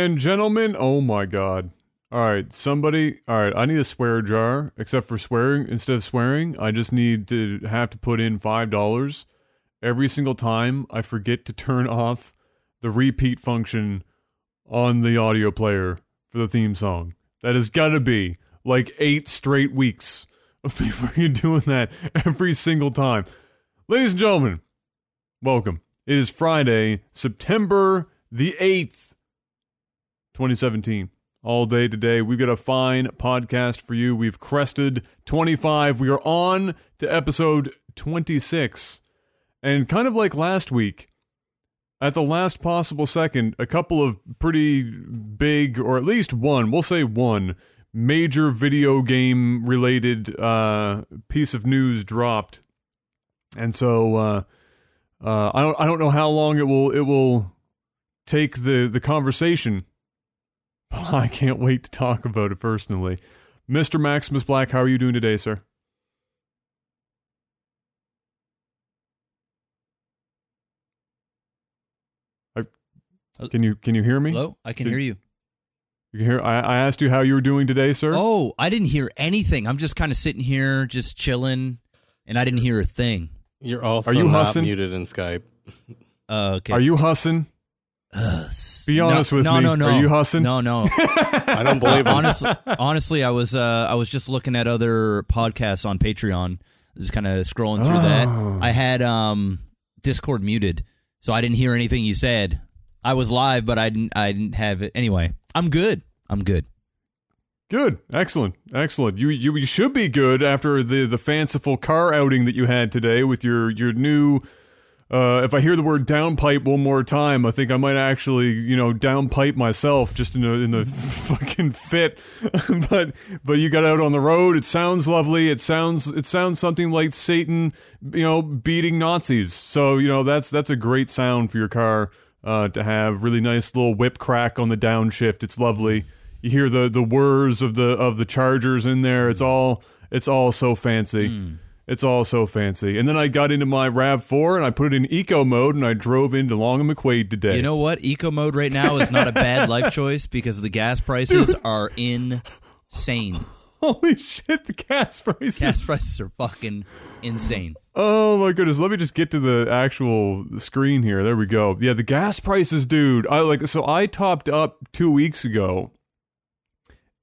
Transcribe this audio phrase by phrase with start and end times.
[0.00, 0.74] And gentlemen.
[0.78, 1.72] Oh my god.
[2.10, 3.20] All right, somebody.
[3.28, 4.72] All right, I need a swear jar.
[4.78, 8.70] Except for swearing, instead of swearing, I just need to have to put in five
[8.70, 9.26] dollars
[9.82, 12.32] every single time I forget to turn off
[12.80, 14.02] the repeat function
[14.66, 15.98] on the audio player
[16.30, 17.14] for the theme song.
[17.42, 20.26] That has got to be like eight straight weeks
[20.64, 21.92] of before you doing that
[22.24, 23.26] every single time.
[23.86, 24.60] Ladies and gentlemen,
[25.42, 25.82] welcome.
[26.06, 29.12] It is Friday, September the 8th,
[30.40, 31.10] 2017.
[31.42, 32.22] All day today.
[32.22, 34.16] We've got a fine podcast for you.
[34.16, 36.00] We've crested 25.
[36.00, 39.02] We are on to episode 26.
[39.62, 41.08] And kind of like last week,
[42.00, 46.80] at the last possible second, a couple of pretty big, or at least one, we'll
[46.80, 47.54] say one,
[47.92, 52.62] major video game related uh, piece of news dropped.
[53.58, 54.42] And so uh,
[55.22, 57.52] uh, I don't I don't know how long it will it will
[58.26, 59.84] take the the conversation.
[60.90, 63.18] But I can't wait to talk about it personally.
[63.68, 64.00] Mr.
[64.00, 65.62] Maximus Black, how are you doing today, sir?
[72.56, 74.32] I, can you can you hear me?
[74.32, 75.16] Hello, I can Did- hear you.
[76.12, 76.40] You can hear.
[76.40, 78.10] I, I asked you how you were doing today, sir.
[78.14, 79.68] Oh, I didn't hear anything.
[79.68, 81.78] I'm just kind of sitting here, just chilling,
[82.26, 83.28] and I didn't hear a thing.
[83.60, 84.64] You're also Are you not hussing?
[84.64, 85.42] muted in Skype.
[86.28, 86.72] Uh, okay.
[86.72, 87.46] Are you hussing?
[88.12, 88.84] Us.
[88.86, 89.60] Be honest no, with no, me.
[89.62, 90.42] No, no, Are you hussing?
[90.42, 90.88] No, no.
[90.98, 92.14] I don't believe him.
[92.14, 96.58] honestly, honestly, I was uh, I was just looking at other podcasts on Patreon,
[96.98, 98.02] just kind of scrolling through Oh.
[98.02, 98.28] that.
[98.62, 99.60] I had um
[100.02, 100.84] Discord muted,
[101.20, 102.60] so I didn't hear anything you said.
[103.04, 104.90] I was live, but I didn't I didn't have it.
[104.94, 106.02] Anyway, I'm good.
[106.28, 106.66] I'm good.
[107.70, 109.18] Good, excellent, excellent.
[109.18, 112.90] You, you you should be good after the the fanciful car outing that you had
[112.90, 114.40] today with your your new.
[115.12, 118.52] Uh, if I hear the word downpipe one more time, I think I might actually,
[118.52, 122.20] you know, downpipe myself just in the in the fucking fit.
[122.88, 124.56] but but you got out on the road.
[124.56, 125.50] It sounds lovely.
[125.50, 127.72] It sounds it sounds something like Satan,
[128.12, 129.52] you know, beating Nazis.
[129.52, 132.12] So you know that's that's a great sound for your car
[132.44, 133.24] uh, to have.
[133.24, 135.42] Really nice little whip crack on the downshift.
[135.42, 136.04] It's lovely.
[136.40, 139.28] You hear the the whirs of the of the chargers in there.
[139.28, 139.82] It's all
[140.12, 141.26] it's all so fancy.
[141.90, 143.00] It's all so fancy.
[143.00, 145.84] And then I got into my Rav4 and I put it in eco mode and
[145.84, 147.56] I drove into Long and McQuade today.
[147.56, 148.00] You know what?
[148.04, 151.90] Eco mode right now is not a bad life choice because the gas prices are
[151.96, 153.40] insane.
[153.80, 155.58] holy shit, the gas prices.
[155.58, 156.84] Gas prices are fucking
[157.22, 157.74] insane.
[157.96, 158.78] Oh my goodness.
[158.78, 161.24] Let me just get to the actual screen here.
[161.24, 161.76] There we go.
[161.80, 163.26] Yeah, the gas prices, dude.
[163.26, 165.90] I like so I topped up 2 weeks ago.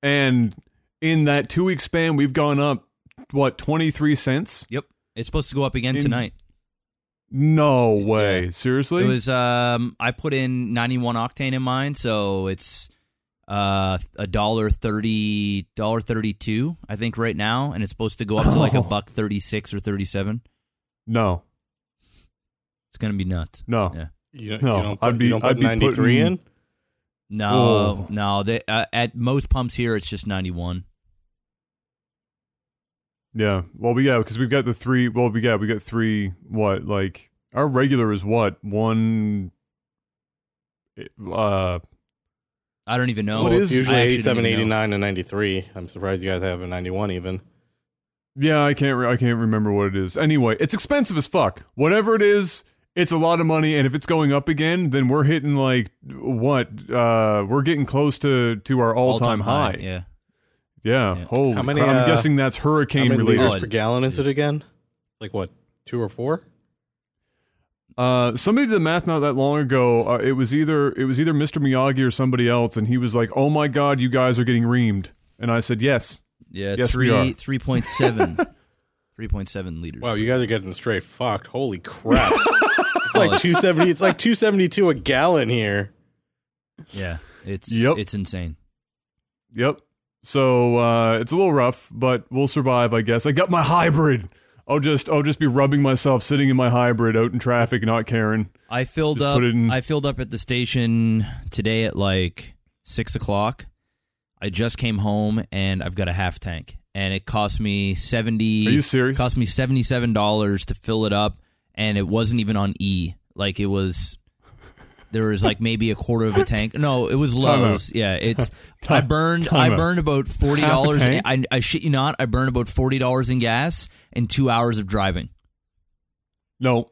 [0.03, 0.53] And
[0.99, 2.86] in that 2 week span we've gone up
[3.31, 4.66] what, 23 cents?
[4.69, 4.85] Yep.
[5.16, 6.33] It's supposed to go up again In- tonight.
[7.29, 8.51] No way.
[8.51, 9.03] Seriously?
[9.03, 12.88] It was um I put in 91 octane in mine, so it's
[13.50, 18.38] uh a dollar 30 dollar 32 I think right now and it's supposed to go
[18.38, 20.41] up to like a buck 36 or 37.
[21.05, 21.44] no.
[22.89, 23.63] It's going to be nuts.
[23.67, 23.91] No.
[23.94, 24.07] Yeah.
[24.31, 26.39] You, No, you don't I'd put, be- you don't put I'd be 93 putting- in?
[27.29, 28.07] No, Oh.
[28.09, 30.85] no, they uh, at most pumps here it's just 91.
[33.37, 33.61] Yeah.
[33.77, 35.07] Well, we yeah, because we've got the three.
[35.09, 36.33] Well, we got we got three.
[36.49, 39.51] What like our regular is what one.
[41.31, 41.79] Uh,
[42.87, 43.43] I don't even know.
[43.43, 45.69] What well, is- it's usually I actually 87, 89, and 93.
[45.75, 47.41] I'm surprised you guys have a 91 even.
[48.35, 48.97] yeah, I can't.
[48.97, 50.17] Re- I can't remember what it is.
[50.17, 51.61] Anyway, it's expensive as fuck.
[51.75, 52.63] Whatever it is,
[52.95, 53.75] it's a lot of money.
[53.75, 56.69] And if it's going up again, then we're hitting like what?
[56.90, 59.78] Uh, we're getting close to to our all time high.
[59.79, 60.01] Yeah.
[60.87, 61.16] Yeah.
[61.17, 61.25] Yeah.
[61.25, 61.53] Holy.
[61.53, 61.95] How many, crap.
[61.95, 63.41] I'm uh, guessing that's How hurricane many related.
[63.43, 64.63] liters per gallon is it again?
[65.19, 65.49] Like what,
[65.85, 66.43] two or four?
[67.97, 70.07] Uh, somebody did the math not that long ago.
[70.07, 71.59] Uh, it was either it was either Mr.
[71.61, 74.63] Miyagi or somebody else, and he was like, "Oh my god, you guys are getting
[74.63, 77.25] reamed," and I said, "Yes." Yeah, Yes, we three are.
[77.25, 78.35] 3.7
[79.19, 80.01] 3.7 liters.
[80.01, 81.47] Wow, you guys are getting straight fucked.
[81.47, 82.31] Holy crap.
[82.35, 83.91] it's like it's- 270.
[83.91, 85.91] It's like 272 a gallon here.
[86.91, 87.17] Yeah.
[87.45, 87.97] It's Yep.
[87.97, 88.55] it's insane.
[89.55, 89.81] Yep.
[90.28, 93.26] So uh, it's a little rough, but we'll survive, I guess.
[93.26, 94.28] I got my hybrid.
[94.68, 98.08] I'll just I'll just be rubbing myself sitting in my hybrid out in traffic, not
[98.08, 98.50] caring.
[98.70, 99.41] I filled Just up.
[99.41, 103.68] in- I filled up at the station today at like six o'clock.
[104.41, 108.68] I just came home and I've got a half tank, and it cost me seventy.
[108.68, 109.16] Are you serious?
[109.16, 111.40] Cost me seventy seven dollars to fill it up,
[111.74, 113.14] and it wasn't even on E.
[113.34, 114.18] Like it was.
[115.11, 116.77] There was like maybe a quarter of a tank.
[116.77, 117.33] No, it was.
[117.33, 117.91] Lowe's.
[117.93, 118.51] Yeah, it's.
[118.89, 119.47] I burned.
[119.49, 121.01] I burned about forty dollars.
[121.01, 122.15] I, I shit you not.
[122.19, 125.29] I burned about forty dollars in gas and two hours of driving.
[126.59, 126.89] No.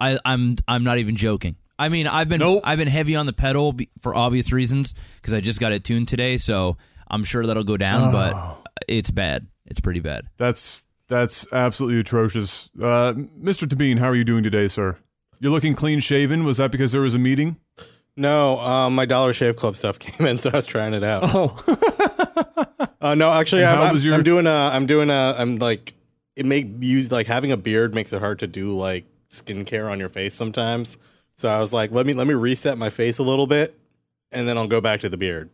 [0.00, 1.56] I, I'm I'm not even joking.
[1.78, 2.62] I mean, I've been Nope.
[2.64, 6.08] I've been heavy on the pedal for obvious reasons because I just got it tuned
[6.08, 6.76] today, so
[7.08, 8.08] I'm sure that'll go down.
[8.08, 8.12] Oh.
[8.12, 9.46] But it's bad.
[9.66, 10.26] It's pretty bad.
[10.36, 12.70] That's that's absolutely atrocious.
[12.80, 13.66] Uh, Mr.
[13.68, 14.96] Tabine, how are you doing today, sir?
[15.42, 16.44] You're looking clean shaven.
[16.44, 17.56] Was that because there was a meeting?
[18.16, 21.22] No, um, my Dollar Shave Club stuff came in, so I was trying it out.
[21.24, 21.56] Oh,
[23.00, 25.94] Uh, no, actually, I'm, I'm, your- I'm doing a, I'm doing a, I'm like,
[26.36, 29.98] it make use like having a beard makes it hard to do like skincare on
[29.98, 30.98] your face sometimes.
[31.36, 33.76] So I was like, let me let me reset my face a little bit,
[34.30, 35.50] and then I'll go back to the beard.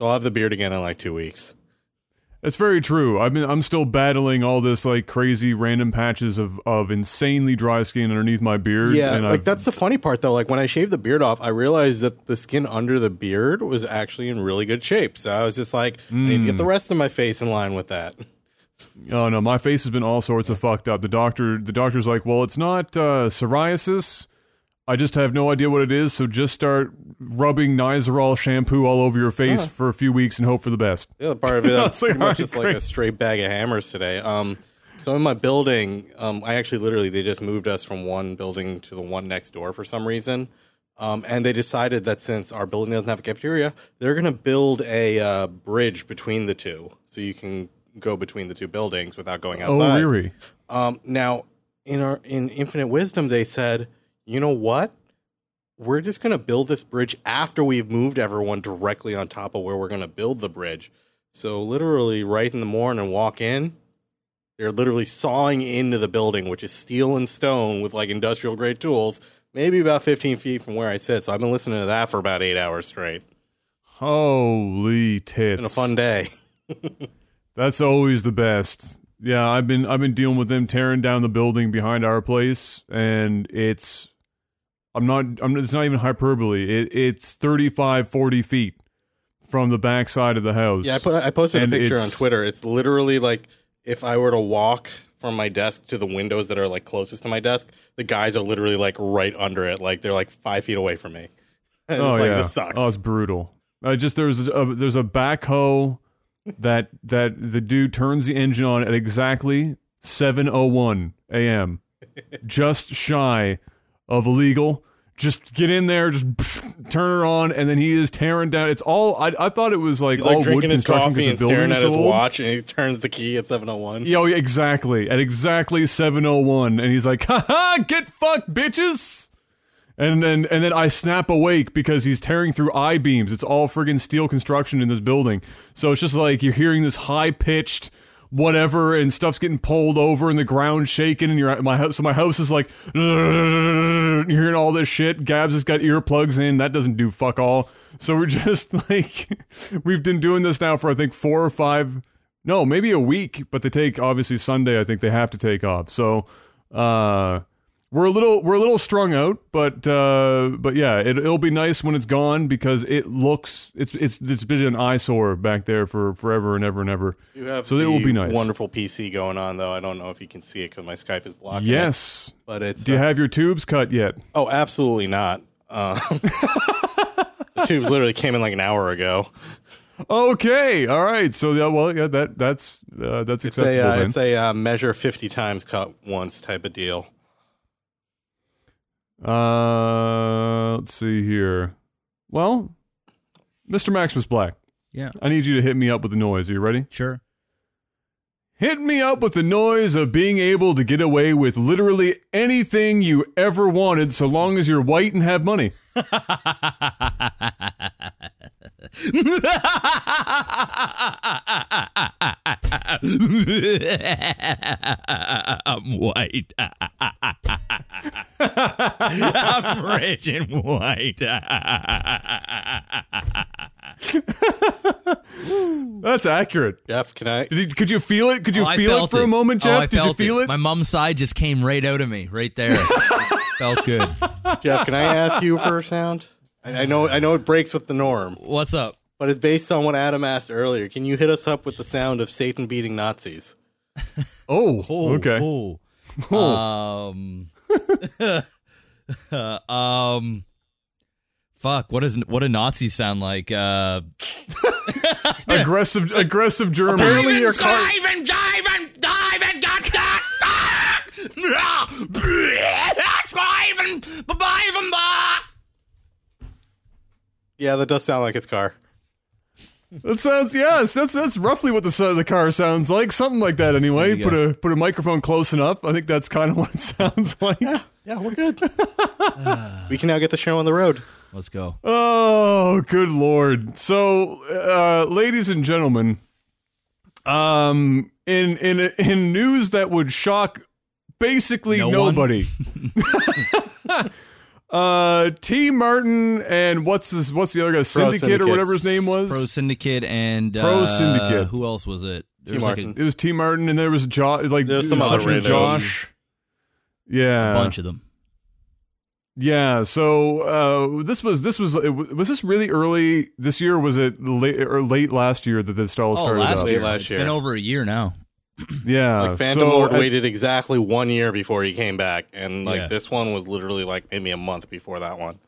[0.00, 1.54] So I'll have the beard again in like two weeks.
[2.40, 3.18] That's very true.
[3.20, 7.82] I've been I'm still battling all this like crazy random patches of, of insanely dry
[7.82, 8.94] skin underneath my beard.
[8.94, 10.32] Yeah, and like I've- that's the funny part though.
[10.32, 13.60] Like when I shaved the beard off, I realized that the skin under the beard
[13.60, 15.18] was actually in really good shape.
[15.18, 17.50] So I was just like, I need to get the rest of my face in
[17.50, 18.14] line with that.
[19.12, 21.02] Oh no, my face has been all sorts of fucked up.
[21.02, 24.28] The doctor, the doctor's like, well, it's not uh, psoriasis.
[24.88, 26.14] I just have no idea what it is.
[26.14, 30.46] So just start rubbing Nizoral shampoo all over your face for a few weeks and
[30.46, 31.10] hope for the best.
[31.18, 32.80] The other part of it, I I'm was like, pretty much alright, just like a
[32.80, 34.18] straight bag of hammers today.
[34.18, 34.56] Um,
[35.02, 38.80] so in my building, um, I actually literally they just moved us from one building
[38.80, 40.48] to the one next door for some reason.
[40.96, 44.32] Um, and they decided that since our building doesn't have a cafeteria, they're going to
[44.32, 47.68] build a uh, bridge between the two, so you can
[48.00, 49.80] go between the two buildings without going outside.
[49.80, 49.98] Oh, outside.
[49.98, 50.32] really?
[50.68, 51.44] Um, now,
[51.84, 53.86] in our in Infinite Wisdom, they said,
[54.28, 54.92] you know what?
[55.78, 59.62] We're just going to build this bridge after we've moved everyone directly on top of
[59.62, 60.92] where we're going to build the bridge.
[61.32, 63.76] So, literally, right in the morning, walk in.
[64.58, 68.80] They're literally sawing into the building, which is steel and stone with like industrial grade
[68.80, 69.20] tools,
[69.54, 71.24] maybe about 15 feet from where I sit.
[71.24, 73.22] So, I've been listening to that for about eight hours straight.
[73.82, 75.56] Holy tits!
[75.56, 76.28] Been a fun day.
[77.56, 79.00] That's always the best.
[79.20, 82.84] Yeah, I've been I've been dealing with them tearing down the building behind our place,
[82.90, 84.10] and it's
[84.94, 86.64] I'm not I'm it's not even hyperbole.
[86.64, 88.74] It it's 35, 40 feet
[89.48, 90.86] from the back side of the house.
[90.86, 92.44] Yeah, I, put, I posted a picture on Twitter.
[92.44, 93.48] It's literally like
[93.84, 97.22] if I were to walk from my desk to the windows that are like closest
[97.22, 99.80] to my desk, the guys are literally like right under it.
[99.80, 101.28] Like they're like five feet away from me.
[101.90, 102.74] And oh it's like, yeah, this sucks.
[102.76, 103.54] oh it's brutal.
[103.82, 105.98] I just there's a, there's a backhoe
[106.58, 111.80] that that the dude turns the engine on at exactly 7:01 a.m.
[112.46, 113.58] just shy
[114.08, 114.84] of illegal.
[115.16, 116.24] Just get in there, just
[116.90, 118.68] turn it on, and then he is tearing down.
[118.68, 119.16] It's all.
[119.16, 121.38] I, I thought it was like He's all like wood drinking his construction coffee because
[121.40, 122.06] the and building staring is at so his old.
[122.06, 124.06] watch, and he turns the key at seven oh one.
[124.06, 125.10] Yo, yeah, exactly.
[125.10, 129.28] At exactly 701 and he's like, "Haha, get fucked, bitches."
[130.00, 133.32] And then and then I snap awake because he's tearing through I-beams.
[133.32, 135.42] It's all friggin' steel construction in this building.
[135.74, 137.90] So it's just like you're hearing this high-pitched
[138.30, 142.02] whatever and stuff's getting pulled over and the ground shaking and you're my house so
[142.02, 145.24] my house is like you're hearing all this shit.
[145.24, 146.58] Gabs has got earplugs in.
[146.58, 147.68] That doesn't do fuck all.
[147.98, 149.28] So we're just like
[149.84, 152.02] we've been doing this now for I think 4 or 5
[152.44, 154.80] no, maybe a week, but they take obviously Sunday.
[154.80, 155.90] I think they have to take off.
[155.90, 156.24] So
[156.72, 157.40] uh,
[157.90, 161.50] we're a little we're a little strung out, but uh, but yeah, it, it'll be
[161.50, 165.86] nice when it's gone because it looks it's it's it's been an eyesore back there
[165.86, 167.16] for forever and ever and ever.
[167.34, 168.34] You have So it will be nice.
[168.34, 169.72] Wonderful PC going on though.
[169.72, 171.68] I don't know if you can see it because my Skype is blocking.
[171.68, 172.34] it, Yes.
[172.44, 174.16] but it's Do you uh, have your tubes cut yet?
[174.34, 175.40] oh, absolutely not.
[175.70, 179.28] Um, the tubes literally came in like an hour ago.
[180.08, 180.86] Okay.
[180.86, 181.34] All right.
[181.34, 184.94] So yeah, well, yeah, that that's uh, that's It's a uh, it's a uh, measure
[184.94, 187.08] fifty times cut once type of deal.
[189.24, 191.74] Uh, let's see here.
[192.30, 192.74] Well,
[193.70, 193.92] Mr.
[193.92, 194.54] Maximus Black,
[194.92, 196.50] Yeah, I need you to hit me up with the noise.
[196.50, 196.86] Are you ready?
[196.90, 197.20] sure.
[198.54, 203.02] Hit me up with the noise of being able to get away with literally anything
[203.02, 205.70] you ever wanted so long as you're white and have money.
[215.66, 216.52] I'm white.
[218.40, 221.20] I'm rich and white.
[226.00, 226.86] That's accurate.
[226.86, 227.46] Jeff, can I?
[227.46, 228.44] Did you, could you feel it?
[228.44, 229.80] Could you Oh, I feel it felt for a moment, Oh, Jeff?
[229.80, 230.48] I Did you felt feel it?
[230.48, 232.76] My mom's side just came right out of me, right there.
[233.58, 234.08] felt good.
[234.62, 236.28] Jeff, can I ask you for a sound?
[236.76, 238.96] I, I know I know it breaks with the norm, What's up?
[239.18, 240.88] but it's based on what Adam asked earlier.
[240.88, 243.54] Can you hit us up with the sound of Satan beating Nazis?
[244.48, 245.38] Oh, Oh, okay.
[245.42, 245.78] oh.
[246.34, 247.50] Um.
[249.68, 250.44] um.
[251.58, 251.92] Fuck.
[251.92, 253.52] What does what do Nazis sound like?
[253.52, 254.00] Uh.
[255.48, 257.00] Aggressive, aggressive German.
[257.00, 257.68] Apparently your car.
[257.70, 261.04] Dive and dive and dive and got that.
[261.18, 264.92] Dive and dive and dive and
[267.58, 268.74] Yeah, that does sound like his car.
[270.02, 270.92] That sounds yes.
[270.94, 273.10] That's that's roughly what the so- the car sounds like.
[273.10, 273.74] Something like that.
[273.74, 275.82] Anyway, you put a put a microphone close enough.
[275.82, 277.58] I think that's kind of what it sounds like.
[277.60, 278.60] Yeah, yeah, we're good.
[279.90, 281.02] we can now get the show on the road.
[281.32, 281.76] Let's go.
[281.84, 283.76] Oh, good lord.
[283.78, 286.18] So, uh, ladies and gentlemen,
[287.24, 290.60] um, in in in news that would shock
[291.18, 292.14] basically No one?
[292.14, 292.46] nobody.
[294.70, 295.70] uh, T.
[295.70, 297.32] Martin and what's this?
[297.32, 297.82] What's the other guy?
[297.82, 299.30] Syndicate, or whatever his name was.
[299.30, 301.48] Pro Syndicate and Pro uh, Syndicate.
[301.48, 302.26] Who else was it?
[302.44, 302.58] There T.
[302.58, 302.94] was like Martin.
[302.96, 303.32] it was T.
[303.32, 304.46] Martin, and there was Josh.
[304.50, 306.12] Like There was some was other such a random- Josh.
[307.10, 308.02] Yeah, a bunch of them.
[309.40, 310.40] Yeah, so
[311.00, 313.76] uh, this was this was was this really early this year?
[313.76, 316.40] Or was it late or late last year that this all Oh, started?
[316.40, 316.64] last up?
[316.64, 316.82] Late year.
[316.82, 317.20] last It's year.
[317.20, 318.14] been over a year now.
[318.84, 322.64] Yeah, Like Phantom so Lord at- waited exactly one year before he came back, and
[322.64, 322.86] like Yeah.
[322.88, 325.38] this one was literally like maybe a month before that one.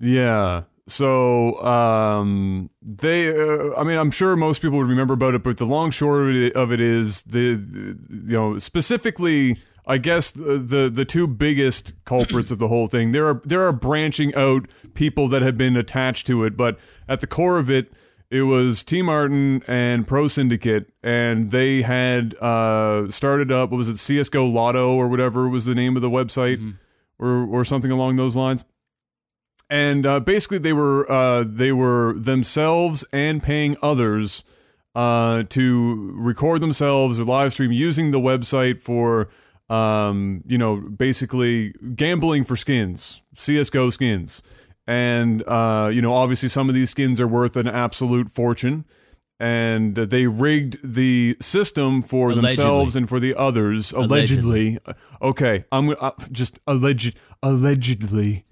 [0.00, 3.28] Yeah, so um, they.
[3.28, 6.22] Uh, I mean, I'm sure most people would remember about it, but the long short
[6.22, 7.78] of it, of it is the, the
[8.26, 9.58] you know specifically.
[9.86, 13.10] I guess the, the the two biggest culprits of the whole thing.
[13.12, 16.78] There are there are branching out people that have been attached to it, but
[17.08, 17.92] at the core of it,
[18.30, 23.70] it was T Martin and Pro Syndicate, and they had uh, started up.
[23.70, 23.98] What was it?
[23.98, 26.58] CS:GO Lotto or whatever was the name of the website,
[27.18, 28.64] or or something along those lines.
[29.68, 34.44] And uh, basically, they were uh, they were themselves and paying others
[34.94, 39.28] uh, to record themselves or live stream using the website for
[39.68, 44.42] um, you know basically gambling for skins, CS:GO skins,
[44.90, 48.84] and uh, you know obviously some of these skins are worth an absolute fortune.
[49.42, 52.48] And they rigged the system for Allegedly.
[52.56, 53.90] themselves and for the others.
[53.92, 54.78] Allegedly,
[55.22, 55.64] okay.
[55.72, 58.44] I'm uh, just alleged, allegedly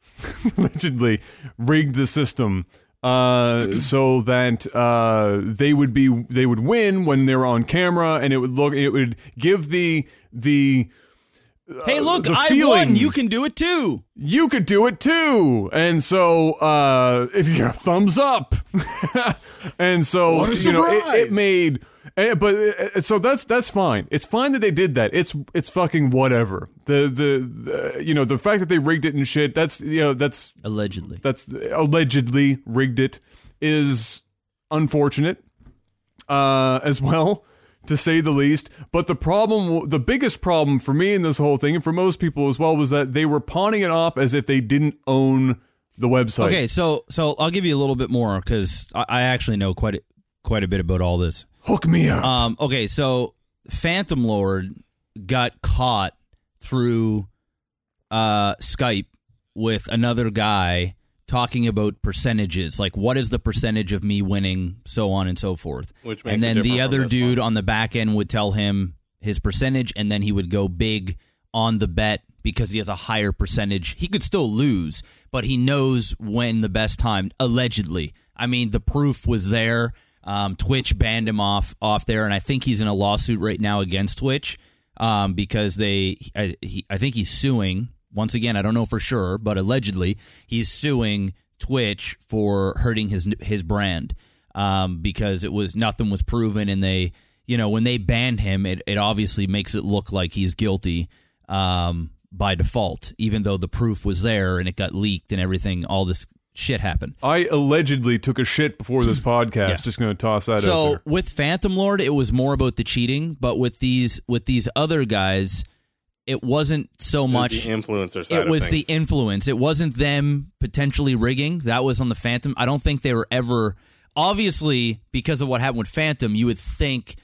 [0.58, 1.20] allegedly
[1.58, 2.66] rigged the system
[3.04, 8.16] uh, so that uh, they would be they would win when they were on camera,
[8.16, 10.88] and it would look it would give the the
[11.86, 12.96] Hey, look, the I feeling- won.
[12.96, 14.02] You can do it too.
[14.16, 15.70] you could do it too.
[15.72, 18.54] And so, uh, it's yeah, thumbs up.
[19.78, 21.26] and so, you know, it, surprise.
[21.26, 21.80] it made,
[22.16, 24.08] eh, but uh, so that's that's fine.
[24.10, 25.10] It's fine that they did that.
[25.14, 26.68] It's it's fucking whatever.
[26.86, 29.54] The, the the you know the fact that they rigged it and shit.
[29.54, 31.18] That's you know that's Allegedly.
[31.22, 33.20] that's allegedly rigged it
[33.60, 34.22] is
[34.70, 35.42] unfortunate
[36.28, 37.44] uh, as well
[37.86, 38.70] to say the least.
[38.92, 42.18] But the problem the biggest problem for me in this whole thing and for most
[42.18, 45.60] people as well was that they were pawning it off as if they didn't own
[45.98, 46.46] the website.
[46.46, 49.74] Okay, so so I'll give you a little bit more because I, I actually know
[49.74, 50.02] quite a,
[50.44, 51.46] quite a bit about all this.
[51.60, 52.24] hook me up.
[52.24, 53.34] Um, okay, so
[53.70, 54.72] Phantom Lord
[55.26, 56.14] got caught
[56.60, 57.28] through
[58.10, 59.06] uh, Skype
[59.54, 60.94] with another guy
[61.26, 65.56] talking about percentages, like what is the percentage of me winning, so on and so
[65.56, 65.92] forth.
[66.02, 67.46] Which makes and then the other dude one.
[67.46, 71.16] on the back end would tell him his percentage, and then he would go big
[71.54, 73.98] on the bet because he has a higher percentage.
[73.98, 77.30] He could still lose, but he knows when the best time.
[77.38, 79.92] Allegedly, I mean, the proof was there.
[80.24, 83.60] Um, Twitch banned him off off there, and I think he's in a lawsuit right
[83.60, 84.58] now against Twitch
[84.96, 86.18] um, because they.
[86.34, 87.88] I, he, I think he's suing.
[88.14, 93.26] Once again, I don't know for sure, but allegedly he's suing Twitch for hurting his
[93.40, 94.14] his brand
[94.54, 97.12] um, because it was nothing was proven, and they,
[97.46, 101.08] you know, when they banned him, it, it obviously makes it look like he's guilty
[101.48, 105.84] um, by default, even though the proof was there and it got leaked and everything.
[105.86, 107.14] All this shit happened.
[107.22, 109.74] i allegedly took a shit before this podcast Yeah.
[109.76, 113.36] just gonna toss that out So with Phantom Lord, it was more about the cheating,
[113.40, 115.64] but with these with these other guys,
[116.26, 117.50] it wasn't so It was much.
[117.52, 119.48] the influencer side It was the influence.
[119.48, 121.58] It wasn't them potentially rigging.
[121.60, 122.54] That was on the Phantom.
[122.56, 123.76] I don't think they were ever.
[124.14, 127.16] Obviously, because of what happened with Phantom, you would think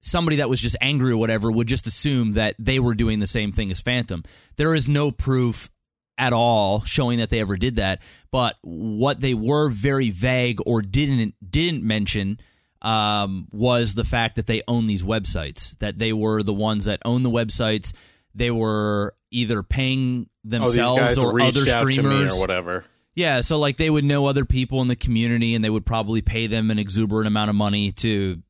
[0.00, 3.26] somebody that was just angry or whatever would just assume that they were doing the
[3.26, 4.22] same thing as Phantom.
[4.56, 5.70] There is no proof
[6.18, 8.02] at all showing that they ever did that.
[8.30, 12.38] But what they were very vague or didn't didn't mention
[12.82, 15.76] um, was the fact that they own these websites.
[15.78, 17.92] That they were the ones that own the websites.
[18.34, 22.84] They were either paying oh, themselves guys or other out to me streamers or whatever.
[23.14, 26.22] yeah, so like they would know other people in the community and they would probably
[26.22, 28.42] pay them an exuberant amount of money to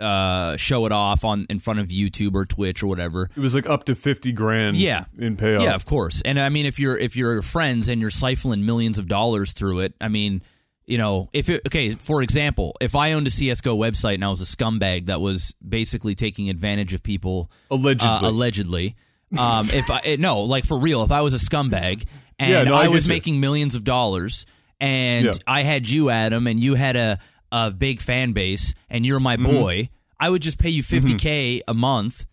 [0.00, 3.28] uh show it off on in front of YouTube or Twitch or whatever.
[3.36, 5.04] it was like up to 50 grand Yeah.
[5.18, 6.22] in payoff Yeah, of course.
[6.24, 9.80] And I mean if you're if you're friends and you're siphoning millions of dollars through
[9.80, 10.42] it, I mean,
[10.90, 14.28] you know, if it okay, for example, if I owned a CS:GO website and I
[14.28, 18.96] was a scumbag that was basically taking advantage of people allegedly uh, allegedly.
[19.38, 22.04] Um, if I eh, no, like for real, if I was a scumbag
[22.40, 23.08] and Yeah, no, I I, was you.
[23.10, 24.46] making millions of dollars
[24.80, 25.32] and Yeah.
[25.46, 27.18] I had you, Adam, and you had a
[27.52, 29.52] a big fan base, and you're my Mm-hmm.
[29.52, 32.26] boy, I would just pay you 50k a month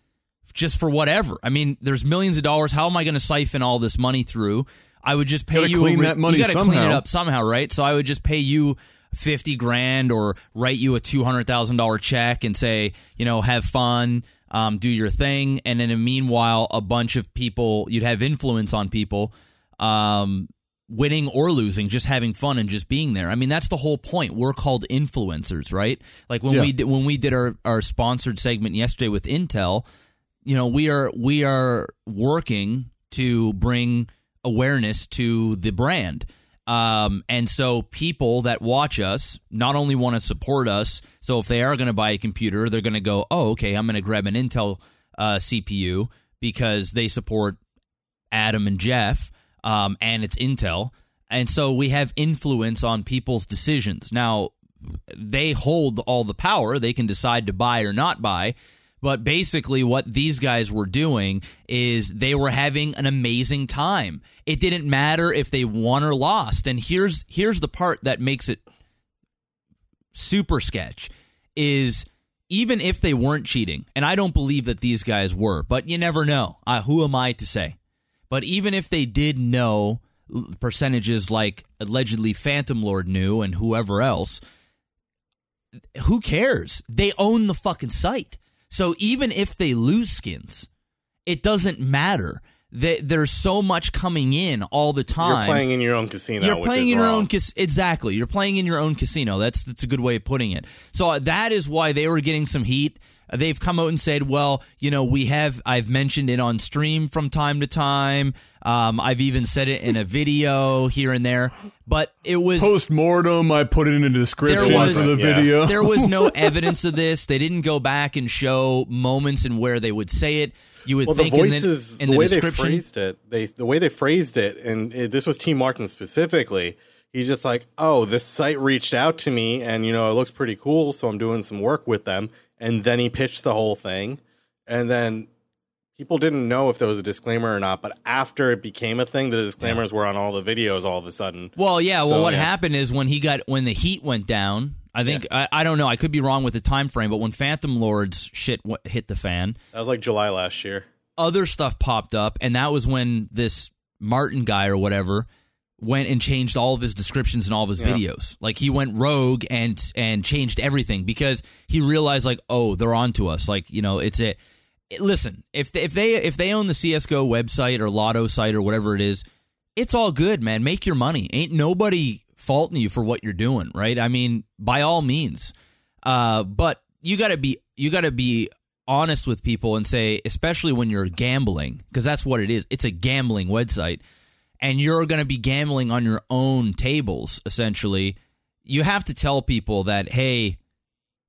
[0.54, 1.38] just for whatever.
[1.44, 2.72] I mean, there's millions of dollars.
[2.72, 4.66] How am I going to siphon all this money through?
[5.08, 5.76] I would just pay Gotta you.
[5.78, 7.70] a clean re- that money you gotta clean it up somehow, right?
[7.72, 8.76] So I would just pay you
[9.14, 13.40] fifty grand or write you a two hundred thousand dollar check and say, you know,
[13.40, 17.86] have fun, um, do your thing, and then in the meanwhile, a bunch of people,
[17.90, 19.32] you'd have influence on people,
[19.78, 20.48] um,
[20.90, 23.30] winning or losing, just having fun and just being there.
[23.30, 24.32] I mean, that's the whole point.
[24.32, 26.00] We're called influencers, right?
[26.28, 26.60] Like when Yeah.
[26.62, 29.84] we did, when we did our our sponsored segment yesterday with Intel,
[30.44, 34.08] you know, we are we are working to bring
[34.48, 36.24] awareness to the brand.
[36.66, 41.48] Um, and so people that watch us not only want to support us, so if
[41.48, 43.94] they are going to buy a computer, they're going to go, oh, okay, I'm going
[43.94, 44.78] to grab an Intel
[45.16, 46.08] uh, CPU
[46.40, 47.56] because they support
[48.30, 49.30] Adam and Jeff,
[49.64, 50.90] um, and it's Intel.
[51.30, 54.12] And so we have influence on people's decisions.
[54.12, 54.50] Now,
[55.16, 56.78] they hold all the power.
[56.78, 58.54] They can decide to buy or not buy.
[59.00, 64.22] But basically, what these guys were doing is they were having an amazing time.
[64.46, 66.66] It didn't matter if they won or lost.
[66.66, 68.60] And here's here's the part that makes it
[70.12, 71.10] super sketch
[71.54, 72.04] is
[72.48, 75.98] even if they weren't cheating, and I don't believe that these guys were, but you
[75.98, 76.58] never know.
[76.66, 77.76] Uh, who am I to say?
[78.30, 80.00] But even if they did know
[80.60, 84.40] percentages like allegedly Phantom Lord knew and whoever else,
[86.04, 86.82] who cares?
[86.88, 88.38] They own the fucking site.
[88.70, 90.68] So even if they lose skins,
[91.26, 92.40] it doesn't matter.
[92.70, 95.46] They, there's so much coming in all the time.
[95.46, 96.46] You're playing in your own casino.
[96.46, 97.14] You're playing in your wrong.
[97.20, 98.14] own cas- exactly.
[98.14, 99.38] You're playing in your own casino.
[99.38, 100.66] That's that's a good way of putting it.
[100.92, 102.98] So uh, that is why they were getting some heat.
[103.32, 105.60] They've come out and said, "Well, you know, we have.
[105.66, 108.34] I've mentioned it on stream from time to time.
[108.62, 111.52] Um, I've even said it in a video here and there,
[111.86, 115.36] but it was Post mortem, I put it in a description was- for the Yeah.
[115.36, 115.66] video.
[115.74, 117.26] there was no evidence of this.
[117.26, 120.52] They didn't go back and show moments and where they would say it.
[120.86, 121.56] You would Well, the think in the,
[122.00, 122.64] in the, the, way they description.
[122.64, 125.52] phrased it, they the way they phrased it, and it, this was T.
[125.54, 126.76] Martin specifically.
[127.12, 130.30] He's just like, "Oh, this site reached out to me, and you know, it looks
[130.30, 133.76] pretty cool, so I'm doing some work with them." And then he pitched the whole
[133.76, 134.20] thing,
[134.66, 135.28] and then
[135.96, 137.82] people didn't know if there was a disclaimer or not.
[137.82, 141.06] But after it became a thing, the disclaimers were on all the videos all of
[141.06, 141.50] a sudden.
[141.56, 142.04] Well, yeah.
[142.04, 142.40] Well, what yeah.
[142.44, 144.74] happened is when he got when the heat went down.
[144.94, 145.86] I think I, I don't know.
[145.86, 149.06] I could be wrong with the time frame, but when Phantom Lord's shit w- hit
[149.06, 150.86] the fan, That was like July last year.
[151.16, 155.26] other stuff popped up, and that was when this Martin guy or whatever
[155.80, 157.88] went and changed all of his descriptions and all of his Yeah.
[157.94, 158.36] videos.
[158.40, 163.28] Like he went rogue and and changed everything because he realized like, oh, they're onto
[163.28, 163.48] us.
[163.48, 164.38] Like you know, it's it.
[164.90, 168.54] it- Listen, if they, if they if they own the CS:GO website or Lotto site
[168.54, 169.22] or whatever it is,
[169.76, 170.64] it's all good, man.
[170.64, 171.28] Make your money.
[171.32, 173.98] Ain't nobody faulting you for what you're doing, right?
[173.98, 175.52] I mean, by all means.
[176.02, 178.48] Uh, but you got to be you got to be
[178.88, 182.66] honest with people and say, especially when you're gambling, because that's what it is.
[182.70, 184.00] It's a gambling website,
[184.60, 187.40] and you're going to be gambling on your own tables.
[187.46, 188.16] Essentially,
[188.64, 190.58] you have to tell people that, hey,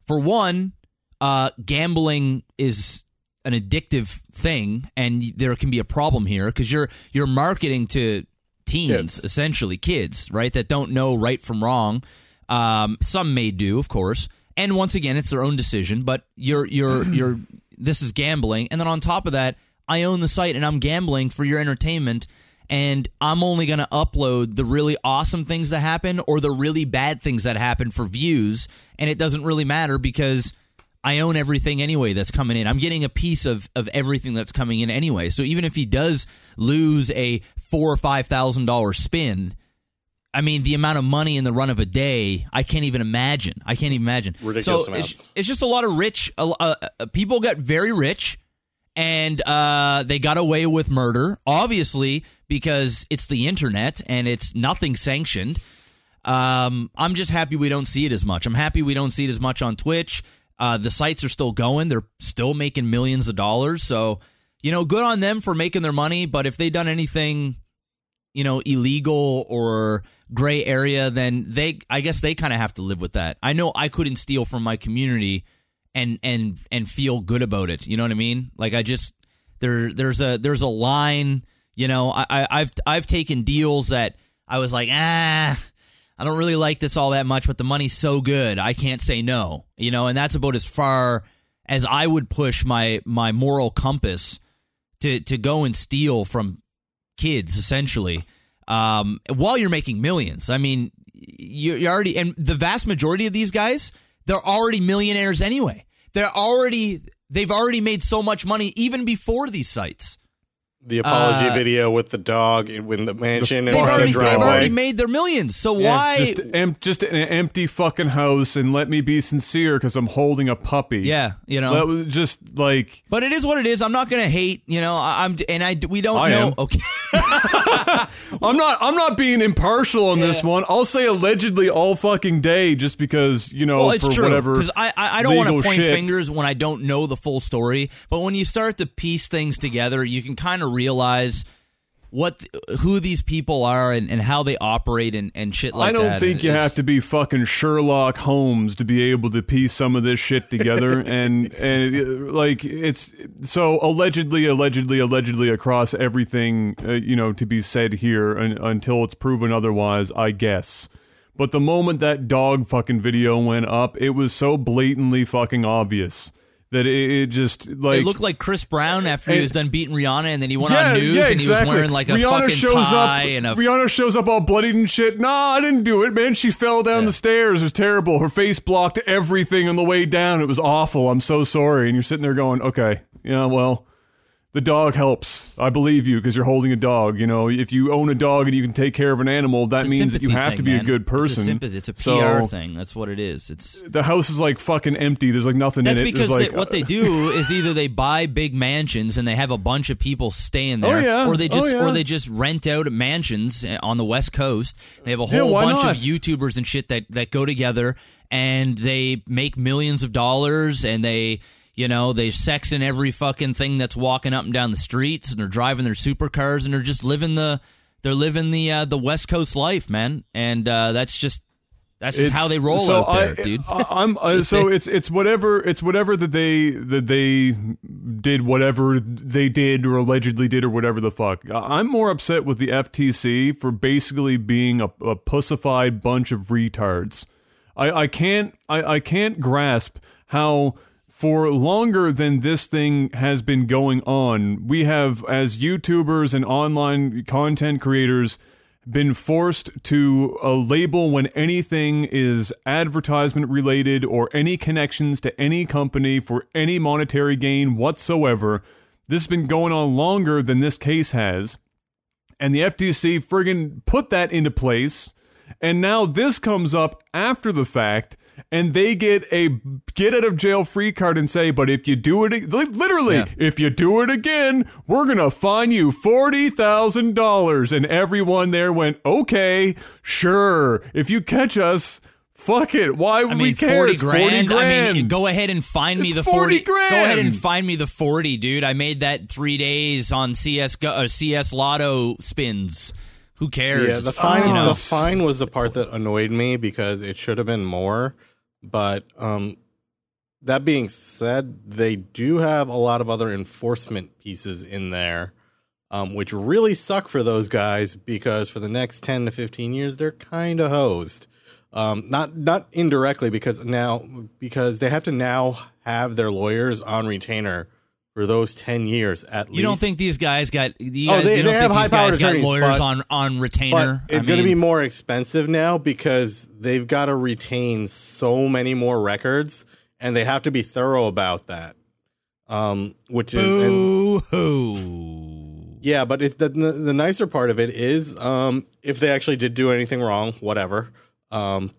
[0.05, 0.73] for one,
[1.21, 3.03] uh, gambling is
[3.45, 8.25] an addictive thing, and there can be a problem here because you're you're marketing to
[8.65, 9.19] teens, Kids.
[9.23, 12.03] essentially kids, right, that don't know right from wrong.
[12.47, 16.03] Um, some may do, of course, and once again, it's their own decision.
[16.03, 17.39] But you're you're you're
[17.77, 19.55] this is gambling, and then on top of that,
[19.87, 22.27] I own the site and I'm gambling for your entertainment.
[22.69, 26.85] And I'm only going to upload the really awesome things that happen or the really
[26.85, 28.67] bad things that happen for views.
[28.99, 30.53] And it doesn't really matter because
[31.03, 32.67] I own everything anyway that's coming in.
[32.67, 35.29] I'm getting a piece of, of everything that's coming in anyway.
[35.29, 36.27] So even if he does
[36.57, 39.55] lose a four or five thousand dollar spin,
[40.33, 43.01] I mean the amount of money in the run of a day, I can't even
[43.01, 43.61] imagine.
[43.65, 44.35] I can't even imagine.
[44.43, 45.11] Ridiculous so amounts.
[45.11, 46.33] it's, it's just a lot of rich.
[46.37, 48.37] Uh, uh, uh, people got very rich,
[48.95, 54.95] and uh, they got away with murder, obviously because it's the internet and it's nothing
[54.95, 55.59] sanctioned.
[56.25, 58.45] Um, I'm just happy we don't see it as much.
[58.45, 60.21] I'm happy we don't see it as much on Twitch.
[60.57, 61.87] Uh, the sites are still going.
[61.87, 63.83] They're still making millions of dollars.
[63.83, 64.19] So,
[64.61, 66.25] you know, good on them for making their money.
[66.25, 67.55] But if they done anything,
[68.33, 72.81] you know, illegal or gray area, then they, I guess they kind of have to
[72.81, 73.37] live with that.
[73.41, 75.45] I know I couldn't steal from my community
[75.95, 77.87] and and and feel good about it.
[77.87, 78.51] You know what I mean?
[78.57, 79.13] Like I just
[79.59, 81.43] there there's a there's a line.
[81.79, 85.57] You know, I, I I've I've taken deals that I was like ah.
[86.17, 88.99] I don't really like this all that much, but the money's so good, I can't
[88.99, 89.63] say no.
[89.77, 91.23] You know, and that's about as far
[91.65, 94.41] as I would push my my moral compass
[94.99, 96.61] to to go and steal from
[97.15, 98.25] kids, essentially.
[98.67, 103.31] Um, while you're making millions, I mean, you you already and the vast majority of
[103.31, 103.93] these guys,
[104.25, 105.85] they're already millionaires anyway.
[106.11, 110.17] They're already they've already made so much money even before these sites.
[110.81, 114.41] The apology Uh, video with the dog in the mansion They've and the already, they've
[114.41, 115.57] already made their millions.
[115.57, 116.15] So why?
[116.17, 120.47] Just em- just an empty fucking house, and let me be sincere because I'm holding
[120.47, 120.99] a puppy.
[121.01, 121.73] yeah, you know.
[121.73, 123.81] that was just like But it is what it is.
[123.81, 124.63] I'm not gonna hate.
[124.67, 126.47] You know, I, I'm and I we don't I know.
[126.47, 126.53] am.
[126.57, 126.79] Okay,
[128.41, 130.63] I'm not I'm not being impartial on this one.
[130.69, 134.53] I'll say allegedly all fucking day just because you know well, it's for true whatever.
[134.53, 135.93] because I I, I don't want to point shit.
[135.93, 137.91] fingers when I don't know the full story.
[138.09, 141.45] But when you start to piece things together, you can kind of realize
[142.11, 142.43] what
[142.81, 145.99] who these people are and, and how they operate and, and shit like that.
[145.99, 146.19] I don't that.
[146.19, 149.95] think And you have to be fucking Sherlock Holmes to be able to piece some
[149.95, 156.75] of this shit together, and and uh, like it's so allegedly, allegedly, allegedly across everything,
[156.83, 160.89] uh, you know, to be said here un, until it's proven otherwise, I guess.
[161.35, 166.33] But the moment that dog fucking video went up, it was so blatantly fucking obvious
[166.71, 169.95] that it, it just like It looked like Chris Brown after he was done beating
[169.95, 172.55] Rihanna, and then he went on news and he was wearing like a Rihanna fucking
[172.55, 175.19] shows tie up, and a Rihanna shows up all bloodied and shit.
[175.19, 176.33] Nah, I didn't do it, man.
[176.33, 177.61] She fell down the stairs.
[177.61, 178.19] It was terrible.
[178.19, 180.41] Her face blocked everything on the way down.
[180.41, 181.09] It was awful.
[181.09, 181.89] I'm so sorry.
[181.89, 183.85] And you're sitting there going, okay, yeah, well,
[184.51, 185.53] the dog helps.
[185.59, 187.19] I believe you because you're holding a dog.
[187.19, 189.67] You know, if you own a dog and you can take care of an animal,
[189.67, 190.85] that means that you have thing, to be a man.
[190.85, 191.43] good It's a person.
[191.43, 191.77] sympathy.
[191.77, 192.73] It's a PR So, thing.
[192.73, 193.51] That's what it is.
[193.51, 195.29] It's The house is like fucking empty.
[195.29, 196.11] There's like nothing That's in it.
[196.13, 199.51] because There's they, what they do is either they buy big mansions and they have
[199.51, 201.27] a bunch of people staying there, Oh, yeah.
[201.27, 201.83] or they Oh, just yeah.
[201.85, 204.75] or they just rent out mansions eh, on the West Coast.
[205.03, 205.95] They have a whole why bunch not?
[205.95, 207.95] of YouTubers and shit that that go together
[208.31, 211.39] and they make millions of dollars and they.
[211.79, 215.31] You know, they sex in every fucking thing that's walking up and down the streets,
[215.31, 217.61] and they're driving their supercars, and they're just living the,
[218.01, 220.25] they're living the uh, the West Coast life, man.
[220.33, 221.41] And uh, that's just
[221.99, 223.61] that's just how they roll so out there, I, dude.
[223.65, 227.55] I, am uh, so it's it's whatever it's whatever that they that they
[228.17, 231.49] did whatever they did or allegedly did or whatever the fuck.
[231.49, 237.25] I'm more upset with the FTC for basically being a, a pussified bunch of retards.
[237.77, 240.75] I, I can't I, I can't grasp how
[241.19, 247.25] for longer than this thing has been going on, we have as YouTubers and online
[247.25, 248.39] content creators
[248.89, 255.65] been forced to uh, label when anything is advertisement related or any connections to any
[255.65, 258.63] company for any monetary gain whatsoever.
[259.09, 261.57] This has been going on longer than this case has.
[262.39, 265.13] And the FTC friggin' put that into place.
[265.59, 268.15] And now this comes up after the fact,
[268.51, 269.49] and they get a
[269.95, 273.25] get out of jail free card and say, but if you do it, literally, Yeah.
[273.37, 277.71] if you do it again, we're gonna fine you forty thousand dollars.
[277.71, 280.81] And everyone there went, okay, sure.
[280.93, 282.95] If you catch us, fuck it.
[282.97, 283.69] Why would I we care?
[283.77, 284.23] forty It's grand.
[284.31, 284.89] forty grand.
[284.89, 286.59] I mean, go ahead and find me the 40 forty.
[286.65, 288.63] Go ahead and find me the forty, dude.
[288.63, 292.93] I made that three days on CS Go, uh, CS Lotto spins.
[293.39, 293.87] Who cares?
[293.87, 294.47] Yeah, the fine.
[294.47, 297.65] You know, The fine was the part that annoyed me because it should have been
[297.65, 298.15] more.
[298.61, 299.55] But um,
[300.41, 305.33] that being said, they do have a lot of other enforcement pieces in there,
[305.89, 309.95] um, which really suck for those guys because for the next ten to fifteen years,
[309.95, 311.27] they're kind of hosed.
[311.71, 313.99] Um, not not indirectly because now
[314.39, 317.69] because they have to now have their lawyers on retainer
[318.19, 319.55] for those ten years at least.
[319.55, 320.73] you don't think these guys got?
[320.81, 324.03] You Oh, they- you don't they have guys got attorneys, lawyers but- on on retainer?
[324.09, 328.99] it's going to be more expensive now because they've got to retain so many more
[329.01, 329.63] records,
[330.01, 331.77] and they have to be thorough about that.
[332.49, 333.41] Um, which is
[334.33, 339.37] and, yeah, but it, the the nicer part of it is, um, if they actually
[339.37, 340.89] did do anything wrong, whatever,
[341.31, 341.71] um,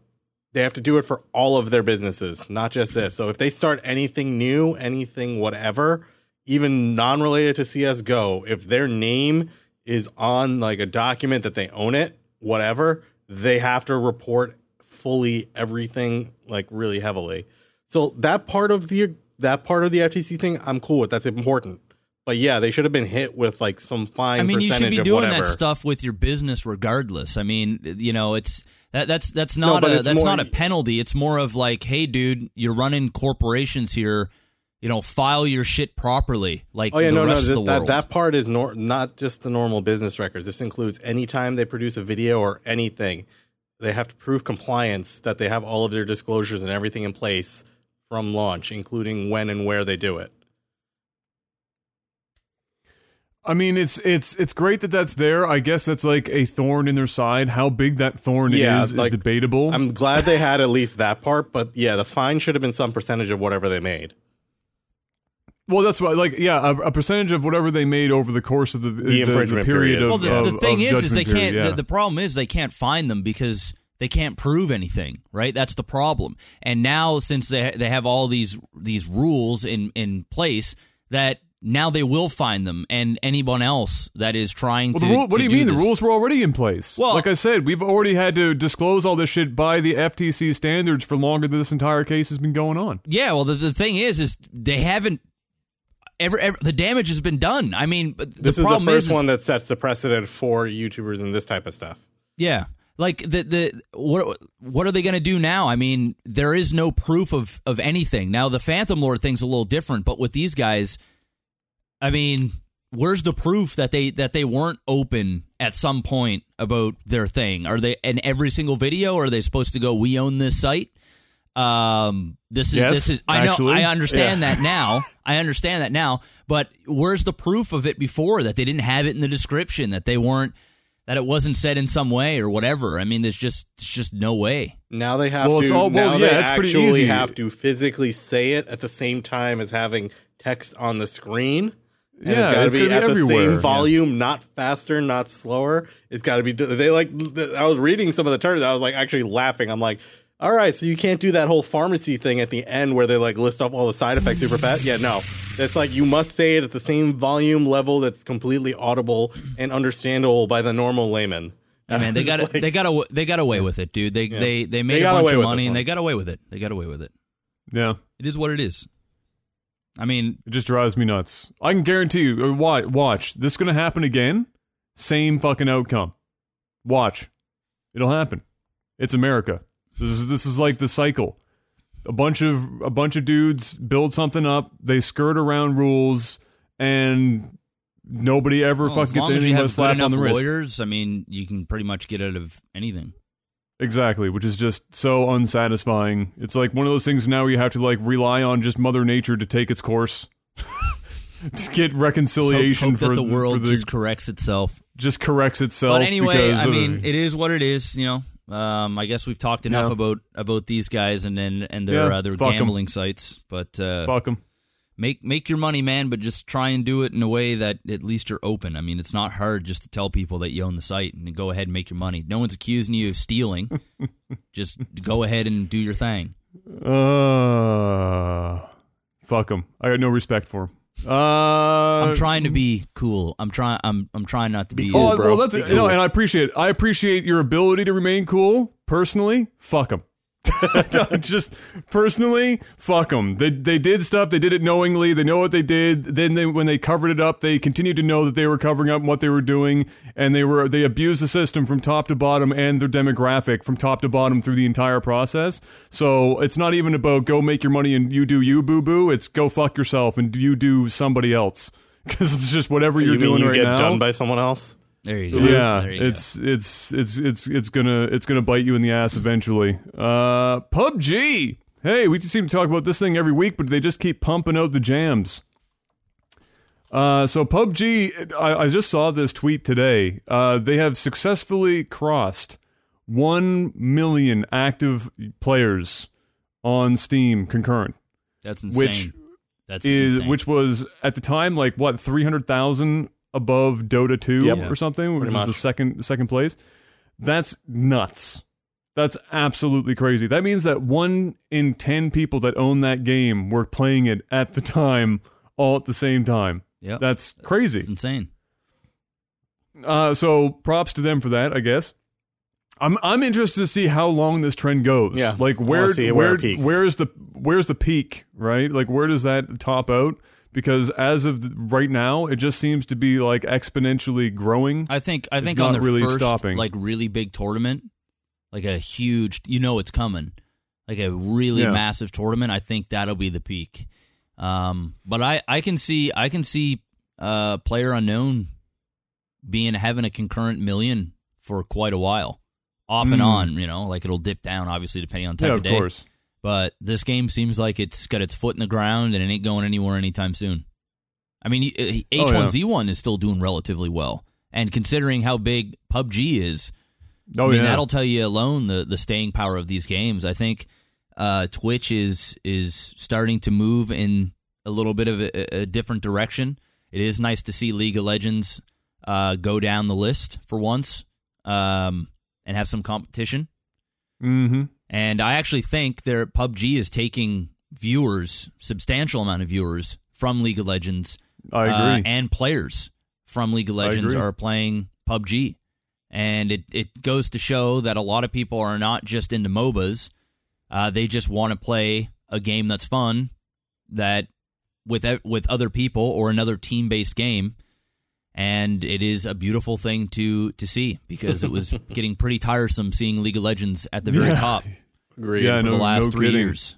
[0.55, 3.15] they have to do it for all of their businesses, not just this.
[3.15, 6.07] So if they start anything new, anything whatever,
[6.47, 9.51] even non-related to CS:GO, if their name
[9.85, 15.49] is on like a document that they own it, whatever, they have to report fully
[15.55, 17.47] everything like really heavily.
[17.87, 21.11] So that part of the that part of the FTC thing, I'm cool with.
[21.11, 21.81] That's important.
[22.27, 24.91] But yeah, they should have been hit with like some fine I mean, you should
[24.91, 25.47] be doing whatever.
[25.47, 27.37] that stuff with your business regardless.
[27.37, 30.45] I mean, you know, it's that that's that's not but a that's more- not a
[30.45, 31.01] penalty.
[31.01, 34.31] It's more of like, hey, dude, you're running corporations here.
[34.83, 37.55] You know, file your shit properly, like Oh yeah, the no, no, rest of the
[37.57, 37.89] that, that world.
[37.91, 40.47] that part is nor- not just the normal business records.
[40.47, 43.27] This includes any time they produce a video or anything,
[43.79, 47.13] they have to prove compliance that they have all of their disclosures and everything in
[47.13, 47.63] place
[48.09, 50.33] from launch, including when and where they do it.
[53.45, 55.47] I mean, it's it's it's great that that's there.
[55.47, 57.49] I guess that's like a thorn in their side.
[57.51, 59.73] How big that thorn Yeah, is like, is debatable.
[59.73, 62.73] I'm glad they had at least that part, but yeah, the fine should have been
[62.73, 64.15] some percentage of whatever they made.
[65.71, 68.75] Well, that's what like yeah, a, a percentage of whatever they made over the course
[68.75, 69.99] of the the, infringement period.
[69.99, 70.03] period.
[70.03, 71.57] Of, Well, the, of- the thing is, is they judgment can't.
[71.57, 71.69] yeah.
[71.71, 75.55] the, the problem is they can't find them because they can't prove anything, right?
[75.55, 76.37] That's the problem.
[76.63, 80.75] And now, since they they have all these these rules in in place,
[81.11, 85.05] that now they will find them, and anyone else that is trying Well, to.
[85.07, 85.67] the rule, what to do you mean?
[85.67, 85.77] this.
[85.77, 86.97] The rules were already in place.
[86.97, 90.55] Well- like I said, we've already had to disclose all this shit by the FTC
[90.55, 93.01] standards for longer than this entire case has been going on.
[93.05, 95.21] Yeah, well, the, the thing is, is they haven't.
[96.21, 97.75] Ever, ever, the damage has been done.
[97.75, 101.21] I mean, the This is the first is, one that sets the precedent for YouTubers
[101.21, 102.07] and this type of stuff.
[102.37, 102.67] Yeah.
[102.99, 105.69] Like the the what what are they going to do now?
[105.69, 108.31] I mean, there is no proof of of anything.
[108.31, 110.99] Now the Phantom Lord thing's a little different, but with these guys,
[112.03, 112.53] I mean,
[112.91, 117.65] where's the proof that they that they weren't open at some point about their thing?
[117.65, 119.15] Are they in every single video?
[119.15, 119.95] Or are they supposed to go?
[119.95, 120.91] We own this site.
[121.61, 123.23] Um, this is Yes, this is.
[123.29, 123.51] I know.
[123.51, 123.73] actually.
[123.75, 125.03] I understand that now.
[125.27, 126.21] I understand that now.
[126.49, 129.91] But where's the proof of it before that they didn't have it in the description?
[129.91, 130.55] That they weren't.
[131.07, 132.99] That it wasn't said in some way or whatever.
[133.01, 134.79] I mean, there's just there's just no way.
[134.91, 135.63] Now they have Well, to.
[135.63, 137.07] it's all- well, now yeah, they it's pretty easy.
[137.07, 141.73] have to physically say it at the same time as having text on the screen.
[142.23, 143.45] And Yeah, it's got to be be at the everywhere.
[143.47, 143.61] same Yeah.
[143.61, 145.89] volume, not faster, not slower.
[146.11, 146.53] It's got to be.
[146.53, 147.09] They like.
[147.57, 148.63] I was reading some of the terms.
[148.63, 149.71] I was like actually laughing.
[149.71, 149.99] I'm like,
[150.41, 153.17] all right, so you can't do that whole pharmacy thing at the end where they
[153.17, 154.85] like list off all the side effects super fast.
[154.85, 158.73] Yeah, no, it's like you must say it at the same volume level that's completely
[158.75, 161.53] audible and understandable by the normal layman.
[161.89, 164.15] I mean, they got like- they got aw- they got away with it, dude.
[164.15, 166.29] They they they made They a bunch away of money and they got away with
[166.29, 166.41] it.
[166.51, 167.13] They got away with it.
[167.73, 168.89] Yeah, It is what it is.
[169.99, 171.53] I mean, it just drives me nuts.
[171.61, 172.45] I can guarantee you.
[172.47, 173.35] uh, Watch, watch.
[173.35, 174.47] This is gonna happen again.
[174.97, 176.15] Same fucking outcome.
[176.85, 177.29] Watch.
[177.95, 178.43] It'll happen.
[178.99, 179.61] It's America.
[180.01, 181.39] This is this is like the cycle.
[182.07, 184.73] A bunch of a bunch of dudes build something up.
[184.83, 186.39] They skirt around rules,
[186.79, 187.59] and
[188.05, 190.43] nobody ever well, fucking gets long as you anything but a slap on the wrist.
[190.43, 193.13] lawyers, I mean, you can pretty much get out of anything.
[193.79, 196.33] Exactly, which is just so unsatisfying.
[196.39, 199.05] It's like one of those things now you have to like rely on just Mother
[199.05, 200.29] Nature to take its course.
[200.57, 204.83] to get reconciliation hope, hope for the world for the- just corrects itself.
[204.97, 205.95] just corrects itself.
[205.95, 207.95] But anyway, because I mean, it is what it is.
[207.95, 209.93] You know, um, I guess we've talked enough Yeah.
[209.93, 212.59] about about these guys and and, and their Yeah, uh, their fuck 'em.
[212.59, 213.41] gambling sites.
[213.49, 214.39] But uh, fuck them.
[214.97, 216.09] make make your money, man.
[216.09, 218.77] But just try and do it in a way that at least you're open.
[218.77, 221.35] I mean, it's not hard just to tell people that you own the site and
[221.35, 222.25] go ahead and make your money.
[222.27, 223.71] No one's accusing you of stealing.
[224.53, 226.35] just go ahead and do your thing.
[226.85, 228.61] Uh,
[229.25, 229.65] fuck them.
[229.81, 230.77] I got no respect for them.
[231.07, 233.35] Uh, I'm trying to be cool.
[233.39, 233.81] I'm trying.
[233.85, 234.91] I'm I'm trying not to be.
[234.91, 235.29] cool, Oh, bro.
[235.29, 236.51] well, that's Be you know, and I appreciate.
[236.57, 238.75] I appreciate your ability to remain cool.
[238.87, 240.03] Personally, fuck them.
[241.21, 241.53] just
[241.91, 243.37] personally, fuck them.
[243.37, 244.31] They they did stuff.
[244.31, 245.13] They did it knowingly.
[245.13, 246.05] They know what they did.
[246.05, 248.91] Then they when they covered it up, they continued to know that they were covering
[248.91, 249.87] up what they were doing,
[250.17, 253.77] and they were they abused the system from top to bottom and their demographic from
[253.77, 255.61] top to bottom through the entire process.
[255.91, 259.11] So it's not even about go make your money and you do you boo boo.
[259.11, 261.71] It's go fuck yourself and you do somebody else
[262.05, 263.77] because it's just whatever you're you mean doing you right get now.
[263.77, 264.77] done by someone else?
[265.05, 265.39] There you go.
[265.39, 269.17] Yeah, you it's it's it's it's it's gonna it's gonna bite you in the ass
[269.17, 269.79] eventually.
[269.97, 271.59] Uh, PUBG.
[271.83, 274.21] Hey, we just seem to talk about this thing every week, but they just keep
[274.21, 275.43] pumping out the jams.
[276.93, 280.21] Uh, so PUBG, I, I just saw this tweet today.
[280.29, 282.59] Uh, they have successfully crossed
[283.07, 285.11] one million active
[285.41, 286.09] players
[286.63, 287.95] on Steam concurrent.
[288.43, 288.79] That's insane.
[288.79, 289.11] which
[289.67, 290.29] That's is insane.
[290.29, 294.71] which was at the time like what three hundred thousand above Dota two Yep.
[294.71, 296.57] or something, which Pretty was the second second place.
[297.19, 298.43] That's nuts.
[298.95, 300.27] That's absolutely crazy.
[300.27, 304.55] That means that one in ten people that own that game were playing it at
[304.55, 305.21] the time,
[305.57, 306.63] all at the same time.
[306.83, 307.01] Yep.
[307.01, 307.79] That's crazy.
[307.81, 308.29] It's insane.
[309.85, 311.95] Uh, so props to them for that, I guess.
[312.81, 315.19] I'm I'm interested to see how long this trend goes.
[315.19, 318.71] Yeah, like where where where where's the where's the peak, right?
[318.73, 320.19] Like where does that top out?
[320.53, 324.87] Because as of right now, it just seems to be like exponentially growing.
[324.91, 326.57] I think I think on the really first stopping.
[326.57, 327.85] like really big tournament,
[328.51, 330.33] like a huge, you know, it's coming,
[330.89, 331.71] like a really Yeah.
[331.71, 332.51] massive tournament.
[332.51, 333.87] I think that'll be the peak.
[334.39, 336.83] Um, but I I can see I can see
[337.19, 338.49] uh player unknown
[339.49, 342.41] being having a concurrent million for quite a while,
[342.89, 343.25] off and Mm.
[343.25, 343.55] on.
[343.57, 345.71] You know, like it'll dip down obviously depending on time yeah, of of day.
[345.79, 346.05] course.
[346.43, 349.45] But this game seems like it's got its foot in the ground and it ain't
[349.45, 350.65] going anywhere anytime soon.
[351.43, 356.73] I mean, H1Z1 is still doing relatively well, and considering how big PUBG is,
[357.39, 360.25] Oh I mean, yeah, that'll tell you alone the the staying power of these games.
[360.25, 360.67] I think
[361.17, 364.33] uh, Twitch is is starting to move in
[364.65, 366.59] a little bit of a, a different direction.
[366.91, 368.61] It is nice to see League of Legends
[369.07, 371.05] uh, go down the list for once
[371.45, 372.09] um,
[372.45, 373.49] and have some competition.
[374.23, 374.65] mm-hmm.
[374.91, 380.59] And I actually think their PUBG is taking viewers, substantial amount of viewers from League
[380.59, 381.17] of Legends
[381.53, 381.75] I agree.
[381.75, 382.91] uh, and players
[383.27, 385.55] from League of Legends are playing PUBG.
[386.11, 389.49] And it, it goes to show that a lot of people are not just into
[389.49, 390.11] MOBAs.
[390.69, 393.31] Uh, they just want to play a game that's fun,
[393.91, 394.27] that
[394.87, 397.55] with with other people or another team based game.
[398.41, 402.91] And it is a beautiful thing to to see because it was getting pretty tiresome
[402.91, 404.35] seeing League of Legends at the very Yeah.
[404.35, 404.65] top
[405.19, 405.45] Agreed.
[405.45, 406.41] Yeah, for no- the last no three kidding.
[406.47, 406.77] years.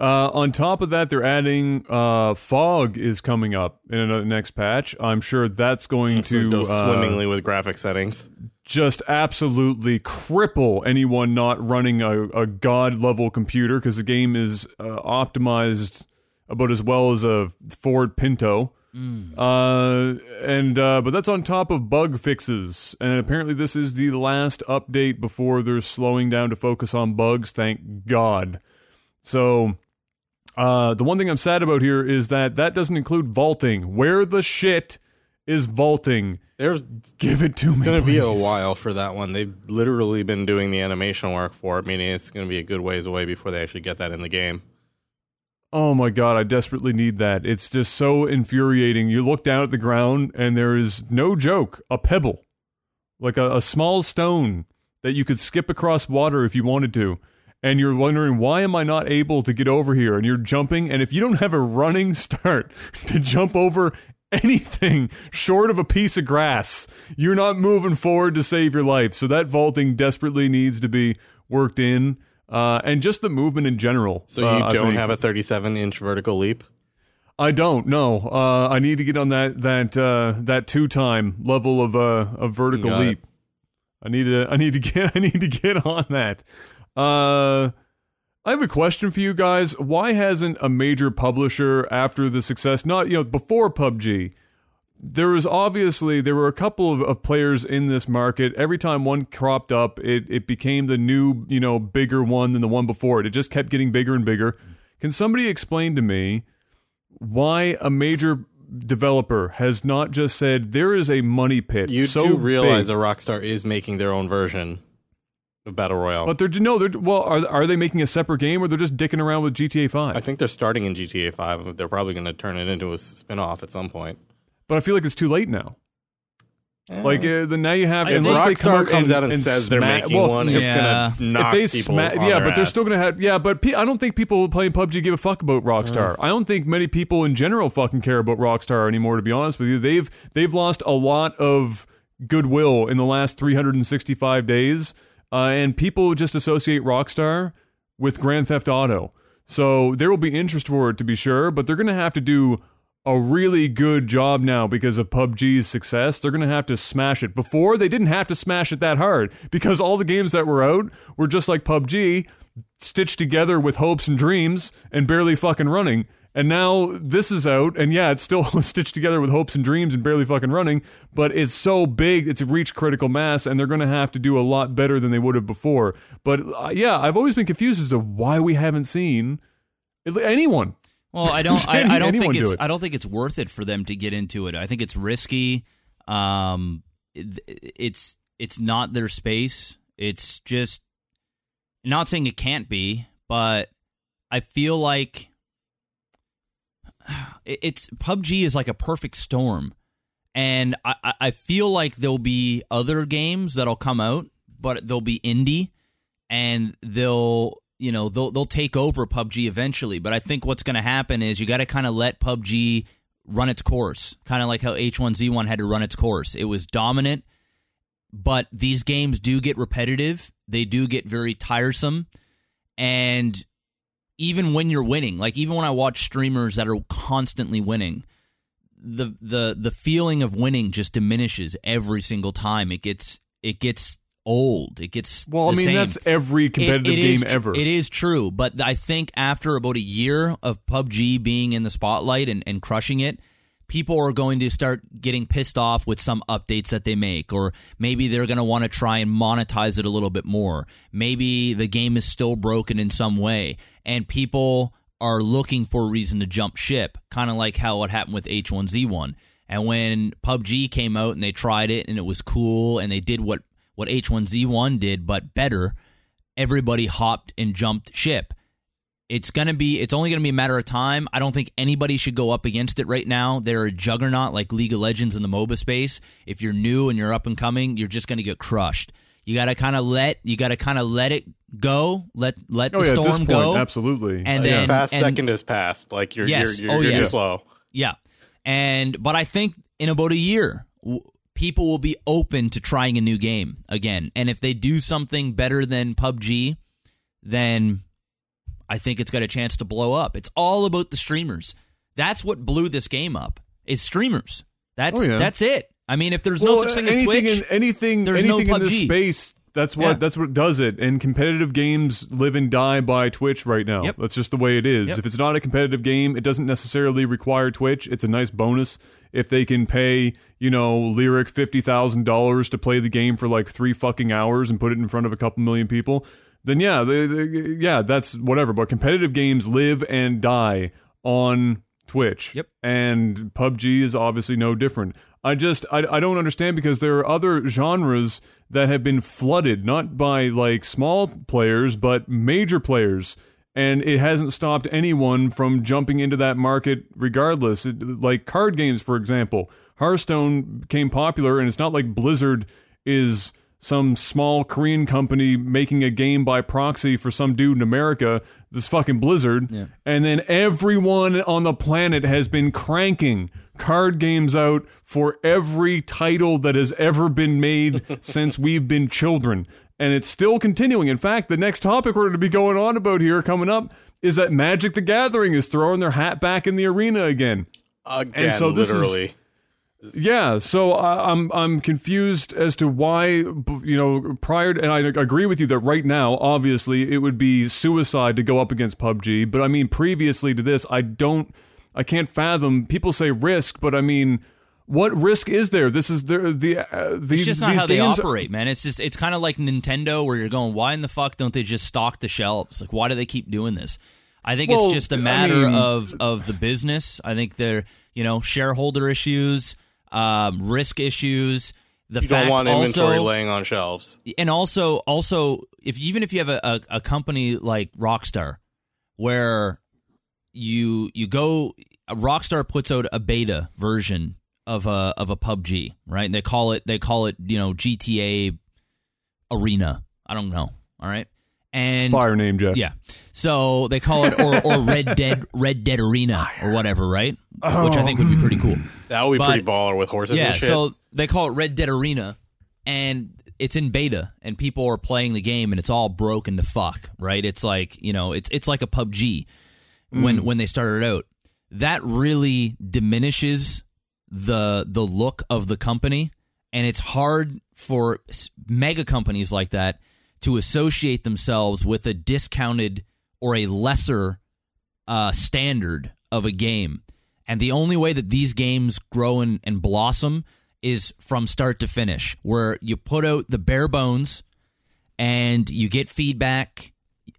[0.00, 4.52] Uh, on top of that, they're adding uh, fog is coming up in the next
[4.52, 4.96] patch.
[4.98, 8.30] I'm sure that's going So to goes uh, swimmingly with graphic settings.
[8.64, 14.66] just absolutely cripple anyone not running a, a god level computer because the game is
[14.78, 16.06] uh, optimized
[16.48, 18.72] about as well as a Ford Pinto.
[18.94, 24.10] Uh, and uh, but that's on top of bug fixes, and apparently this is the
[24.10, 27.52] last update before they're slowing down to focus on bugs.
[27.52, 28.60] Thank God.
[29.22, 29.76] So,
[30.56, 33.94] uh, the one thing I'm sad about here is that that doesn't include vaulting.
[33.94, 34.98] Where the shit
[35.46, 36.40] is vaulting?
[36.56, 36.82] There's
[37.18, 37.72] Give it to me.
[37.72, 39.32] It's going to be a while for that one.
[39.32, 42.62] They've literally been doing the animation work for it, meaning it's going to be a
[42.62, 44.62] good ways away before they actually get that in the game.
[45.72, 47.46] Oh my god, I desperately need that.
[47.46, 49.08] It's just so infuriating.
[49.08, 52.44] You look down at the ground and there is no joke, a pebble,
[53.20, 54.64] like a, a small stone
[55.02, 57.18] that you could skip across water if you wanted to.
[57.62, 60.16] And you're wondering, why am I not able to get over here?
[60.16, 62.72] And you're jumping, and if you don't have a running start
[63.06, 63.92] to jump over
[64.32, 69.12] anything short of a piece of grass, you're not moving forward to save your life.
[69.14, 71.16] So that vaulting desperately needs to be
[71.48, 72.16] worked in.
[72.50, 74.24] Uh, and just the movement in general.
[74.26, 76.64] So you uh, don't have a 37 inch vertical leap?
[77.38, 77.86] I don't.
[77.86, 81.96] No, uh, I need to get on that that uh, that two time level of
[81.96, 83.06] uh, of vertical Got it.
[83.06, 83.26] leap.
[84.02, 84.46] I need to.
[84.50, 85.12] I need to get.
[85.16, 86.42] I need to get on that.
[86.96, 87.70] Uh,
[88.44, 89.78] I have a question for you guys.
[89.78, 94.32] Why hasn't a major publisher, after the success, not you know before PUBG,
[95.02, 98.54] there was obviously there were a couple of, of players in this market.
[98.54, 102.60] Every time one cropped up, it it became the new you know bigger one than
[102.60, 103.26] the one before it.
[103.26, 104.56] It just kept getting bigger and bigger.
[105.00, 106.44] Can somebody explain to me
[107.18, 108.44] why a major
[108.78, 111.90] developer has not just said there is a money pit?
[111.90, 114.80] You so do realize big, that Rockstar is making their own version
[115.66, 116.26] of Battle Royale.
[116.26, 117.22] but they're no, they're well.
[117.22, 120.16] Are are they making a separate game or they're just dicking around with GTA Five?
[120.16, 121.76] I think they're starting in GTA 5.
[121.76, 124.18] They're probably going to turn it into a spin off at some point.
[124.70, 125.74] But I feel like it's too late now.
[126.88, 129.40] Like uh, the now you have if unless they come Rockstar out comes out and,
[129.40, 130.58] says they're sma- making well, one, yeah.
[131.08, 132.98] it's going to knock if they people sma- on yeah, their but they're still gonna
[132.98, 136.14] have yeah, but pe- I don't think people playing PUBG give a fuck about Rockstar.
[136.20, 139.16] I don't think many people in general fucking care about Rockstar anymore.
[139.16, 141.84] To be honest with you, they've they've lost a lot of
[142.28, 144.94] goodwill in the last 365 days,
[145.32, 147.52] uh, and people just associate Rockstar
[147.98, 149.12] with Grand Theft Auto.
[149.46, 152.20] So there will be interest for it to be sure, but they're gonna have to
[152.20, 152.60] do
[153.06, 156.18] a really good job now because of PUBG's success.
[156.18, 157.34] They're going to have to smash it.
[157.34, 160.62] Before, they didn't have to smash it that hard because all the games that were
[160.62, 162.28] out were just like PUBG,
[162.78, 166.06] stitched together with hopes and dreams and barely fucking running.
[166.32, 169.94] And now this is out, and yeah, it's still stitched together with hopes and dreams
[169.94, 170.82] and barely fucking running,
[171.12, 174.38] but it's so big, it's reached critical mass, and they're going to have to do
[174.38, 175.94] a lot better than they would have before.
[176.22, 179.40] But uh, yeah, I've always been confused as to why we haven't seen
[180.06, 180.76] anyone.
[181.12, 181.66] Well, I don't.
[181.68, 182.52] I, I don't think do it's.
[182.52, 182.60] it.
[182.60, 184.54] I don't think it's worth it for them to get into it.
[184.54, 185.64] I think it's risky.
[186.08, 186.82] Um,
[187.14, 189.76] it- it's it's not their space.
[189.98, 190.82] It's just
[191.84, 193.68] not saying it can't be, but
[194.30, 195.28] I feel like
[197.44, 199.74] it- it's PUBG is like a perfect storm,
[200.34, 204.26] and I- I feel like there'll be other games that'll come out,
[204.60, 205.70] but they'll be indie,
[206.28, 209.98] and they'll you know they'll they'll take over PUBG eventually.
[209.98, 212.86] But I think what's going to happen is you got to kind of let PUBG
[213.26, 216.34] run its course, kind of like how H1Z1 had to run its course.
[216.34, 217.24] It was dominant,
[218.12, 220.30] but these games do get repetitive.
[220.46, 222.06] They do get very tiresome,
[222.76, 223.36] and
[224.18, 228.04] even when you're winning, like even when I watch streamers that are constantly winning,
[228.76, 232.72] the the the feeling of winning just diminishes every single time.
[232.72, 234.80] It gets it gets old.
[234.80, 235.74] It gets Well, I mean, same.
[235.74, 237.54] that's every It- competitive game tr- ever.
[237.54, 241.70] It is true, but I think after about a year of PUBG being in the
[241.70, 243.18] spotlight and, and crushing it,
[243.68, 247.52] people are going to start getting pissed off with some updates that they make, or
[247.78, 250.66] maybe they're going to want to try and monetize it a little bit more.
[250.92, 253.56] Maybe the game is still broken in some way,
[253.86, 257.90] and people are looking for a reason to jump ship, kind of like how what
[257.90, 259.14] happened with H1Z1.
[259.48, 263.00] And when PUBG came out and they tried it and it was cool and they
[263.00, 263.40] did what
[263.74, 265.74] what H1Z1 did but better,
[266.36, 268.34] everybody hopped and jumped ship.
[269.08, 269.80] It's gonna be.
[269.80, 271.08] It's only gonna be a matter of time.
[271.12, 273.40] I don't think anybody should go up against it right now.
[273.40, 276.00] They're a juggernaut like League of Legends in the MOBA space.
[276.26, 278.92] If you're new and you're up and coming, you're just gonna get crushed.
[279.24, 280.18] You gotta kind of let.
[280.22, 281.24] You gotta kind of let it
[281.58, 282.04] go.
[282.14, 283.56] Let let Oh the yeah, at this storm point, go.
[283.56, 284.22] absolutely.
[284.24, 285.90] And Yeah, then fast and- second has passed.
[285.90, 286.60] Like you're Yes.
[286.60, 287.10] you're you're, Oh, you're yes.
[287.10, 287.42] slow.
[287.72, 287.94] Yeah.
[288.44, 291.02] And but I think in about a year w-
[291.40, 294.12] people will be open to trying a new game again.
[294.14, 296.58] And if they do something better than PUBG,
[297.22, 297.80] then
[298.68, 300.18] I think it's got a chance to blow up.
[300.18, 301.54] It's all about the streamers.
[301.96, 303.40] That's what blew this game up.
[303.64, 304.44] Is streamers.
[304.76, 305.16] That's Oh, yeah.
[305.16, 305.70] that's it.
[305.88, 308.60] I mean, if there's no such thing as Twitch, in anything there's no anything in
[308.60, 309.34] this space.
[309.52, 309.92] That's what Yeah.
[309.94, 310.78] that's what does it.
[310.78, 313.82] And competitive games live and die by Twitch right now.
[313.84, 313.96] Yep.
[313.98, 314.90] That's just the way it is.
[314.90, 314.98] Yep.
[314.98, 317.88] If it's not a competitive game, it doesn't necessarily require Twitch.
[317.88, 318.78] It's a nice bonus
[319.12, 323.28] if they can pay you know Lirik fifty thousand dollars to play the game for
[323.28, 326.06] like three fucking hours and put it in front of a couple million people.
[326.44, 327.24] Then yeah, they, they,
[327.58, 328.52] yeah, that's whatever.
[328.52, 330.70] But competitive games live and die
[331.02, 332.34] on Twitch.
[332.34, 332.46] Yep.
[332.62, 334.94] And PUBG is obviously no different.
[335.22, 339.64] I just I, I don't understand because there are other genres that have been flooded
[339.64, 343.16] not by like small players but major players
[343.54, 347.66] and it hasn't stopped anyone from jumping into that market regardless.
[347.66, 349.50] It, like card games for example.
[349.76, 352.46] Hearthstone became popular and it's not like Blizzard
[352.86, 358.22] is some small Korean company making a game by proxy for some dude in America,
[358.50, 359.50] this fucking Blizzard,
[359.84, 363.30] and then everyone on the planet has been cranking
[363.60, 369.46] card games out for every title that has ever been made since we've been children.
[369.78, 370.88] And it's still continuing.
[370.88, 373.72] In fact, the next topic we're going to be going on about here coming up
[374.02, 377.46] is that Magic the Gathering is throwing their hat back in the arena again.
[377.86, 379.14] Again, so this is- literally.
[379.94, 384.80] Yeah, so I, I'm I'm confused as to why you know prior to, and I
[384.80, 388.76] agree with you that right now obviously it would be suicide to go up against
[388.78, 391.34] PUBG, but I mean previously to this I don't
[391.74, 394.20] I can't fathom people say risk, but I mean
[394.66, 395.68] what risk is there?
[395.68, 398.46] This is the the uh, these it's just not these how they operate, man.
[398.46, 401.34] It's just it's kind of like Nintendo, where you're going, why in the fuck don't
[401.34, 402.60] they just stock the shelves?
[402.60, 403.78] Like, why do they keep doing this?
[404.24, 407.00] I think Well, it's just a matter mean- of of the business.
[407.04, 407.64] I think they're
[407.94, 409.56] you know shareholder issues,
[409.90, 411.52] um, risk issues.
[411.88, 413.98] The You fact don't want inventory also, laying on shelves.
[414.18, 418.36] and also also if even if you have a, a, a company like Rockstar
[418.96, 419.59] where
[420.32, 421.54] you you go
[421.90, 424.16] Rockstar puts out a beta version
[424.46, 426.04] of a of a PUBG, right?
[426.04, 428.36] And they call it they call it, you know, GTA
[429.30, 429.82] Arena.
[430.06, 430.50] I don't know.
[430.80, 431.06] All right.
[431.52, 432.56] And fire name, Jeff.
[432.56, 432.72] yeah.
[433.12, 437.16] So they call it or, or Red Dead Red Dead Arena or whatever, right?
[437.42, 437.64] Oh.
[437.64, 438.56] Which I think would be pretty cool.
[438.88, 440.48] That would be But- pretty baller with horses Yeah, and shit.
[440.48, 442.16] so they call it Red Dead Arena,
[442.66, 446.42] and it's in beta, and people are playing the game, and it's all broken to
[446.44, 447.24] fuck, right?
[447.24, 449.26] It's like you know, it's it's like a PUBG
[449.90, 451.06] when when they started out.
[451.50, 453.64] That really diminishes
[454.10, 456.10] the the look of the company,
[456.52, 458.00] and it's hard for
[458.48, 459.80] mega companies like that
[460.20, 462.84] to associate themselves with a discounted
[463.20, 464.18] or a lesser
[464.86, 466.82] uh, standard of a game.
[467.26, 470.24] And the only way that these games grow and, and blossom
[470.62, 474.22] is from start to finish, where you put out the bare bones
[474.98, 476.72] and you get feedback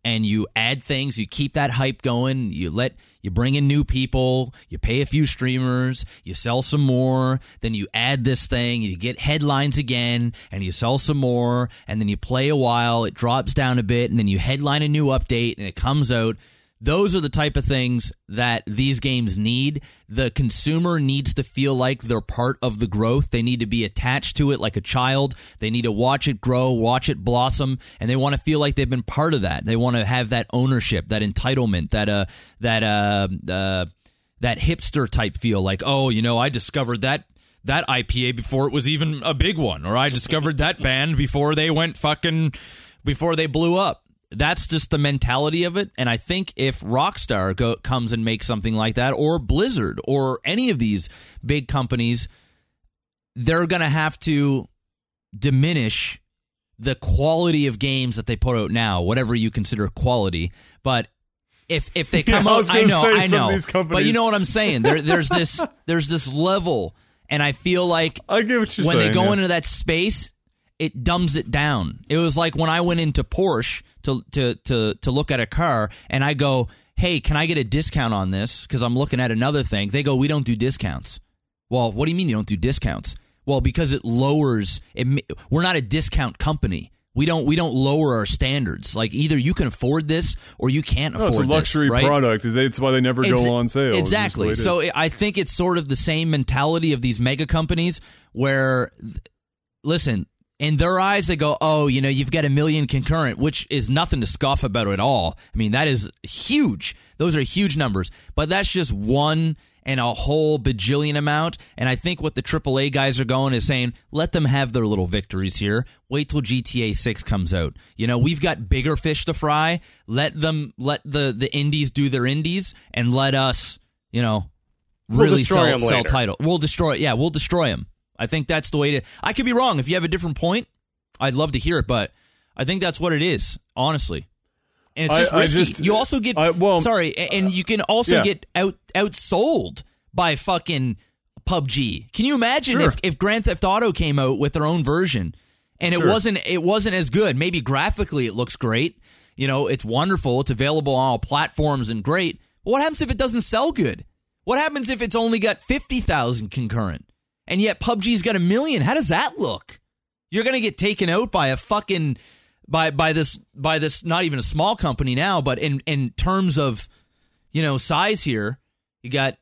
[0.04, 3.84] and you add things, you keep that hype going, you let you bring in new
[3.84, 8.82] people, you pay a few streamers, you sell some more, then you add this thing,
[8.82, 13.06] you get headlines again, and you sell some more, and then you play a while,
[13.06, 16.12] it drops down a bit, and then you headline a new update and it comes
[16.12, 16.38] out.
[16.84, 19.84] Those are the type of things that these games need.
[20.10, 23.30] The consumer needs to feel like they're part of the growth.
[23.30, 25.36] They need to be attached to it like a child.
[25.60, 28.74] They need to watch it grow, watch it blossom, and they want to feel like
[28.74, 29.64] they've been part of that.
[29.64, 32.26] They want to have that ownership, that entitlement, that uh
[32.62, 33.86] that uh, uh
[34.40, 37.26] that hipster type feel like, "Oh, you know, I discovered that
[37.64, 41.54] that IPA before it was even a big one, or I discovered that band before
[41.54, 42.54] they went fucking
[43.04, 44.04] before they blew up.
[44.32, 45.92] That's just the mentality of it.
[45.98, 50.40] And I think if Rockstar go, comes and makes something like that, or Blizzard, or
[50.46, 51.10] any of these
[51.46, 52.28] big companies,
[53.36, 54.68] they're going to have to
[55.38, 56.22] diminish
[56.80, 60.52] the quality of games that they put out now, whatever you consider quality.
[60.82, 61.08] But
[61.70, 63.84] if if they come I out, was I know, I know.
[63.84, 64.82] But you know what I'm saying?
[64.82, 66.96] There, there's this there's this level,
[67.30, 69.12] and I feel like I get what you're when saying.
[69.12, 69.34] they go yeah.
[69.34, 70.31] into that space,
[70.82, 72.00] it dumbs it down.
[72.10, 75.46] It was like when I went into Porsche to to to to look at a
[75.46, 79.20] car, and I go, "Hey, can I get a discount on this?" Because I'm looking
[79.20, 79.90] at another thing.
[79.90, 81.20] They go, "We don't do discounts."
[81.70, 83.16] Well, what do you mean you don't do discounts?
[83.46, 84.82] Well, because it lowers.
[84.96, 85.08] It,
[85.50, 86.92] we're not a discount company.
[87.14, 88.96] We don't we don't lower our standards.
[88.96, 91.90] Like either you can afford this or you can't No, afford it's a this, luxury
[91.92, 92.06] right?
[92.06, 92.44] product.
[92.48, 93.94] That's why they never Exa- go on sale.
[93.94, 94.82] It's just the way Exactly.
[94.82, 94.88] it.
[94.88, 98.00] So I think it's sort of the same mentality of these mega companies
[98.32, 98.92] where,
[99.84, 100.26] listen,
[100.62, 103.90] in their eyes, they go, oh, you know, you've got a million concurrent, which is
[103.90, 105.36] nothing to scoff about at all.
[105.54, 106.96] I mean, that is huge.
[107.18, 108.12] Those are huge numbers.
[108.36, 111.58] But that's just one and a whole bajillion amount.
[111.80, 114.86] And I think what the AAA guys are going is saying, let them have their
[114.86, 115.84] little victories here.
[116.10, 117.76] Wait till GTA 6 comes out.
[117.98, 119.82] You know, we've got bigger fish to fry.
[120.06, 123.80] Let them, let the, the indies do their indies and let us,
[124.12, 124.52] you know,
[125.10, 126.38] We'll really destroy sell, sell title.
[126.40, 127.88] We'll destroy Yeah, we'll destroy them.
[128.22, 129.06] I think that's the way to.
[129.24, 129.80] I could be wrong.
[129.80, 130.68] If you have a different point,
[131.20, 131.88] I'd love to hear it.
[131.88, 132.12] But
[132.56, 134.28] I think that's what it is, honestly.
[134.96, 135.58] And it's just I risky.
[135.66, 138.22] just- you also get I- well, sorry, and you can also yeah.
[138.24, 140.98] get out outsold by fucking
[141.46, 142.12] PUBG.
[142.14, 142.88] Can you imagine Sure.
[142.90, 145.34] if, if Grand Theft Auto came out with their own version
[145.80, 147.36] and it wasn't it wasn't as good?
[147.36, 149.00] Maybe graphically it looks great.
[149.36, 150.42] You know, it's wonderful.
[150.42, 152.40] It's available on all platforms and great.
[152.64, 154.06] But what happens if it doesn't sell good?
[154.44, 157.06] What happens if it's only got 50,000 concurrent
[157.52, 158.82] and yet PUBG's got a million?
[158.82, 159.80] How does that look?
[160.32, 162.18] You're going to get taken out by a fucking
[162.68, 166.58] by by this by this not even a small company now, but in in terms
[166.58, 166.88] of
[167.52, 168.58] you know size here,
[169.04, 169.36] you got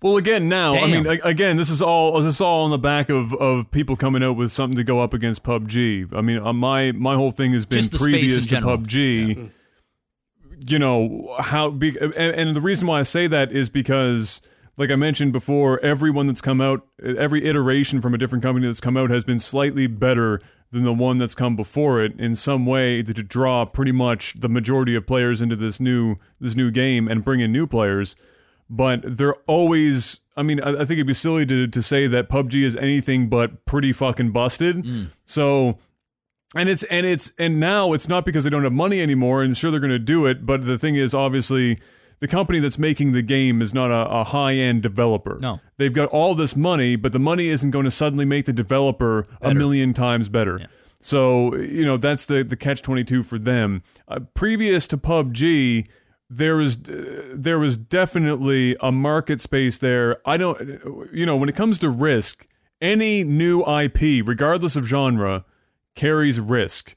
[0.00, 3.08] Well, again, now I mean, again, this is all this is all on the back
[3.08, 6.14] of, of people coming out with something to go up against PUBG.
[6.14, 8.48] I mean, uh, my my whole thing has been Just the space previous in to
[8.48, 8.78] general.
[8.78, 9.50] PUBG.
[10.68, 14.40] You know how big, and, and the reason why I say that is because,
[14.78, 18.80] like I mentioned before, everyone that's come out, every iteration from a different company that's
[18.80, 22.66] come out has been slightly better than the one that's come before it in some
[22.66, 26.70] way to, to draw pretty much the majority of players into this new this new
[26.70, 28.16] game and bring in new players
[28.68, 32.28] but they're always I mean, I, I think it'd be silly to, to say that
[32.28, 34.76] PUBG is anything but pretty fucking busted.
[34.76, 35.08] Mm.
[35.24, 35.78] So
[36.54, 39.56] and it's and it's and now it's not because they don't have money anymore and
[39.56, 41.80] sure they're gonna do it, but the thing is obviously
[42.18, 45.38] the company that's making the game is not a, a high end developer.
[45.40, 45.60] No.
[45.76, 49.26] They've got all this money, but the money isn't going to suddenly make the developer
[49.40, 50.68] a million times better.
[51.00, 53.82] So, you know, that's the, the catch 22 for them.
[54.08, 55.86] Uh, previous to PUBG,
[56.28, 60.16] there was uh, there was definitely a market space there.
[60.28, 60.58] I don't
[61.12, 62.48] you know, when it comes to risk,
[62.80, 65.44] any new IP, regardless of genre,
[65.94, 66.96] carries risk.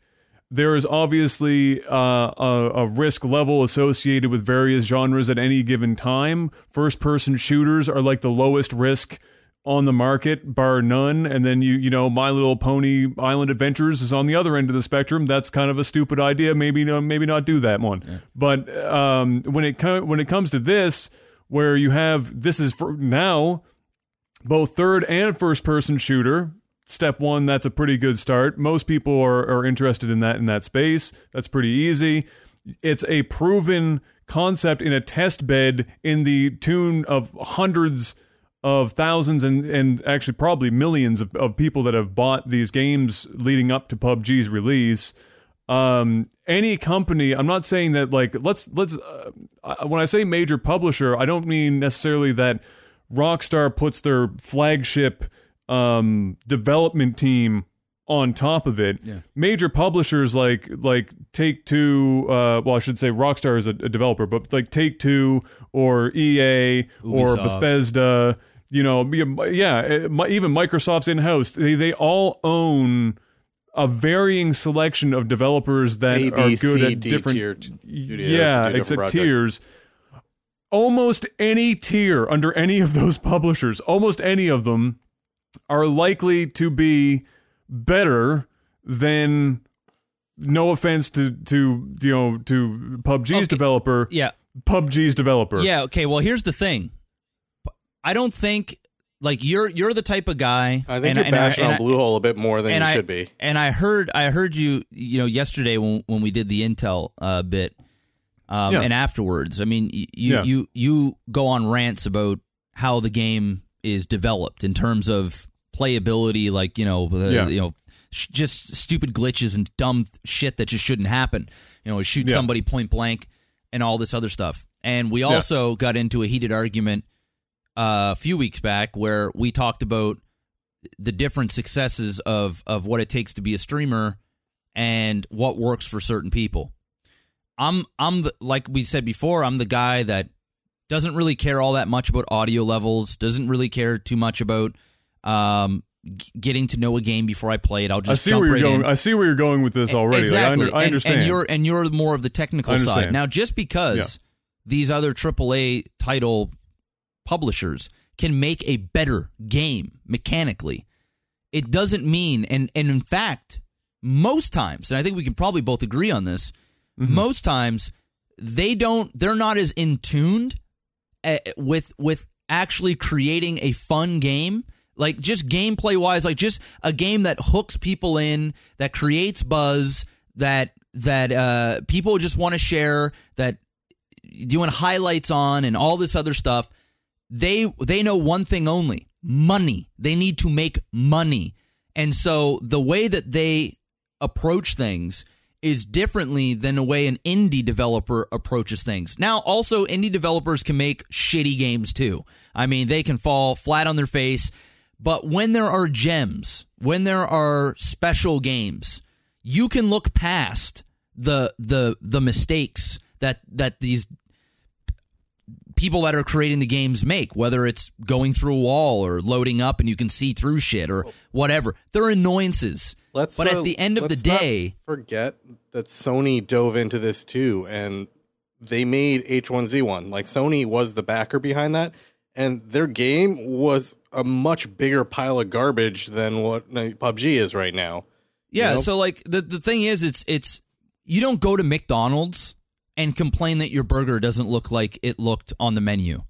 [0.51, 5.95] There is obviously uh, a, a risk level associated with various genres at any given
[5.95, 6.49] time.
[6.67, 9.19] First person shooters are like the lowest risk
[9.63, 11.27] on the market, bar none.
[11.27, 14.69] And then you, you know, My Little Pony Island Adventures is on the other end
[14.69, 15.27] of the spectrum.
[15.27, 16.55] That's kind of a stupid idea.
[16.55, 18.21] Maybe, no, maybe not do that one.
[18.35, 21.11] But um, when it com- when it comes to this,
[21.47, 23.63] where you have this is for now
[24.43, 26.53] both third and first person shooter.
[26.89, 28.57] Step one, that's a pretty good start.
[28.57, 31.13] Most people are, are interested in that in that space.
[31.31, 32.25] That's pretty easy.
[32.81, 38.15] It's a proven concept in a test bed in the tune of hundreds
[38.63, 43.27] of thousands and, and actually probably millions of, of people that have bought these games
[43.33, 45.13] leading up to PUBG's release.
[45.69, 50.57] Um, any company, I'm not saying that like let's let's uh, when I say major
[50.57, 52.63] publisher, I don't mean necessarily that
[53.13, 55.25] Rockstar puts their flagship
[55.69, 57.65] um, development team
[58.07, 58.97] on top of it.
[59.35, 63.89] Major publishers like like Take Two, uh, well, I should say Rockstar is a, a
[63.89, 68.37] developer, but like Take Two or EA or Bethesda,
[68.69, 73.17] you know, yeah, yeah, uh, even Microsoft's in house, they they all own
[73.75, 77.57] a varying selection of developers that A, B, are good C, at D different tier
[77.85, 79.13] yeah, different except projects.
[79.13, 79.61] tiers.
[80.71, 84.99] Almost any tier under any of those publishers, almost any of them,
[85.69, 87.25] are likely to be
[87.67, 88.47] better
[88.83, 89.61] than.
[90.41, 93.43] No offense to to you know to PUBG's Okay.
[93.45, 94.31] developer, yeah
[94.65, 95.59] PUBG's developer.
[95.59, 96.05] Yeah, okay.
[96.05, 96.91] Well, here's the thing.
[98.05, 98.77] I don't think
[99.19, 100.85] like you're you're the type of guy.
[100.87, 102.87] I think and, you're and bashing and on Bluehole a bit more than and you
[102.89, 103.29] I, should be.
[103.39, 107.09] And I heard I heard you you know yesterday when when we did the Intel
[107.21, 107.75] uh, bit,
[108.47, 108.81] um, Yeah.
[108.81, 109.59] and afterwards.
[109.59, 110.43] I mean, you Yeah.
[110.43, 112.39] you you go on rants about
[112.75, 117.47] how the game is developed in terms of playability, like you know uh, Yeah.
[117.47, 117.73] you know.
[118.11, 121.47] sh- Just stupid glitches and dumb shit that just shouldn't happen.
[121.85, 122.35] You know, shoot Yeah.
[122.35, 123.27] somebody point blank
[123.71, 124.65] and all this other stuff.
[124.83, 127.03] And we also got into a heated argument
[127.77, 130.17] uh, a few weeks back where we talked about
[130.97, 134.17] the different successes of of what it takes to be a streamer
[134.75, 136.73] and what works for certain people.
[137.57, 140.29] I'm I'm the, like we said before, I'm the guy that
[140.89, 144.75] doesn't really care all that much about audio levels, doesn't really care too much about
[145.23, 145.83] um,
[146.17, 147.91] g- getting to know a game before I play it.
[147.91, 148.85] I'll just I see jump where you're I going.
[148.85, 150.23] I see where you're going with this already.
[150.29, 150.65] Like, I, Exactly.
[150.65, 151.15] under, I understand.
[151.19, 153.13] And, you're and you're more of the technical side.
[153.13, 154.05] Now, just because Yeah.
[154.65, 156.51] these other AAA title
[157.25, 160.85] publishers can make a better game mechanically,
[161.51, 163.59] it doesn't mean and and in fact,
[164.01, 166.51] most times, and I think we can probably both agree on this,
[166.99, 167.13] Mm-hmm.
[167.15, 167.91] most times
[168.37, 170.55] they don't they're not as in tuned
[171.57, 174.63] with with actually creating a fun game
[174.95, 180.05] like just gameplay wise like just a game that hooks people in that creates buzz
[180.35, 183.57] that that uh people just want to share that
[184.47, 186.69] doing highlights on and all this other stuff.
[187.29, 189.89] They they know one thing only money.
[189.97, 191.55] They need to make money.
[191.95, 193.77] And so the way that they
[194.21, 195.25] approach things
[195.61, 199.19] is differently than the way an indie developer approaches things.
[199.19, 202.23] Now, also indie developers can make shitty games too.
[202.55, 204.51] I mean, they can fall flat on their face,
[204.99, 209.01] but when there are gems, when there are special games,
[209.43, 210.83] you can look past
[211.15, 214.07] the the the mistakes that that these
[215.75, 219.61] people that are creating the games make, whether it's going through a wall or loading
[219.61, 221.13] up and you can see through shit or oh.
[221.31, 221.73] whatever.
[221.93, 222.95] They're annoyances.
[223.19, 225.35] Let's, but uh, at the end of the day, forget
[225.71, 228.07] that Sony dove into this too, and
[228.61, 230.09] they made H1Z1.
[230.09, 231.93] Like Sony was the backer behind that,
[232.33, 237.73] and their game was a much bigger pile of garbage than what PUBG is right
[237.73, 238.05] now.
[238.51, 238.81] Yeah, You know?
[238.83, 240.61] so like the the thing is it's it's
[241.03, 242.55] you don't go to McDonald's
[242.95, 246.23] and complain that your burger doesn't look like it looked on the menu.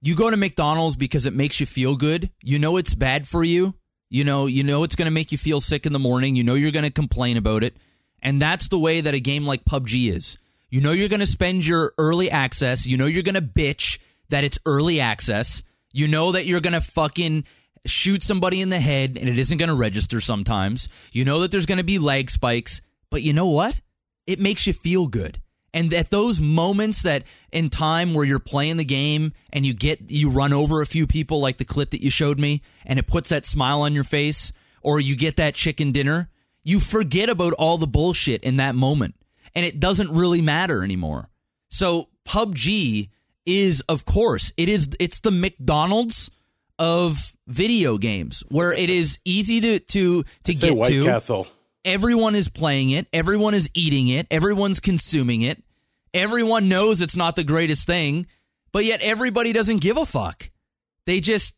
[0.00, 2.30] You go to McDonald's because it makes you feel good.
[2.42, 3.74] You know it's bad for you.
[4.12, 6.36] You know, you know it's going to make you feel sick in the morning.
[6.36, 7.74] You know you're going to complain about it.
[8.20, 10.36] And that's the way that a game like PUBG is.
[10.68, 12.86] You know you're going to spend your early access.
[12.86, 13.98] You know you're going to bitch
[14.28, 15.62] that it's early access.
[15.94, 17.46] You know that you're going to fucking
[17.86, 20.90] shoot somebody in the head and it isn't going to register sometimes.
[21.12, 22.82] You know that there's going to be lag spikes.
[23.08, 23.80] But you know what?
[24.26, 25.40] It makes you feel good.
[25.74, 30.10] And at those moments that in time where you're playing the game and you get
[30.10, 33.06] you run over a few people like the clip that you showed me and it
[33.06, 34.52] puts that smile on your face
[34.82, 36.28] or you get that chicken dinner,
[36.62, 39.14] you forget about all the bullshit in that moment
[39.54, 41.30] and it doesn't really matter anymore.
[41.70, 43.08] So PUBG
[43.46, 46.30] is of course, it is it's the McDonald's
[46.78, 51.46] of video games where it is easy to to to Say get White to Castle.
[51.84, 55.62] Everyone is playing it, everyone is eating it, everyone's consuming it.
[56.14, 58.26] Everyone knows it's not the greatest thing,
[58.70, 60.50] but yet everybody doesn't give a fuck.
[61.06, 61.56] They just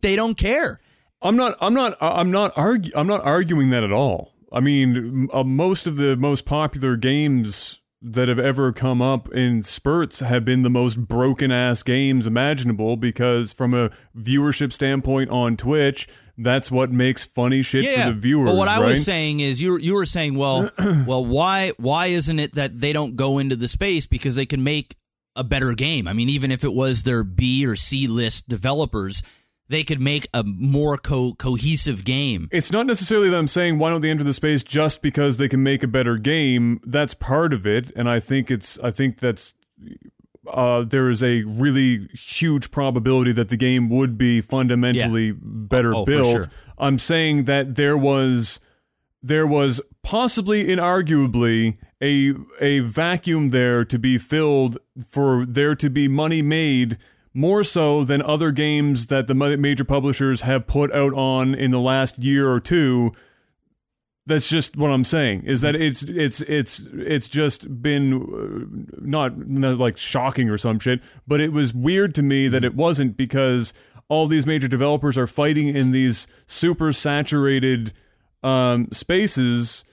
[0.00, 0.80] they don't care.
[1.22, 1.56] I'm not.
[1.60, 1.96] I'm not.
[2.00, 4.32] I'm not I'm not arguing that at all.
[4.52, 9.62] I mean, uh, most of the most popular games that have ever come up in
[9.62, 15.56] spurts have been the most broken ass games imaginable because from a viewership standpoint on
[15.56, 16.08] Twitch,
[16.38, 18.06] that's what makes funny shit Yeah.
[18.08, 18.50] for the viewers.
[18.50, 18.90] But what I right?
[18.90, 20.70] was saying is you were- you were saying, well,
[21.06, 24.62] well, why why isn't it that they don't go into the space because they can
[24.64, 24.96] make
[25.36, 26.06] a better game?
[26.08, 29.22] I mean, even if it was their B or C list developers,
[29.68, 32.48] they could make a more co- cohesive game.
[32.52, 35.48] It's not necessarily that I'm saying why don't they enter the space just because they
[35.48, 36.80] can make a better game.
[36.84, 39.54] That's part of it, and I think it's I think that's
[40.48, 46.04] uh, there is a really huge probability that the game would be fundamentally better Oh,
[46.04, 46.26] for built.
[46.36, 46.46] sure.
[46.78, 48.58] I'm saying that there was
[49.22, 56.08] there was possibly inarguably a a vacuum there to be filled for there to be
[56.08, 56.98] money made
[57.32, 61.80] more so than other games that the major publishers have put out on in the
[61.80, 63.12] last year or two
[64.26, 69.36] that's just what I'm saying is that it's it's it's it's just been uh, not,
[69.48, 73.16] not like shocking or some shit, but it was weird to me that it wasn't
[73.16, 73.74] because
[74.08, 77.92] all these major developers are fighting in these super saturated
[78.42, 79.84] um, spaces.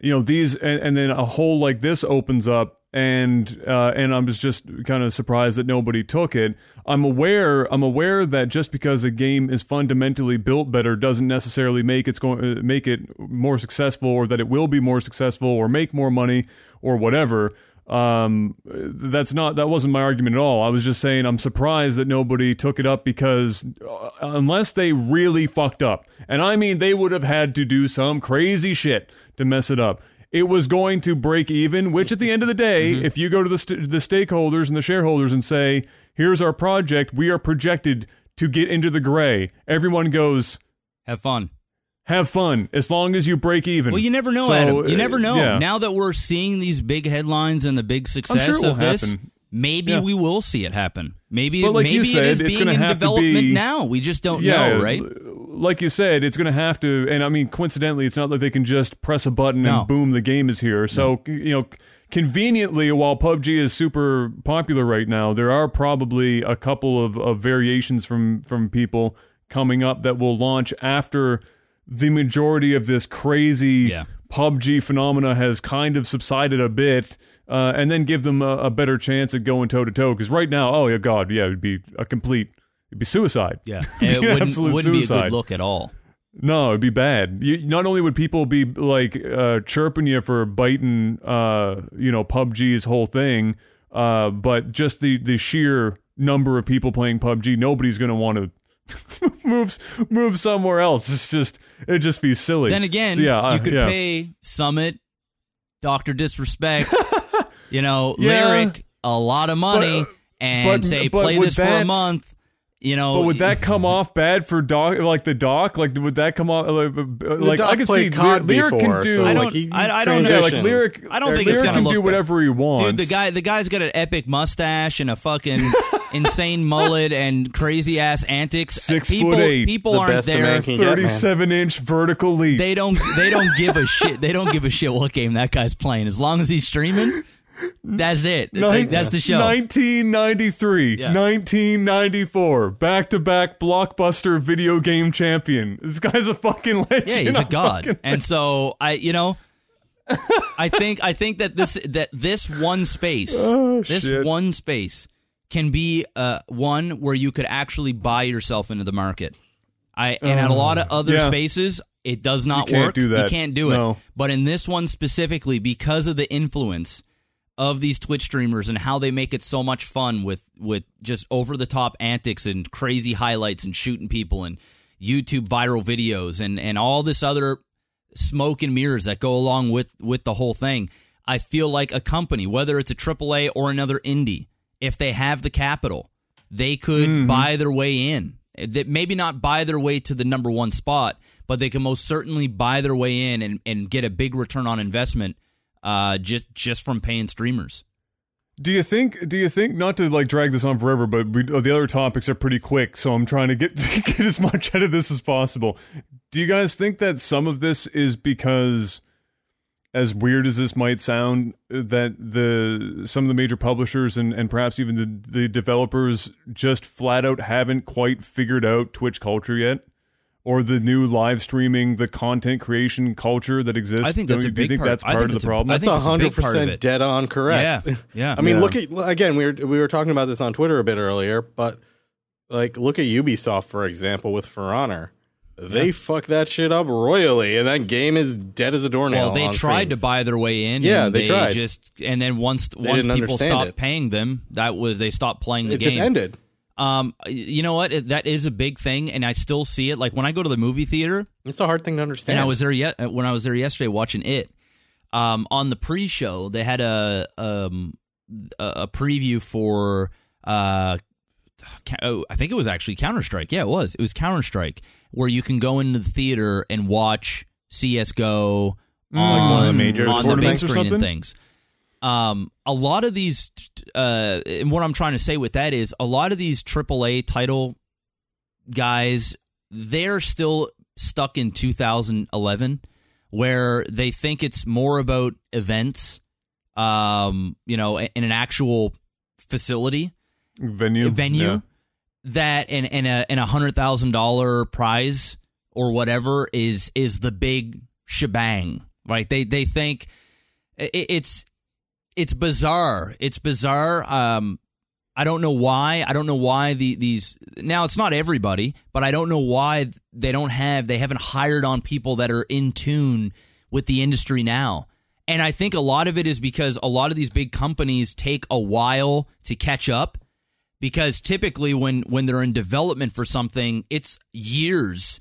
[0.00, 4.14] You know these, and, and then a hole like this opens up, and uh, and
[4.14, 6.56] I was just kind of surprised that nobody took it.
[6.86, 11.82] I'm aware I'm aware that just because a game is fundamentally built better doesn't necessarily
[11.82, 15.48] make it's going uh, make it more successful or that it will be more successful
[15.48, 16.46] or make more money
[16.82, 17.52] or whatever.
[17.88, 20.62] Um, that's not that wasn't my argument at all.
[20.62, 24.92] I was just saying I'm surprised that nobody took it up because uh, unless they
[24.92, 29.10] really fucked up, and I mean they would have had to do some crazy shit
[29.36, 30.00] to mess it up.
[30.34, 31.92] It was going to break even.
[31.92, 33.04] Which at the end of the day, Mm-hmm.
[33.06, 36.52] if you go to the st- the stakeholders and the shareholders and say, "Here's our
[36.52, 37.14] project.
[37.14, 38.06] We are projected
[38.36, 40.58] to get into the gray," everyone goes,
[41.06, 41.50] Have fun.
[42.06, 44.76] "Have fun as long as you break even." Well, you never know, So, Adam.
[44.88, 45.36] You uh, never know.
[45.36, 45.58] yeah.
[45.58, 49.30] Now that we're seeing these big headlines and the big success sure of this, happen.
[49.52, 50.00] maybe Yeah.
[50.00, 51.14] we will see it happen.
[51.30, 53.84] Maybe, like maybe said, is it's being in development be- now.
[53.84, 55.02] We just don't yeah, know, right?
[55.54, 58.40] Like you said, it's going to have to, and I mean, coincidentally, it's not like
[58.40, 59.80] they can just press a button No.
[59.80, 60.86] and boom, the game is here.
[60.88, 61.66] So you know,
[62.10, 67.38] conveniently, while PUBG is super popular right now, there are probably a couple of, of
[67.40, 69.16] variations from from people
[69.48, 71.40] coming up that will launch after
[71.86, 74.04] the majority of this crazy Yeah.
[74.32, 77.16] PUBG phenomena has kind of subsided a bit,
[77.48, 80.12] uh, and then give them a, a better chance at going toe to toe.
[80.14, 82.48] Because right now, oh yeah, God, yeah, it'd be a complete,
[82.94, 83.58] it'd be suicide.
[83.64, 85.90] Yeah, it wouldn't, wouldn't be a good look at all.
[86.40, 87.38] No, it'd be bad.
[87.42, 92.24] You, not only would people be like uh, chirping you for biting, uh, you know,
[92.24, 93.56] PUBG's whole thing,
[93.92, 99.30] uh, but just the the sheer number of people playing PUBG, nobody's gonna want to
[99.44, 99.76] move
[100.10, 101.08] move somewhere else.
[101.08, 102.70] It's just it'd just be silly.
[102.70, 103.88] Then again, So, yeah, uh, you could yeah.
[103.88, 104.98] pay Summit,
[105.82, 106.92] Doctor Disrespect,
[107.70, 108.42] you know, Yeah.
[108.42, 112.33] Lirik a lot of money But, and but- say play this for a month.
[112.84, 114.98] You know, But would that come off bad for doc?
[114.98, 115.78] Like the doc?
[115.78, 116.66] Like would that come off?
[116.68, 116.92] Like,
[117.40, 119.16] like I could played see COD Lirik before, can do.
[119.16, 120.40] so, I don't- like, he I- I don't know.
[120.40, 120.62] like transitioned.
[120.64, 121.06] Lirik.
[121.10, 122.04] I don't think Lirik it's gonna can look do bad.
[122.04, 122.84] whatever he wants.
[122.84, 125.60] Dude, the guy the guy's got an epic mustache and a fucking
[126.12, 128.74] insane mullet and crazy ass antics.
[128.74, 129.66] Six people, foot eight.
[129.66, 130.42] People The aren't there.
[130.42, 132.58] man can get, thirty-seven inch vertical leap.
[132.58, 134.20] They don't they don't give a shit.
[134.20, 136.06] They don't give a shit what game that guy's playing.
[136.06, 137.22] As long as he's streaming,
[137.84, 138.50] that's it.
[138.54, 139.38] Like, that's the show.
[139.40, 141.12] 1993, Yeah.
[141.12, 145.78] 1994, back-to-back blockbuster video game champion.
[145.82, 147.08] This guy's a fucking legend.
[147.08, 147.98] Yeah, he's a I'm god.
[148.02, 149.36] And so I, you know,
[150.58, 154.24] I think I think that this that this one space, this Oh, shit.
[154.26, 155.08] one space
[155.50, 159.34] can be uh one where you could actually buy yourself into the market.
[159.96, 161.26] I and at a lot of other yeah.
[161.26, 162.94] spaces it does not can't work.
[162.94, 163.24] do that.
[163.24, 163.76] You can't do it.
[163.76, 163.96] No.
[164.14, 167.02] But in this one specifically because of the influence
[167.56, 171.26] of these Twitch streamers and how they make it so much fun with with just
[171.30, 174.58] over the top antics and crazy highlights and shooting people and
[175.00, 177.58] YouTube viral videos and and all this other
[178.16, 180.90] smoke and mirrors that go along with with the whole thing.
[181.26, 184.46] I feel like a company, whether it's a AAA or another indie,
[184.80, 186.10] if they have the capital,
[186.50, 187.26] they could mm-hmm.
[187.26, 188.38] buy their way in.
[188.56, 192.04] That maybe not buy their way to the number one spot, but they can most
[192.06, 195.36] certainly buy their way in and, and get a big return on investment
[195.84, 197.84] uh, just just from paying streamers.
[198.60, 199.28] Do you think?
[199.28, 201.06] Do you think not to like drag this on forever?
[201.06, 204.40] But we, the other topics are pretty quick, so I'm trying to get get as
[204.40, 205.76] much out of this as possible.
[206.30, 209.02] Do you guys think that some of this is because,
[209.92, 214.48] as weird as this might sound, that the some of the major publishers and and
[214.48, 219.80] perhaps even the the developers just flat out haven't quite figured out Twitch culture yet?
[220.46, 224.06] Or the new live streaming, the content creation culture that exists.
[224.06, 224.90] I think Do that's you- a do you think part.
[224.90, 225.70] that's part think of the a- problem?
[225.70, 226.80] I That's think it's a big hundred part of percent it.
[226.80, 227.86] dead on correct.
[227.86, 228.34] Yeah, yeah.
[228.38, 228.60] I mean, Yeah.
[228.62, 229.36] look at again.
[229.36, 231.80] We were we were talking about this on Twitter a bit earlier, but
[232.50, 235.12] like, look at Ubisoft for example with For Honor.
[235.56, 239.26] They fuck that shit up royally, and that game is dead as a doornail.
[239.26, 240.82] Well, they on tried to buy their way in.
[240.82, 241.52] Yeah, and they tried.
[241.52, 243.76] Just and then once once people stopped it.
[243.76, 245.88] paying them, that was they stopped playing the It game.
[245.90, 246.36] just ended.
[246.76, 247.92] Um, you know what?
[248.08, 249.98] That is a big thing, and I still see it.
[249.98, 252.38] Like when I go to the movie theater, It's a hard thing to understand.
[252.38, 254.50] and I was there yet when I was there yesterday watching it.
[255.12, 257.94] Um, on the pre-show, they had a um
[258.58, 260.10] a, a preview for
[260.42, 260.98] uh,
[262.02, 263.52] oh, I think it was actually Counter Strike.
[263.52, 263.94] Yeah, it was.
[263.94, 264.80] It was Counter Strike,
[265.12, 268.76] where you can go into the theater and watch CS:GO
[269.12, 270.24] Mm, like one of the major on the big
[270.58, 271.36] tournaments or screen and things.
[272.04, 273.50] Um, a lot of these,
[273.94, 277.26] uh, and what I'm trying to say with that is a lot of these AAA
[277.26, 277.76] title
[278.70, 279.36] guys,
[279.70, 282.80] they're still stuck in 2011,
[283.30, 286.20] where they think it's more about events,
[286.76, 288.94] um, you know, in an actual
[289.38, 290.12] facility
[290.60, 291.58] venue, venue Yeah.
[292.24, 295.36] that and and a and a hundred thousand dollar prize
[295.72, 300.06] or whatever is is the big shebang right they they think
[300.76, 301.44] it, it's
[302.16, 303.14] it's bizarre.
[303.18, 304.58] It's bizarre um
[305.16, 309.04] i don't know why i don't know why the these now it's not everybody but
[309.04, 312.72] i don't know why they don't have they haven't hired on people that are in
[312.72, 313.32] tune
[313.70, 314.86] with the industry now.
[315.28, 318.12] And i think a lot of it is because a lot of these big companies
[318.14, 320.18] take a while to catch up
[320.80, 325.20] because typically when when they're in development for something it's years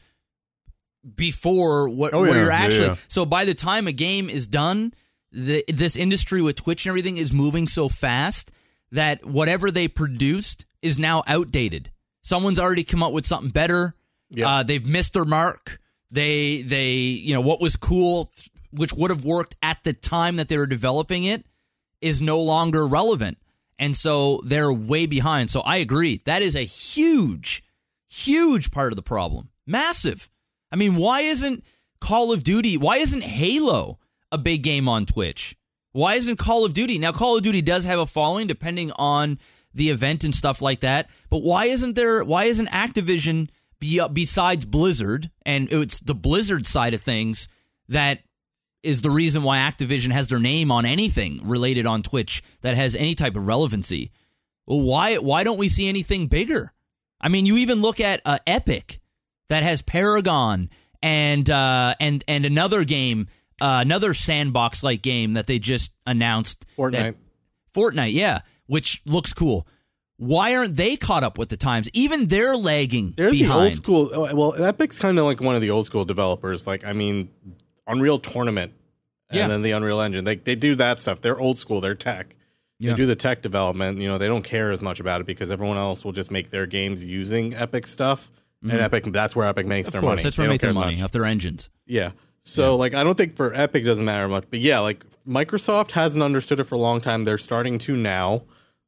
[1.15, 2.95] before what oh, yeah, you're Yeah, actually yeah.
[3.07, 4.93] so by the time a game is done
[5.33, 8.51] the, this industry with Twitch and everything is moving so fast
[8.91, 11.89] that whatever they produced is now outdated.
[12.21, 13.95] Someone's already come up with something better.
[14.29, 14.47] Yeah.
[14.47, 15.79] Uh, they've missed their mark.
[16.11, 18.29] They they you know what was cool,
[18.71, 21.45] which would have worked at the time that they were developing it,
[22.01, 23.39] is no longer relevant,
[23.79, 25.49] and so they're way behind.
[25.49, 27.63] So I agree that is a huge,
[28.07, 29.49] huge part of the problem.
[29.65, 30.29] Massive.
[30.71, 31.63] I mean, why isn't
[31.99, 32.77] Call of Duty?
[32.77, 33.99] Why isn't Halo
[34.33, 35.55] a big game on Twitch?
[35.93, 36.97] Why isn't Call of Duty?
[36.97, 39.39] Now, Call of Duty does have a following depending on
[39.73, 41.09] the event and stuff like that.
[41.29, 42.23] But why isn't there?
[42.23, 47.47] Why isn't Activision be, besides Blizzard and it's the Blizzard side of things
[47.89, 48.19] that
[48.81, 52.95] is the reason why Activision has their name on anything related on Twitch that has
[52.95, 54.11] any type of relevancy?
[54.65, 56.73] Well, why why don't we see anything bigger?
[57.21, 58.99] I mean, you even look at uh, Epic
[59.49, 60.69] that has Paragon
[61.01, 63.27] and uh, and and another game,
[63.61, 66.65] uh, another sandbox like game that they just announced.
[66.77, 66.91] Fortnite.
[66.91, 67.15] That,
[67.75, 69.67] Fortnite, yeah, which looks cool.
[70.17, 71.89] Why aren't they caught up with the times?
[71.93, 73.59] Even they're lagging They're behind.
[73.59, 74.09] the old school.
[74.13, 76.67] oh, Well, Epic's kind of like one of the old school developers.
[76.67, 77.29] Like, I mean,
[77.87, 78.73] Unreal Tournament
[79.29, 79.47] and Yeah.
[79.47, 80.23] then the Unreal Engine.
[80.23, 81.19] They they do that stuff.
[81.21, 81.81] They're old school.
[81.81, 82.35] They're tech.
[82.79, 82.91] Yeah.
[82.91, 83.97] They do the tech development.
[83.97, 86.51] You know, they don't care as much about it because everyone else will just make
[86.51, 88.31] their games using Epic stuff.
[88.61, 89.97] And Epic, that's where Epic makes Mm-hmm.
[89.97, 90.23] Of their course, money.
[90.23, 91.69] that's where They make their money off their engines.
[91.85, 92.11] Yeah.
[92.43, 96.21] So like I don't think for Epic doesn't matter much, but yeah, like Microsoft hasn't
[96.23, 97.23] understood it for a long time.
[97.23, 98.43] They're starting to now.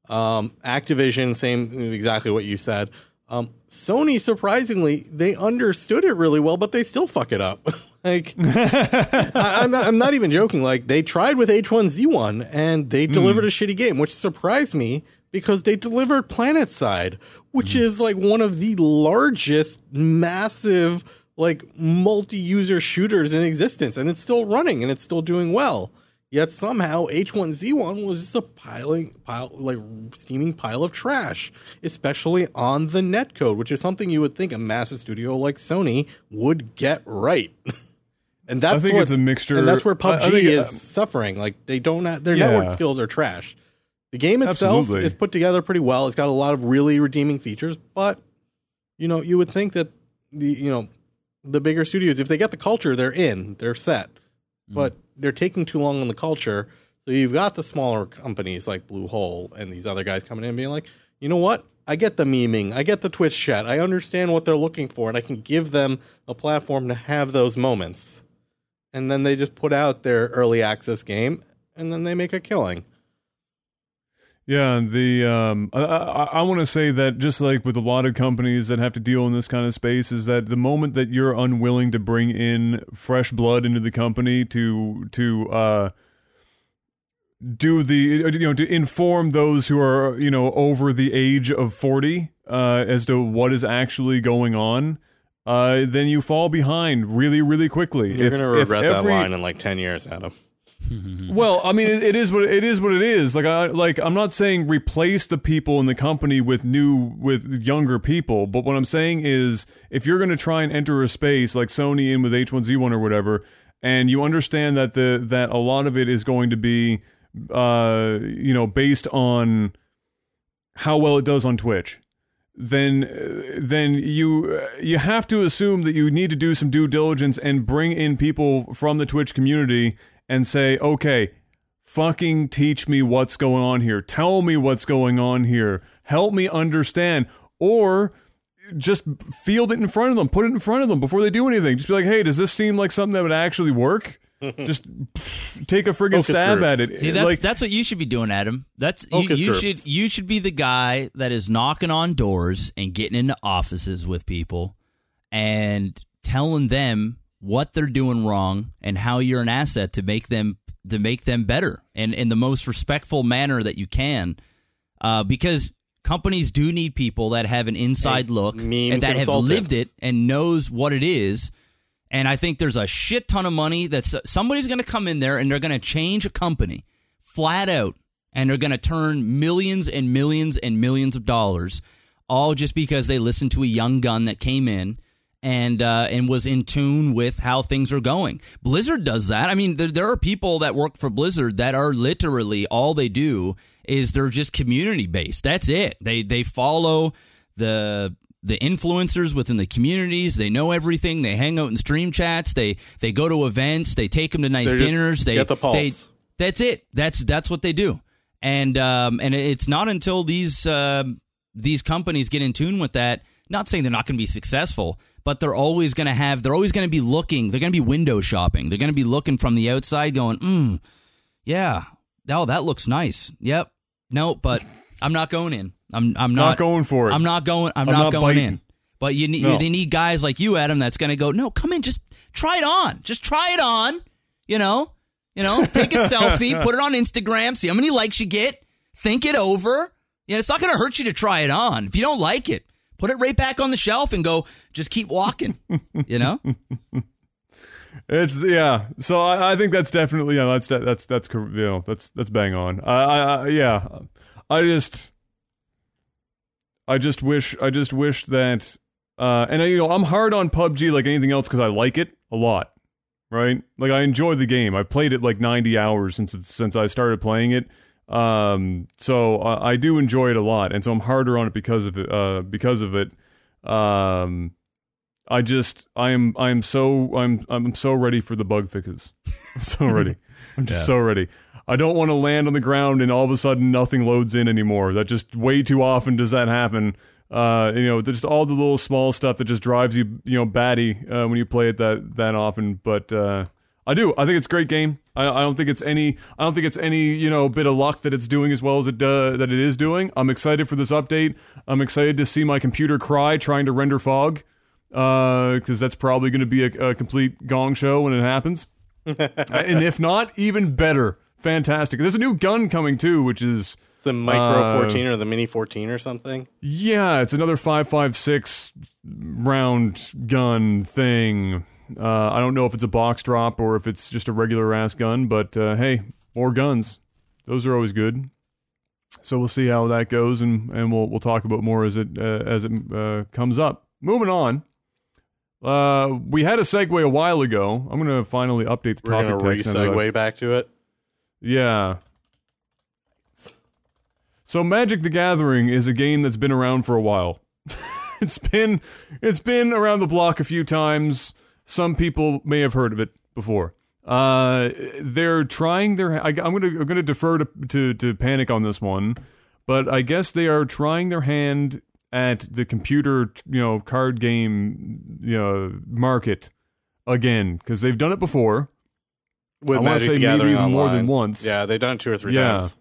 [0.10, 2.92] Um, Activision, same exactly what you said.
[3.28, 7.66] Um, Sony, surprisingly, they understood it really well, but they still fuck it up.
[8.04, 10.62] like I, I'm not, I'm not even joking.
[10.62, 15.64] Like they tried with H1Z1 and they delivered a shitty game, which surprised me because
[15.64, 17.18] they delivered PlanetSide,
[17.52, 21.04] which is like one of the largest, massive,
[21.38, 25.92] like multi-user shooters in existence, and it's still running and it's still doing well.
[26.32, 29.78] Yet somehow H1Z1 was just a piling pile like
[30.16, 31.52] steaming pile of trash,
[31.84, 36.10] especially on the netcode, which is something you would think a massive studio like Sony
[36.32, 37.54] would get right.
[38.48, 40.68] and that's think what, it's a mixture- And that's where I- I PUBG think, is
[40.70, 41.38] um, suffering.
[41.38, 42.50] Like they don't have, their Yeah.
[42.52, 43.56] network skills are trash.
[44.12, 45.06] The game itself Absolutely.
[45.06, 46.08] is put together pretty well.
[46.08, 48.20] It's got a lot of really redeeming features, but
[48.98, 49.90] you know, you would think that
[50.32, 50.88] the you know
[51.46, 54.10] the bigger studios, if they get the culture, they're in, they're set.
[54.68, 55.02] But mm.
[55.18, 56.68] they're taking too long on the culture.
[57.06, 60.58] So you've got the smaller companies like Bluehole and these other guys coming in and
[60.58, 60.90] being like,
[61.20, 61.66] you know what?
[61.88, 65.08] I get the memeing, I get the Twitch chat, I understand what they're looking for,
[65.08, 68.24] and I can give them a platform to have those moments.
[68.92, 71.44] And then they just put out their early access game,
[71.76, 72.86] and then they make a killing.
[74.48, 78.06] Yeah, the um, I, I, I want to say that just like with a lot
[78.06, 80.94] of companies that have to deal in this kind of space, is that the moment
[80.94, 85.90] that you're unwilling to bring in fresh blood into the company to to uh,
[87.58, 91.74] do the you know to inform those who are you know over the age of
[91.74, 95.00] forty uh, as to what is actually going on,
[95.48, 98.14] uh, then you fall behind really really quickly.
[98.16, 100.34] You're If- if regret that line in like 10 years, Adam.
[101.30, 102.80] well, I mean, it, it is what it is.
[102.82, 103.36] What it is.
[103.36, 104.00] Like, I like.
[104.00, 108.48] I'm not saying replace the people in the company with new, with younger people.
[108.48, 111.70] But what I'm saying is, if you're going to try and enter a space like
[111.70, 113.44] Sony in with H1Z1 or whatever,
[113.82, 117.02] and you understand that the that a lot of it is going to be,
[117.52, 119.74] uh, you know, based on
[120.78, 122.00] how well it does on Twitch,
[122.56, 127.38] then then you you have to assume that you need to do some due diligence
[127.38, 129.98] and bring in people from the Twitch community
[130.28, 131.32] and say, okay,
[131.84, 134.02] fucking teach me what's going on here.
[134.02, 135.82] Tell me what's going on here.
[136.04, 137.28] Help me understand.
[137.60, 138.12] Or
[138.78, 139.04] just
[139.44, 141.48] field it in front of them, put it in front of them before they do
[141.48, 141.78] anything.
[141.78, 144.20] Just be like, hey, does this seem like something that would actually work?
[144.64, 144.84] just
[145.68, 146.68] take a friggin' Focus stab groups.
[146.68, 147.00] at it.
[147.00, 148.66] See, that's like, that's what you should be doing, Adam.
[148.78, 149.62] That's you, Focus you groups.
[149.62, 154.06] should you should be the guy that is knocking on doors and getting into offices
[154.06, 154.76] with people
[155.32, 160.58] and telling them what they're doing wrong and how you're an asset to make them
[160.88, 164.38] to make them better and in the most respectful manner that you can.
[165.02, 165.72] Uh, because
[166.04, 168.56] companies do need people that have an inside look
[168.94, 171.52] and that have lived it and knows what it is.
[172.12, 175.20] And I think there's a shit ton of money that somebody's going to come in
[175.20, 176.86] there and they're going to change a company
[177.20, 177.96] flat out
[178.32, 181.82] and they're going to turn millions and millions and millions of dollars
[182.30, 184.98] all just because they listened to a young gun that came in
[185.46, 188.42] and uh, and was in tune with how things are going.
[188.64, 189.48] Blizzard does that.
[189.48, 193.10] I mean, there, there are people that work for Blizzard that are literally all they
[193.10, 193.56] do
[193.88, 195.44] is they're just community based.
[195.44, 195.98] That's it.
[196.02, 197.14] They they follow
[197.56, 200.36] the the influencers within the communities.
[200.36, 201.22] They know everything.
[201.22, 202.56] They hang out in stream chats.
[202.56, 203.94] They they go to events.
[203.94, 205.26] They take them to nice dinners.
[205.26, 205.92] They get the they.
[206.40, 206.88] That's it.
[206.92, 208.02] That's that's what they do.
[208.42, 211.04] And um, and it's not until these uh,
[211.54, 213.22] these companies get in tune with that.
[213.50, 216.42] Not saying they're not going to be successful, but they're always going to have.
[216.42, 217.52] They're always going to be looking.
[217.52, 218.70] They're going to be window shopping.
[218.70, 220.80] They're going to be looking from the outside, going, mm,
[221.44, 221.84] "Yeah,
[222.30, 223.32] oh, that looks nice.
[223.40, 223.72] Yep.
[224.12, 224.64] No, but
[225.02, 225.74] I'm not going in.
[225.94, 227.14] I'm I'm not, Not going for it.
[227.14, 227.72] I'm not going.
[227.76, 228.46] I'm, I'm not, not going biting.
[228.48, 228.62] in.
[229.00, 229.58] But you need No.
[229.58, 230.80] they need guys like you, Adam.
[230.80, 231.32] That's going to go.
[231.32, 231.82] No, come in.
[231.82, 232.00] Just
[232.34, 233.02] try it on.
[233.04, 234.02] Just try it on.
[234.48, 234.92] You know.
[235.36, 235.66] You know.
[235.66, 236.60] Take a selfie.
[236.64, 237.56] Put it on Instagram.
[237.56, 238.64] See how many likes you get.
[238.98, 239.92] Think it over.
[240.28, 241.86] Yeah, it's not going to hurt you to try it on.
[241.86, 242.66] If you don't like it,
[242.98, 244.46] put it right back on the shelf and go.
[244.74, 245.60] Just keep walking.
[246.08, 246.40] you know.
[248.08, 248.88] It's yeah.
[249.00, 250.46] So I, I think that's definitely yeah.
[250.46, 252.82] That's that's that's you know that's that's bang on.
[252.82, 253.88] I, I, yeah.
[254.50, 255.12] I just
[256.88, 258.78] I just wish I just wish that
[259.18, 261.98] uh and I, you know I'm hard on PUBG like anything else because I like
[261.98, 262.74] it a lot.
[263.32, 263.64] Right?
[263.80, 264.76] Like I enjoy the game.
[264.76, 267.68] I've played it like 90 hours since since I started playing it.
[268.08, 271.54] Um so I, I do enjoy it a lot and so I'm harder on it
[271.54, 273.12] because of it uh because of it.
[273.64, 274.52] Um
[275.28, 279.12] I just I am I am so I'm I'm so ready for the bug fixes.
[279.56, 280.16] I'm so ready.
[280.58, 280.86] I'm just Yeah.
[280.86, 281.28] so ready.
[281.68, 284.36] I don't want to land on the ground and all of a sudden nothing loads
[284.36, 284.94] in anymore.
[284.94, 286.96] That just way too often does that happen.
[287.32, 290.46] Uh, you know, just all the little small stuff that just drives you, you know,
[290.46, 292.76] batty uh, when you play it that that often.
[292.84, 293.46] But uh,
[293.88, 294.14] I do.
[294.16, 295.00] I think it's a great game.
[295.16, 296.18] I, I don't think it's any.
[296.38, 297.14] I don't think it's any.
[297.16, 299.60] You know, bit of luck that it's doing as well as it uh, that it
[299.60, 300.12] is doing.
[300.18, 301.36] I'm excited for this update.
[301.68, 304.44] I'm excited to see my computer cry trying to render fog
[304.90, 308.68] because that's probably going to be a, a complete gong show when it happens.
[309.06, 311.20] and if not, even better.
[311.38, 312.00] Fantastic.
[312.00, 315.46] There's a new gun coming too, which is the micro Uh, 14 or the mini
[315.46, 316.48] 14 or something.
[316.62, 321.66] yeah, it's another 556 round gun thing.
[322.00, 324.74] Uh, I don't know if it's a box drop or if it's just a regular
[324.74, 326.02] ass gun, but uh, hey,
[326.34, 327.00] more guns.
[327.46, 328.30] Those are always good.
[329.22, 332.18] So we'll see how that goes, and, and we'll we'll talk about more as it
[332.18, 333.88] uh, as it uh, comes up.
[334.02, 334.64] Moving on.
[335.64, 337.88] Uh, we had a segue a while ago.
[337.90, 340.70] I'm gonna finally update the We're topic to text re-segue back to it.
[341.42, 341.98] yeah.
[344.44, 347.42] So Magic the Gathering is a game that's been around for a while.
[348.22, 348.80] it's been
[349.22, 351.34] it's been around the block a few times.
[351.66, 353.74] Some people may have heard of it before.
[354.06, 354.70] Uh,
[355.02, 356.24] they're trying their.
[356.24, 359.16] I, I'm gonna I'm gonna defer to, to to Panic on this one,
[359.66, 361.82] but I guess they are trying their hand
[362.14, 366.50] at the computer you know card game you know market
[367.08, 368.70] again because they've done it before.
[369.64, 371.44] With I wanna say maybe even more than once.
[371.44, 372.60] Yeah, they've done it two or three Yeah.
[372.60, 372.78] times.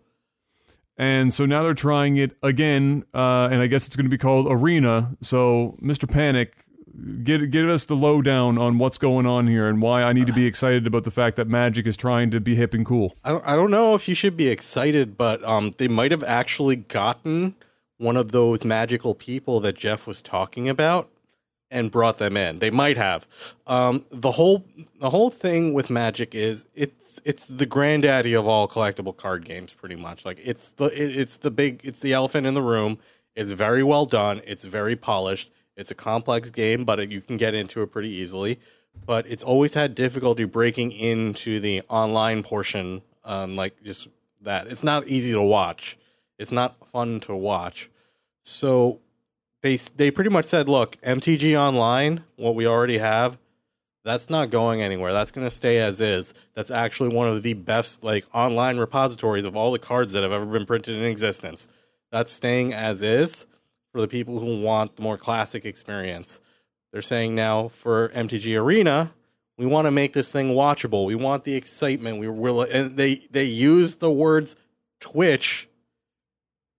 [0.97, 4.18] And so now they're trying it again, uh, and I guess it's going to be
[4.18, 5.16] called Arena.
[5.20, 6.09] So, Mr.
[6.09, 6.55] Panic,
[7.22, 10.32] get give us the lowdown on what's going on here and why I need to
[10.32, 13.16] be excited about the fact that Magic is trying to be hip and cool.
[13.24, 16.24] I don't, I don't know if you should be excited, but um, they might have
[16.24, 17.57] actually gotten
[17.99, 21.09] one of those magical people that Jeff was talking about
[21.70, 22.59] and brought them in.
[22.59, 23.26] They might have.
[23.66, 24.64] Um, the whole
[25.01, 29.72] the whole thing with Magic is it's it's the granddaddy of all collectible card games,
[29.72, 30.24] pretty much.
[30.24, 32.99] Like it's the it, it's the big it's the elephant in the room.
[33.34, 34.40] It's very well done.
[34.47, 35.51] It's very polished.
[35.77, 38.61] It's a complex game, but you can get into it pretty easily.
[39.07, 44.09] But it's always had difficulty breaking into the online portion, um, like just
[44.43, 44.68] that.
[44.68, 45.99] It's not easy to watch.
[46.39, 47.91] It's not fun to watch.
[48.43, 49.01] So
[49.62, 53.37] they they pretty much said, look, MTG Online, what we already have,
[54.05, 55.12] that's not going anywhere.
[55.12, 56.35] That's going to stay as is.
[56.55, 60.33] That's actually one of the best like online repositories of all the cards that have
[60.33, 61.68] ever been printed in existence.
[62.12, 63.47] That's staying as is
[63.95, 66.40] for the people who want the more classic experience.
[66.92, 69.12] They're saying now for MTG Arena,
[69.57, 71.07] we want to make this thing watchable.
[71.07, 72.18] We want the excitement.
[72.18, 74.57] We will, and they they use the words
[74.99, 75.68] Twitch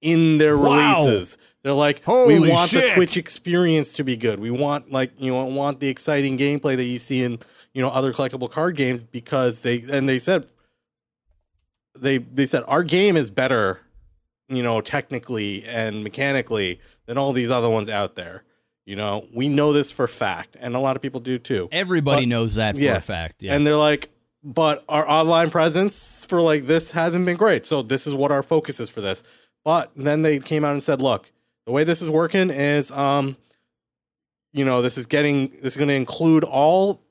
[0.01, 1.05] in their Wow.
[1.05, 1.37] releases.
[1.63, 2.89] They're like, Holy we want shit.
[2.89, 4.41] the Twitch experience to be good.
[4.41, 7.39] We want like you know want the exciting gameplay that you see in
[7.73, 10.45] you know other collectible card games because they and they said
[11.97, 13.79] they they said our game is better,
[14.49, 18.43] you know, technically and mechanically than all these other ones out there.
[18.85, 21.67] You know, we know this for fact, and a lot of people do too.
[21.71, 22.97] Everybody But- knows that for yeah.
[22.97, 23.41] a fact.
[23.41, 23.55] Yeah.
[23.55, 24.09] And they're like,
[24.43, 27.65] but our online presence for like this hasn't been great.
[27.65, 29.23] So this is what our focus is for this.
[29.63, 31.31] But then they came out and said, look,
[31.65, 33.37] the way this is working is um
[34.53, 37.01] you know, this is getting this is going to include all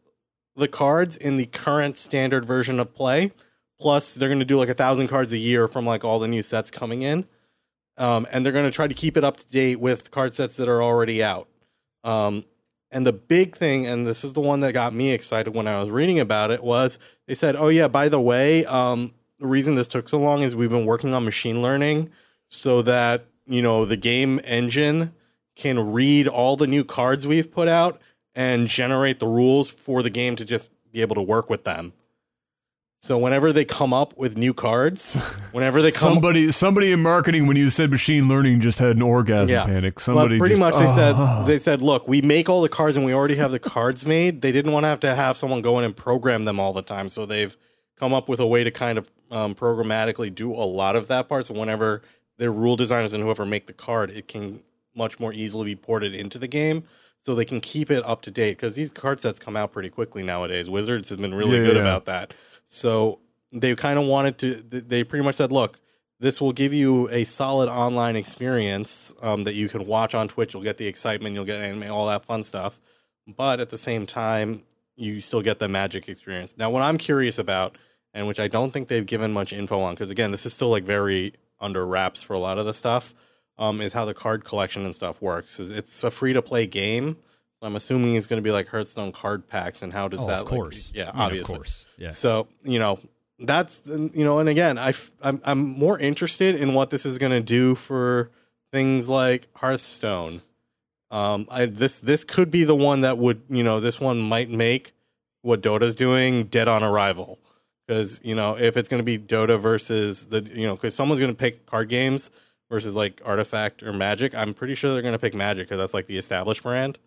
[0.57, 3.33] the cards in the current standard version of play.
[3.81, 6.29] Plus they're going to do like a thousand cards a year from like all the
[6.29, 7.27] new sets coming in.
[7.97, 10.57] Um, and they're going to try to keep it up to date with card sets
[10.57, 11.49] that are already out.
[12.03, 12.45] Um,
[12.91, 15.81] and the big thing, and this is the one that got me excited when I
[15.81, 19.75] was reading about it, was they said, "Oh yeah, by the way, um, the reason
[19.75, 22.11] this took so long is we've been working on machine learning
[22.49, 25.13] so that you know the game engine
[25.57, 28.01] can read all the new cards we've put out
[28.35, 31.93] and generate the rules for the game to just be able to work with them.
[33.05, 37.47] So whenever they come up with new cards, whenever they come Somebody, somebody in marketing,
[37.47, 39.67] when you said machine learning, just had an orgasm Yeah.
[39.67, 40.01] panic.
[40.01, 41.45] Somebody, well, pretty just- much they said Ah.
[41.45, 44.41] they said, look, we make all the cards and we already have the cards made.
[44.41, 46.81] They didn't want to have to have someone go in and program them all the
[46.81, 47.55] time, so they've
[48.01, 51.29] come up with a way to kind of um, programmatically do a lot of that
[51.29, 51.45] part.
[51.45, 52.01] So whenever
[52.39, 54.61] their rule designers and whoever make the card, it can
[54.97, 56.85] much more easily be ported into the game.
[57.23, 59.89] So they can keep it up to date because these card sets come out pretty
[59.91, 60.71] quickly nowadays.
[60.71, 61.83] Wizards has been really Yeah, good yeah.
[61.83, 62.33] about that.
[62.67, 63.21] So
[63.53, 64.55] they kind of wanted to.
[64.63, 65.81] They pretty much said, "Look,
[66.21, 70.55] this will give you a solid online experience um, that you can watch on Twitch.
[70.55, 72.81] You'll get the excitement, you'll get anime, all that fun stuff,
[73.27, 74.63] but at the same time,
[74.97, 77.77] you still get the Magic experience." Now, what I'm curious about,
[78.13, 80.71] and which I don't think they've given much info on, because again, this is still
[80.71, 83.15] like very under wraps for a lot of the stuff,
[83.59, 85.61] um, is how the card collection and stuff works.
[85.61, 87.19] It's a free to play game.
[87.65, 90.27] So I'm assuming it's going to be like Hearthstone card packs, and how does Oh,
[90.27, 90.41] that?
[90.43, 90.93] of like, course.
[90.95, 91.55] yeah, I mean, obviously.
[91.55, 91.87] Of course.
[91.97, 92.11] Yeah.
[92.11, 92.99] So you know
[93.39, 97.17] that's you know, and again, I f- I'm I'm more interested in what this is
[97.17, 98.31] going to do for
[98.71, 100.43] things like Hearthstone.
[101.11, 104.51] Um, I this this could be the one that would you know this one might
[104.51, 104.93] make
[105.41, 107.39] what Dota's doing dead on arrival
[107.87, 111.19] because you know if it's going to be Dota versus the you know because someone's
[111.19, 112.29] going to pick card games
[112.71, 115.95] versus like Artifact or Magic, I'm pretty sure they're going to pick Magic because that's
[115.95, 116.99] like the established brand.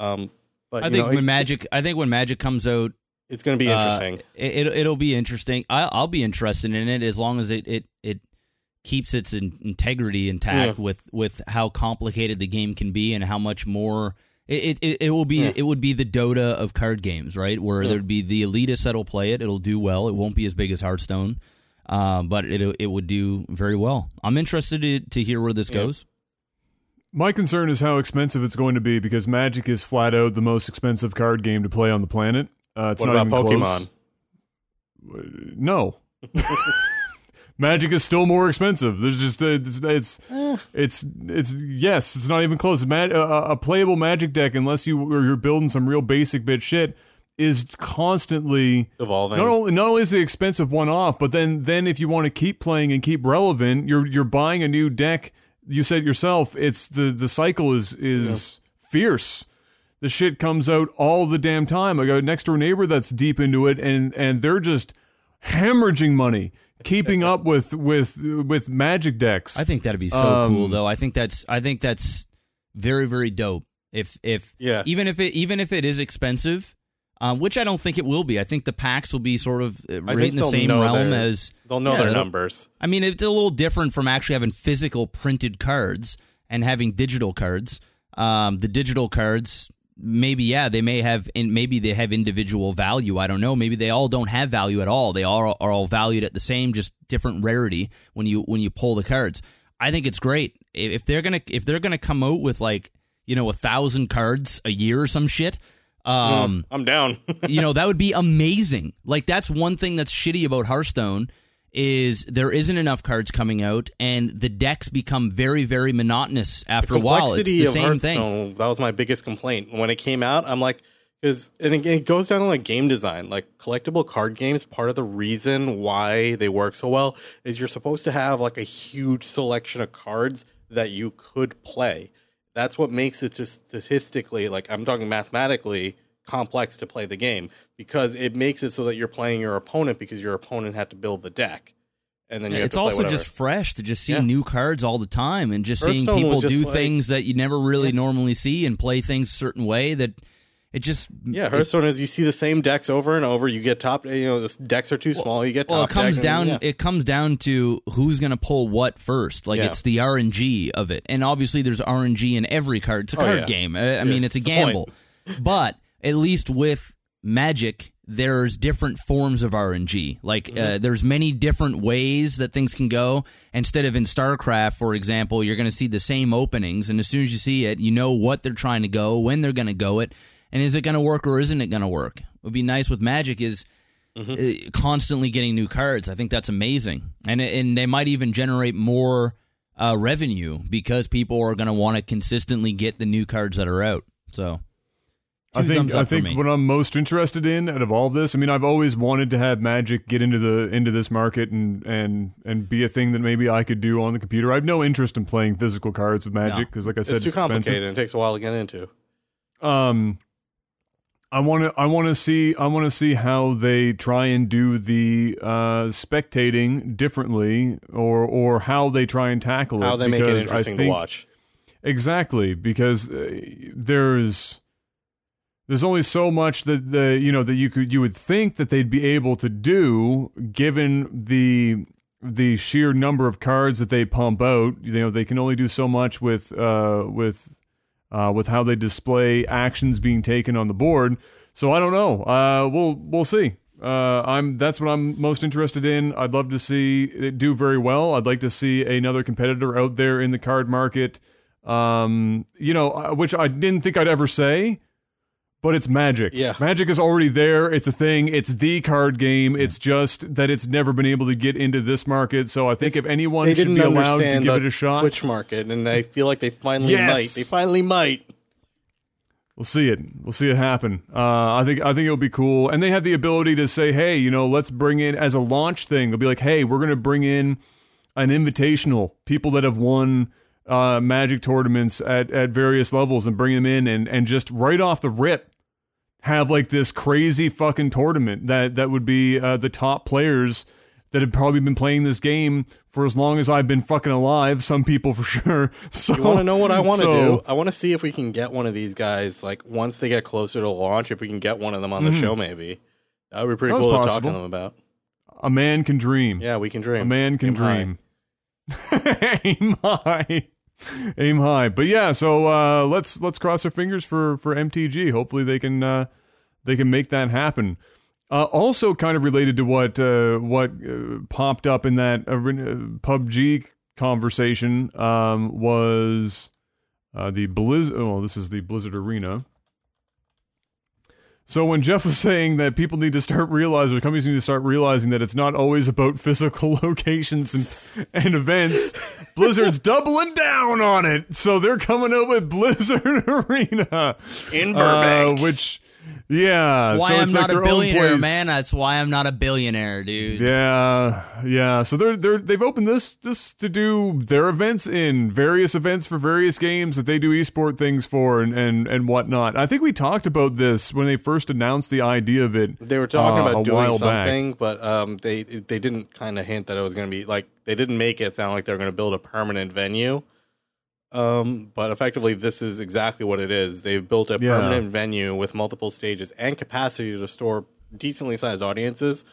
[0.00, 0.30] Um,
[0.70, 2.92] but I think know, when it- Magic, I think when Magic comes out,
[3.28, 4.26] it's going to be uh, interesting.
[4.34, 5.64] it, it it'll be interesting.
[5.70, 8.20] I, I'll be interested in it as long as it it it
[8.82, 10.82] keeps its in, integrity intact Yeah.
[10.84, 14.16] with with how complicated the game can be and how much more.
[14.48, 15.52] It, it, it will be Yeah.
[15.54, 17.60] it would be the Dota of card games, right?
[17.60, 17.90] Where Yeah.
[17.90, 19.40] there'd be the elitists that'll play it.
[19.42, 20.08] It'll do well.
[20.08, 21.38] It won't be as big as Hearthstone,
[21.88, 24.10] um, but it it would do very well.
[24.24, 26.04] I'm interested to, to hear where this goes.
[27.12, 30.40] My concern is how expensive it's going to be because Magic is flat out the
[30.42, 32.48] most expensive card game to play on the planet.
[32.76, 33.88] Uh, it's What not about even Pokemon?
[35.08, 35.54] close.
[35.56, 35.96] No.
[37.58, 39.00] Magic is still more expensive.
[39.00, 40.56] There's just it's it's Eh.
[40.72, 42.82] it's, it's yes, it's not even close.
[42.84, 46.96] A, a playable Magic deck, unless you or you're building some real basic bit shit,
[47.36, 49.36] is constantly Evolving.
[49.38, 52.24] not only not only is the expensive one off, but then then if you want
[52.24, 55.32] to keep playing and keep relevant, you're you're buying a new deck.
[55.70, 58.60] You said yourself, it's the the cycle is is
[58.90, 59.46] fierce.
[60.00, 62.00] The shit comes out all the damn time.
[62.00, 64.92] I got a next door neighbor that's deep into it, and and they're just
[65.44, 66.52] hemorrhaging money,
[66.84, 69.58] keeping up with with with magic decks.
[69.58, 70.86] I think that'd be so Um, cool, though.
[70.86, 72.26] I think that's I think that's
[72.74, 73.64] very very dope.
[73.92, 74.82] If if Yeah.
[74.86, 76.74] even if it even if it is expensive,
[77.20, 78.40] um, which I don't think it will be.
[78.40, 81.28] I think the packs will be sort of uh, right in the same realm their-
[81.28, 82.68] as They'll know Yeah, their numbers.
[82.80, 86.16] I mean, it's a little different from actually having physical printed cards
[86.48, 87.80] and having digital cards.
[88.18, 93.18] Um, the digital cards, maybe yeah, they may have, and maybe they have individual value.
[93.18, 93.54] I don't know.
[93.54, 95.12] Maybe they all don't have value at all.
[95.12, 98.70] They all are all valued at the same, just different rarity when you when you
[98.70, 99.42] pull the cards.
[99.78, 102.90] I think it's great if if they're gonna if they're gonna come out with like
[103.26, 105.56] you know a thousand cards a year or some shit.
[106.04, 107.18] Um, I'm down.
[107.48, 111.30] you know that would be amazing like that's one thing that's shitty about hearthstone
[111.72, 116.94] is there isn't enough cards coming out and the decks become very very monotonous after
[116.94, 120.46] a while it's the same thing that was my biggest complaint when it came out.
[120.48, 120.82] I'm like,
[121.20, 124.64] because and again, it goes down to like game design, like collectible card games.
[124.64, 128.56] Part of the reason why they work so well is you're supposed to have like
[128.56, 132.10] a huge selection of cards that you could play.
[132.54, 135.96] That's what makes it just statistically, like I'm talking mathematically,
[136.26, 139.98] complex to play the game because it makes it so that you're playing your opponent
[139.98, 141.74] because your opponent had to build the deck,
[142.28, 143.16] and then it's also whatever.
[143.16, 144.20] just fresh to just see Yeah.
[144.20, 147.34] new cards all the time and just seeing people just do like- things that you
[147.34, 150.12] never really normally see and play things a certain way that
[150.72, 153.48] it just Yeah, Hearthstone is you see the same decks over and over.
[153.48, 155.44] You get top, you know, the decks are too small.
[155.44, 155.74] You get top.
[155.76, 156.48] Well, it comes down.
[156.48, 156.68] and- yeah.
[156.68, 159.46] It comes down to who's going to pull what first.
[159.46, 159.66] Like Yeah.
[159.66, 163.04] it's the RNG of it, and obviously there's RNG in every card.
[163.04, 163.44] It's a Oh, card yeah.
[163.46, 163.74] game.
[163.76, 164.88] I, I mean, it's a gamble.
[165.40, 170.18] but at least with Magic, there's different forms of RNG.
[170.22, 170.82] Like uh, Mm-hmm.
[170.82, 173.24] there's many different ways that things can go.
[173.52, 177.06] Instead of in StarCraft, for example, you're going to see the same openings, and as
[177.06, 179.68] soon as you see it, you know what they're trying to go, when they're going
[179.68, 180.12] to go it,
[180.52, 182.20] and is it going to work or isn't it going to work?
[182.40, 183.64] What would be nice with Magic is
[184.16, 184.36] uh,
[184.72, 186.08] constantly getting new cards.
[186.08, 189.34] I think that's amazing, and and they might even generate more
[189.76, 193.68] uh, revenue because people are going to want to consistently get the new cards that
[193.68, 194.04] are out.
[194.32, 194.60] So
[195.54, 198.34] I think I think what I'm most interested in out of all of this.
[198.34, 201.84] I mean, I've always wanted to have Magic get into the into this market and
[201.86, 204.52] and and be a thing that maybe I could do on the computer.
[204.52, 207.24] I have no interest in playing physical cards with Magic because, like I said, It's
[207.24, 207.50] too expensive.
[207.50, 208.88] complicated and it takes a while to get into.
[209.60, 210.18] um
[211.32, 214.48] I want to I want to see I want to see how they try and
[214.48, 220.08] do the uh spectating differently or or how they try and tackle it How they
[220.08, 221.28] make it interesting to watch.
[221.82, 223.40] Exactly, because uh,
[223.74, 224.60] there's
[225.68, 228.68] there's only so much that the you know that you could you would think that
[228.70, 231.86] they'd be able to do given the
[232.20, 234.74] the sheer number of cards that they pump out.
[234.82, 237.59] You know, they can only do so much with uh with
[238.12, 241.16] uh with how they display actions being taken on the board.
[241.52, 242.22] So I don't know.
[242.22, 243.56] Uh we'll we'll see.
[243.82, 246.12] Uh, I'm that's what I'm most interested in.
[246.12, 248.14] I'd love to see it do very well.
[248.14, 251.18] I'd like to see another competitor out there in the card market
[251.64, 254.80] um, you know, uh, which I didn't think I'd ever say,
[255.62, 256.32] but it's Magic.
[256.34, 256.54] Yeah.
[256.58, 257.70] Magic is already there.
[257.70, 258.28] It's a thing.
[258.28, 259.56] It's the card game.
[259.56, 262.48] It's just that it's never been able to get into this market.
[262.48, 265.70] So I think if anyone should be allowed to give it a shot, Twitch market,
[265.70, 267.14] and I feel like they finally Yes.
[267.16, 267.28] might.
[267.34, 268.26] They finally might.
[269.56, 269.98] We'll see it.
[270.22, 271.02] We'll see it happen.
[271.14, 273.92] Uh, I think I think it'll be cool, and they have the ability to say,
[273.92, 276.78] "Hey, you know, let's bring in as a launch thing." They'll be like, "Hey, we're
[276.78, 277.58] going to bring in
[278.16, 280.32] an invitational, people that have won
[280.70, 284.80] uh, Magic tournaments at at various levels, and bring them in, and and just right
[284.80, 285.52] off the rip,
[286.22, 290.66] have like this crazy fucking tournament that that would be uh, the top players."
[291.12, 294.62] That have probably been playing this game for as long as I've been fucking alive.
[294.62, 295.72] Some people for sure.
[295.90, 297.42] So You want to know what I want to so- do?
[297.46, 300.08] I want to see if we can get one of these guys, like once they
[300.08, 302.80] get closer to launch, if we can get one of them on the show, maybe.
[303.32, 304.76] That would be pretty That's cool to talk to them about.
[305.42, 306.40] A man can dream.
[306.40, 307.02] Yeah, we can dream.
[307.02, 307.98] A man can Aim dream.
[309.44, 310.46] Aim high.
[311.18, 311.68] Aim high.
[311.68, 315.12] But yeah, so uh, let's let's cross our fingers for for MTG.
[315.12, 316.06] Hopefully they can uh,
[316.64, 317.76] they can make that happen.
[318.30, 322.36] Uh, also, kind of related to what uh, what uh, popped up in that uh,
[322.36, 323.66] PUBG
[323.96, 326.50] conversation um, was
[327.14, 327.96] uh, the Blizzard.
[327.96, 329.44] Oh, this is the Blizzard Arena.
[331.50, 334.40] So when Jeff was saying that people need to start realizing, or companies need to
[334.40, 338.92] start realizing that it's not always about physical locations and, and events,
[339.34, 341.34] Blizzard's doubling down on it.
[341.34, 344.14] So they're coming out with Blizzard Arena
[344.52, 345.40] In uh, Burbank.
[345.40, 345.82] which,
[346.30, 348.46] yeah, that's Why so I'm it's like not a billionaire, man.
[348.46, 350.40] That's why I'm not a billionaire, dude.
[350.40, 351.82] Yeah, yeah.
[351.82, 356.18] So they're they're they've opened this this to do their events in various events for
[356.18, 359.56] various games that they do esport things for and and and whatnot.
[359.56, 362.78] I think we talked about this when they first announced the idea of it.
[362.78, 364.28] They were talking uh, about doing while back.
[364.28, 367.24] something, but um, they they didn't kind of hint that it was going to be
[367.24, 370.22] like they didn't make it sound like they're going to build a permanent venue.
[371.12, 373.82] Um, but effectively, this is exactly what it is.
[373.82, 374.56] They've built a Yeah.
[374.56, 377.66] permanent venue with multiple stages and capacity to store
[377.96, 379.24] decently sized audiences.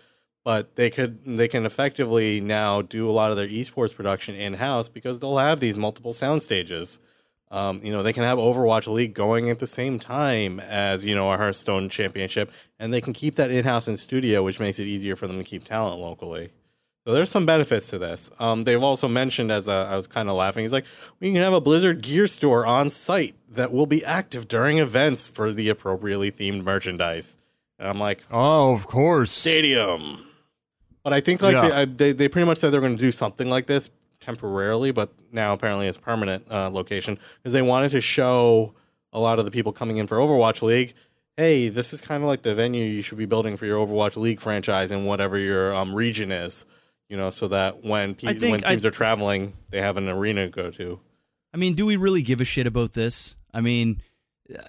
[0.43, 4.53] But they could they can effectively now do a lot of their esports production in
[4.55, 6.99] house because they'll have these multiple sound stages.
[7.51, 11.15] Um, you know, they can have Overwatch League going at the same time as, you
[11.15, 14.79] know, a Hearthstone championship, and they can keep that in house in studio, which makes
[14.79, 16.49] it easier for them to keep talent locally.
[17.07, 18.29] So there's some benefits to this.
[18.37, 20.83] Um, they've also mentioned, as uh, I was kind of laughing, he's like,
[21.21, 25.25] we can have a Blizzard gear store on site that will be active during events
[25.25, 27.37] for the appropriately themed merchandise.
[27.79, 29.31] And I'm like, Oh, of course.
[29.31, 30.25] stadium.
[31.01, 31.61] But I think like Yeah.
[31.69, 33.89] they, uh, they they pretty much said they're going to do something like this
[34.19, 38.73] temporarily, but now apparently it's permanent uh, location because they wanted to show
[39.13, 40.93] a lot of the people coming in for Overwatch League.
[41.37, 44.17] Hey, this is kind of like the venue you should be building for your Overwatch
[44.17, 46.65] League franchise in whatever your um, region is.
[47.09, 50.09] You know, so that when pe- think when teams I- are traveling, they have an
[50.09, 50.99] arena to go to.
[51.53, 53.35] I mean, do we really give a shit about this?
[53.53, 54.01] I mean,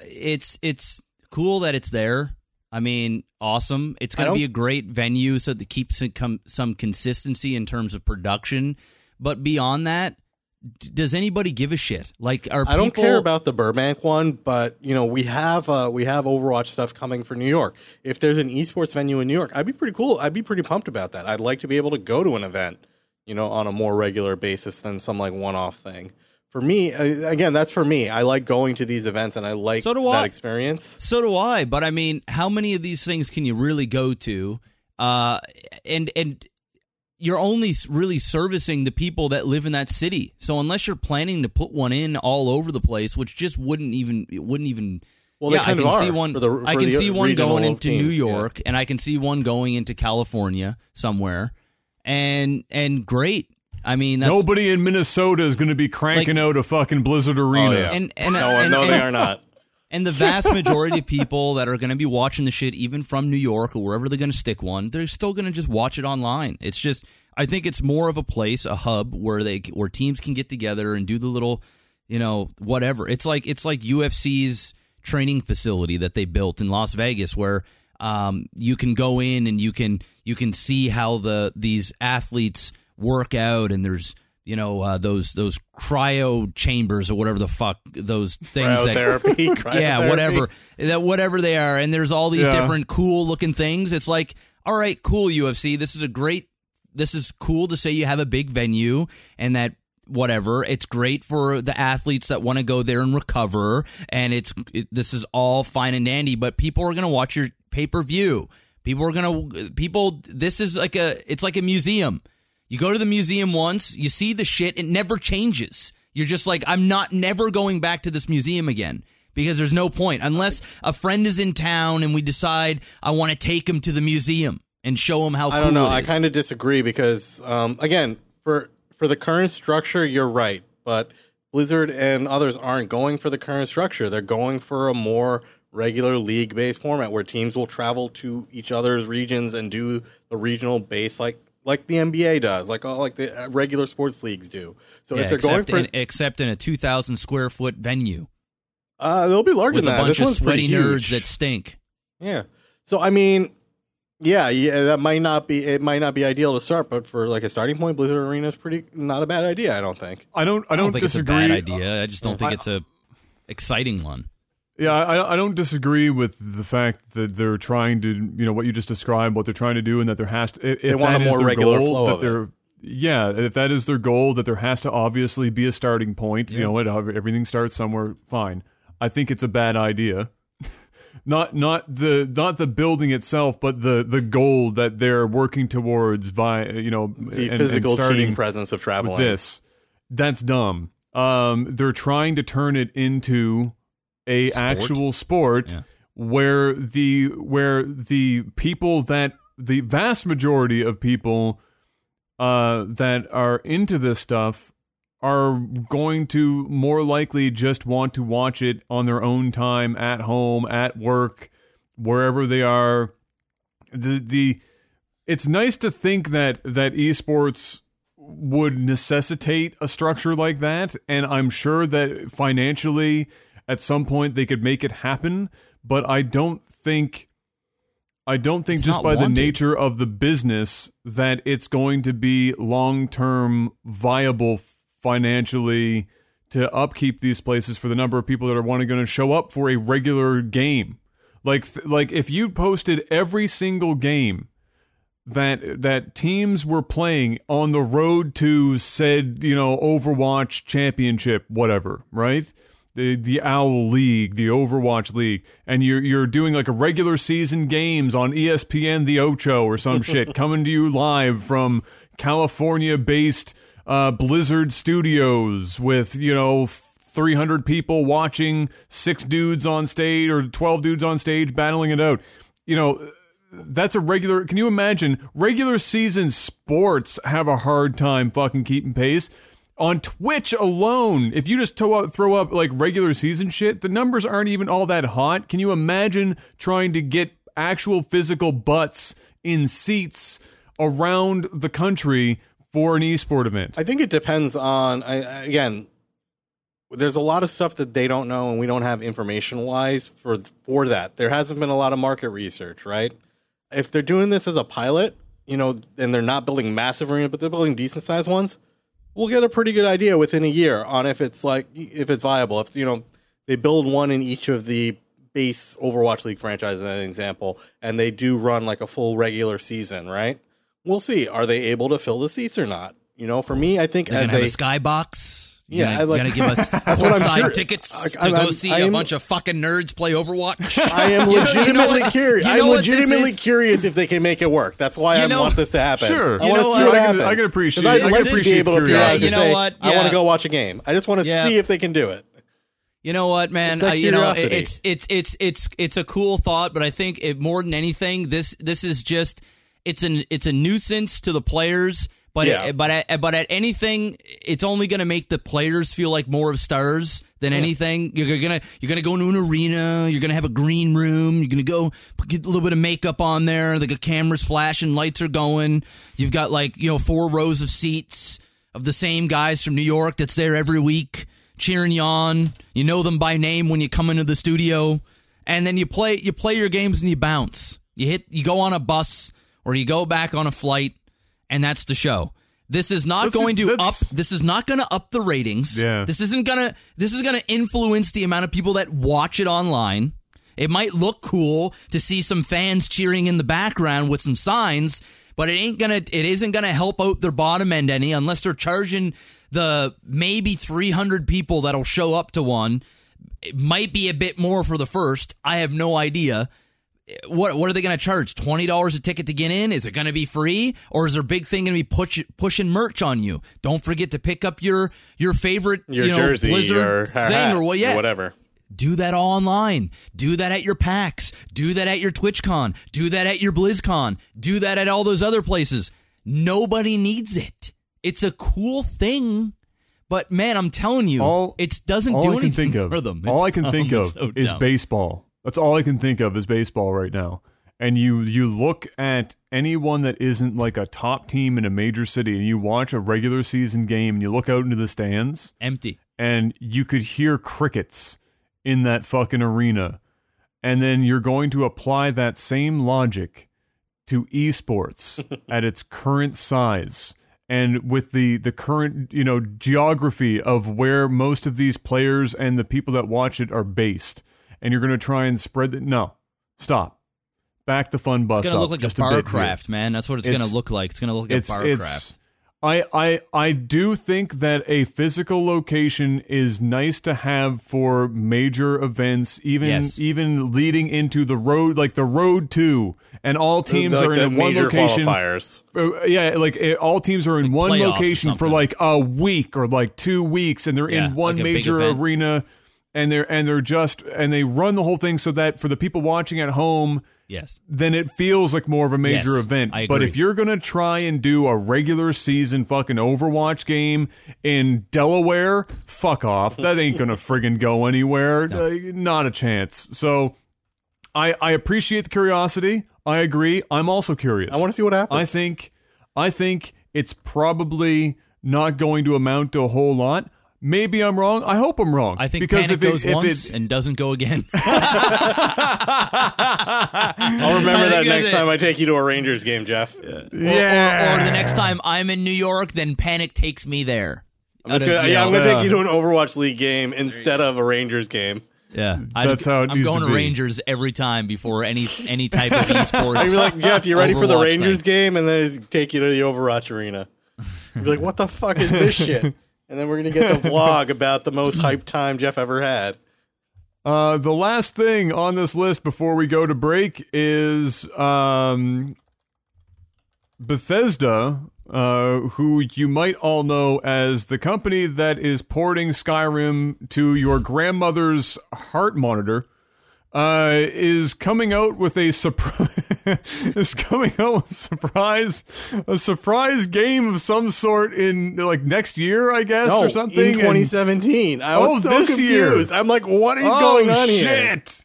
[0.04, 2.34] it's it's cool that it's there.
[2.70, 3.96] I mean, awesome.
[4.00, 7.94] It's going to be a great venue so that keeps some, some consistency in terms
[7.94, 8.76] of production.
[9.18, 10.16] But beyond that,
[10.78, 12.12] does anybody give a shit?
[12.18, 15.88] Like, are I don't care about the Burbank one, but you know we have uh,
[15.92, 17.76] we have Overwatch stuff coming for New York.
[18.02, 20.18] If there's an esports venue in New York, I'd be pretty cool.
[20.18, 21.28] I'd be pretty pumped about that.
[21.28, 22.86] I'd like to be able to go to an event,
[23.24, 26.10] you know, on a more regular basis than some like one-off thing.
[26.50, 28.08] For me, uh, again, that's for me.
[28.08, 30.24] I like going to these events and I like So do that I.
[30.24, 30.82] experience.
[30.82, 31.66] So do I.
[31.66, 34.58] But I mean, how many of these things can you really go to?
[34.98, 35.40] Uh,
[35.84, 36.42] and and
[37.18, 40.34] you're only really servicing the people that live in that city.
[40.38, 43.94] So unless you're planning to put one in all over the place, which just wouldn't
[43.94, 45.02] even it wouldn't even.
[45.40, 46.32] Well, yeah, I can see one.
[46.32, 48.26] for the- I can see one going into New teams, yeah.
[48.26, 51.52] York, and I can see one going into California somewhere,
[52.04, 53.48] and and great.
[53.84, 57.02] I mean, that's, Nobody in Minnesota is going to be cranking Like- out a fucking
[57.02, 57.68] Blizzard oh, Arena.
[57.68, 57.92] Oh, yeah.
[57.92, 59.42] and and No, and, no, and, they are not.
[59.90, 63.02] And the vast majority of people that are going to be watching the shit, even
[63.02, 65.68] from New York or wherever they're going to stick one, they're still going to just
[65.68, 66.58] watch it online.
[66.60, 67.06] It's just,
[67.36, 70.48] I think it's more of a place, a hub where they where teams can get
[70.48, 71.62] together and do the little,
[72.06, 73.08] you know, whatever.
[73.08, 77.62] It's like it's like UFC's training facility that they built in Las Vegas, where
[78.00, 82.72] um, you can go in and you can you can see how the these athletes
[82.98, 84.14] work out, and there's
[84.48, 89.74] you know uh, those those cryo chambers or whatever the fuck those things that Cryotherapy,
[89.80, 90.48] yeah whatever
[90.78, 91.76] that whatever they are.
[91.76, 92.62] And there's all these Yeah.
[92.62, 93.92] different cool looking things.
[93.92, 94.34] It's like
[94.64, 96.48] all right cool UFC this is a great
[96.94, 99.04] this is cool to say you have a big venue
[99.36, 99.74] and that
[100.06, 100.64] whatever.
[100.64, 103.84] It's great for the athletes that want to go there and recover.
[104.08, 107.36] And it's it, this is all fine and dandy but people are going to watch
[107.36, 108.48] your pay-per-view.
[108.82, 112.22] People are going to people this is like a it's like a museum
[112.68, 115.92] you go to the museum once, you see the shit, it never changes.
[116.12, 119.04] You're just like, I'm not never going back to this museum again
[119.34, 123.30] because there's no point unless a friend is in town and we decide I want
[123.30, 125.86] to take him to the museum and show him how I don't know.
[125.86, 131.12] I kind of disagree because, um, again, for for the current structure, you're right, but
[131.52, 134.10] Blizzard and others aren't going for the current structure.
[134.10, 138.72] They're going for a more regular league based format where teams will travel to each
[138.72, 141.38] other's regions and do the regional base like
[141.68, 144.74] like the NBA does, like all like the uh, regular sports leagues do.
[145.04, 148.26] So Yeah, if they're going except, for, in, except in a 2,000 square foot venue
[148.98, 150.00] uh, they'll be larger with a than that.
[150.02, 151.78] bunch This of one's pretty sweaty nerds that stink.
[152.18, 152.42] Yeah.
[152.84, 153.52] So I mean,
[154.20, 157.28] yeah, yeah, that might not be it might not be ideal to start, but for
[157.28, 159.78] like a starting point, Blizzard Arena is pretty not a bad idea.
[159.78, 160.26] I don't think.
[160.34, 160.64] I don't.
[160.68, 161.36] I I don't, don't think disagree.
[161.36, 162.02] it's a bad idea.
[162.02, 162.80] I just don't think I- it's a
[163.46, 164.28] exciting one.
[164.78, 168.64] Yeah, I, I don't disagree with the fact that they're trying to, you know, what
[168.64, 170.70] you just described, what they're trying to do, and that there has to.
[170.70, 172.48] If They want that a more regular goal, flow that of they're,
[172.80, 176.52] yeah, if that is their goal, that there has to obviously be a starting point.
[176.52, 176.86] You know, what?
[176.86, 178.14] Everything starts somewhere.
[178.24, 178.62] Fine.
[179.00, 180.30] I think it's a bad idea.
[181.26, 186.28] not not the not the building itself, but the the goal that they're working towards.
[186.30, 189.16] Via you know, The and- and physical starting team presence of traveling.
[189.18, 189.60] with this.
[190.10, 190.90] That's dumb.
[191.14, 193.72] Um, they're trying to turn it into
[194.28, 194.64] a Sport?
[194.64, 195.82] actual sport Yeah.
[196.14, 201.60] where the where the people that the vast majority of people
[202.38, 204.70] uh, that are into this stuff
[205.20, 210.20] are going to more likely just want to watch it on their own time at
[210.20, 211.50] home, at work,
[211.96, 213.14] wherever they are.
[213.92, 214.60] The the
[215.26, 217.82] it's nice to think that that esports
[218.16, 223.26] would necessitate a structure like that and I'm sure that financially
[223.68, 225.50] at some point they could make it happen,
[225.84, 227.28] but I don't think
[228.26, 232.12] I don't think It's just by the nature of the business that it's going to
[232.12, 234.60] be long-term viable
[235.00, 236.08] financially
[236.50, 239.32] to upkeep these places for the number of people that are wanting going to show
[239.32, 240.98] up for a regular game.
[241.44, 244.48] Like th- like if you posted every single game
[245.24, 252.04] that that teams were playing on the road to said you know Overwatch championship whatever
[252.10, 252.52] right
[252.98, 257.66] the the Owl League the Overwatch League and you're you're doing like a regular season
[257.66, 261.82] games on ESPN the Ocho or some shit coming to you live from
[262.18, 263.56] California based
[263.86, 266.68] uh, Blizzard Studios with you know.
[267.10, 272.20] 300 people watching, six dudes on stage or 12 dudes on stage battling it out.
[272.64, 273.10] You know,
[273.50, 274.44] that's a regular.
[274.44, 279.30] Can you imagine regular season sports have a hard time fucking keeping pace?
[279.78, 283.88] On Twitch alone, if you just throw up, throw up like regular season shit, the
[283.88, 285.48] numbers aren't even all that hot.
[285.48, 289.14] Can you imagine trying to get actual physical butts
[289.44, 290.40] in seats
[290.80, 292.40] around the country
[292.72, 293.74] for an esport event?
[293.76, 295.86] I think it depends on I- again.
[296.90, 300.08] There's a lot of stuff that they don't know, and we don't have information wise
[300.08, 301.18] for for that.
[301.18, 303.12] There hasn't been a lot of market research, right?
[303.70, 305.14] If they're doing this as a pilot,
[305.46, 308.58] you know, and they're not building massive arenas, but they're building decent sized ones,
[309.18, 312.22] we'll get a pretty good idea within a year on if it's like if it's
[312.22, 312.60] viable.
[312.60, 313.02] If you know
[313.46, 314.96] they build one in each of the
[315.34, 319.58] base Overwatch League franchises, as an example, and they do run like a full regular
[319.58, 320.40] season, right?
[320.84, 321.28] We'll see.
[321.28, 322.94] Are they able to fill the seats or not?
[323.16, 325.47] You know, for me, I think They're as a a skybox.
[325.70, 328.20] Yeah, gonna, I like- gonna give us That's what I'm courtside sure- tickets I- to
[328.22, 330.78] I'm- go I'm- see I a am- bunch of fucking nerds play Overwatch.
[330.92, 332.46] I am You know- you know legitimately curious.
[332.46, 334.78] you I'm know what this legitimately curious if they can make it work.
[334.78, 336.08] That's why You I want this to happen.
[336.08, 336.42] Sure.
[336.42, 336.92] I want know to see what?
[336.92, 338.86] what I can- I can appreciate- 'Cause I'd I can be appreciate able to be
[338.86, 339.16] curiosity.
[339.16, 339.76] able You know say, what?
[339.82, 340.80] I want to go watch a game.
[340.86, 341.46] I just want to Yeah.
[341.46, 342.24] see if they can do it.
[343.02, 343.74] You know what, man?
[343.74, 346.82] It's that Uh, you know, it- it's it's it's it's it's a cool thought, but
[346.82, 349.40] I think it more than anything, this this is just
[349.84, 352.08] it's an it's a nuisance to the players,
[352.38, 352.66] But Yeah.
[352.66, 354.16] it, but at, but at anything,
[354.46, 358.12] it's only going to make the players feel like more of stars than anything.
[358.14, 360.06] You're gonna you're gonna go into an arena.
[360.08, 361.38] You're gonna have a green room.
[361.38, 361.90] You're gonna go
[362.28, 363.80] get a little bit of makeup on there.
[363.80, 365.82] The cameras flashing, lights are going.
[366.16, 368.38] You've got like you know four rows of seats
[368.72, 371.26] of the same guys from New York that's there every week
[371.58, 372.52] cheering you on.
[372.72, 375.00] You know them by name when you come into the studio,
[375.44, 377.80] and then you play you play your games and you bounce.
[377.96, 379.32] You hit you go on a bus
[379.64, 380.94] or you go back on a flight,
[381.50, 382.32] and that's the show.
[382.70, 383.96] This is not That's- going to up.
[384.12, 385.78] This is not going to up the ratings.
[385.78, 386.04] Yeah.
[386.04, 386.74] This isn't gonna.
[386.98, 390.12] This is gonna influence the amount of people that watch it online.
[390.56, 395.00] It might look cool to see some fans cheering in the background with some signs,
[395.34, 395.94] but it ain't gonna.
[395.96, 399.14] It isn't gonna help out their bottom end any unless they're charging
[399.50, 402.82] the maybe 300 people that'll show up to one.
[403.40, 405.34] It might be a bit more for the first.
[405.42, 406.50] I have no idea.
[407.26, 408.34] What what are they going to charge?
[408.34, 409.72] Twenty dollars a ticket to get in?
[409.72, 412.22] Is it going to be free, or is their big thing going to be push,
[412.36, 413.40] pushing merch on you?
[413.62, 417.56] Don't forget to pick up your your favorite Your you know, jersey Blizzard or thing
[417.56, 417.78] or what?
[417.78, 418.34] Yeah, whatever.
[418.74, 419.90] do that all online.
[420.14, 421.32] Do that at your PAX.
[421.54, 422.76] Do that at your TwitchCon.
[422.92, 424.18] Do that at your BlizzCon.
[424.38, 425.90] Do that at all those other places.
[426.24, 427.72] Nobody needs it.
[428.02, 429.54] It's a cool thing,
[430.10, 432.90] but man, I'm telling you, All- it doesn't all do I can anything think of,
[432.90, 433.22] for them.
[433.26, 435.24] all I can think oh, of so is baseball.
[435.48, 437.40] That's all I can think of is baseball right now.
[437.80, 442.04] And you you look at anyone that isn't like a top team in a major
[442.04, 445.54] city, and you watch a regular season game, and you look out into the stands,
[445.58, 445.98] empty.
[446.18, 448.18] and you could hear crickets
[448.62, 450.00] in that fucking arena.
[450.62, 453.48] And then you're going to apply that same logic
[454.08, 457.14] to esports at its current size
[457.48, 462.58] and with the the current, you know, geography of where most of these players and
[462.58, 464.22] the people that watch it are based.
[464.60, 466.14] And you're going to try and spread the no.
[466.58, 466.98] Stop.
[467.66, 469.22] Back the fun bus It's gonna up look like a just bit bar here.
[469.22, 469.92] craft, man.
[469.92, 470.90] That's what it's, It's- gonna look like.
[470.90, 472.14] It's gonna look like it's a bar it's craft.
[472.60, 478.82] I, I I do think that a physical location is nice to have for major
[478.82, 479.98] events, even Yes.
[479.98, 484.34] even leading into the road, like the road two, and all teams Like are in
[484.34, 485.04] one location.
[485.04, 485.62] qualifiers.
[485.76, 489.68] Uh, yeah, like uh, all teams are in one location for like a week or
[489.68, 492.44] like two weeks, and they're Yeah, in one like major arena,
[492.98, 495.76] and they're and they're just and they run the whole thing so that for the
[495.76, 497.60] people watching at home, Yes.
[497.68, 499.70] then it feels like more of a major Yes, event.
[499.74, 504.08] I But if you're gonna try and do a regular season fucking Overwatch game
[504.42, 506.56] in Delaware, fuck off.
[506.56, 508.44] That ain't gonna friggin' go anywhere.
[508.52, 509.88] Uh, not a chance.
[509.96, 510.34] So.
[511.14, 512.84] I, I appreciate the curiosity.
[513.04, 513.62] I agree.
[513.70, 514.54] I'm also curious.
[514.54, 515.18] I want to see what happens.
[515.18, 515.72] I think
[516.14, 520.30] I think it's probably not going to amount to a whole lot.
[520.60, 521.44] Maybe I'm wrong.
[521.44, 522.16] I hope I'm wrong.
[522.18, 524.44] I think because Panic if it, goes if once it, and doesn't go again.
[524.54, 524.72] I'll
[527.58, 528.30] remember that next it.
[528.32, 529.96] time I take you to a Rangers game, Jeff.
[529.96, 533.84] Or- or, yeah, or, the next time I'm in New York, then Panic takes me
[533.84, 534.24] there.
[534.64, 535.86] I'm just Out of, gonna, you yeah, know, I'm going to take you to an
[535.86, 538.42] Overwatch League game instead of a Rangers game.
[538.74, 540.16] Yeah, That's how it I'm going to to be.
[540.16, 543.16] Rangers every time before any any type of esports.
[543.20, 544.92] I'd be like, Jeff, you ready for the Rangers thing.
[544.92, 545.16] game?
[545.16, 547.08] And then take you to the Overwatch arena.
[547.74, 549.34] You'd be like, what the fuck is this shit?
[549.68, 552.62] And then we're going to get the vlog about the most hyped time Jeff ever
[552.62, 552.98] had.
[553.84, 558.96] Uh, the last thing on this list before we go to break is um,
[560.40, 561.40] Bethesda,
[561.70, 567.38] uh, who you might all know as the company that is porting Skyrim to your
[567.38, 569.46] grandmother's heart monitor.
[570.10, 572.82] Uh, is coming out with a surprise.
[573.56, 575.44] is coming out with a surprise,
[575.86, 580.18] a surprise game of some sort in like next year, I guess, No, or something.
[580.18, 581.42] in and- 2017.
[581.42, 582.46] I was Oh, so this year.
[582.46, 582.72] confused.
[582.72, 584.22] I'm like, what is oh, going on here?
[584.24, 584.84] shit.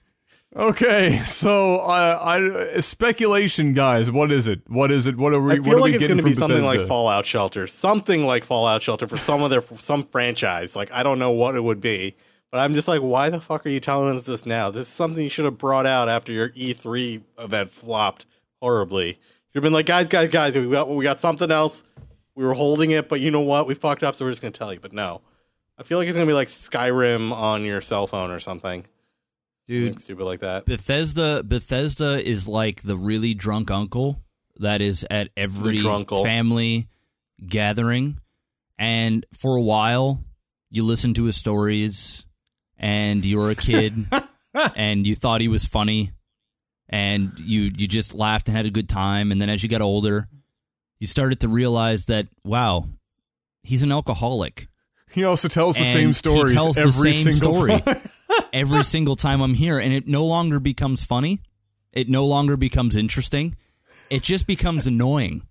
[0.55, 4.11] Okay, so uh, I speculation, guys.
[4.11, 4.61] What is it?
[4.69, 5.17] What is it?
[5.17, 5.53] What are we?
[5.53, 9.07] I feel like it's going to be something like Fallout Shelter, something like Fallout Shelter
[9.07, 10.75] for some of their some franchise.
[10.75, 12.15] Like I don't know what it would be,
[12.53, 14.69] but I'm just like, why the fuck are you telling us this now?
[14.69, 18.27] This is something you should have brought out after your E3 event flopped
[18.61, 19.19] horribly.
[19.51, 21.83] You've been like, guys, guys, guys, we got we got something else.
[22.35, 23.65] We were holding it, but you know what?
[23.65, 24.79] We fucked up, so we're just going to tell you.
[24.79, 25.21] But no,
[25.79, 28.85] I feel like it's going to be like Skyrim on your cell phone or something,
[29.67, 29.87] dude.
[29.87, 30.65] Something stupid like that.
[30.65, 34.21] Bethesda Bethesda is like the really drunk uncle
[34.57, 36.87] that is at every family
[37.47, 38.19] gathering
[38.77, 40.23] and for a while
[40.69, 42.27] you listen to his stories
[42.77, 43.93] and you were a kid
[44.75, 46.11] and you thought he was funny
[46.89, 49.81] and you you just laughed and had a good time and then as you got
[49.81, 50.27] older
[50.99, 52.85] you started to realize that wow
[53.63, 54.67] he's an alcoholic
[55.11, 57.79] He also tells the and same he stories tells the every same single story.
[57.81, 58.01] time.
[58.53, 61.41] every single time I'm here, and it no longer becomes funny.
[61.91, 63.55] It no longer becomes interesting.
[64.09, 65.43] It just becomes annoying.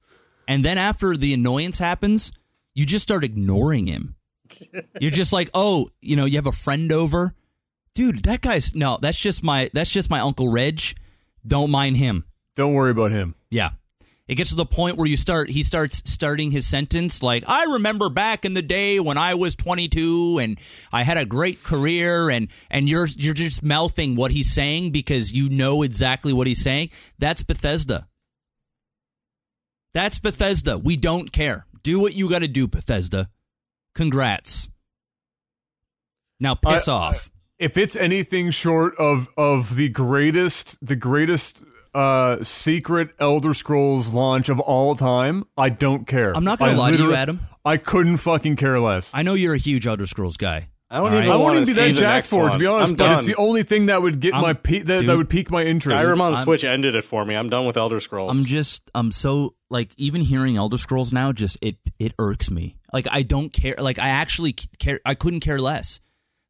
[0.49, 2.33] And then after the annoyance happens,
[2.75, 4.17] you just start ignoring him.
[5.01, 7.35] You're just like, oh, you know, you have a friend over,
[7.95, 8.25] dude.
[8.25, 8.99] That guy's no.
[9.01, 10.81] That's just my that's just my uncle Reg.
[11.47, 12.25] Don't mind him.
[12.55, 13.35] Don't worry about him.
[13.51, 13.71] Yeah.
[14.29, 17.65] It gets to the point where you start he starts starting his sentence like I
[17.65, 20.59] remember back in the day when I was 22 and
[20.93, 25.33] I had a great career and and you're you're just mouthing what he's saying because
[25.33, 26.91] you know exactly what he's saying.
[27.19, 28.09] That's Bethesda.
[29.93, 30.79] That's Bethesda.
[30.79, 31.67] We don't care.
[31.83, 33.29] Do what you got to do, Bethesda.
[33.95, 34.69] Congrats.
[36.41, 37.31] Now piss I- off.
[37.59, 41.63] If it's anything short of of the greatest the greatest
[41.95, 46.37] uh secret Elder Scrolls launch of all time, I don't care.
[46.37, 47.39] I'm not gonna I lie to you, Adam.
[47.65, 49.13] I couldn't fucking care less.
[49.15, 50.71] I know you're a huge Elder Scrolls guy.
[50.93, 52.67] I don't even I want wouldn't to be that the jacked for it, to be
[52.67, 53.19] honest, I'm but done.
[53.19, 55.65] it's the only thing that would get I'm- my pe- that, that would pique my
[55.65, 56.05] interest.
[56.07, 57.35] Skyrim on the I'm- Switch ended it for me.
[57.35, 58.37] I'm done with Elder Scrolls.
[58.37, 62.77] I'm just I'm so like even hearing Elder Scrolls now just it it irks me.
[62.93, 63.75] Like I don't care.
[63.79, 65.01] Like I actually care.
[65.07, 65.99] I couldn't care less.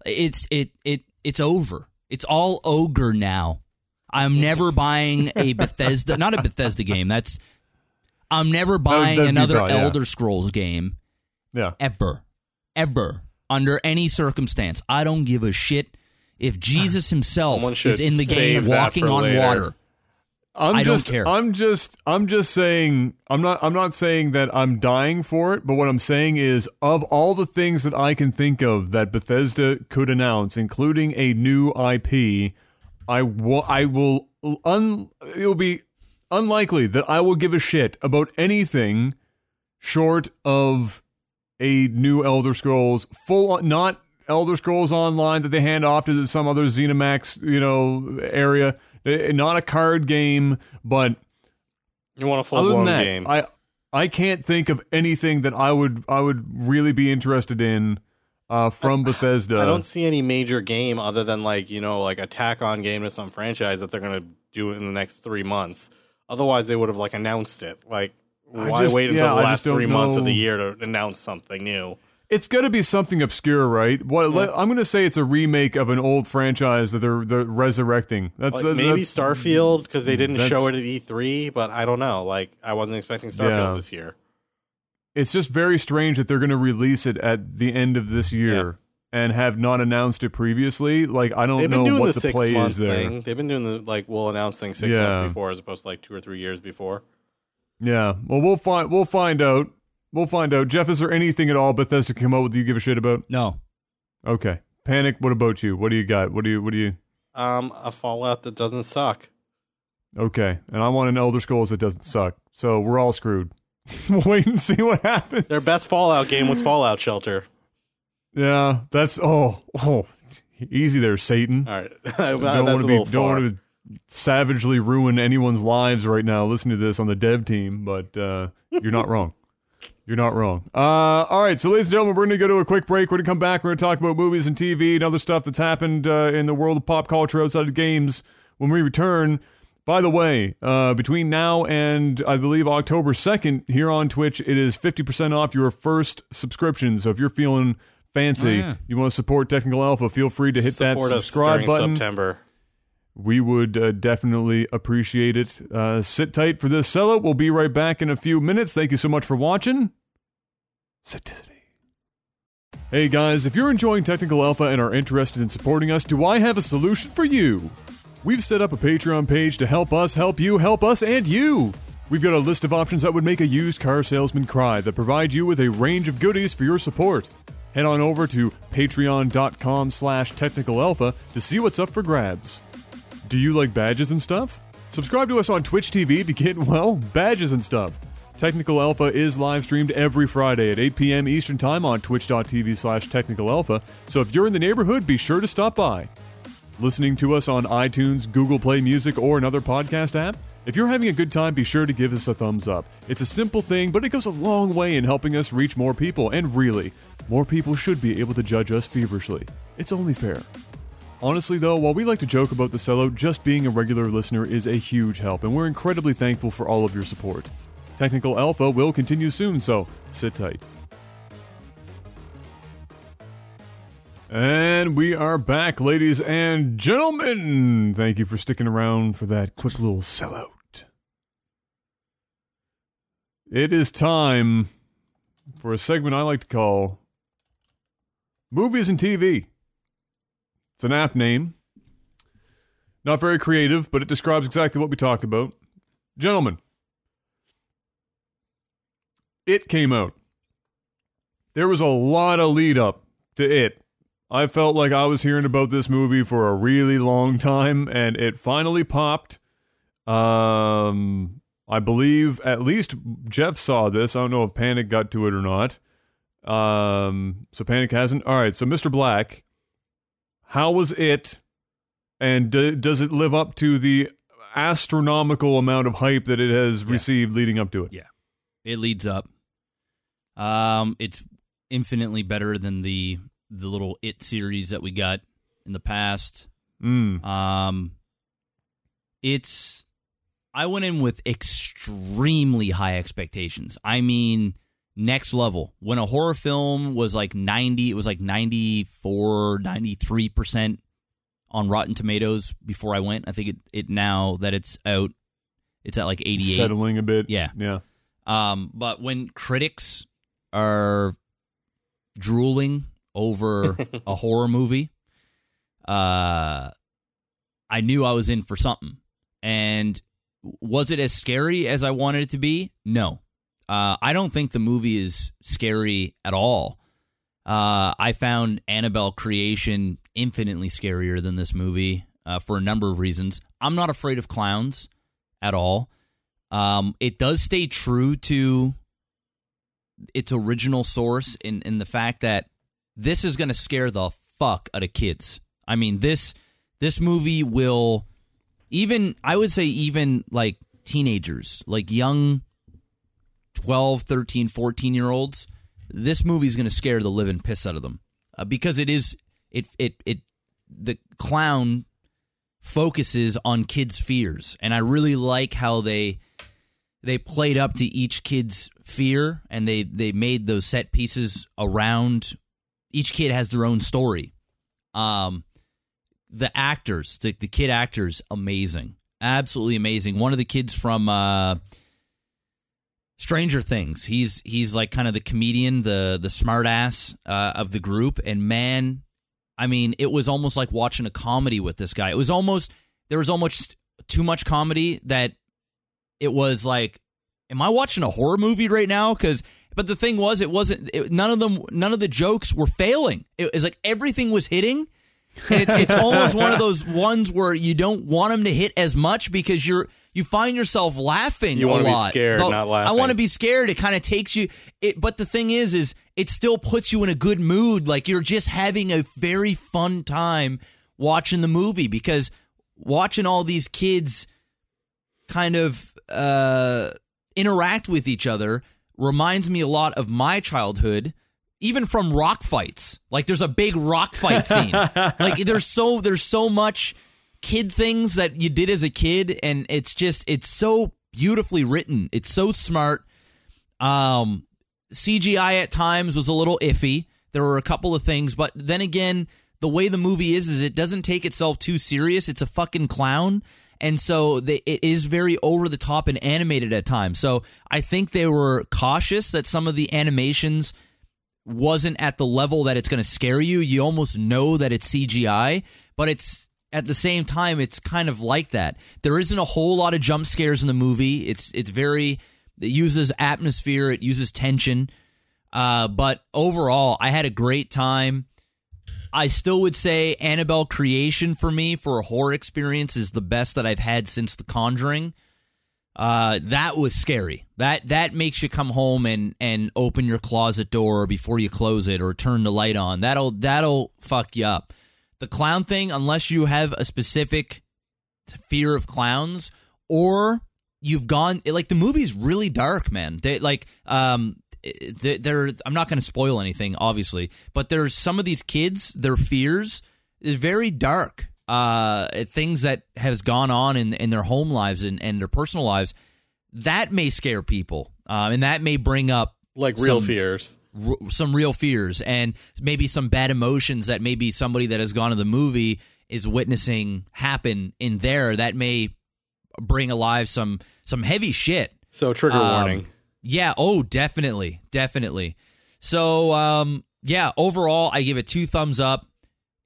[0.05, 1.89] It's it it it's over.
[2.10, 3.60] It's all ogre now.
[4.12, 7.06] I'm never buying a Bethesda, not a Bethesda game.
[7.09, 7.39] That's
[8.31, 9.82] I'm never buying that'd be another probably, yeah.
[9.82, 10.97] Elder Scrolls game
[11.55, 11.73] Yeah.
[11.78, 12.23] ever,
[12.74, 14.82] ever under any circumstance.
[14.88, 15.96] I don't give a shit
[16.38, 19.38] if Jesus himself is in the game walking on later.
[19.38, 19.76] water.
[20.54, 21.26] I'm I don't just, care.
[21.26, 23.14] I'm just, I'm just saying.
[23.30, 23.58] I'm not.
[23.62, 25.66] I'm not saying that I'm dying for it.
[25.66, 29.12] But what I'm saying is, of all the things that I can think of that
[29.12, 32.52] Bethesda could announce, including a new IP,
[33.08, 33.64] I will.
[33.66, 34.28] I will.
[34.64, 35.08] Un.
[35.34, 35.82] It'll be
[36.30, 39.14] unlikely that I will give a shit about anything
[39.78, 41.02] short of
[41.62, 43.62] a new Elder Scrolls full.
[43.62, 48.76] Not Elder Scrolls Online that they hand off to some other ZeniMax, you know, area.
[49.06, 51.16] Eh, Not a card game, but
[52.16, 53.26] you want a full blown that, game.
[53.26, 53.47] I
[53.93, 58.01] I can't think of anything that I would I would really be interested in
[58.51, 59.60] uh, from Bethesda.
[59.60, 62.82] I don't see any major game other than like you know like a tack on
[62.82, 65.90] game to some franchise that they're gonna do in the next three months.
[66.28, 67.78] Otherwise, they would have like announced it.
[67.89, 68.14] Like,
[68.52, 71.62] why just- wait until yeah, the last three months of the year to announce something
[71.64, 71.96] new?
[72.28, 74.02] It's going to be something obscure, right?
[74.02, 77.24] What let- I'm going to say it's a remake of an old franchise that they're
[77.26, 78.32] they're resurrecting.
[78.38, 81.84] That's Like that- maybe that's- Starfield because they didn't show it at E3, but I
[81.84, 82.24] don't know.
[82.24, 83.74] Like, I wasn't expecting Starfield Yeah.
[83.74, 84.16] this year.
[85.14, 88.32] It's just very strange that they're going to release it at the end of this
[88.32, 88.78] year
[89.12, 91.04] and have not announced it previously.
[91.06, 92.90] Like I don't They've been know doing what the the play is there.
[92.94, 93.20] thing.
[93.20, 95.02] They've been doing the like we'll announce things six Yeah.
[95.16, 97.02] months before as opposed to like two or three years before.
[97.82, 98.14] Yeah.
[98.26, 99.68] Well, we'll find we'll find out.
[100.12, 100.68] We'll find out.
[100.68, 103.24] Jeff, is there anything at all Bethesda came up with you give a shit about?
[103.28, 103.59] No,
[104.26, 104.60] Okay.
[104.84, 105.16] Panic.
[105.20, 105.76] What about you?
[105.76, 106.32] What do you got?
[106.32, 106.62] What do you?
[106.62, 106.94] What do you?
[107.34, 109.28] Um, a Fallout that doesn't suck.
[110.18, 110.59] Okay.
[110.72, 112.36] And I want an Elder Scrolls that doesn't suck.
[112.52, 113.52] So we're all screwed.
[114.10, 115.46] we'll wait and see what happens.
[115.46, 117.46] Their best Fallout game was Fallout Shelter.
[118.34, 118.80] Yeah.
[118.90, 120.06] That's oh oh
[120.60, 121.66] easy there, Satan.
[121.66, 123.61] All right, I don't want to be don't want to
[124.09, 128.48] savagely ruin anyone's lives right now listening to this on the dev team, but uh,
[128.70, 129.32] you're not wrong.
[130.06, 130.64] You're not wrong.
[130.74, 133.10] Uh, all right, so ladies and gentlemen, we're going to go to a quick break.
[133.10, 133.62] We're going to come back.
[133.62, 136.47] We're going to talk about movies and TV and other stuff that's happened uh, in
[136.47, 138.23] the world of pop culture outside of games.
[138.59, 139.39] When we return,
[139.85, 144.56] by the way, uh, between now and I believe October 2nd, here on Twitch, it
[144.59, 146.98] is 50% off your first subscription.
[146.98, 147.77] So if you're feeling
[148.12, 148.74] fancy, Oh, yeah.
[148.89, 151.66] you want to support Technical Alpha, feel free to hit Support that us subscribe during
[151.66, 152.39] button September.
[153.14, 155.60] We would uh, definitely appreciate it.
[155.72, 157.22] Uh, sit tight for this sellout.
[157.22, 158.72] We'll be right back in a few minutes.
[158.72, 159.90] Thank you so much for watching.
[162.90, 166.39] Hey guys, if you're enjoying Technical Alpha and are interested in supporting us, do I
[166.39, 167.70] have a solution for you?
[168.22, 171.72] We've set up a Patreon page to help us help you help us and you.
[172.10, 174.94] We've got a list of options that would make a used car salesman cry that
[174.94, 177.28] provide you with a range of goodies for your support.
[177.74, 182.60] Head on over to patreon.com slash technicalalpha to see what's up for grabs.
[183.32, 184.62] Do you like badges and stuff?
[184.90, 187.98] Subscribe to us on Twitch TV to get, well, badges and stuff.
[188.36, 191.26] Technical Alpha is live streamed every Friday at 8 p.m.
[191.26, 195.40] Eastern Time on twitch.tv slash technical alpha, so if you're in the neighborhood, be sure
[195.40, 196.10] to stop by.
[196.78, 200.36] Listening to us on iTunes, Google Play Music, or another podcast app?
[200.66, 202.84] If you're having a good time, be sure to give us a thumbs up.
[203.09, 205.94] It's a simple thing, but it goes a long way in helping us reach more
[205.94, 206.92] people, and really,
[207.30, 209.46] more people should be able to judge us feverishly.
[209.78, 210.42] It's only fair.
[211.22, 214.44] Honestly, though, while we like to joke about the sellout, just being a regular listener
[214.44, 217.48] is a huge help, and we're incredibly thankful for all of your support.
[217.96, 220.60] Technical Alpha will continue soon, so sit tight.
[224.28, 227.94] And we are back, ladies and gentlemen.
[227.94, 230.84] Thank you for sticking around for that quick little sellout.
[233.48, 234.70] It is time
[235.56, 236.98] for a segment I like to call
[238.50, 239.46] Movies and TV.
[240.82, 241.54] It's an app name.
[243.04, 245.52] Not very creative, but it describes exactly what we talk about.
[246.18, 246.59] Gentlemen,
[249.46, 250.14] it came out.
[251.54, 253.04] There was a lot of lead up
[253.36, 253.80] to it.
[254.28, 258.16] I felt like I was hearing about this movie for a really long time, and
[258.16, 259.38] it finally popped.
[260.09, 262.96] Um, I believe at least
[263.28, 264.16] Jeff saw this.
[264.16, 265.78] I don't know if Panic got to it or not.
[266.44, 268.26] Um, so Panic hasn't.
[268.26, 268.56] All right.
[268.56, 268.90] So Mr.
[268.90, 269.44] Black,
[270.52, 271.40] how was it?
[272.20, 274.10] And d- does it live up to the
[274.54, 277.92] astronomical amount of hype that it has received leading up to it?
[277.94, 278.06] Yeah.
[278.62, 279.30] It leads up.
[280.36, 281.26] Um, it's
[281.70, 283.18] infinitely better than the
[283.50, 285.20] the little It series that we got
[285.64, 286.48] in the past.
[286.82, 287.24] Mm.
[287.24, 287.92] Um,
[289.22, 289.86] it's
[290.52, 293.78] I went in with extremely high expectations.
[293.82, 294.54] I mean,
[294.97, 295.74] next level.
[295.81, 300.78] When a horror film was like 90, it was like 94, 93%
[301.51, 303.28] on Rotten Tomatoes before I went.
[303.28, 305.10] I think it, it now that it's out,
[305.85, 306.43] it's at like 88.
[306.43, 307.28] Settling a bit.
[307.28, 307.51] Yeah.
[307.56, 307.81] Yeah.
[308.27, 310.06] Um, but when critics
[310.52, 311.16] are
[312.19, 314.90] drooling over a horror movie,
[315.86, 316.70] uh,
[317.69, 318.98] I knew I was in for something.
[319.43, 320.01] And
[320.60, 322.73] was it as scary as I wanted it to be?
[322.85, 323.20] No.
[323.68, 326.78] Uh, I don't think the movie is scary at all.
[327.44, 332.98] Uh, I found Annabelle Creation infinitely scarier than this movie uh, for a number of
[332.98, 333.40] reasons.
[333.60, 334.89] I'm not afraid of clowns
[335.40, 335.90] at all.
[336.51, 338.74] Um, it does stay true to
[340.14, 342.47] its original source in, in the fact that
[342.97, 345.40] this is going to scare the fuck out of kids.
[345.66, 346.34] I mean this
[346.80, 348.06] this movie will
[348.70, 352.43] even I would say even like teenagers, like young
[353.54, 355.46] 12, 13, 14 year olds,
[355.88, 358.00] this movie is going to scare the living piss out of them
[358.38, 359.16] uh, because it is
[359.50, 360.18] it it it
[360.68, 361.84] the clown
[362.60, 366.18] focuses on kids' fears, and I really like how they
[367.02, 372.34] they played up to each kid's fear, and they they made those set pieces around.
[372.92, 374.34] Each kid has their own story.
[374.94, 375.44] Um,
[376.30, 380.18] the actors, the, the kid actors, amazing, absolutely amazing.
[380.18, 381.56] One of the kids from uh,
[383.22, 387.78] Stranger Things, he's he's like kind of the comedian, the the smartass uh, of the
[387.78, 389.02] group, and man,
[389.56, 392.10] I mean, it was almost like watching a comedy with this guy.
[392.10, 392.72] It was almost
[393.10, 393.76] there was almost
[394.08, 395.34] too much comedy that
[396.18, 396.98] it was like,
[397.48, 399.14] am I watching a horror movie right now?
[399.14, 399.44] Because
[399.76, 400.90] but the thing was, it wasn't.
[400.92, 403.24] It, none of them, none of the jokes were failing.
[403.38, 404.88] It was like everything was hitting.
[405.48, 408.72] And it's, it's almost one of those ones where you don't want them to hit
[408.76, 412.10] as much because you're you find yourself laughing You a lot.
[412.10, 413.70] scared, The- not I want to be scared.
[413.70, 414.48] It kind of takes you.
[414.80, 417.89] It, but the thing is, is it still puts you in a good mood.
[417.89, 420.60] Like you're just having a very fun time
[420.98, 422.30] watching the movie because
[422.76, 424.26] watching all these kids
[425.28, 426.90] kind of uh,
[427.36, 428.62] interact with each other
[428.98, 431.14] reminds me a lot of my childhood
[431.60, 434.70] even from rock fights like there's a big rock fight scene
[435.18, 436.94] like there's so there's so much
[437.43, 442.09] kid things that you did as a kid and it's just it's so beautifully written.
[442.12, 443.05] It's so smart.
[443.81, 444.47] Um
[444.94, 447.06] cgi at times was a little iffy.
[447.32, 449.28] There were a couple of things but then again
[449.60, 452.28] the way the movie is is it doesn't take itself too serious.
[452.28, 453.43] It's a fucking clown.
[453.81, 457.19] And so it is very over the top and animated at times.
[457.19, 460.73] So i think they were cautious that some of the animations
[461.44, 463.60] wasn't at the level that it's going to scare you.
[463.60, 465.62] You almost know that it's CGI,
[465.97, 468.78] but it's at the same time it's kind of like that.
[469.02, 471.28] There isn't a whole lot of jump scares in the movie.
[471.28, 472.18] It's it's very
[472.60, 474.90] it uses atmosphere, it uses tension.
[475.52, 478.26] Uh, but overall, I had a great time.
[479.12, 483.56] I still would say Annabelle Creation for me for a horror experience is the best
[483.56, 485.12] that I've had since The Conjuring.
[485.94, 487.44] Uh, that was scary.
[487.58, 491.86] That that makes you come home and and open your closet door before you close
[491.86, 493.00] it or turn the light on.
[493.00, 494.72] That'll that'll fuck you up.
[495.22, 497.62] The clown thing, unless you have a specific
[498.50, 499.52] fear of clowns
[499.88, 500.40] or
[500.80, 503.18] you've gone like the movie's really dark, man.
[503.22, 504.34] They like um
[505.00, 508.92] they- they're I'm not going to spoil anything obviously, but there's some of these kids,
[508.94, 509.80] their fears
[510.20, 511.28] is very dark.
[511.46, 515.64] Uh things that has gone on in in their home lives and, and their personal
[515.66, 515.94] lives
[516.52, 517.92] that may scare people.
[518.08, 520.58] Um and that may bring up like real Some- fears.
[520.86, 525.10] R- some real fears and maybe some bad emotions that maybe somebody that has gone
[525.10, 528.90] to the movie is witnessing happen in there that may
[529.60, 531.72] bring alive some some heavy shit.
[531.90, 532.86] So trigger Um, warning.
[533.22, 533.54] Yeah.
[533.56, 535.36] Oh, definitely, definitely.
[535.80, 537.32] So, um, yeah.
[537.36, 539.06] Overall, I give it two thumbs up.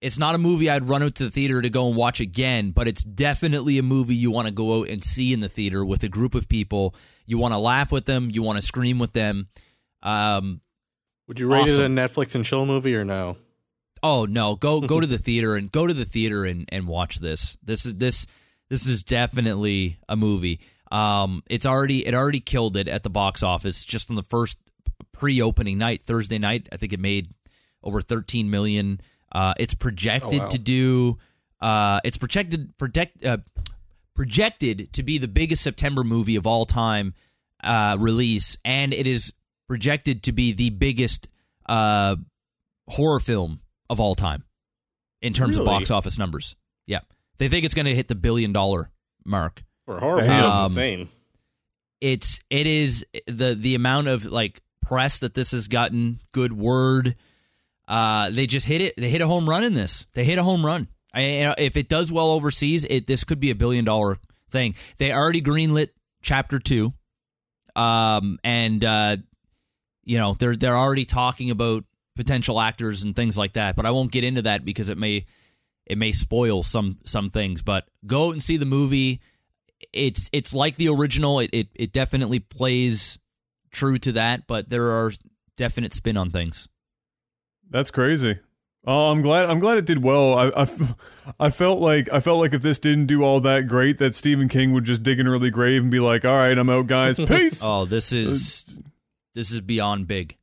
[0.02, 2.70] It's not a movie I'd run out to the theater to go and watch again,
[2.70, 5.84] but it's definitely a movie you want to go out and see in the theater
[5.84, 6.94] with a group of people.
[7.24, 8.28] You want to laugh with them.
[8.30, 9.48] You want to scream with them.
[10.02, 10.60] Um,
[11.28, 11.82] Would you rate Awesome.
[11.82, 13.36] it a Netflix and chill movie or no?
[14.03, 17.19] Oh no, go go to the theater and go to the theater and, and watch
[17.20, 17.57] this.
[17.62, 18.27] This is this
[18.69, 20.61] this is definitely a movie.
[20.93, 24.59] Um it's already it already killed it at the box office just on the first
[25.12, 26.69] pre-opening night, Thursday night.
[26.73, 27.28] I think it made
[27.82, 29.01] over 13 million.
[29.32, 30.48] Uh it's projected Oh, wow.
[30.51, 31.19] to do
[31.61, 33.39] uh it's projected project uh,
[34.15, 37.15] projected to be the biggest September movie of all time
[37.65, 39.32] uh release and it is
[39.68, 41.28] projected to be the biggest
[41.66, 42.16] uh
[42.88, 43.60] horror film
[43.90, 44.44] of all time
[45.22, 46.55] in terms of box office numbers.
[46.86, 47.01] Yeah.
[47.38, 48.90] They think it's going to hit the billion dollar
[49.24, 49.62] mark.
[49.84, 51.09] For horror movie, Um, insane.
[52.01, 57.16] It's it is the the amount of like press that this has gotten, good word.
[57.88, 58.94] Uh they just hit it.
[58.97, 60.06] They hit a home run in this.
[60.14, 60.88] They hit a home run.
[61.14, 64.18] I, you know, if it does well overseas, it this could be a billion dollar
[64.51, 64.74] thing.
[64.98, 65.88] They already greenlit
[66.22, 66.93] chapter 2.
[67.74, 69.16] Um and uh
[70.06, 71.84] you know, they're they're already talking about
[72.16, 75.26] potential actors and things like that, but I won't get into that because it may
[75.84, 77.60] it may spoil some some things.
[77.62, 79.20] But go out and see the movie.
[79.92, 81.40] It's it's like the original.
[81.40, 83.18] It it, it definitely plays
[83.70, 85.10] true to that, but there are
[85.56, 86.68] definite spin on things.
[87.68, 88.38] That's crazy.
[88.86, 89.50] Oh, I'm glad.
[89.50, 90.38] I'm glad it did well.
[90.38, 90.68] I, I,
[91.40, 94.48] I felt like I felt like if this didn't do all that great, that Stephen
[94.48, 97.18] King would just dig an early grave and be like, "All right, I'm out, guys.
[97.26, 98.82] Peace." Oh, this is uh,
[99.36, 100.36] this is beyond big.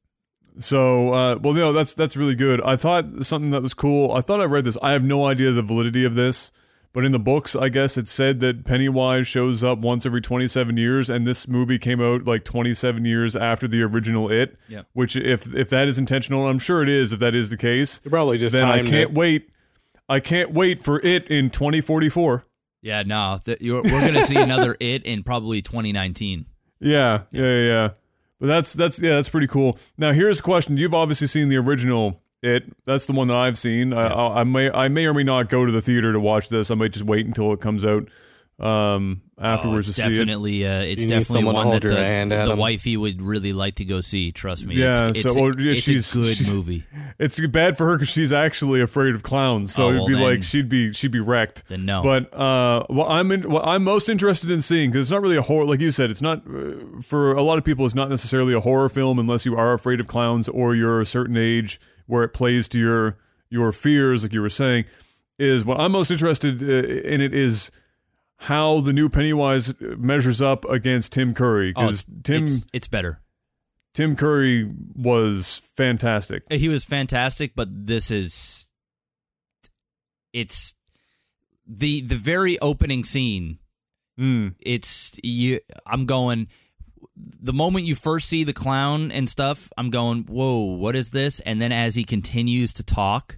[0.60, 2.62] So, uh, well, no, that's that's really good.
[2.62, 4.12] I thought something that was cool.
[4.14, 4.78] I thought I read this.
[4.84, 6.52] I have no idea the validity of this,
[6.94, 10.78] but in the books, I guess it said that Pennywise shows up once every 27
[10.78, 14.56] years, and this movie came out like 27 years after the original It.
[14.70, 14.86] Yep.
[14.94, 17.14] Which, if if that is intentional, I'm sure it is.
[17.14, 19.16] If that is the case, You probably just then I timed can't it.
[19.18, 19.50] wait.
[20.08, 22.46] I can't wait for it in 2044.
[22.84, 26.46] Yeah, no, th- you're, we're going to see another it in probably 2019.
[26.82, 27.90] Yeah, yeah, yeah, yeah.
[28.44, 29.78] But that's that's yeah, that's pretty cool.
[29.98, 32.22] Now here's a question: You've obviously seen the original.
[32.42, 33.94] It that's the one that I've seen.
[33.94, 36.50] I, I, I may I may or may not go to the theater to watch
[36.50, 36.70] this.
[36.70, 38.10] I might just wait until it comes out
[38.60, 40.18] um, afterwards oh, it's to see it.
[40.20, 43.76] definitely uh, it's You definitely someone one that the, hand, the wifey would really like
[43.76, 44.32] to go see.
[44.32, 44.76] Trust me.
[44.76, 46.84] Yeah, it's, so- it's, a, it's she's- a good she's- movie.
[47.20, 49.72] It's bad for her because she's actually afraid of clowns.
[49.74, 51.68] So Oh, it'd well, be then- like she'd be she'd be wrecked.
[51.68, 52.02] Then no.
[52.02, 55.38] But uh, what I'm in, what I'm most interested in seeing because it's not really
[55.38, 57.86] a horror, like you said, it's not uh, for a lot of people.
[57.86, 61.06] It's not necessarily a horror film unless you are afraid of clowns or you're a
[61.06, 63.18] certain age where it plays to your
[63.50, 64.86] your fears, like you were saying.
[65.40, 66.66] Is what I'm most interested uh,
[67.08, 67.22] in.
[67.22, 67.70] It is
[68.38, 72.88] how the new Pennywise measures up against Tim Curry Oh, because it's, Tim it's, it's
[72.88, 73.22] better.
[73.94, 76.44] Tim Curry was fantastic.
[76.52, 78.68] He was fantastic, but this is
[80.34, 80.74] it's
[81.68, 83.60] the the very opening scene.
[84.20, 84.56] Mm.
[84.60, 85.60] It's you.
[85.86, 86.48] I'm going.
[87.16, 91.40] The moment you first see the clown and stuff, I'm going, "Whoa, what is this?"
[91.42, 93.38] And then as he continues to talk,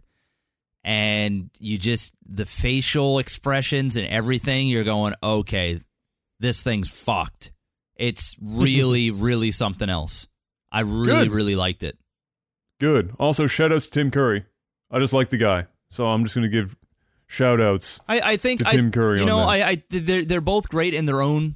[0.86, 5.80] and you just the facial expressions and everything, you're going, "Okay,
[6.40, 7.52] this thing's fucked."
[7.96, 10.28] It's really, really something else.
[10.72, 11.32] I really, Good.
[11.32, 11.98] really liked it.
[12.80, 13.14] Good.
[13.20, 14.46] Also, shout outs to Tim Curry.
[14.92, 15.66] I just like the guy.
[15.90, 16.76] So I'm just going to give
[17.26, 18.00] shout outs.
[18.08, 19.48] I, I think To I, Tim Curry You on know, that.
[19.48, 21.56] I, I they're they're both great in their own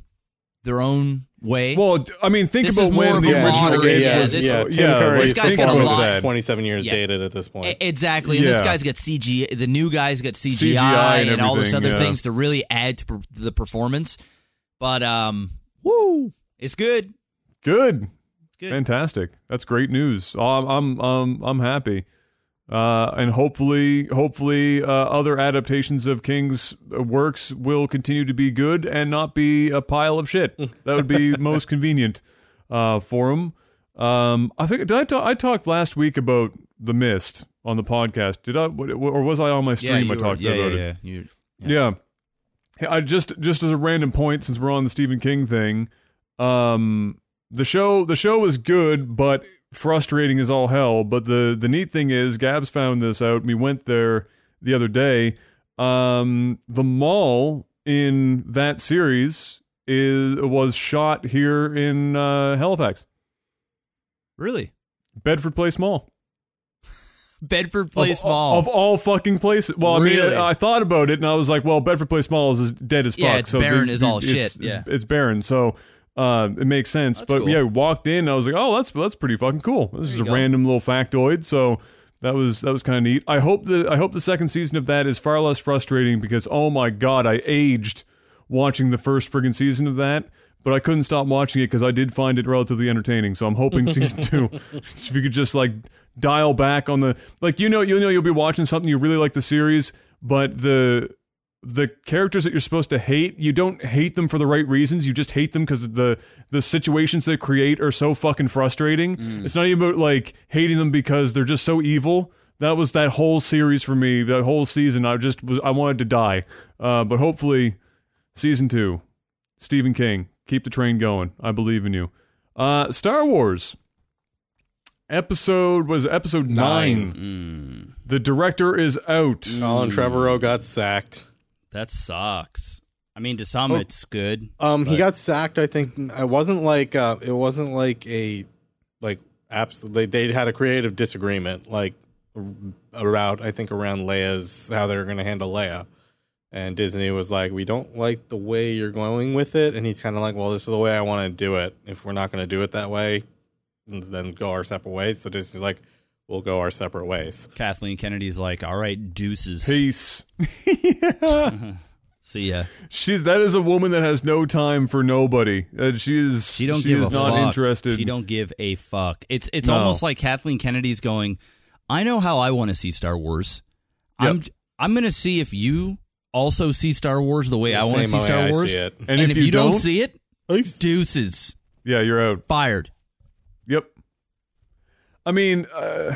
[0.64, 1.76] their own way.
[1.76, 4.32] Well, I mean, think This about when the original It yeah, was.
[4.32, 6.92] this- yeah, Tim yeah, Curry's This guy's got a lot- 27 years Yeah.
[6.94, 7.78] dated at this point.
[7.80, 8.64] Exactly, and this Yeah.
[8.64, 9.46] guy's got CG.
[9.54, 12.00] The new guy's got CGI, CGI and and, all this other yeah.
[12.00, 14.18] things to really add to per- the performance.
[14.80, 15.52] But um,
[15.84, 17.14] woo, it's good.
[17.64, 18.08] Good.
[18.48, 18.70] It's good.
[18.72, 19.32] Fantastic.
[19.50, 20.36] That's great news.
[20.38, 22.06] Oh, I'm I'm um, I'm happy.
[22.72, 28.86] Uh, and hopefully, hopefully, uh, other adaptations of King's works will continue to be good
[28.86, 30.56] and not be a pile of shit.
[30.86, 32.22] That would be most convenient
[32.70, 33.54] uh, for him.
[33.96, 35.26] Um, I think did I talk?
[35.26, 38.44] I talked last week about the Mist on the podcast.
[38.44, 38.66] Did I?
[38.68, 40.06] Or was I on my stream?
[40.06, 40.98] you I were- talked yeah, about yeah, it.
[41.02, 41.12] yeah.
[41.12, 41.28] You-
[41.60, 41.92] Yeah.
[42.80, 45.90] Hey, I just just as a random point, since we're on the Stephen King thing,
[46.38, 47.20] um,
[47.52, 49.44] the show the show was good, but
[49.74, 51.04] frustrating as all hell.
[51.04, 53.44] But the the neat thing is, Gabs found this out.
[53.44, 54.28] We went there
[54.62, 55.38] the other day.
[55.78, 63.06] Um, the mall in that series is was shot here in uh, Halifax,
[64.38, 64.72] Really,
[65.16, 66.12] Bedford Place Mall.
[67.42, 68.60] Bedford Place of, Mall.
[68.60, 69.76] of all fucking places.
[69.78, 72.52] Well, I mean, I thought about it and I was like, well, Bedford Place Mall
[72.52, 73.24] is dead as fuck.
[73.24, 74.84] Yeah, it's so barren as all it's, shit, It's, yeah.
[74.88, 75.42] it's barren.
[75.42, 75.76] So,
[76.20, 77.20] Uh, it makes sense.
[77.20, 77.50] That's but cool.
[77.50, 78.28] yeah, walked in.
[78.28, 79.88] I was like, oh, that's that's pretty fucking cool.
[79.94, 80.34] This is a go.
[80.34, 81.46] random little factoid.
[81.46, 81.80] So
[82.20, 83.24] that was that was kind of neat.
[83.26, 86.46] I hope the I hope the second season of that is far less frustrating because
[86.52, 88.04] oh my god, I aged
[88.50, 90.26] watching the first friggin' season of that.
[90.62, 93.36] But I couldn't stop watching it because I did find it relatively entertaining.
[93.36, 95.72] So I'm hoping season two, if you could just like
[96.20, 99.16] dial back on the like you know you know you'll be watching something you really
[99.16, 101.16] like the series, but the
[101.62, 105.08] the characters that you're supposed to hate, you don't hate them for the right reasons.
[105.08, 106.18] You just hate them because the
[106.52, 109.44] the situations they create are so fucking frustrating.
[109.44, 112.32] It's not even about like hating them because they're just so evil.
[112.60, 114.24] That was that whole series for me.
[114.24, 116.46] That whole season, I just was I wanted to die.
[116.80, 117.76] Uh, but hopefully,
[118.36, 119.02] season two,
[119.58, 121.32] Stephen King, keep the train going.
[121.42, 122.12] I believe in you.
[122.56, 123.76] Uh, Star Wars.
[125.10, 127.10] Episode was episode nine.
[127.10, 127.96] Nine.
[128.06, 129.48] The director is out.
[129.60, 131.26] Colin Trevorrow got sacked.
[131.72, 132.82] That sucks.
[133.16, 133.76] I mean, to some, Oh.
[133.76, 134.50] it's good.
[134.60, 135.58] Um, he got sacked.
[135.60, 138.46] I think it wasn't like uh, it wasn't like a
[139.02, 139.20] like
[139.52, 140.06] absolutely.
[140.06, 141.94] They had a creative disagreement, like
[142.94, 145.86] around I think around Leia's how they're going to handle Leia,
[146.52, 150.02] and Disney was like, "We don't like the way you're going with it," and he's
[150.02, 151.76] kind of like, "Well, this is the way I want to do it.
[151.86, 153.24] If we're not going to do it that way,
[153.88, 155.82] then go our separate ways." So Disney's like,
[156.30, 159.66] "We'll go our separate ways." Kathleen Kennedy's like, all right, deuces.
[159.66, 160.24] Peace.
[162.22, 162.66] See ya.
[162.90, 165.66] She's that is a woman that has no time for nobody.
[165.78, 167.48] Uh, she is She don't she give is a not fuck.
[167.48, 167.98] interested.
[167.98, 169.26] She don't give a fuck.
[169.30, 169.74] It's it's No.
[169.76, 171.40] almost like Kathleen Kennedy's going.
[171.90, 173.64] I know how I want to see Star Wars.
[174.20, 174.44] I'm
[174.78, 175.98] I'm gonna see if you
[176.32, 178.72] also see Star Wars the way I want to see Star Wars.
[178.74, 180.20] see and, And, if, you, don't, don't, see it,
[180.78, 182.44] deuces, yeah, you're out.
[182.48, 182.92] fired.
[183.66, 183.86] Yep.
[185.30, 186.16] I mean, uh,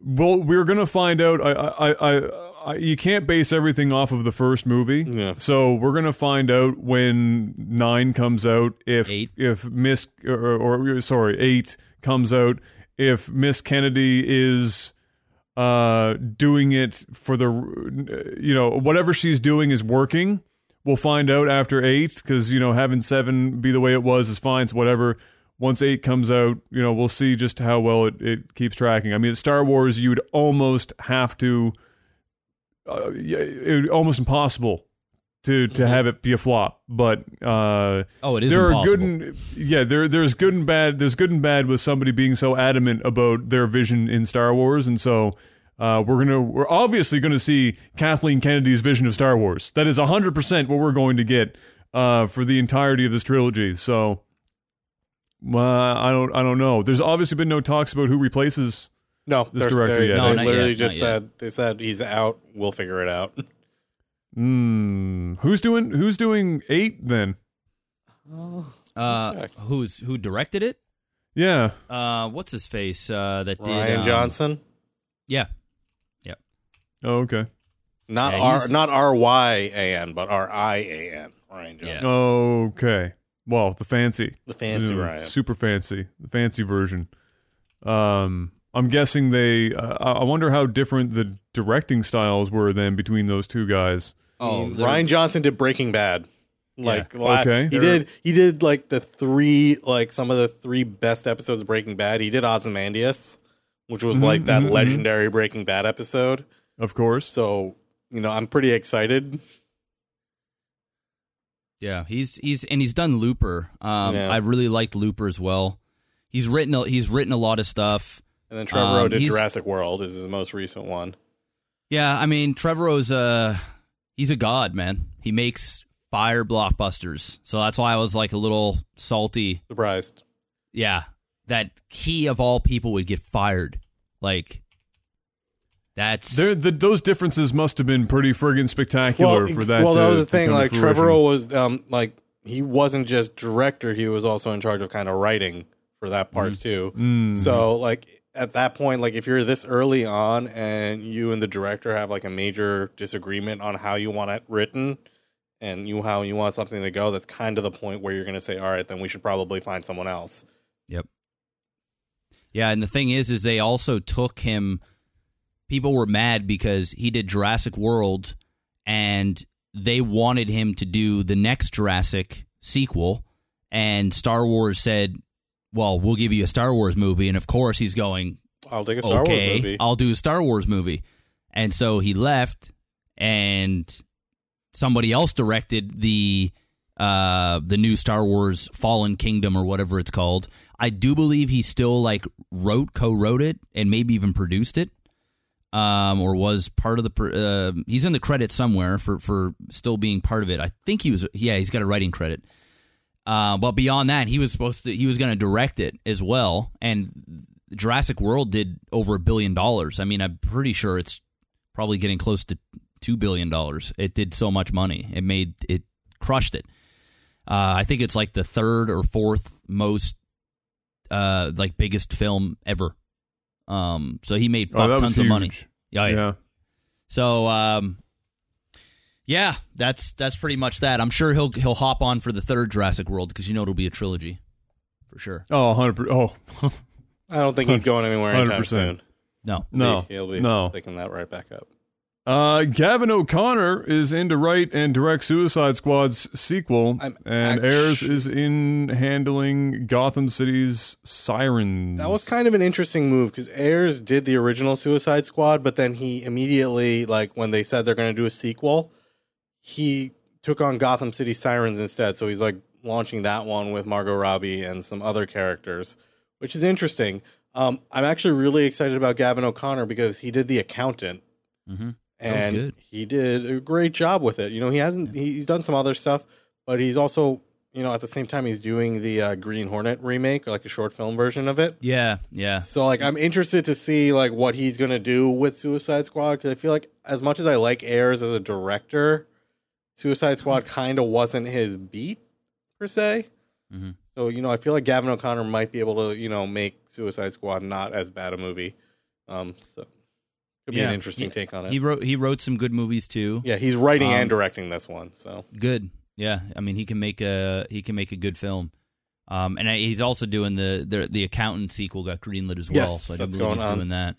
[0.00, 1.42] well, we're gonna find out.
[1.42, 2.28] I, I, I,
[2.64, 5.04] I, you can't base everything off of the first movie.
[5.06, 5.34] Yeah.
[5.36, 9.28] So we're gonna find out when nine comes out if Eight.
[9.36, 12.60] if Miss or, or sorry eight comes out
[12.96, 14.94] if Miss Kennedy is
[15.54, 20.40] uh doing it for the you know whatever she's doing is working
[20.82, 24.30] we'll find out after eight because you know having seven be the way it was
[24.30, 25.18] is fine it's whatever
[25.62, 29.14] once eight comes out you know we'll see just how well it, it keeps tracking.
[29.14, 31.72] I mean at star wars you'd almost have to
[32.88, 34.84] uh, it, almost impossible
[35.44, 38.94] to to have it be a flop but uh Oh, it is there impossible.
[38.94, 42.10] are good and yeah there there's good and bad there's good and bad with somebody
[42.12, 45.32] being so adamant about their vision in Star Wars and so
[45.78, 49.72] uh, we're gonna we're obviously gonna see Kathleen Kennedy's vision of Star Wars.
[49.72, 51.56] That is hundred percent what we're going to get
[51.92, 54.20] uh, for the entirety of this trilogy so
[55.54, 58.90] uh, I don't I don't know there's obviously been no talks about who replaces
[59.26, 60.14] No, This director they, yet.
[60.14, 61.20] they No, not literally yet, just not yet.
[61.22, 62.38] said they said he's out.
[62.54, 63.32] We'll figure it out.
[64.34, 67.36] hmm who's doing who's doing eight then
[68.96, 70.78] Uh, who's who directed it?
[71.34, 73.10] yeah Uh, what's his face?
[73.10, 74.60] Uh, that did Rian um, Johnson,
[75.26, 75.46] Yeah,
[77.04, 77.46] oh okay
[78.08, 81.32] not Yeah, R, not R Y A N, but R I A N.
[81.50, 82.08] Rian Johnson, Yeah.
[82.08, 83.12] okay
[83.46, 85.22] well the fancy the fancy Ooh, Rian.
[85.22, 87.08] super fancy, the fancy version.
[87.82, 89.74] Um, I'm guessing they.
[89.74, 94.14] Uh, I I wonder how different the directing styles were then between those two guys.
[94.40, 96.26] Oh, Rian Johnson did Breaking Bad.
[96.78, 97.68] Like la- Okay.
[97.70, 101.66] he did he did like the three like some of the three best episodes of
[101.66, 102.20] Breaking Bad.
[102.22, 103.36] He did Ozymandias,
[103.88, 104.70] which was like that mhm, mhm.
[104.72, 106.46] legendary Breaking Bad episode.
[106.78, 107.26] Of course.
[107.26, 107.76] So
[108.10, 109.40] you know, I'm pretty excited.
[111.82, 113.68] Yeah, he's he's and he's done Looper.
[113.80, 114.30] Um, Yeah.
[114.30, 115.78] I really liked Looper as well.
[116.28, 118.22] He's written a, he's written a lot of stuff.
[118.48, 121.14] And then Trevorrow Um, did Jurassic World is his most recent one.
[121.90, 123.60] Yeah, I mean Trevorrow's a
[124.16, 125.06] he's a god, man.
[125.20, 129.62] He makes fire blockbusters, so that's why I was like a little salty.
[129.68, 130.22] Surprised.
[130.72, 131.04] Yeah,
[131.48, 133.78] that he of all people would get fired.
[134.20, 134.62] Like
[135.94, 139.84] that's There, the, those differences must have been pretty friggin' spectacular for that.
[139.84, 140.50] Well, that to- was the thing.
[140.50, 141.02] Like fruition.
[141.02, 145.08] Trevorrow was um like he wasn't just director; he was also in charge of kind
[145.08, 145.66] of writing
[146.00, 146.92] for that part too.
[146.96, 147.36] Mm.
[147.36, 151.46] So like at that point, like if you're this early on and you and the
[151.46, 154.98] director have like a major disagreement on how you want it written
[155.60, 158.24] and you how you want something to go, that's kind of the point where you're
[158.24, 160.44] going to say, all right, then we should probably find someone else.
[160.88, 161.06] Yep.
[162.52, 164.80] Yeah, and the thing is, is they also took him.
[165.72, 168.34] People were mad because he did Jurassic World,
[168.84, 169.42] and
[169.72, 173.24] they wanted him to do the next Jurassic sequel.
[173.70, 175.16] And Star Wars said,
[175.72, 178.36] "Well, we'll give you a Star Wars movie." And of course, he's going,
[178.70, 179.76] I'll take a Star "Okay, Wars movie.
[179.80, 181.04] I'll do a Star Wars movie."
[181.54, 182.70] And so he left,
[183.16, 183.90] and
[184.74, 186.50] somebody else directed the
[186.98, 190.48] uh, the new Star Wars Fallen Kingdom or whatever it's called.
[190.78, 194.90] I do believe he still like wrote, co-wrote it, and maybe even produced it,
[195.72, 197.72] um, or was part of the.
[197.74, 200.60] Uh, he's in the credit somewhere for for still being part of it.
[200.60, 201.26] I think he was.
[201.32, 202.42] Yeah, he's got a writing credit.
[203.24, 204.94] Uh, but beyond that, he was supposed to.
[204.94, 207.12] He was going to direct it as well, and
[207.74, 210.00] Jurassic World did over a billion dollars.
[210.00, 211.20] I mean, I'm pretty sure it's
[211.74, 212.58] probably getting close to
[213.00, 213.92] two billion dollars.
[213.96, 215.08] It did so much money.
[215.12, 215.82] It made it
[216.20, 216.66] crushed it.
[217.46, 220.16] Uh, I think it's like the third or fourth most
[221.10, 222.94] uh, like biggest film ever.
[223.68, 225.46] Um, so he made Oh, fuck that was tons of money.
[225.46, 225.66] huge.
[225.90, 226.14] Yeah, yeah.
[226.16, 226.32] Yeah.
[227.08, 227.98] So um,
[229.26, 231.00] yeah, that's that's pretty much that.
[231.00, 233.74] I'm sure he'll he'll hop on for the third Jurassic World because you know it'll
[233.74, 234.40] be a trilogy
[235.08, 235.44] for sure.
[235.50, 236.34] Oh, 100 Oh,
[237.30, 238.66] I don't think he's going anywhere anytime 100%.
[238.66, 239.02] soon.
[239.44, 240.06] No, no.
[240.08, 240.70] he'll be no.
[240.70, 241.66] picking that right back up.
[242.24, 247.66] Uh, Gavin O'Connor is in to write and direct Suicide Squad's sequel, I'm and actu-
[247.66, 251.98] Ayers is in handling Gotham City's Sirens.
[251.98, 255.74] That was kind of an interesting move because Ayers did the original Suicide Squad, but
[255.74, 258.92] then he immediately, like when they said they're going to do a sequel,
[259.60, 260.12] he
[260.42, 262.16] took on Gotham City Sirens instead.
[262.16, 265.96] So he's like launching that one with Margot Robbie and some other characters,
[266.38, 267.20] which is interesting.
[267.52, 271.24] Um, I'm actually really excited about Gavin O'Connor because he did The Accountant.
[271.66, 271.90] hmm
[272.22, 274.52] and he did a great job with it.
[274.52, 276.24] You know, he hasn't he's done some other stuff,
[276.66, 277.40] but he's also
[277.72, 280.64] you know at the same time he's doing the uh, Green Hornet remake, or like
[280.64, 281.76] a short film version of it.
[281.80, 282.58] yeah, yeah.
[282.58, 286.52] So like I'm interested to see like what he's gonna do with Suicide Squad because
[286.52, 289.26] I feel like as much as I like Ayers as a director,
[289.94, 292.18] Suicide Squad kind of wasn't his beat
[292.78, 293.26] per se.
[293.72, 293.94] Mhm.
[294.14, 296.82] So you know I feel like Gavin O'Connor might be able to you know make
[296.88, 298.76] Suicide Squad not as bad a movie.
[299.28, 299.86] Um, so
[300.66, 300.88] could be Yeah.
[300.88, 301.72] an interesting He- take on it.
[301.72, 303.42] He wrote he wrote some good movies too.
[303.44, 305.12] Yeah, he's writing Um, and directing this one.
[305.12, 305.90] So Good.
[306.16, 308.70] Yeah, I mean he can make a he can make a good film.
[309.28, 312.82] Um, and I- he's also doing the the the accountant sequel got greenlit as well.
[312.88, 313.78] Yes, so I do that's believe going he's on.
[313.78, 314.16] doing that.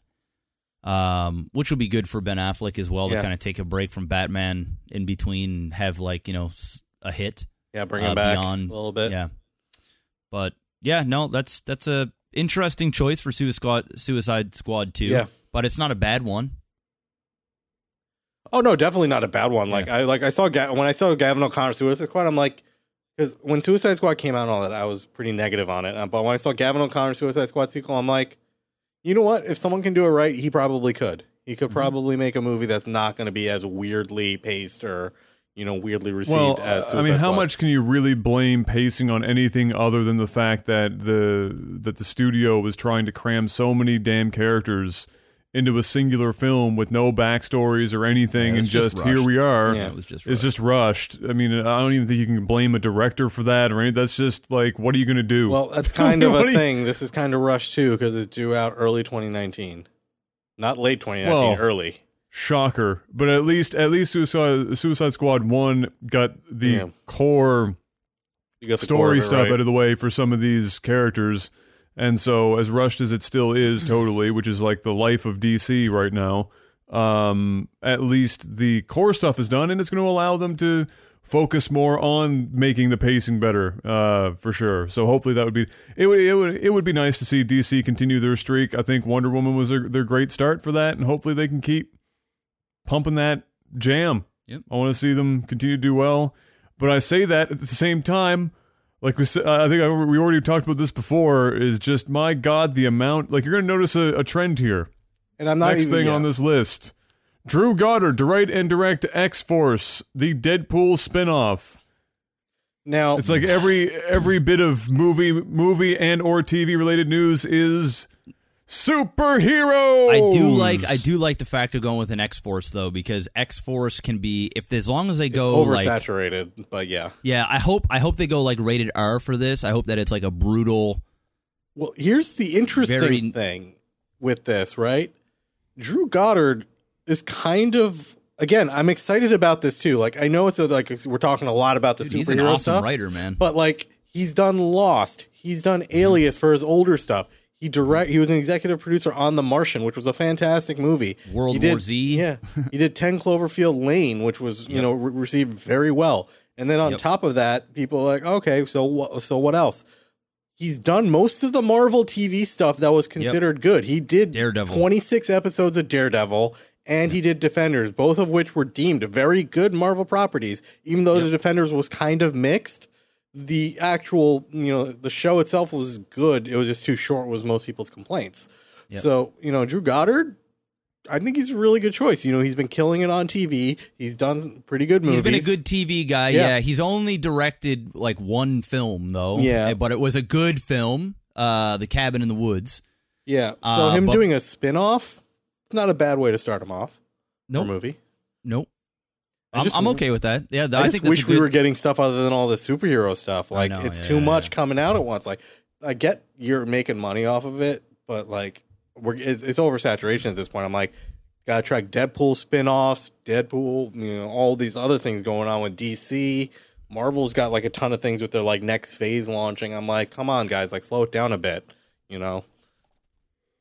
[0.83, 3.63] Um, which will be good for Ben Affleck as well to kind of take a
[3.63, 6.51] break from Batman in between, have like you know
[7.01, 7.47] a hit.
[7.73, 9.11] yeah, bring uh, him back beyond- a little bit.
[9.11, 9.29] Yeah,
[10.29, 15.05] but yeah, no, that's that's a interesting choice for Suicide Squad, Suicide Squad two.
[15.05, 15.27] Yeah.
[15.53, 16.51] But it's not a bad one.
[18.51, 19.69] Oh no, definitely not a bad one.
[19.69, 22.63] Like I like I saw Ga- when I saw Gavin O'Connor Suicide Squad, I'm like,
[23.17, 25.95] because when Suicide Squad came out and all that, I was pretty negative on it.
[25.97, 28.37] Uh, But when I saw Gavin O'Connor Suicide Squad sequel, I'm like,
[29.03, 29.45] you know what?
[29.45, 31.23] If someone can do it right, he probably could.
[31.45, 31.59] He Mm-hmm.
[31.59, 35.13] could probably make a movie that's not going to be as weirdly paced or
[35.55, 36.93] you know weirdly received well, as.
[36.93, 37.35] I mean, how Squad.
[37.35, 41.95] much can you really blame pacing on anything other than the fact that the that
[41.97, 45.07] the studio was trying to cram so many damn characters
[45.53, 49.37] into a singular film with no backstories or anything, Yeah, and just just, here we
[49.37, 49.75] are.
[49.75, 49.87] Yeah.
[49.89, 51.19] it was just It's just rushed.
[51.29, 53.95] I mean, I don't even think you can blame a director for that or anything.
[54.01, 55.49] That's just like, what are you going to do?
[55.51, 56.83] Well, that's kind of a do you- thing.
[56.85, 59.87] This is kind of rushed too because it's due out early 2019,
[60.57, 61.97] not late 2019, Well, early.
[62.31, 63.03] Shocker.
[63.13, 66.85] But at least, at least Suicide, Suicide Squad one got the Yeah.
[67.05, 67.75] core
[68.59, 69.51] You got the story of it stuff right.
[69.51, 71.51] out of the way for some of these characters.
[71.95, 75.39] And so, as rushed as it still is, totally, which is like the life of
[75.39, 76.49] DC right now,
[76.89, 80.87] um, at least the core stuff is done, and it's going to allow them to
[81.21, 84.87] focus more on making the pacing better, uh, for sure.
[84.87, 86.07] So hopefully that would be it.
[86.07, 88.75] Would it would it would be nice to see DC continue their streak.
[88.75, 91.61] I think Wonder Woman was their, their great start for that, and hopefully they can
[91.61, 91.95] keep
[92.85, 93.43] pumping that
[93.77, 94.25] jam.
[94.47, 94.61] Yep.
[94.69, 96.35] I want to see them continue to do well.
[96.77, 98.51] But I say that at the same time,
[99.03, 101.53] like we said, I think I, we already talked about this before.
[101.53, 103.31] Is just my God, the amount.
[103.31, 104.89] Like you're going to notice a, a trend here.
[105.37, 106.13] And I'm not Next even, thing yeah.
[106.13, 106.93] on this list:
[107.45, 111.75] Drew Goddard to write and direct X Force, the Deadpool spinoff.
[112.85, 118.07] Now, It's like every every bit of movie movie and or TV related news is
[118.73, 120.09] superheroes.
[120.09, 122.89] I do like I do like the fact of going with an X Force though
[122.89, 126.87] because X Force can be if as long as they it's go like oversaturated, but
[126.87, 127.11] yeah.
[127.21, 129.99] yeah I hope I hope they go like rated R for this I hope that
[129.99, 131.01] it's like a brutal
[131.75, 133.75] Well, here's the interesting Very- thing
[134.19, 135.13] with this, right?
[135.77, 136.65] Drew Goddard
[137.05, 138.69] is kind of again.
[138.69, 139.97] I'm excited about this too.
[139.97, 142.29] Like I know it's a, like we're talking a lot about the dude, superhero he's
[142.29, 145.97] an awesome stuff, writer man but like he's done Lost, he's done mm-hmm.
[145.97, 147.27] Alias for his older stuff.
[147.63, 148.09] He direct.
[148.09, 151.15] He was an executive producer on The Martian, which was a fantastic movie.
[151.31, 152.17] World He did- War Z.
[152.17, 152.35] Yeah,
[152.71, 156.27] he did Ten Cloverfield Lane, which was you know re- received very well.
[156.57, 156.99] And then on Yep.
[156.99, 159.85] top of that, people are like, okay, so wha- so what else?
[160.55, 163.85] He's done most of the Marvel TV stuff that was considered good.
[163.85, 164.75] He did Daredevil.
[164.75, 169.73] 26 episodes of Daredevil and he did Defenders, both of which were deemed very good
[169.73, 170.61] Marvel properties.
[170.83, 172.87] Even though the Defenders was kind of mixed,
[173.33, 176.47] the actual you know the show itself was good.
[176.47, 177.27] It was just too short.
[177.27, 178.49] Was most people's complaints.
[178.89, 179.01] Yep.
[179.01, 180.37] So you know Drew Goddard.
[181.09, 182.23] I think he's a really good choice.
[182.23, 183.77] You know, he's been killing it on TV.
[183.97, 185.17] He's done pretty good movies.
[185.17, 186.29] He's been a good TV guy.
[186.29, 186.47] Yeah.
[186.47, 186.59] Yeah.
[186.59, 189.37] he's only directed like one film though.
[189.39, 189.67] Yeah.
[189.69, 191.15] Eh, but it was a good film.
[191.35, 192.81] Uh, The Cabin in the Woods.
[193.25, 193.51] Yeah.
[193.51, 195.21] So Uh, him but- doing a spin-off,
[195.73, 197.01] not a bad way to start him off.
[197.49, 197.67] Nope.
[197.67, 197.97] Movie.
[198.45, 198.69] Nope.
[199.53, 200.47] I'm, I'm okay with that.
[200.49, 202.55] Yeah, I, I, just think wish good, we were getting stuff other than all the
[202.55, 203.51] superhero stuff.
[203.51, 204.55] Like know, it's yeah, too yeah, much yeah.
[204.55, 205.25] coming out at once.
[205.25, 205.41] Like
[205.83, 208.63] I get you're making money off of it, but like
[208.95, 210.65] we're it's, it's oversaturation at this point.
[210.65, 210.93] I'm like,
[211.45, 216.49] gotta track Deadpool spin-offs, Deadpool, you know, all these other things going on with DC.
[216.89, 219.73] Marvel's got like a ton of things with their like next phase launching.
[219.73, 221.69] I'm like, come on, guys, like slow it down a bit.
[222.09, 222.45] You know,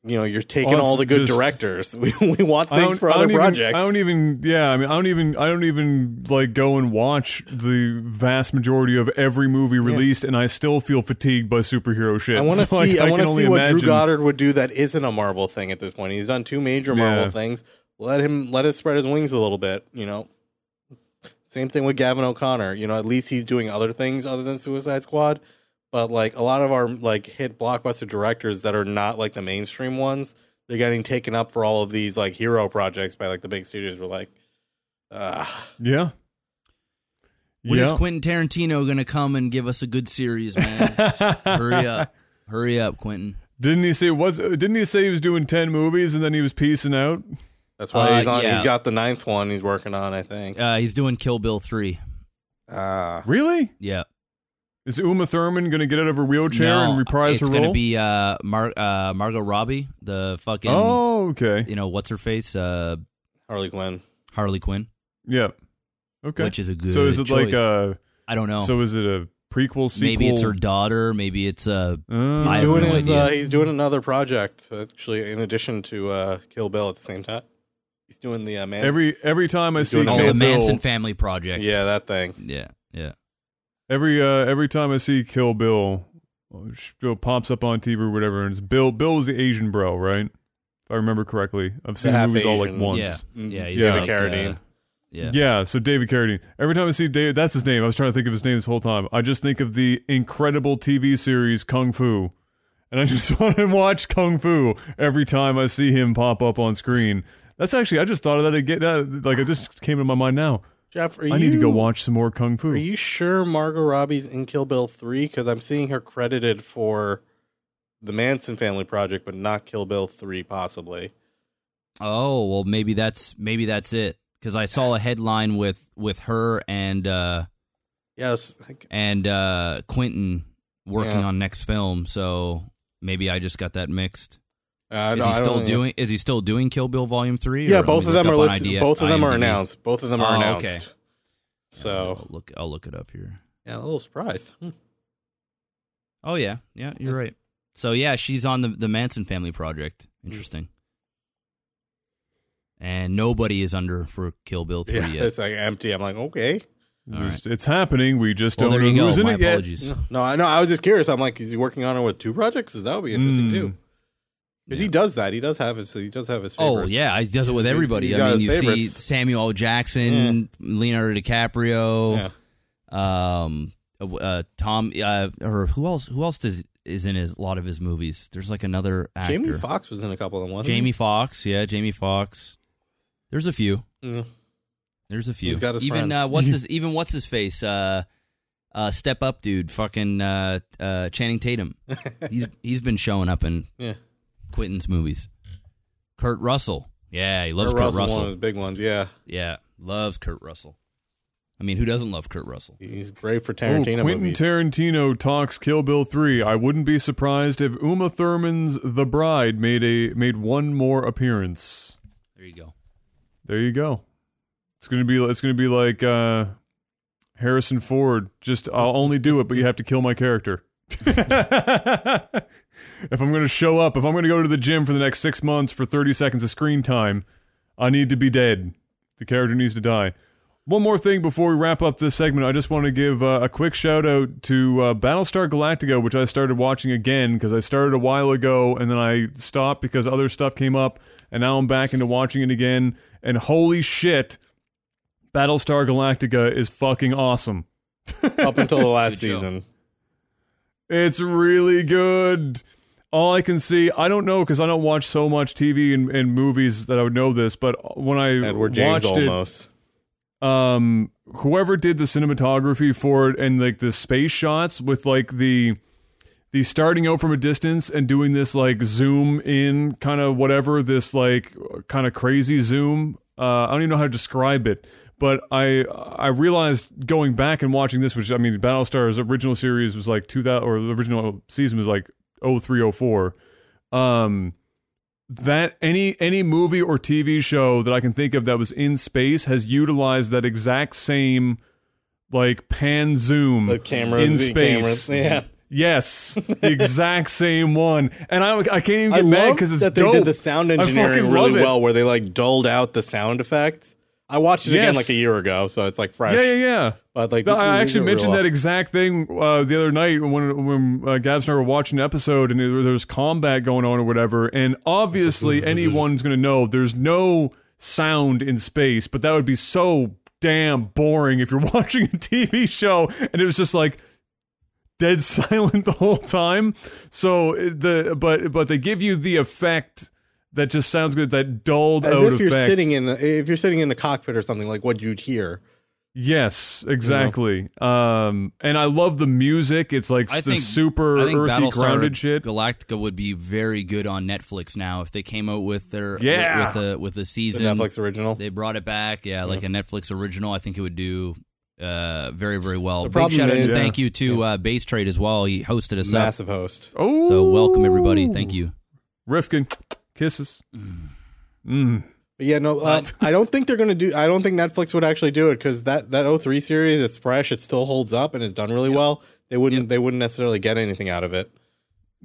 [0.05, 1.95] you know, you're taking all the good just- directors.
[1.97, 3.75] We we want things for other even- projects.
[3.75, 4.41] I don't even.
[4.43, 5.37] Yeah, I mean, I don't even.
[5.37, 10.35] I don't even like go and watch the vast majority of every movie released, and
[10.35, 12.37] I still feel fatigued by superhero shit.
[12.37, 12.99] I want to So, see.
[12.99, 13.77] I, can want to see what imagine.
[13.79, 16.13] Drew Goddard would do that isn't a Marvel thing at this point.
[16.13, 17.29] He's done two major Marvel Yeah.
[17.29, 17.63] things.
[17.99, 19.87] Let him let us spread his wings a little bit.
[19.93, 20.27] You know.
[21.47, 22.73] Same thing with Gavin O'Connor.
[22.73, 25.39] You know, at least he's doing other things other than Suicide Squad.
[25.93, 29.41] But like a lot of our like hit blockbuster directors that are not like the
[29.43, 30.33] mainstream ones,
[30.67, 33.65] they're getting taken up for all of these like hero projects by like the big
[33.67, 33.99] studios.
[33.99, 34.29] We're like,
[35.11, 36.09] ah, Yeah.
[37.65, 37.95] When is yeah.
[37.97, 40.93] Quentin Tarantino gonna come and give us a good series, man?
[41.45, 42.13] Hurry up,
[42.47, 43.37] hurry up, Quentin.
[43.61, 44.37] Didn't he say was?
[44.37, 47.23] Didn't he say he was doing ten movies and then he was piecing out?
[47.79, 48.41] that's why Uh, he's on.
[48.43, 48.55] yeah.
[48.57, 50.13] He's got the ninth one he's working on.
[50.13, 50.59] I think.
[50.59, 51.99] Uh, he's doing Kill Bill three.
[52.69, 53.71] Ah, Really?
[53.79, 54.03] Yeah,
[54.85, 57.47] Is Uma Thurman going to get out of her wheelchair no, and reprise her role?
[57.47, 57.73] it's her gonna role?
[57.73, 61.65] be uh, Mar- uh, Margot Robbie, the fucking oh, okay.
[61.67, 62.97] you know what's her face, uh,
[63.47, 64.01] Harley Quinn.
[64.33, 64.87] Harley Quinn,
[65.25, 65.49] Yeah.
[66.25, 66.43] Okay.
[66.43, 66.91] which is a good.
[66.93, 67.53] so is it like choice.
[67.53, 67.97] a?
[68.27, 68.59] I don't know.
[68.61, 69.89] So is it a prequel?
[69.91, 70.07] Sequel?
[70.09, 71.13] maybe it's her daughter.
[71.13, 71.99] Maybe it's a.
[72.09, 73.09] Uh, He's doing no his.
[73.09, 77.23] Uh, he's doing another project actually, in addition to uh, Kill Bill at the same
[77.23, 77.43] time.
[78.07, 78.83] He's doing the uh, man.
[78.85, 81.61] every every time I He's see doing oh, the Manson family project.
[81.63, 82.33] yeah, that thing.
[82.37, 83.13] yeah, yeah.
[83.93, 86.05] Every uh, every time I see Kill Bill,
[86.73, 88.91] sh- it pops up on TV or whatever, and it's Bill.
[88.91, 90.25] Bill was the Asian bro, right?
[90.25, 93.25] If I remember correctly, I've seen the half movies all like once.
[93.33, 94.55] Yeah, Mm, yeah, he's David like, Carradine.
[94.55, 94.57] uh,
[95.11, 95.31] yeah.
[95.33, 96.39] Yeah, so David Carradine.
[96.59, 97.83] Every time I see David, that's his name.
[97.83, 99.07] I was trying to think of his name this whole time.
[99.13, 102.31] I just think of the incredible TV series Kung Fu.
[102.91, 106.57] And I just want to watch Kung Fu every time I see him pop up
[106.59, 107.23] on screen.
[107.57, 108.83] That's actually, I just thought of that again.
[108.83, 110.63] Uh, like, it just came to my mind now.
[110.93, 112.69] Jeff, are I you, need to go watch some more Kung Fu.
[112.69, 115.25] Are you sure Margot Robbie's in Kill Bill three?
[115.25, 117.23] Because I'm seeing her credited for
[117.99, 121.11] the Manson family project, but not Kill Bill three, possibly.
[121.99, 124.17] Oh well, maybe that's maybe that's it.
[124.39, 127.45] Because I saw a headline with with her and uh,
[128.15, 128.55] Yes,
[128.91, 130.45] and uh, Quentin
[130.85, 131.25] working Yeah.
[131.25, 132.05] on next film.
[132.05, 132.69] So
[133.01, 134.37] maybe I just got that mixed.
[134.93, 135.65] Uh, Is no, he I don't still know.
[135.65, 135.93] doing?
[135.97, 137.67] Is he still doing Kill Bill Volume Three?
[137.67, 138.67] Yeah, both of them are up listed.
[138.67, 139.81] ID Both of them are announced.
[139.83, 140.65] Both of them are Oh, announced.
[140.65, 140.79] okay.
[141.71, 141.89] So
[142.19, 142.51] I'll look.
[142.55, 143.39] I'll look it up here.
[143.65, 144.51] yeah, a little surprised.
[144.59, 144.69] Hmm.
[146.23, 147.35] Oh yeah, yeah, you're right.
[147.75, 150.07] So yeah, she's on the the Manson family project.
[150.23, 150.67] Interesting.
[152.79, 155.25] And nobody is under for Kill Bill three Yeah, yet.
[155.25, 155.91] it's like empty.
[155.91, 156.61] I'm like, okay.
[157.09, 158.17] Just- It's happening.
[158.17, 159.05] We just Well, don't know you go.
[159.07, 159.49] who's in My it yet.
[159.53, 159.87] apologies.
[159.89, 160.45] No, no, I know.
[160.45, 161.07] I was just curious.
[161.09, 162.73] I'm like, is he working on it with two projects?
[162.73, 163.51] That would be interesting Mm.
[163.51, 163.73] too.
[164.65, 165.33] Because he does that.
[165.33, 165.91] He does have his.
[165.91, 166.55] He does have his.
[166.57, 168.15] Oh yeah, he does it with everybody.
[168.15, 168.85] I mean, you see.
[168.85, 169.51] Samuel.
[169.53, 172.31] Jackson, Leonardo DiCaprio,
[172.91, 173.41] Yeah.
[173.41, 176.07] um, uh, Tom, uh, or who else?
[176.07, 178.29] Who else does is in his a lot of his movies?
[178.31, 179.33] There's like another actor.
[179.33, 180.53] Jamie Foxx was in a couple of them.
[180.53, 182.57] Wasn't Jamie Foxx, yeah, Jamie Foxx.
[183.31, 183.83] There's a few.
[184.01, 184.23] Yeah.
[185.09, 185.49] There's a few.
[185.49, 186.13] He's got his even friends.
[186.13, 187.61] uh, what's his even what's his face?
[187.63, 188.03] Uh,
[188.73, 189.71] uh, step up, dude.
[189.71, 191.75] Fucking uh, uh, Channing Tatum.
[192.29, 193.93] he's he's been showing up in Yeah.
[194.53, 195.27] Quentin's movies.
[196.17, 196.89] Kurt Russell.
[197.11, 198.17] Yeah, he loves Kurt Kurt, Russell's Russell.
[198.19, 198.79] one of the big ones.
[198.79, 200.77] Yeah, Yeah, loves Kurt Russell.
[201.59, 202.77] I mean, who doesn't love Kurt Russell?
[202.79, 204.39] he's great for Oh, Tarantino Quentin movies.
[204.39, 206.41] Tarantino talks Kill Bill 3.
[206.41, 211.99] I wouldn't be surprised if Uma Thurman's The Bride made a made one more appearance.
[212.35, 212.73] There you go.
[213.45, 214.01] There you go.
[214.79, 216.45] It's gonna be it's gonna be like uh,
[217.37, 218.29] Harrison Ford.
[218.41, 220.63] Just I'll only do it, but you have to kill my character.
[223.11, 225.19] if I'm gonna show up, if I'm gonna go to the gym for the next
[225.19, 227.25] six months for 30 seconds of screen time,
[227.77, 228.73] I need to be dead.
[229.17, 230.13] The character needs to die.
[230.65, 233.41] One more thing before we wrap up this segment, I just want to give uh,
[233.43, 237.59] a quick shout out to uh, Battlestar Galactica, which I started watching again because I
[237.59, 240.99] started a while ago and then I stopped because other stuff came up,
[241.31, 242.95] and now I'm back into watching it again.
[243.21, 244.37] And holy shit,
[245.33, 247.65] Battlestar Galactica is fucking awesome.
[248.39, 249.33] Up until the last Good show.
[249.35, 249.65] season.
[250.89, 252.61] It's really good.
[253.11, 256.09] All I can see, I don't know because I don't watch so much TV and,
[256.09, 259.69] and movies that I would know this, but when I Edward James watched it, almost.
[260.41, 265.75] um whoever did the cinematography for it and like the space shots with like the
[266.51, 270.83] the starting out from a distance and doing this like zoom in kind of whatever
[270.83, 271.55] this like
[271.87, 274.85] kind of crazy zoom uh i don't even know how to describe it
[275.23, 275.85] but i
[276.17, 280.27] i realized going back and watching this which i mean battlestar's original series was like
[280.27, 282.09] 2000 or the original season was like
[282.41, 283.35] 0304
[283.93, 284.53] um
[285.29, 288.97] that any any movie or TV show that I can think of that was in
[288.97, 291.57] space has utilized that exact same
[292.31, 295.07] like pan zoom The cameras, in space.
[295.07, 295.09] cameras.
[295.09, 295.43] Yeah.
[295.69, 299.81] Yes, the exact same one, and I I can't even I get mad because it's
[299.81, 303.41] that they did the sound engineering really well, where they like dulled out the sound
[303.41, 303.95] effect.
[304.29, 306.35] I watched it again like a year ago, so it's like fresh.
[306.35, 306.91] Yeah, yeah, yeah.
[307.13, 311.03] But like, No, I actually mentioned that exact thing uh, the other night when when
[311.07, 314.03] uh, Gabs and I were watching an episode and there was combat going on or
[314.03, 314.47] whatever.
[314.47, 319.55] And obviously, anyone's going to know there's no sound in space, but that would be
[319.55, 323.97] so damn boring if you're watching a TV show and it was just like
[324.99, 326.73] dead silent the whole time.
[327.09, 330.09] So the but but they give you the effect
[330.53, 331.31] that just sounds good.
[331.31, 332.17] That dulled well.
[332.19, 332.69] out As if you're effect.
[332.69, 335.61] sitting in if you're sitting in the cockpit or something like what you'd hear.
[336.15, 337.69] Yes, exactly.
[337.81, 339.93] Um, and I love the music.
[339.93, 342.43] It's like I the think super I think earthy, Battlestar grounded shit.
[342.43, 346.67] Galactica would be very good on Netflix now if they came out with their Yeah.
[346.67, 347.65] with, with a with a The season.
[347.65, 348.35] Netflix original.
[348.35, 350.53] They brought it back, yeah, like a Netflix original.
[350.53, 351.35] I think it would do
[351.81, 353.03] uh, very very well.
[353.05, 355.45] The Big problem shout out and is- thank you to uh, Base Trade as well.
[355.45, 356.91] He hosted us up, Massive host.
[356.95, 358.27] Oh, so welcome everybody.
[358.27, 358.73] Thank you.
[359.25, 359.67] Rifkin.
[360.23, 360.63] Kisses.
[361.67, 362.03] Mm.
[362.37, 364.13] But yeah, no, uh, I don't think they're gonna do.
[364.15, 367.51] I don't think Netflix would actually do it because that that 03 series, it's fresh,
[367.51, 369.21] it still holds up, and it's done really well.
[369.49, 369.89] They wouldn't.
[369.89, 371.51] They wouldn't necessarily get anything out of it.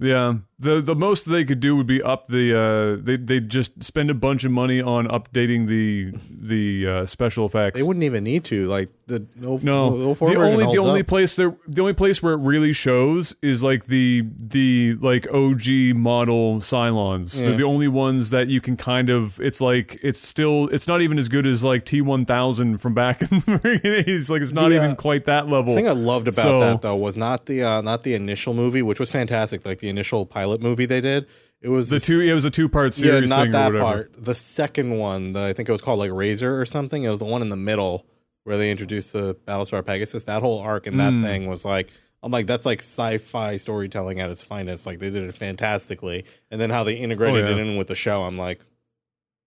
[0.01, 2.57] Yeah, the the most they could do would be up the.
[2.57, 7.47] Uh, they they just spend a bunch of money on updating the the uh, special
[7.47, 7.81] effects.
[7.81, 8.69] They wouldn't even need to.
[8.69, 11.07] Like the no, No, 04 the only the only up.
[11.07, 15.97] place there the only place where it really shows is like the the like OG
[15.97, 17.43] model Cylons.
[17.43, 19.41] They're the only ones that you can kind of.
[19.41, 22.95] It's like it's still it's not even as good as like T one thousand from
[22.95, 24.31] back in the eighties.
[24.31, 25.75] Like it's not even quite that level.
[25.75, 28.55] The thing I loved about So- that though was not the uh, not the initial
[28.55, 29.67] movie, which was fantastic.
[29.67, 31.27] Like the initial pilot movie they did.
[31.61, 33.83] It was the two it was a two part Yeah, series not thing that or
[33.83, 34.05] whatever.
[34.11, 34.23] part.
[34.23, 37.03] The second one, the, I think it was called like Razor or something.
[37.03, 38.07] It was the one in the middle
[38.49, 40.25] where they introduced the Battlestar Pegasus.
[40.25, 41.91] That whole arc and that thing was like,
[42.23, 44.87] I'm like, that's like sci-fi storytelling at its finest.
[44.87, 47.57] Like they did it fantastically, and then how they integrated Oh, yeah.
[47.57, 48.25] it in with the show.
[48.25, 48.61] I'm like,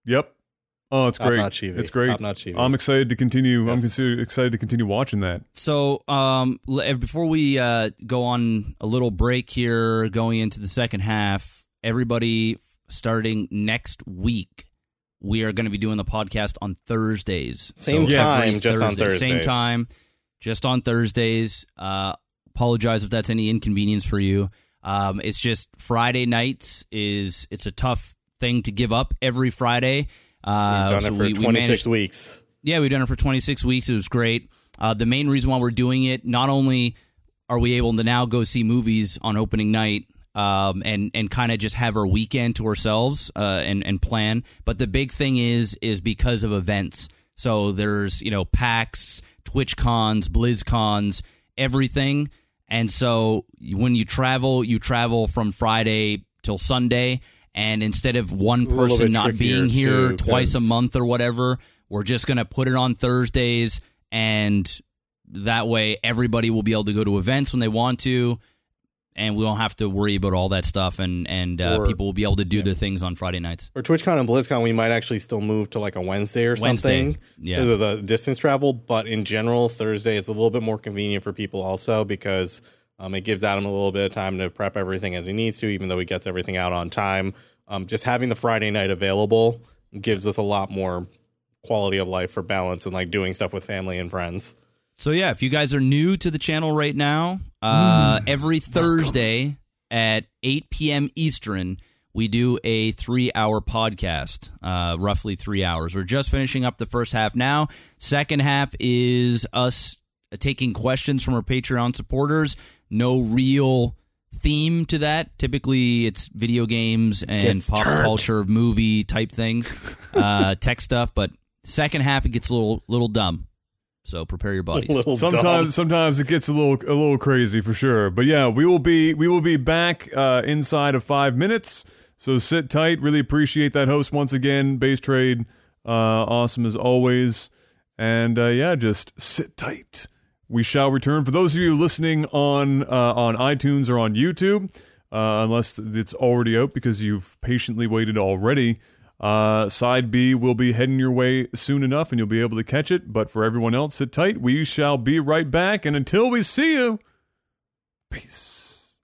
[0.06, 0.34] Yep.
[0.94, 1.38] Oh, it's great.
[1.38, 2.07] top-notch It's great.
[2.07, 3.61] Top-notch I'm excited to continue.
[3.61, 3.82] I'm Yes.
[3.82, 5.41] consider- excited to continue watching that.
[5.53, 10.68] So, um, l- before we uh, go on a little break here, going into the
[10.68, 12.57] second half, everybody
[12.90, 14.65] starting next week,
[15.22, 17.72] we are going to be doing the podcast on Thursdays.
[17.76, 18.27] Same Yes.
[18.27, 19.19] time, just on Thursdays.
[19.19, 19.88] Same time,
[20.39, 21.65] just on Thursdays.
[21.77, 22.14] Uh,
[22.53, 24.49] apologize if that's any inconvenience for you.
[24.84, 30.07] Um, it's just Friday nights is it's a tough thing to give up every Friday.
[30.43, 32.43] Uh, We've done so it for we- we 26 managed- weeks.
[32.64, 33.88] yeah, we've done it for 26 weeks.
[33.89, 34.49] It was great.
[34.80, 36.95] Uh, the main reason why we're doing it, not only
[37.48, 41.51] are we able to now go see movies on opening night um, and and kind
[41.51, 45.37] of just have our weekend to ourselves uh, and and plan, but the big thing
[45.37, 47.09] is is because of events.
[47.35, 51.23] So there's you know PAX, Twitch cons, Blizz cons,
[51.57, 52.29] everything.
[52.67, 57.19] And so when you travel, you travel from Friday till Sunday.
[57.53, 61.59] And instead of one person not being here too, twice a month or whatever,
[61.89, 63.81] we're just going to put it on Thursdays.
[64.09, 64.71] And
[65.33, 68.39] that way everybody will be able to go to events when they want to.
[69.15, 70.97] And we don't have to worry about all that stuff.
[70.99, 73.69] And, and uh, Or- people will be able to do their things on Friday nights.
[73.73, 77.03] For TwitchCon and BlizzCon, we might actually still move to like a Wednesday or Wednesday,
[77.03, 77.17] something.
[77.38, 77.57] yeah.
[77.57, 78.71] because of the distance travel.
[78.71, 82.61] But in general, Thursday is a little bit more convenient for people also because
[82.99, 85.57] um, it gives Adam a little bit of time to prep everything as he needs
[85.59, 87.33] to, even though he gets everything out on time.
[87.67, 89.61] Um, just having the Friday night available
[89.99, 91.07] gives us a lot more
[91.63, 94.55] quality of life for balance and like doing stuff with family and friends.
[95.02, 98.30] So yeah, if you guys are new to the channel right now, uh, Mm.
[98.30, 99.57] every Thursday
[99.90, 101.10] at 8 p.m.
[101.15, 101.78] Eastern,
[102.14, 105.95] we do a three hour podcast, uh, roughly three hours.
[105.95, 107.68] We're just finishing up the first half now.
[107.98, 109.98] Second half is us
[110.38, 112.56] taking questions from our Patreon supporters.
[112.91, 113.95] No real
[114.36, 115.36] theme to that.
[115.40, 118.03] Typically, it's video games and Gets pop turned.
[118.03, 121.11] culture, movie type things, uh, tech stuff.
[121.15, 121.32] But
[121.64, 123.48] second half, it gets a little little dumb.
[124.03, 124.90] So prepare your bodies.
[125.19, 125.68] Sometimes dumb.
[125.69, 128.10] sometimes it gets a little a little crazy for sure.
[128.10, 131.84] But yeah we will be we will be back uh, inside of five minutes.
[132.18, 133.02] So sit tight.
[133.02, 134.78] Really appreciate that host once again.
[134.78, 135.45] Base trade
[135.86, 137.49] uh, awesome as always.
[137.98, 140.07] And uh, yeah just sit tight.
[140.48, 141.23] We shall return.
[141.23, 144.76] For those of you listening on uh, on itunes or on youtube
[145.11, 148.80] uh, unless it's already out because you've patiently waited already
[149.22, 152.64] uh, side B will be heading your way soon enough and you'll be able to
[152.64, 153.14] catch it.
[153.14, 154.41] But for everyone else, sit tight.
[154.41, 155.85] We shall be right back.
[155.85, 156.99] And until we see you,
[158.10, 158.95] peace.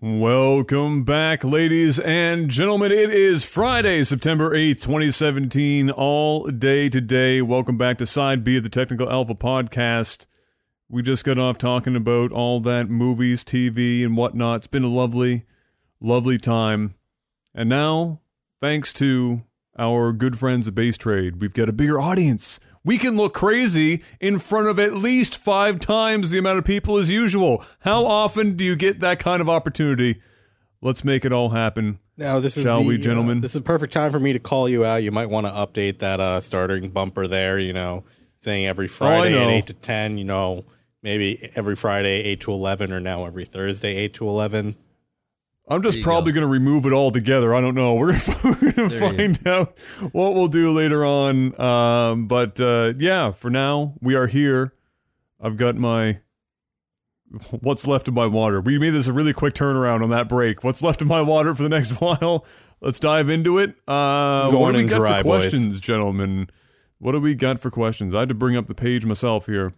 [0.00, 2.90] Welcome back, ladies and gentlemen.
[2.90, 7.42] It is Friday, September 8th, 2017, all day today.
[7.42, 10.26] Welcome back to Side B of the Technical Alpha Podcast.
[10.90, 14.56] We just got off talking about all that movies, TV, and whatnot.
[14.56, 15.44] It's been a lovely,
[16.00, 16.94] lovely time.
[17.54, 18.20] And now
[18.64, 19.42] thanks to
[19.78, 22.58] our good friends at Base Trade, we've got a bigger audience.
[22.82, 26.96] We can look crazy in front of at least five times the amount of people
[26.96, 27.62] as usual.
[27.80, 30.22] How often do you get that kind of opportunity?
[30.80, 31.98] Let's make it all happen.
[32.16, 33.42] Now this is Shall the, we, uh, gentlemen?
[33.42, 35.02] this is a perfect time for me to call you out.
[35.02, 37.58] You might want to update that uh, starting bumper there.
[37.58, 38.04] You know,
[38.40, 40.16] saying every Friday at eight to ten.
[40.16, 40.64] You know,
[41.02, 44.76] maybe every Friday eight to eleven, or now every Thursday eight to eleven.
[45.66, 47.54] I'm just probably going to remove it all together.
[47.54, 47.94] I don't know.
[47.94, 49.78] We're going to you find out
[50.12, 51.58] what we'll do later on.
[51.60, 54.74] Um, but uh, yeah, for now we are here.
[55.40, 56.20] I've got my
[57.50, 58.60] what's left of my water.
[58.60, 60.62] We made this a really quick turnaround on that break.
[60.62, 62.44] What's left of my water for the next while?
[62.80, 63.70] Let's dive into it.
[63.88, 65.42] Uh, Going what do we got dry, for boys.
[65.48, 66.48] questions, gentlemen?
[66.98, 68.14] What do we got for questions?
[68.14, 69.72] I had to bring up the page myself here.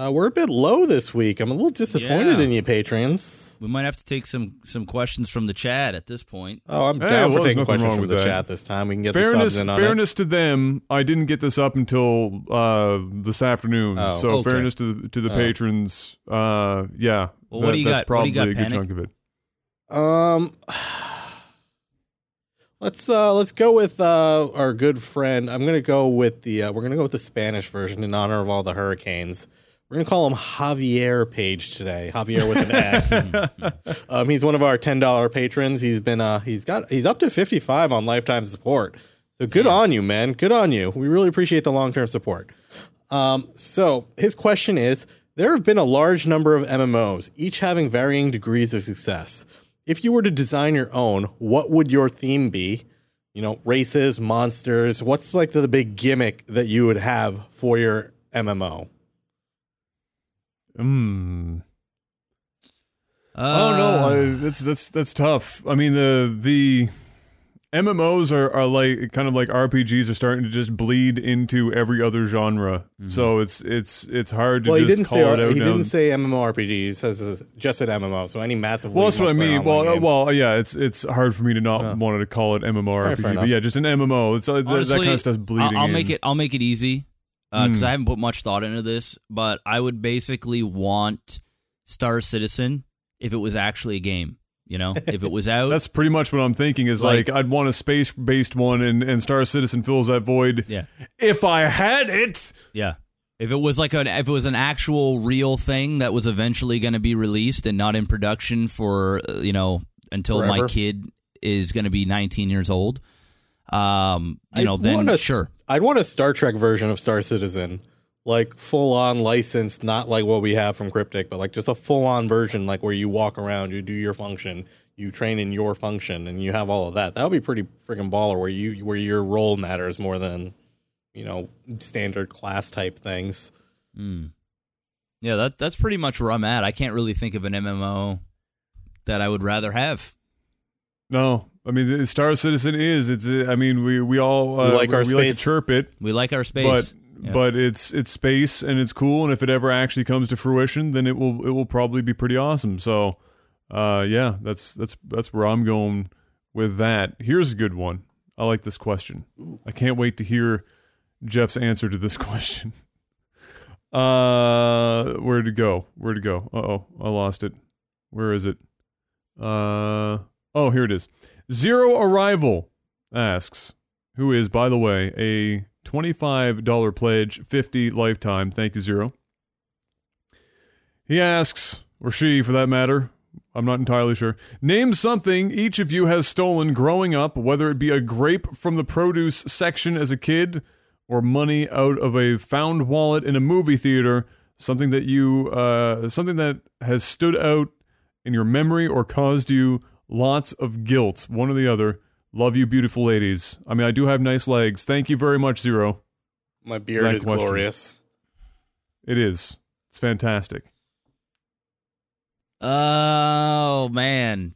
[0.00, 1.40] Uh, we're a bit low this week.
[1.40, 2.44] I'm a little disappointed Yeah.
[2.44, 3.56] in you, patrons.
[3.60, 6.62] We might have to take some some questions from the chat at this point.
[6.68, 8.22] Oh, I'm Hey, down well, for taking questions from the that.
[8.24, 8.86] chat this time.
[8.86, 11.58] We can get the fairness, subs in on fairness to them, I didn't get this
[11.58, 13.98] up until uh, this afternoon.
[13.98, 14.50] Oh, so okay.
[14.50, 15.34] fairness to the, to the Oh.
[15.34, 18.42] patrons, uh, yeah, Well, that- what do you that's got- what do probably you got,
[18.48, 18.72] a good Panic?
[18.72, 19.10] chunk of it.
[19.90, 19.96] it.
[19.96, 20.52] Um,
[22.80, 25.50] let's uh let's go with uh our good friend.
[25.50, 28.38] I'm gonna go with the uh, we're gonna go with the Spanish version in honor
[28.38, 29.48] of all the hurricanes.
[29.90, 32.10] We're gonna call him Javier Page today.
[32.14, 34.04] Javier with an X.
[34.10, 35.80] um, he's one of our ten dollar patrons.
[35.80, 38.96] He's been uh he's got he's up to fifty five on lifetime support.
[39.40, 40.34] So good on you, man.
[40.34, 40.90] Good on you.
[40.90, 42.50] We really appreciate the long term support.
[43.08, 45.06] Um, so his question is:
[45.36, 49.46] There have been a large number of MMOs, each having varying degrees of success.
[49.86, 52.82] If you were to design your own, what would your theme be?
[53.32, 55.02] You know, races, monsters.
[55.02, 58.88] What's like the, the big gimmick that you would have for your MMO?
[60.78, 61.62] Mm.
[63.34, 65.62] Uh, oh no, I, that's that's that's tough.
[65.66, 66.88] I mean the the
[67.72, 72.02] MMOs are, are like kind of like RPGs are starting to just bleed into every
[72.02, 72.86] other genre.
[73.06, 75.58] So it's it's it's hard to Well, he just didn't call say it out he
[75.60, 75.64] now.
[75.66, 76.68] didn't say MMORPG.
[76.68, 78.28] He says uh, just an MMO.
[78.28, 78.92] So any massive.
[78.94, 79.62] Well, that's what I mean.
[79.64, 81.92] Well, uh, well, yeah, it's it's hard for me to not Yeah.
[81.94, 84.36] want to call it MMORPG, Alright, fair but yeah, just an MMO.
[84.36, 85.76] It's uh, th- that kind of stuff's bleeding.
[85.76, 85.92] I'll, I'll in.
[85.92, 86.18] make it.
[86.24, 87.04] I'll make it easy
[87.50, 87.86] because Hmm.
[87.86, 89.18] I haven't put much thought into this.
[89.30, 91.40] But I would basically want
[91.84, 92.84] Star Citizen
[93.20, 94.36] if it was actually a game.
[94.66, 95.70] You know, if it was out.
[95.70, 96.88] That's pretty much what I'm thinking.
[96.88, 100.20] Is like, Like- I'd want a space based one, and and Star Citizen fills that
[100.20, 100.66] void.
[100.68, 100.84] yeah,
[101.18, 102.94] If I had it, yeah.
[103.38, 106.80] If it was like an if it was an actual real thing that was eventually
[106.80, 109.80] going to be released and not in production for uh, you know
[110.12, 111.04] until my kid
[111.40, 113.00] is going to be 19 years old,
[113.72, 115.50] um, you know, I'd then want a- sure.
[115.68, 117.80] I'd want a Star Trek version of Star Citizen,
[118.24, 121.74] like full on licensed, not like what we have from Cryptic, but like just a
[121.74, 124.66] full on version, like where you walk around, you do your function,
[124.96, 127.14] you train in your function, and you have all of that.
[127.14, 130.54] That would be pretty freaking baller, where you where your role matters more than
[131.14, 131.48] you know
[131.80, 133.52] standard class type things.
[133.96, 134.30] Mm.
[135.20, 136.64] Yeah, that that's pretty much where I'm at.
[136.64, 138.20] I can't really think of an MMO
[139.04, 140.14] that I would rather have.
[141.10, 141.50] no.
[141.68, 143.10] I mean, the Star Citizen is.
[143.10, 143.26] It's.
[143.26, 145.38] I mean, we we all uh, We like our we like to space.
[145.42, 146.64] chirp it, We like our space.
[146.64, 147.32] but Yeah.
[147.32, 149.24] but it's it's space and it's cool.
[149.24, 152.14] And if it ever actually comes to fruition, then it will it will probably be
[152.14, 152.78] pretty awesome.
[152.78, 153.18] So,
[153.70, 156.08] uh, yeah, that's that's that's where I'm going
[156.54, 157.16] with that.
[157.20, 158.04] Here's a good one.
[158.38, 159.24] I like this question.
[159.66, 160.64] I can't wait to hear
[161.24, 162.72] Jeff's answer to this question.
[163.92, 165.86] Uh, where to go?
[165.96, 166.48] Where to go?
[166.52, 167.52] Uh oh, I lost it.
[168.10, 168.58] Where is it?
[169.40, 170.18] Uh,
[170.54, 171.08] Oh, here it is.
[171.50, 172.68] Zero Arrival
[173.12, 173.74] asks,
[174.16, 178.50] who is, by the way, a $25 pledge, 50 lifetime.
[178.50, 179.14] Thank you, Zero.
[181.04, 183.10] He asks, or she for that matter,
[183.54, 184.36] I'm not entirely sure.
[184.60, 188.76] Name something each of you has stolen growing up, whether it be a grape from
[188.76, 190.62] the produce section as a kid
[191.08, 194.26] or money out of a found wallet in a movie theater,
[194.56, 197.68] something that you uh, something that has stood out
[198.24, 202.00] in your memory or caused you lots of guilt, one or the other.
[202.32, 203.58] Love you, beautiful ladies.
[203.66, 204.84] I mean, I do have nice legs.
[204.84, 206.02] Thank you very much, Zero.
[206.64, 207.46] My beard That is question.
[207.46, 208.00] glorious.
[209.06, 209.56] It is.
[209.88, 210.64] It's fantastic.
[212.60, 214.54] Oh man.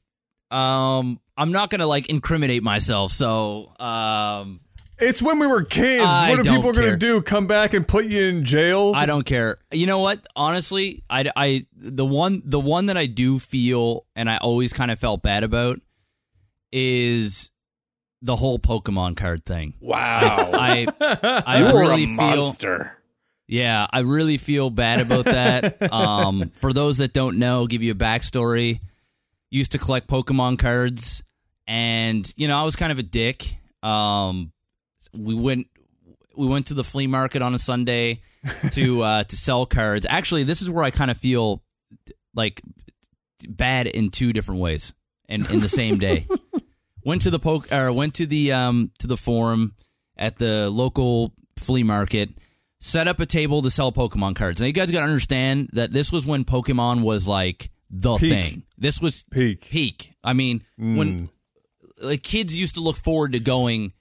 [0.50, 4.60] Um I'm not gonna like incriminate myself, so um
[5.02, 6.04] It's when we were kids.
[6.06, 6.92] I what are don't people going care.
[6.92, 7.22] to do?
[7.22, 8.92] Come back and put you in jail?
[8.94, 9.58] I don't care.
[9.72, 10.24] You know what?
[10.36, 14.90] Honestly, I, I the one the one that I do feel and I always kind
[14.90, 15.80] of felt bad about
[16.70, 17.50] is
[18.22, 19.74] the whole Pokemon card thing.
[19.80, 20.50] Wow.
[20.54, 22.98] I I you really a feel monster.
[23.48, 25.92] Yeah, I really feel bad about that.
[25.92, 28.80] um, for those that don't know, give you a backstory.
[29.50, 31.22] Used to collect Pokemon cards,
[31.66, 33.56] and you know I was kind of a dick.
[33.82, 34.52] Um,
[35.16, 35.68] we went
[36.36, 38.22] we went to the flea market on a Sunday
[38.72, 40.06] to uh, to sell cards.
[40.08, 41.62] Actually, this is where I kind of feel
[42.34, 42.62] like
[43.48, 44.92] bad in two different ways,
[45.28, 46.26] and in the same day.
[47.04, 49.74] went to the poke or went to the um to the forum
[50.16, 52.30] at the local flea market
[52.82, 54.60] set up a table to sell Pokemon cards.
[54.60, 58.30] Now you guys got to understand that this was when Pokemon was like the Peak.
[58.30, 58.62] thing.
[58.76, 59.68] This was Peak.
[59.70, 60.14] peak.
[60.24, 61.28] I mean, when
[62.00, 63.92] like kids used to look forward to going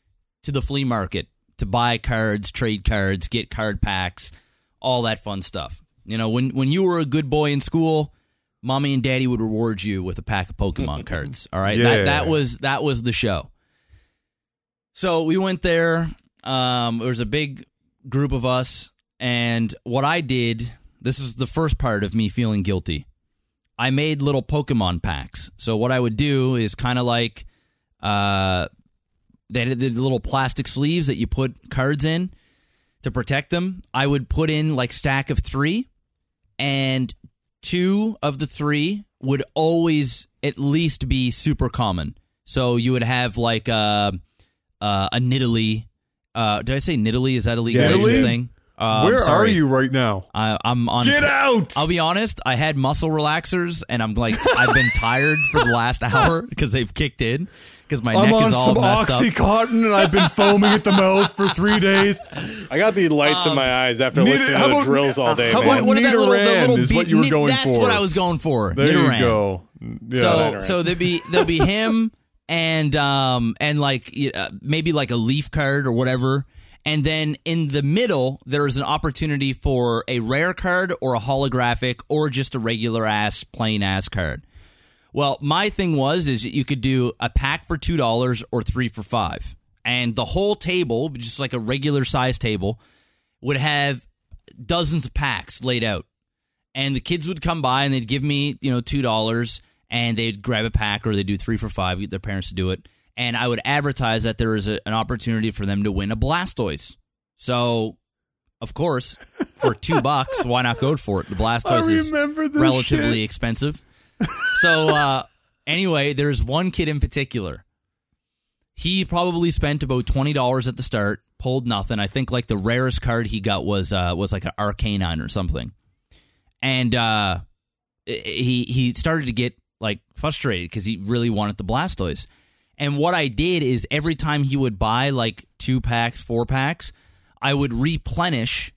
[0.44, 1.28] to the flea market
[1.58, 4.32] to buy cards, trade cards, get card packs,
[4.80, 5.82] all that fun stuff.
[6.06, 8.14] You know, when when you were a good boy in school,
[8.62, 11.48] mommy and daddy would reward you with a pack of Pokemon cards.
[11.54, 11.98] All right, Yeah.
[11.98, 13.52] that that was that was the show.
[14.94, 16.10] So we went there.
[16.44, 17.66] Um, there was a big
[18.10, 18.90] group of us,
[19.20, 20.72] and what I did.
[21.04, 23.08] This was the first part of me feeling guilty.
[23.76, 25.50] I made little Pokemon packs.
[25.58, 27.48] So what I would do is kind of like
[28.04, 28.68] uh,
[29.52, 32.32] they had the little plastic sleeves that you put cards in
[33.04, 33.82] to protect them.
[33.94, 35.90] I would put in like stack of three,
[36.58, 37.14] and
[37.62, 42.18] two of the three would always at least be super common.
[42.46, 44.14] So you would have like a
[44.80, 45.86] uh, a Nidalee.
[46.34, 47.36] Uh, did I say Nidalee?
[47.36, 48.50] Is that a League of Legends thing?
[48.78, 50.26] Uh, Where are you right now?
[50.34, 51.06] I, I'm on.
[51.06, 51.78] Get out!
[51.78, 52.40] I'll be honest.
[52.48, 56.72] I had muscle relaxers, and I'm like, I've been tired for the last hour because
[56.72, 57.48] they've kicked in.
[57.92, 59.22] Because my I'm neck on is all some messed up.
[59.22, 62.22] Oxycontin and I've been foaming at the mouth for three days.
[62.72, 65.18] I got the lights in my eyes after Nita- listening how to the about- drills
[65.18, 65.68] all day, how man.
[65.68, 67.32] about- What, what is that little, the Nidoran little is what beat- you were Nid-
[67.32, 67.80] going that's for.
[67.82, 68.74] what I was going for.
[68.74, 69.14] There Nidoran.
[69.20, 69.62] you go.
[70.08, 70.22] Yeah.
[70.22, 70.62] So Nidoran.
[70.64, 72.14] so there'd be there'll be him
[72.48, 76.46] and um and like y- uh, maybe like a leaf card or whatever.
[76.86, 81.20] And then in the middle, there is an opportunity for a rare card or a
[81.20, 84.44] holographic or just a regular ass plain ass card.
[85.14, 88.88] Well, my thing was is you could do a pack for two dollars or three
[88.88, 92.80] for five, and the whole table, just like a regular size table,
[93.42, 94.06] would have
[94.64, 96.06] dozens of packs laid out.
[96.74, 100.18] And the kids would come by and they'd give me you know two dollars and
[100.18, 102.72] they'd grab a pack or they'd do three for five get their parents to do
[102.72, 102.88] it.
[103.18, 106.16] And i would advertise that there was a, an opportunity for them to win a
[106.16, 106.96] blastoise.
[107.36, 107.98] So
[108.62, 109.18] of course
[109.56, 111.28] for two bucks why not go for it?
[111.28, 112.12] The blastoise is
[112.56, 113.26] relatively shit.
[113.26, 113.82] expensive
[114.62, 115.24] so uh
[115.66, 117.66] anyway there's one kid in particular
[118.82, 122.00] he probably spent about twenty dollars at the start, pulled nothing.
[122.00, 125.30] I think like the rarest card he got was uh was like an Arcanine or
[125.30, 125.72] something,
[126.62, 127.40] and uh
[128.06, 132.28] he he started to get like frustrated because he really wanted the Blastoise.
[132.78, 136.92] And what I did is every time he would buy like two packs, four packs,
[137.40, 138.74] I would replenish.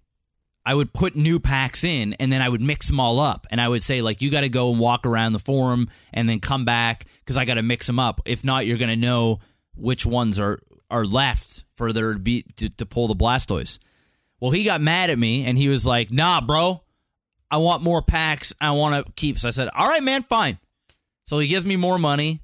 [0.66, 3.46] I would put new packs in and then I would mix them all up.
[3.50, 6.28] And I would say, like, you got to go and walk around the forum and
[6.28, 8.22] then come back because I got to mix them up.
[8.24, 9.40] If not, you're going to know
[9.76, 10.58] which ones are,
[10.90, 13.78] are left for there to be to, to pull the Blastoise.
[14.40, 16.82] Well, he got mad at me and he was like, nah, bro,
[17.50, 18.52] I want more packs.
[18.60, 19.38] I want to keep.
[19.38, 20.58] So I said, all right, man, fine.
[21.24, 22.40] So he gives me more money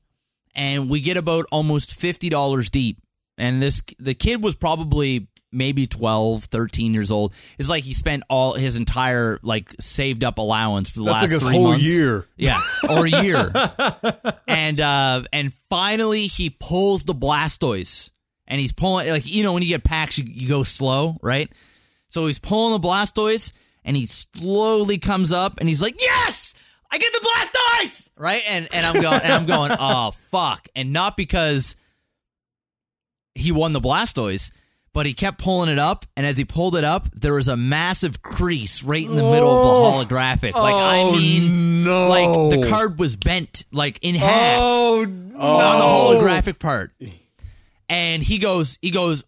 [0.55, 2.99] and we get about almost $50 deep.
[3.39, 7.33] And this the kid was probably maybe 12, 13 years old.
[7.59, 11.23] It's like he spent all his entire like saved up allowance for the That's last
[11.23, 11.85] like his three whole months.
[11.85, 12.27] year.
[12.37, 13.53] Yeah, or a year.
[14.47, 18.11] and uh and finally he pulls the Blastoise.
[18.47, 21.51] And he's pulling like you know when you get packs you, you go slow, right?
[22.09, 23.53] So he's pulling the Blastoise
[23.85, 26.55] and he slowly comes up and he's like, "Yes!
[26.93, 28.43] I get the Blastoise, right?
[28.49, 31.77] And and I'm going and I'm going, oh fuck, and not because
[33.37, 34.51] he won the Blastoise,
[34.93, 37.57] but he kept pulling it up, and as he pulled it up, there was a
[37.57, 40.05] massive crease right in the middle of the oh.
[40.17, 40.53] holographic.
[40.55, 42.09] Like I Oh, mean, no.
[42.09, 46.19] like the card was bent like in half Oh, on the Oh.
[46.21, 46.93] holographic part.
[47.89, 49.25] And he goes, he goes,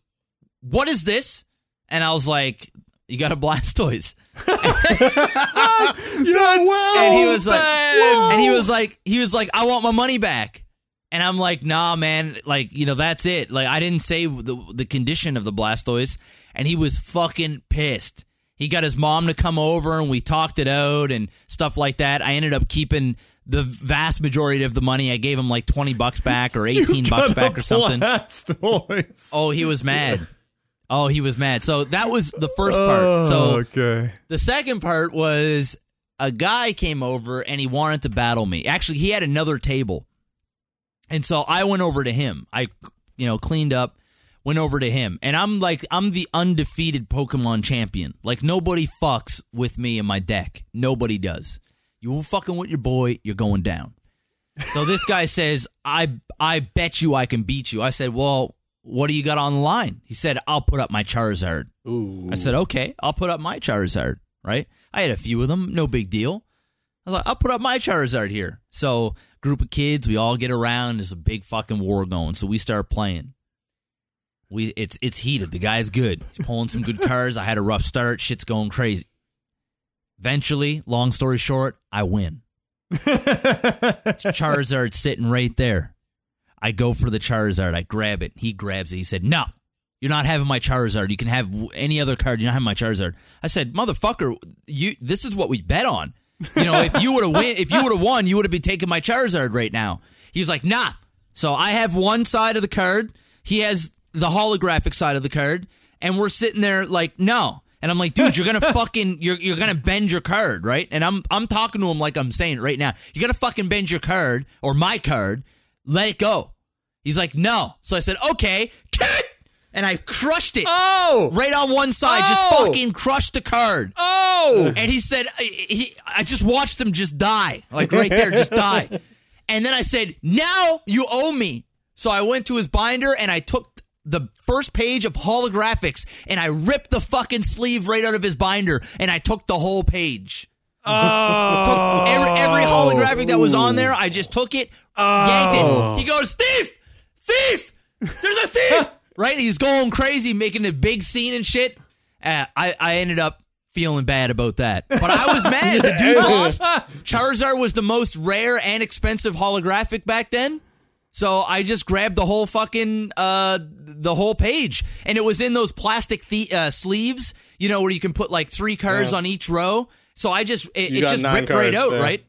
[0.60, 1.44] what is this?
[1.88, 2.70] And I was like,
[3.08, 4.14] you got a Blastoise.
[4.46, 4.58] That's
[6.98, 8.32] and he was like, bad.
[8.32, 10.61] and he was like, he was like, I want my money back.
[11.12, 13.50] And I'm like, nah, man, like you know, that's it.
[13.50, 16.16] Like I didn't say the the condition of the Blastoise,
[16.54, 18.24] and he was fucking pissed.
[18.56, 21.98] He got his mom to come over, and we talked it out and stuff like
[21.98, 22.22] that.
[22.22, 23.16] I ended up keeping
[23.46, 25.12] the vast majority of the money.
[25.12, 28.00] I gave him like twenty bucks back or eighteen bucks back or something.
[28.00, 29.30] Blastoise.
[29.34, 30.26] Oh, he was mad.
[30.88, 31.62] Oh, he was mad.
[31.62, 33.02] So that was the first part.
[33.02, 34.12] Oh, So okay.
[34.28, 35.76] the second part was
[36.18, 38.64] a guy came over and he wanted to battle me.
[38.66, 40.06] Actually, he had another table.
[41.12, 42.46] And so I went over to him.
[42.52, 42.68] I
[43.16, 43.98] you know, cleaned up,
[44.44, 45.18] went over to him.
[45.22, 48.14] And I'm like I'm the undefeated Pokemon champion.
[48.22, 50.64] Like nobody fucks with me in my deck.
[50.72, 51.60] Nobody does.
[52.00, 53.94] You fucking with your boy, you're going down.
[54.72, 58.56] So this guy says, "I I bet you I can beat you." I said, "Well,
[58.82, 62.28] what do you got on the line?" He said, "I'll put up my Charizard." Ooh.
[62.30, 64.68] I said, okay, I'll put up my Charizard, right?
[64.92, 66.44] I had a few of them, no big deal.
[67.06, 68.60] I was like, I'll put up my Charizard here.
[68.72, 70.96] So, group of kids, we all get around.
[70.96, 72.34] There's a big fucking war going.
[72.34, 73.34] So we start playing.
[74.50, 75.50] We it's it's heated.
[75.50, 76.24] The guy's good.
[76.34, 77.36] He's pulling some good cards.
[77.36, 78.20] I had a rough start.
[78.20, 79.06] Shit's going crazy.
[80.18, 82.42] Eventually, long story short, I win.
[82.92, 85.94] Charizard sitting right there.
[86.60, 87.74] I go for the Charizard.
[87.74, 88.32] I grab it.
[88.36, 88.96] He grabs it.
[88.96, 89.44] He said, "No,
[90.00, 91.10] you're not having my Charizard.
[91.10, 92.40] You can have any other card.
[92.40, 94.36] You're not having my Charizard." I said, "Motherfucker,
[94.66, 94.94] you.
[95.00, 96.14] This is what we bet on.
[96.56, 98.50] You know, if you would have win, if you would have won, you would have
[98.50, 100.00] been taking my Charizard right now."
[100.32, 100.92] He's like, "Nah."
[101.34, 103.12] So I have one side of the card.
[103.42, 105.66] He has the holographic side of the card,
[106.00, 109.56] and we're sitting there like, "No." And I'm like, dude, you're gonna fucking you're you're
[109.56, 110.86] gonna bend your card, right?
[110.90, 112.92] And I'm I'm talking to him like I'm saying it right now.
[113.12, 115.42] You're gonna fucking bend your card or my card.
[115.84, 116.52] Let it go.
[117.02, 117.74] He's like, no.
[117.80, 119.24] So I said, okay, kick!
[119.74, 121.30] and I crushed it oh.
[121.32, 122.20] right on one side.
[122.20, 122.66] Just Oh!
[122.66, 123.92] fucking crushed the card.
[123.96, 124.72] Oh.
[124.76, 128.50] And he said, I- he, I just watched him just die, like right there, just
[128.52, 128.88] die.
[129.48, 131.66] And then I said, now you owe me.
[131.94, 133.68] So I went to his binder and I took
[134.04, 138.34] the first page of holographics and I ripped the fucking sleeve right out of his
[138.34, 140.48] binder and I took the whole page.
[140.84, 142.04] Oh.
[142.06, 145.28] Every, every holographic that was on there, I just took it, oh.
[145.28, 145.94] yanked Oh.
[145.96, 146.00] it.
[146.00, 146.78] He goes, thief,
[147.20, 148.90] thief, there's a thief.
[149.16, 149.38] Right?
[149.38, 151.78] He's going crazy, making a big scene and shit.
[152.22, 154.86] Uh, I, I ended up feeling bad about that.
[154.88, 155.82] But I was mad.
[155.82, 156.60] The dude lost.
[157.04, 160.60] Charizard was the most rare and expensive holographic back then.
[161.14, 165.52] So I just grabbed the whole fucking uh the whole page, and it was in
[165.52, 169.18] those plastic the- uh, sleeves, you know, where you can put like three cards Yeah.
[169.18, 169.88] on each row.
[170.14, 172.00] So I just it, it just ripped right out, there.
[172.00, 172.24] right?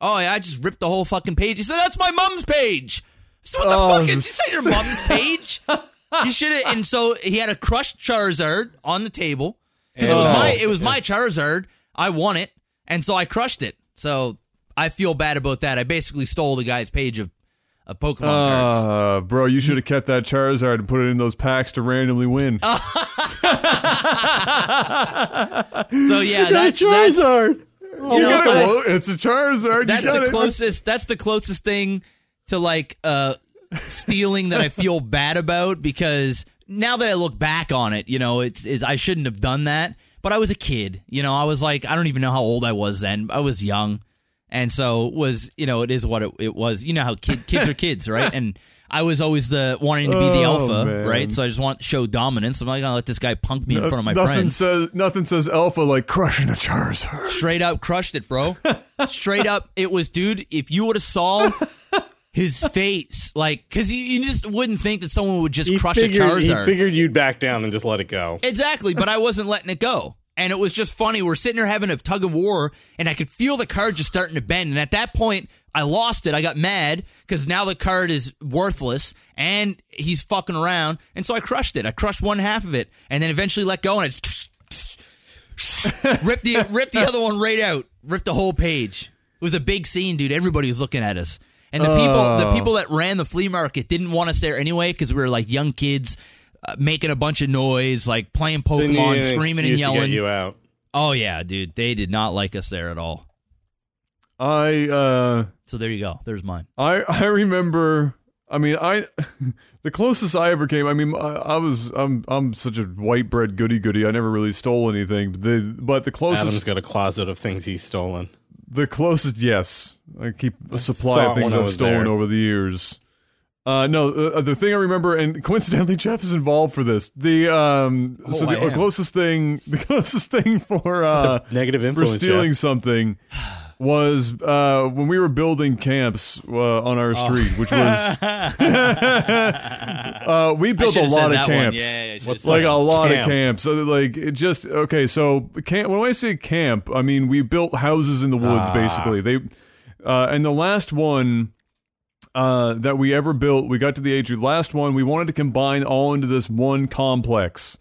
[0.00, 1.56] Oh yeah, I just ripped the whole fucking page.
[1.56, 3.02] He said, "That's my mom's page."
[3.42, 5.60] Said, "What the Oh, fuck is is that your mom's page?"
[6.24, 6.62] you should have.
[6.76, 9.58] And so he had a crushed Charizard on the table
[9.94, 10.32] because it was Oh.
[10.32, 11.66] my it was my Charizard.
[11.94, 12.50] I won it,
[12.86, 13.76] and so I crushed it.
[13.96, 14.38] So
[14.76, 15.78] I feel bad about that.
[15.78, 17.30] I basically stole the guy's page of,
[17.86, 18.86] of Pokemon cards.
[18.86, 21.82] Uh, bro, you should have kept that Charizard and put it in those packs to
[21.82, 22.60] randomly win.
[25.90, 27.60] So yeah, that, that's Charizard.
[27.82, 28.66] you got it.
[28.66, 29.86] Well, it's a Charizard.
[29.86, 30.30] that's you got the it.
[30.30, 30.84] closest.
[30.84, 32.02] That's the closest thing
[32.48, 33.34] to like uh
[33.86, 38.18] stealing that I feel bad about because now that I look back on it, you
[38.18, 39.96] know, it's, it's I shouldn't have done that.
[40.20, 41.32] But I was a kid, you know.
[41.34, 43.28] I was like, I don't even know how old I was then.
[43.30, 44.00] I was young,
[44.48, 46.82] and so was you know, it is what it, it was.
[46.82, 48.28] You know how kid, kids are kids, right?
[48.34, 48.58] And
[48.90, 51.06] I was always the wanting to be the Oh, alpha, man.
[51.06, 51.30] right?
[51.30, 52.60] So I just want to show dominance.
[52.60, 54.56] I'm not gonna let this guy punk me in front of my nothing friends.
[54.56, 57.26] says nothing says alpha like crushing a Charizard.
[57.26, 58.56] Straight up crushed it, bro.
[59.06, 60.46] Straight up, it was, dude.
[60.50, 61.48] If you would have saw
[62.38, 65.96] his face, like, because you, you just wouldn't think that someone would just He crush
[65.96, 68.38] figured, a he figured you'd back down and just let it go.
[68.42, 70.14] exactly, but I wasn't letting it go.
[70.36, 71.20] And it was just funny.
[71.20, 74.08] We're sitting there having a tug of war, and I could feel the card just
[74.08, 74.70] starting to bend.
[74.70, 76.34] And at that point, I lost it.
[76.34, 80.98] I got mad because now the card is worthless, and he's fucking around.
[81.16, 81.86] And so I crushed it.
[81.86, 84.48] I crushed one half of it, and then eventually let go, and I just
[86.24, 87.86] ripped the ripped the other one right out.
[88.04, 89.10] Ripped the whole page.
[89.34, 90.30] It was a big scene, dude.
[90.30, 91.40] Everybody was looking at us.
[91.72, 92.52] And the people, the Oh.
[92.52, 95.50] people that ran the flea market didn't want us there anyway because we were like
[95.50, 96.16] young kids
[96.66, 100.10] uh, making a bunch of noise, like playing Pokemon, screaming and excuse to get yelling.
[100.12, 100.56] you out.
[100.94, 103.26] Oh yeah, dude, they did not like us there at all.
[104.38, 106.20] I uh So there you go.
[106.24, 106.66] There's mine.
[106.76, 108.14] I I remember.
[108.50, 109.06] I mean, I
[109.82, 110.86] the closest I ever came.
[110.86, 114.06] I mean, I, I was I'm I'm such a white bread goody goody.
[114.06, 115.32] I never really stole anything.
[115.32, 118.30] But the but the closest Adam's got a closet of things he's stolen.
[118.70, 122.12] The closest yes, I keep a supply of things I've stolen there.
[122.12, 123.00] over the years.
[123.66, 127.10] Uh, no, uh, the thing I remember, and coincidentally, Jeff is involved for this.
[127.16, 128.70] The um, so Oh, I the am.
[128.72, 132.58] closest thing, the closest thing for uh, Negative influence for stealing Jeff.
[132.58, 133.18] something
[133.80, 137.00] was uh, when we were building camps uh, on Oh.
[137.00, 138.16] our street, which was
[139.28, 141.76] uh, we built a lot of camps.
[141.76, 143.20] Yeah, yeah, I should've What's said Like a lot Camp.
[143.20, 143.62] of camps.
[143.62, 145.06] So like it just okay.
[145.06, 145.90] So camp.
[145.90, 148.68] When I say camp, I mean we built houses in the woods.
[148.70, 148.74] Ah.
[148.74, 149.36] Basically, they
[150.04, 151.52] uh, and the last one
[152.34, 154.30] uh, that we ever built, we got to the age.
[154.30, 157.78] of the Last one, we wanted to combine all into this one complex.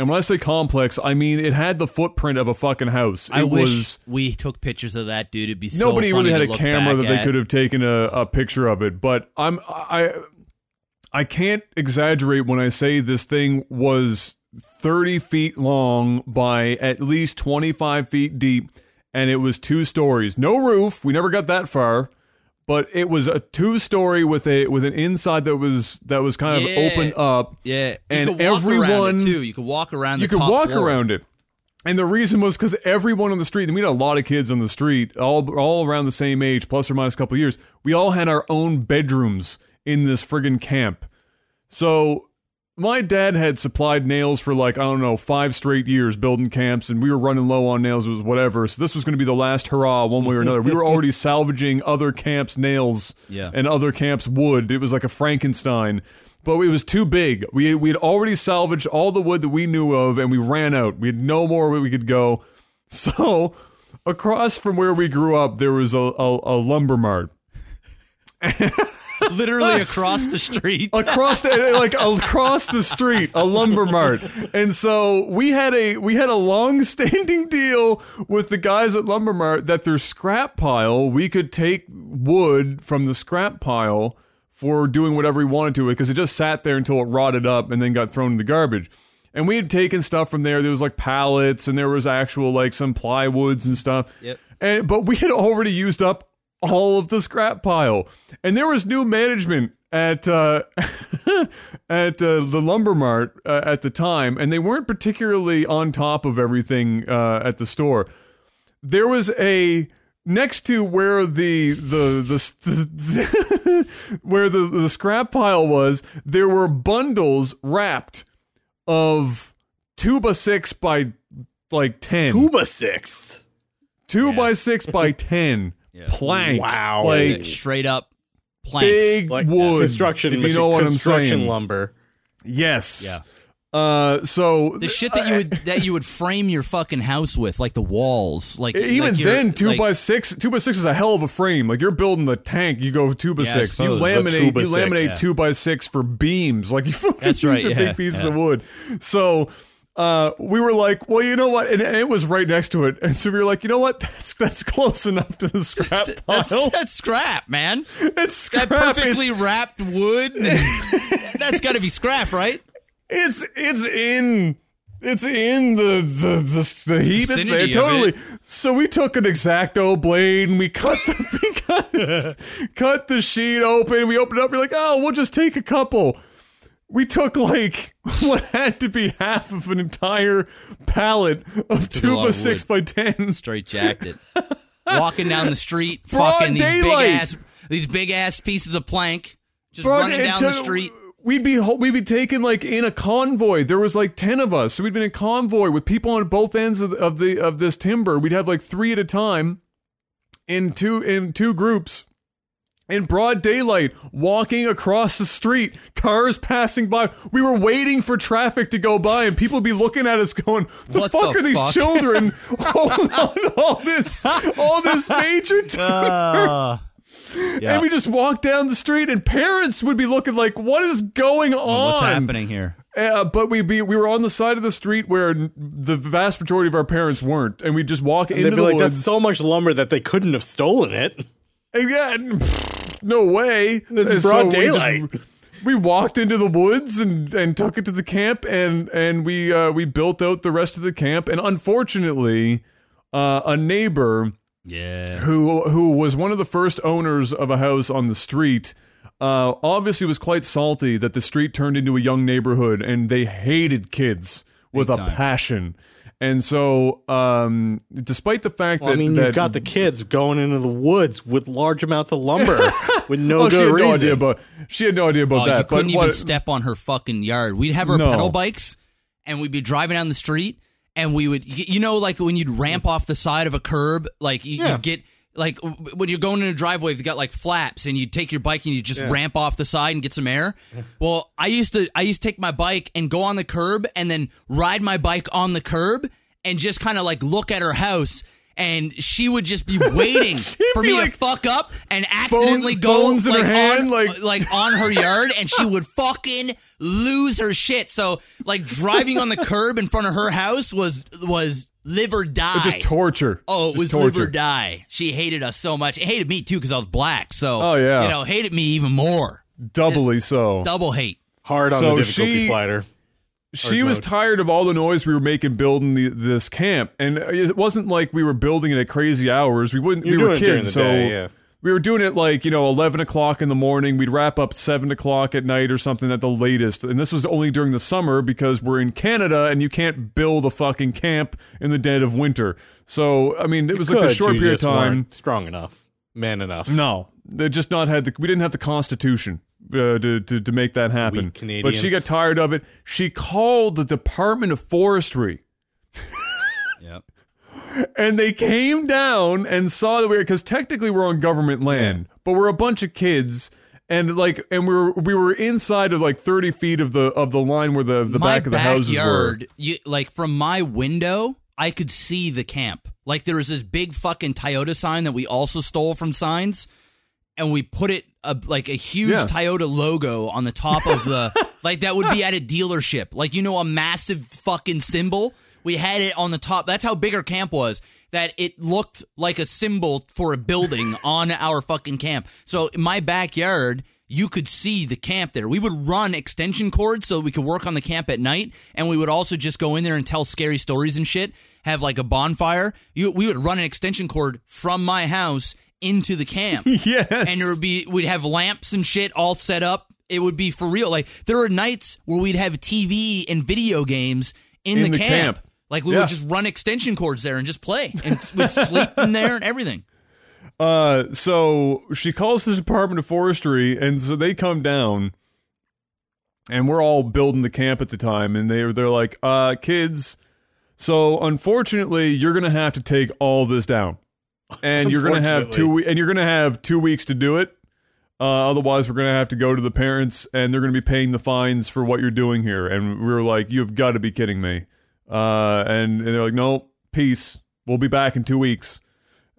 [0.00, 3.28] And when I say complex, I mean it had the footprint of a fucking house.
[3.28, 5.50] It I wish was we took pictures of that, dude.
[5.50, 8.26] It'd be so nobody really had a camera that they could have taken a, a
[8.26, 10.14] picture of it but i'm i
[11.12, 17.38] i can't exaggerate when i say this thing was 30 feet long by at least
[17.38, 18.70] 25 feet deep
[19.12, 22.10] and it was two stories no roof we never got that far
[22.70, 26.36] but it was a two story with a with an inside that was that was
[26.36, 26.70] kind Yeah.
[26.70, 29.42] of open up Yeah, and everyone- too.
[29.42, 30.20] You could walk around.
[30.20, 30.86] You could walk floor.
[30.86, 31.24] around it.
[31.84, 34.24] And the reason was because everyone on the street, and we had a lot of
[34.24, 37.36] kids on the street, all all around the same age, plus or minus a couple
[37.36, 37.58] years.
[37.82, 41.04] We all had our own bedrooms in this friggin' camp.
[41.68, 42.28] So
[42.80, 46.88] my dad had supplied nails for like I don't know five straight years building camps,
[46.90, 48.06] and we were running low on nails.
[48.06, 48.66] It was whatever.
[48.66, 50.62] So this was going to be the last hurrah, one way or another.
[50.62, 53.50] we were already salvaging other camps' nails Yeah.
[53.52, 54.70] and other camps' wood.
[54.72, 56.02] It was like a Frankenstein.
[56.42, 57.44] But it was too big.
[57.52, 60.72] We we had already salvaged all the wood that we knew of, and we ran
[60.74, 60.98] out.
[60.98, 62.42] We had no more where we could go.
[62.92, 63.54] So,
[64.04, 67.30] across from where we grew up, there was a, a, a lumber mart.
[69.32, 70.90] literally across the street.
[70.92, 74.20] across the, like across the street a lumber mart
[74.54, 79.04] and so we had a we had a long standing deal with the guys at
[79.04, 84.16] lumber mart that their scrap pile we could take wood from the scrap pile
[84.50, 87.46] for doing whatever we wanted to it because it just sat there until it rotted
[87.46, 88.90] up and then got thrown in the garbage
[89.32, 92.52] and we had taken stuff from there there was like pallets and there was actual
[92.52, 94.38] like some plywoods and stuff Yep.
[94.60, 96.29] and but we had already used up
[96.62, 98.06] all of the scrap pile,
[98.42, 100.62] and there was new management at uh,
[101.88, 106.24] at uh, the lumber mart uh, at the time, and they weren't particularly on top
[106.24, 108.06] of everything uh, at the store.
[108.82, 109.88] There was a
[110.24, 112.22] next to where the the
[112.64, 116.02] the, where the the scrap pile was.
[116.24, 118.24] There were bundles wrapped
[118.86, 119.54] of
[119.96, 121.12] two by six by
[121.70, 123.42] like ten Two by six.
[124.08, 125.72] two by six by ten
[126.08, 126.60] plank.
[126.60, 127.04] Wow.
[127.04, 128.10] like straight up
[128.64, 128.86] planks.
[128.86, 129.80] big Like wood.
[129.80, 130.34] construction.
[130.34, 131.48] if you know what I'm construction saying.
[131.48, 131.94] lumber.
[132.44, 133.02] Yes.
[133.04, 133.20] Yeah.
[133.72, 137.60] Uh, so The shit that you would that you would frame your fucking house with,
[137.60, 140.84] like the walls, like even like then, two like- by six, two by six is
[140.84, 141.68] a hell of a frame.
[141.68, 144.52] Like you're building the tank, you go two by yeah, six, You laminate, The two
[144.52, 145.14] by you six, laminate yeah.
[145.14, 146.72] two by six for beams.
[146.72, 148.30] Like you fucking use right, your yeah, big pieces yeah.
[148.30, 148.62] of wood.
[149.00, 149.48] So.
[150.00, 152.84] Uh, we were like, well, you know what, and, and it was right next to
[152.84, 155.62] it, and so we were like, you know what, that's that's close enough to the
[155.62, 156.70] scrap That's, pile.
[156.70, 157.84] that's scrap, man.
[158.00, 158.70] it's scrap.
[158.70, 160.32] That It's- perfectly wrapped wood.
[161.38, 162.62] that's got to be scrap, right?
[163.10, 164.56] It's it's in
[165.02, 167.28] it's in the the the, the heat.
[167.28, 168.10] It's there totally.
[168.10, 168.16] it.
[168.40, 173.62] So we took an X-Acto blade and we cut the we cut, cut the sheet
[173.62, 174.08] open.
[174.08, 174.50] We opened it up.
[174.50, 176.16] We're like, oh, we'll just take a couple.
[176.90, 180.48] We took like what had to be half of an entire
[180.86, 183.32] pallet of two by six by ten.
[183.32, 184.16] Straight jacked it.
[184.86, 187.36] Walking down the street, Broad fucking these big ass
[187.68, 189.38] these big ass pieces of plank,
[189.72, 190.90] just Bro, running down the street.
[191.22, 193.62] We'd be we'd be taken like in a convoy.
[193.62, 196.26] There was like ten of us, so we'd been in a convoy with people on
[196.28, 198.18] both ends of, of the of this timber.
[198.18, 199.60] We'd have like three at a time,
[200.48, 202.06] in two in two groups,
[202.90, 205.74] in broad daylight, walking across the street.
[205.94, 207.10] Cars passing by.
[207.32, 210.32] We were waiting for traffic to go by, and people would be looking at us,
[210.32, 215.08] going, "The What fuck the are these fuck?" children holding on all this all this
[215.08, 216.80] major timber?"
[217.60, 217.74] Yeah.
[217.74, 221.00] And we just walk down the street, and parents would be looking like, "What is
[221.02, 221.92] going on?
[221.92, 222.76] What's happening here?
[222.96, 226.40] Uh, but we be we were on the side of the street where the vast
[226.40, 228.96] majority of our parents weren't, and we just walk into They'd be the like, woods.
[228.96, 231.24] that's so much lumber that they couldn't have stolen it.
[231.74, 233.82] Pfft, no way.
[233.90, 235.10] It's And broad we just- daylight.
[235.62, 239.52] We walked into the woods and, and took it to the camp, and and we
[239.52, 241.28] uh, we built out the rest of the camp.
[241.28, 242.62] And unfortunately,
[243.12, 244.32] uh, a neighbor
[244.64, 245.18] Yeah.
[245.18, 248.72] who who was one of the first owners of a house on the street.
[249.20, 253.26] Uh, obviously, was quite salty that the street turned into a young neighborhood, and they
[253.26, 255.10] hated kids with Big a time.
[255.10, 255.76] passion.
[256.22, 260.04] And so, um, despite the fact Well, that I mean, that you've got the kids
[260.04, 262.58] going into the woods with large amounts of lumber
[263.08, 263.88] with no oh, good she had reason.
[263.88, 265.58] no idea about she had no idea about Oh, that.
[265.58, 267.56] you couldn't but even what, step on her fucking yard.
[267.56, 268.10] We'd have our No.
[268.10, 268.76] pedal bikes,
[269.24, 270.60] and we'd be driving down the street,
[270.94, 274.06] and we would, you know, like when you'd ramp off the side of a curb,
[274.20, 274.72] like you, Yeah.
[274.72, 275.02] you get.
[275.34, 278.40] Like when you're going in a driveway, they've got like flaps, and you take your
[278.40, 279.10] bike and you just Yeah.
[279.10, 280.54] ramp off the side and get some air.
[280.98, 283.86] Well, I used to, I used to take my bike and go on the curb,
[283.96, 286.10] and then ride my bike on the curb,
[286.44, 288.22] and just kind of like look at her house,
[288.56, 290.36] and she would just be waiting
[290.74, 293.90] for be me like, to fuck up and accidentally go phones in like, hand, on,
[293.90, 297.88] like- uh, like on her yard and she would fucking lose her shit.
[297.88, 302.24] So like driving on the curb in front of her house was was live or
[302.24, 302.54] die.
[302.56, 303.42] It's just torture.
[303.48, 304.18] Oh, it Just was torture.
[304.20, 304.86] live or die.
[304.88, 305.98] She hated us so much.
[305.98, 307.32] It hated me too because I was black.
[307.32, 308.02] So Oh, yeah.
[308.02, 309.44] you know, hated me even more.
[309.72, 310.62] Doubly so.
[310.64, 311.18] Double hate.
[311.42, 312.84] Hard on So the difficulty she- slider.
[313.54, 314.02] she was mode.
[314.04, 317.88] tired of all the noise we were making building the, this camp, and it wasn't
[317.88, 319.74] like we were building it at crazy hours.
[319.74, 320.06] We wouldn't.
[320.06, 321.28] You're we were doing it during kids, the so day, yeah.
[321.62, 323.96] We were doing it like you know eleven o'clock in the morning.
[323.96, 326.84] We'd wrap up seven o'clock at night or something at the latest.
[326.84, 330.46] And this was only during the summer because we're in Canada and you can't build
[330.46, 332.56] a fucking camp in the dead of winter.
[332.86, 335.06] So I mean, it was like a short you period of time.
[335.10, 336.68] strong enough, man enough.
[336.68, 338.14] No, they just not had the.
[338.18, 339.40] We didn't have the Constitution
[339.72, 341.32] uh, to, to to make that happen.
[341.62, 342.64] But she got tired of it.
[342.84, 345.42] She called the Department of Forestry.
[347.96, 352.32] and they came down and saw that we because technically we're on government land, but
[352.32, 353.50] we're a bunch of kids.
[353.88, 357.32] And like, and we were we were inside of like thirty feet of the of
[357.32, 359.32] the line where the the my back of the houses were.
[359.32, 362.86] backyard, you, like from my window, I could see the camp.
[363.04, 366.68] Like there was this big fucking Toyota sign that we also stole from signs,
[367.36, 369.24] and we put it a, like a huge Yeah.
[369.26, 371.32] Toyota logo on the top of the
[371.64, 373.08] like that would be at a dealership.
[373.12, 375.34] Like you know, a massive fucking symbol.
[375.64, 376.66] We had it on the top.
[376.66, 377.80] That's how big our camp was.
[378.12, 382.26] That it looked like a symbol for a building on our fucking camp.
[382.44, 385.48] So in my backyard, you could see the camp there.
[385.48, 388.88] We would run extension cords so we could work on the camp at night, and
[388.88, 391.32] we would also just go in there and tell scary stories and shit.
[391.64, 392.74] Have like a bonfire.
[392.94, 397.40] You, we would run an extension cord from my house into the camp yes, and
[397.40, 399.86] there would be we'd have lamps and shit all set up.
[400.08, 400.90] It would be for real.
[400.90, 404.98] Like there were nights where we'd have TV and video games in, In the, the
[404.98, 405.36] camp.
[405.36, 405.49] camp.
[405.70, 406.00] Like we Yeah.
[406.00, 409.44] would just run extension cords there and just play, and we'd sleep in there and
[409.44, 409.84] everything.
[410.58, 415.12] Uh, so she calls the Department of Forestry, and so they come down,
[416.50, 420.18] and we're all building the camp at the time, and they they're like, uh, kids.
[420.76, 423.96] So unfortunately, you're gonna have to take all this down,
[424.62, 427.56] and you're gonna have two, we- and you're gonna have two weeks to do it.
[428.20, 431.12] Uh, otherwise, we're gonna have to go to the parents, and they're gonna be paying
[431.12, 432.66] the fines for what you're doing here.
[432.66, 434.66] And we were like, "You've got to be kidding me!"
[435.10, 437.38] Uh, and, and they're like, "No, peace.
[437.66, 438.80] We'll be back in two weeks."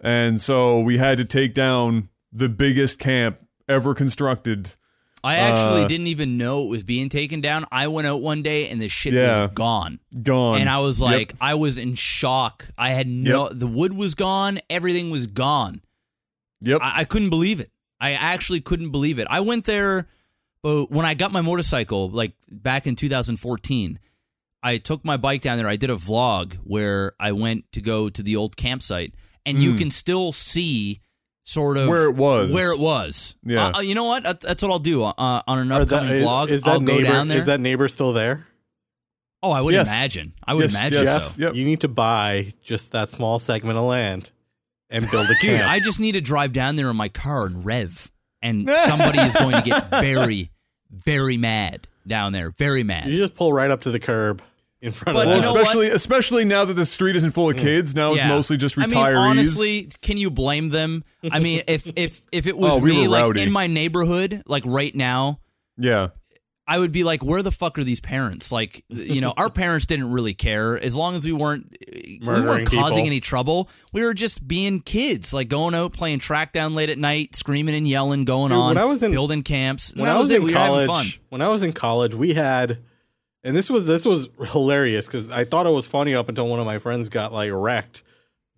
[0.03, 4.75] And so we had to take down the biggest camp ever constructed.
[5.23, 7.67] I actually Uh, didn't even know it was being taken down.
[7.71, 9.43] I went out one day and the shit Yeah.
[9.45, 9.99] was gone.
[10.23, 10.59] Gone.
[10.59, 11.05] And I was Yep.
[11.11, 12.69] like, I was in shock.
[12.75, 15.81] I had no, the wood was gone, everything was gone.
[16.61, 16.79] Yep.
[16.81, 17.69] I, I couldn't believe it.
[17.99, 19.27] I actually couldn't believe it.
[19.29, 20.07] I went there,
[20.63, 23.99] but when I got my motorcycle, like back in 2014,
[24.63, 25.67] I took my bike down there.
[25.67, 29.13] I did a vlog where I went to go to the old campsite,
[29.45, 29.77] and you Mm.
[29.79, 30.99] can still see
[31.43, 32.53] sort of Where it was.
[32.53, 33.35] Where it was.
[33.43, 33.67] Yeah.
[33.67, 34.23] Uh, uh, you know what?
[34.23, 36.47] That's what I'll do uh, on an upcoming that- is- vlog.
[36.49, 37.07] Is that I'll go neighbor?
[37.07, 37.39] down there.
[37.39, 38.45] Is that neighbor still there?
[39.43, 39.87] oh, I would Yes.
[39.87, 40.33] imagine.
[40.45, 41.23] I would Yes, imagine yes.
[41.23, 41.31] so.
[41.41, 41.55] Yep.
[41.55, 44.29] You need to buy just that small segment of land
[44.91, 45.67] and build a Dude, camp.
[45.67, 48.11] I just need to drive down there in my car and rev,
[48.43, 50.51] and somebody is going to get very,
[50.91, 52.51] very mad down there.
[52.51, 53.07] Very mad.
[53.07, 54.43] you just pull right up to the curb
[54.81, 55.61] in front But of well, you the know house.
[55.63, 57.59] especially especially now that the street isn't full of mm.
[57.61, 57.93] kids.
[57.95, 58.29] Now it's Yeah.
[58.29, 58.95] mostly just retirees.
[58.95, 61.03] I mean, honestly, can you blame them?
[61.31, 63.41] I mean, if if if it was Oh, we me, were like rowdy.
[63.43, 65.39] in my neighborhood, like right now,
[65.77, 66.09] yeah.
[66.67, 68.49] I would be like, where the fuck are these parents?
[68.49, 72.47] Like, you know, our parents didn't really care as long as we weren't we Murdering
[72.47, 73.07] weren't causing people.
[73.07, 73.69] any trouble.
[73.91, 77.75] We were just being kids, like going out playing track down late at night, screaming
[77.75, 79.93] and yelling, going Dude, on, when I was in- building camps.
[79.95, 80.37] when that I was it.
[80.37, 81.21] in we were having college, fun.
[81.29, 82.77] when I was in college, we had,
[83.43, 86.59] and this was this was hilarious because I thought it was funny up until one
[86.59, 88.03] of my friends got like wrecked.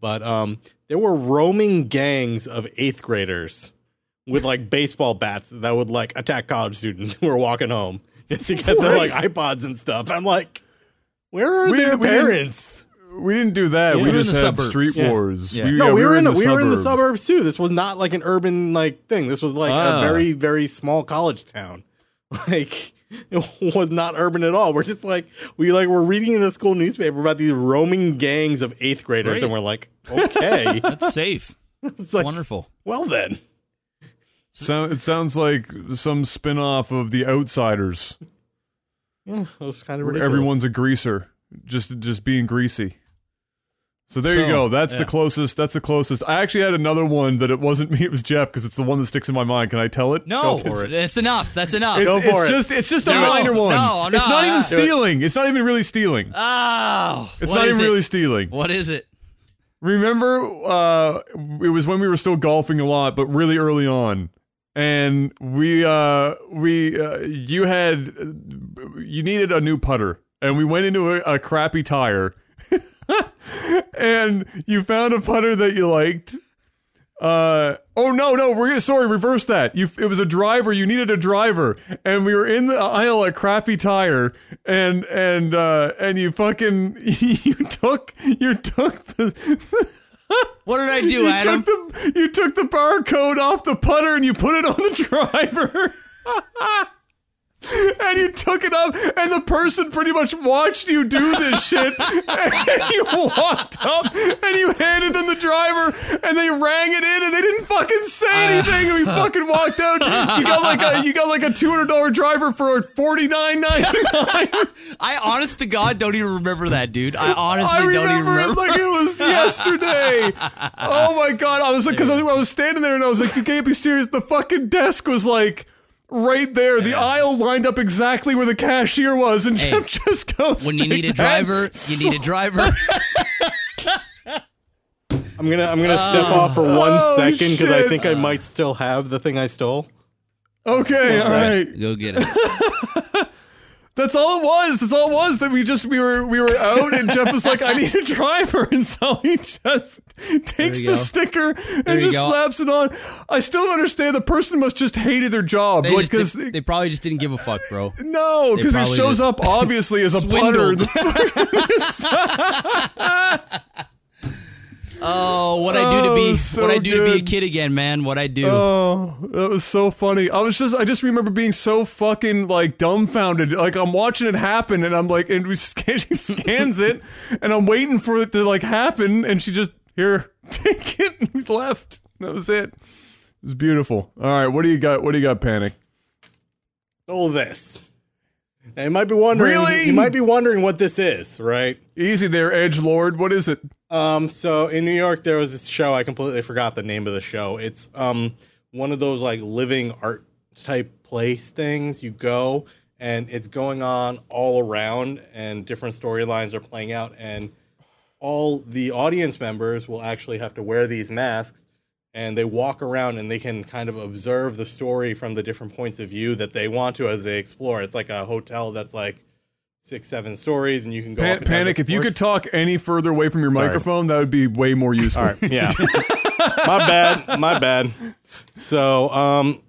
[0.02, 3.72] But um, there were roaming gangs of eighth graders
[4.28, 8.48] with like baseball bats that would like attack college students who were walking home just
[8.48, 10.10] to get their like iPods and stuff.
[10.12, 10.62] I'm like,
[11.30, 12.86] where are We- their we didn't- parents?
[13.16, 13.96] we didn't do that.
[13.96, 14.02] Yeah.
[14.02, 14.70] we We were in just the had suburbs.
[14.70, 15.12] street Yeah.
[15.12, 15.56] wars.
[15.56, 15.66] Yeah.
[15.66, 17.22] We, No, yeah, we, were in the, we were in the suburbs.
[17.22, 17.44] suburbs too.
[17.44, 19.28] This was not like an urban like thing.
[19.28, 20.00] This was like Ah.
[20.00, 21.84] a very very small college town.
[22.48, 22.94] Like it
[23.62, 24.74] was not urban at all.
[24.74, 25.28] We're just like
[25.58, 29.34] we like we're reading in the school newspaper about these roaming gangs of eighth graders,
[29.34, 29.44] Great.
[29.44, 31.56] and we're like, okay, That's safe.
[31.82, 32.70] it's like Wonderful.
[32.86, 33.40] well then.
[34.56, 38.20] So, it sounds like some spin off of The Outsiders.
[39.26, 41.30] Yeah, it was kind of where everyone's a greaser,
[41.66, 42.98] just just being greasy.
[44.08, 44.70] So there you go.
[44.70, 45.00] That's yeah.
[45.00, 45.58] the closest.
[45.58, 46.24] That's the closest.
[46.28, 48.04] I actually had another one that it wasn't me.
[48.04, 49.72] It was Jeff because it's the one that sticks in my mind.
[49.72, 50.28] Can I tell it?
[50.28, 50.94] No, it's, it.
[50.94, 51.54] it's enough.
[51.54, 52.00] That's enough.
[52.00, 52.50] It's, it's it.
[52.50, 53.76] just it's just a minor one.
[53.76, 54.62] no, it's no, not even no.
[54.62, 55.22] stealing.
[55.22, 56.32] It's not even really stealing.
[56.36, 57.84] oh, It's not even it?
[57.84, 58.50] really stealing.
[58.50, 59.08] What is it?
[59.82, 61.20] Remember, uh,
[61.62, 64.30] it was when we were still golfing a lot, but really early on,
[64.76, 68.16] and we, uh, we, uh, you had,
[68.98, 72.34] you needed a new putter, and we went into a, a crappy tire,
[73.98, 76.36] and you found a putter that you liked.
[77.22, 80.86] Uh oh no no we're gonna sorry reverse that you it was a driver you
[80.86, 84.34] needed a driver and we were in the aisle at crappy tire
[84.66, 89.88] and and uh and you fucking you took you took the
[90.66, 91.64] What did I do, you Adam?
[91.64, 95.04] took the you took the barcode off the putter and you put it on the
[95.08, 95.94] driver.
[97.66, 101.94] And you took it up, and the person pretty much watched you do this shit.
[102.00, 107.24] And you walked up, and you handed them the driver, and they rang it in,
[107.24, 108.52] and they didn't fucking say uh.
[108.52, 108.90] anything.
[108.90, 110.02] And we fucking walked out.
[110.38, 113.62] You got like a you got like a two hundred dollar driver for forty nine
[113.62, 114.48] ninety nine.
[115.00, 117.16] I honest to God don't even remember that, dude.
[117.16, 120.32] I honestly I don't even remember it like it was yesterday.
[120.78, 121.62] oh my god!
[121.62, 123.74] I was like, because I was standing there and I was like, you can't be
[123.74, 124.08] serious.
[124.08, 125.68] The fucking desk was like
[126.14, 126.80] right there.
[126.82, 130.66] The aisle lined up exactly where the cashier was, and Hey, Jeff just goes.
[130.66, 132.70] when you need a "Take that." driver, you need a driver.
[135.40, 136.40] I'm gonna I'm gonna step oh.
[136.40, 137.90] off for one Oh, second because I shit.
[137.90, 139.88] think I might still have the thing I stole.
[140.66, 141.80] Okay, all right.
[141.80, 142.24] Go get it.
[143.96, 144.80] That's all it was.
[144.80, 145.38] That's all it was.
[145.38, 148.02] That we just we were we were out, and Jeff was like, "I need a
[148.02, 150.02] driver," and so he just
[150.46, 150.96] takes the go.
[150.96, 151.50] sticker
[151.86, 152.90] and just slaps it on.
[153.30, 154.16] I still don't understand.
[154.16, 157.20] The person must just hated their job, They, like because they, they probably just didn't
[157.20, 157.94] give a fuck, bro.
[158.04, 160.76] No, because he shows up obviously as a putter.
[164.94, 165.02] in swindled.
[165.02, 167.12] the Oh, what I do to oh, be Oh, so what I do to be
[167.12, 167.26] a good.
[167.26, 168.04] kid again, man.
[168.04, 168.48] What I do.
[168.48, 170.30] Oh, that was so funny.
[170.30, 173.52] I was just, I just remember being so fucking like dumbfounded.
[173.52, 177.02] Like I'm watching it happen, and I'm like, and we scan, she scans it,
[177.42, 181.30] and I'm waiting for it to like happen, and she just here, take it, and
[181.34, 182.02] we left.
[182.20, 182.70] That was it.
[182.74, 182.78] It
[183.44, 184.12] was beautiful.
[184.20, 185.04] All right, what do you got?
[185.04, 185.42] What do you got?
[185.42, 185.74] Panic.
[187.04, 187.78] Stole this.
[188.78, 189.52] And you might be wondering.
[189.52, 189.84] Really?
[189.88, 191.78] You might be wondering what this is, right?
[191.98, 193.20] Easy there, Edge Lord.
[193.20, 193.60] What is it?
[193.94, 195.94] Um, so in New York, there was this show.
[195.94, 197.58] I completely forgot the name of the show.
[197.58, 198.34] It's um
[198.72, 202.02] one of those like living art type place things.
[202.02, 202.66] You go
[203.00, 207.52] and it's going on all around, and different storylines are playing out, and
[208.20, 211.64] all the audience members will actually have to wear these masks,
[212.16, 215.76] and they walk around and they can kind of observe the story from the different
[215.76, 217.84] points of view that they want to as they explore.
[217.84, 219.18] It's like a hotel that's like
[219.84, 221.22] six, seven stories, and you can go.
[221.22, 221.80] Pan- up and down Panic.
[221.80, 223.68] If you could talk any further away from your Sorry.
[223.68, 225.22] microphone, that would be way more useful.
[225.22, 225.52] All right.
[225.52, 225.72] Yeah.
[226.66, 227.40] my bad.
[227.40, 227.92] My bad.
[228.56, 229.62] So, um,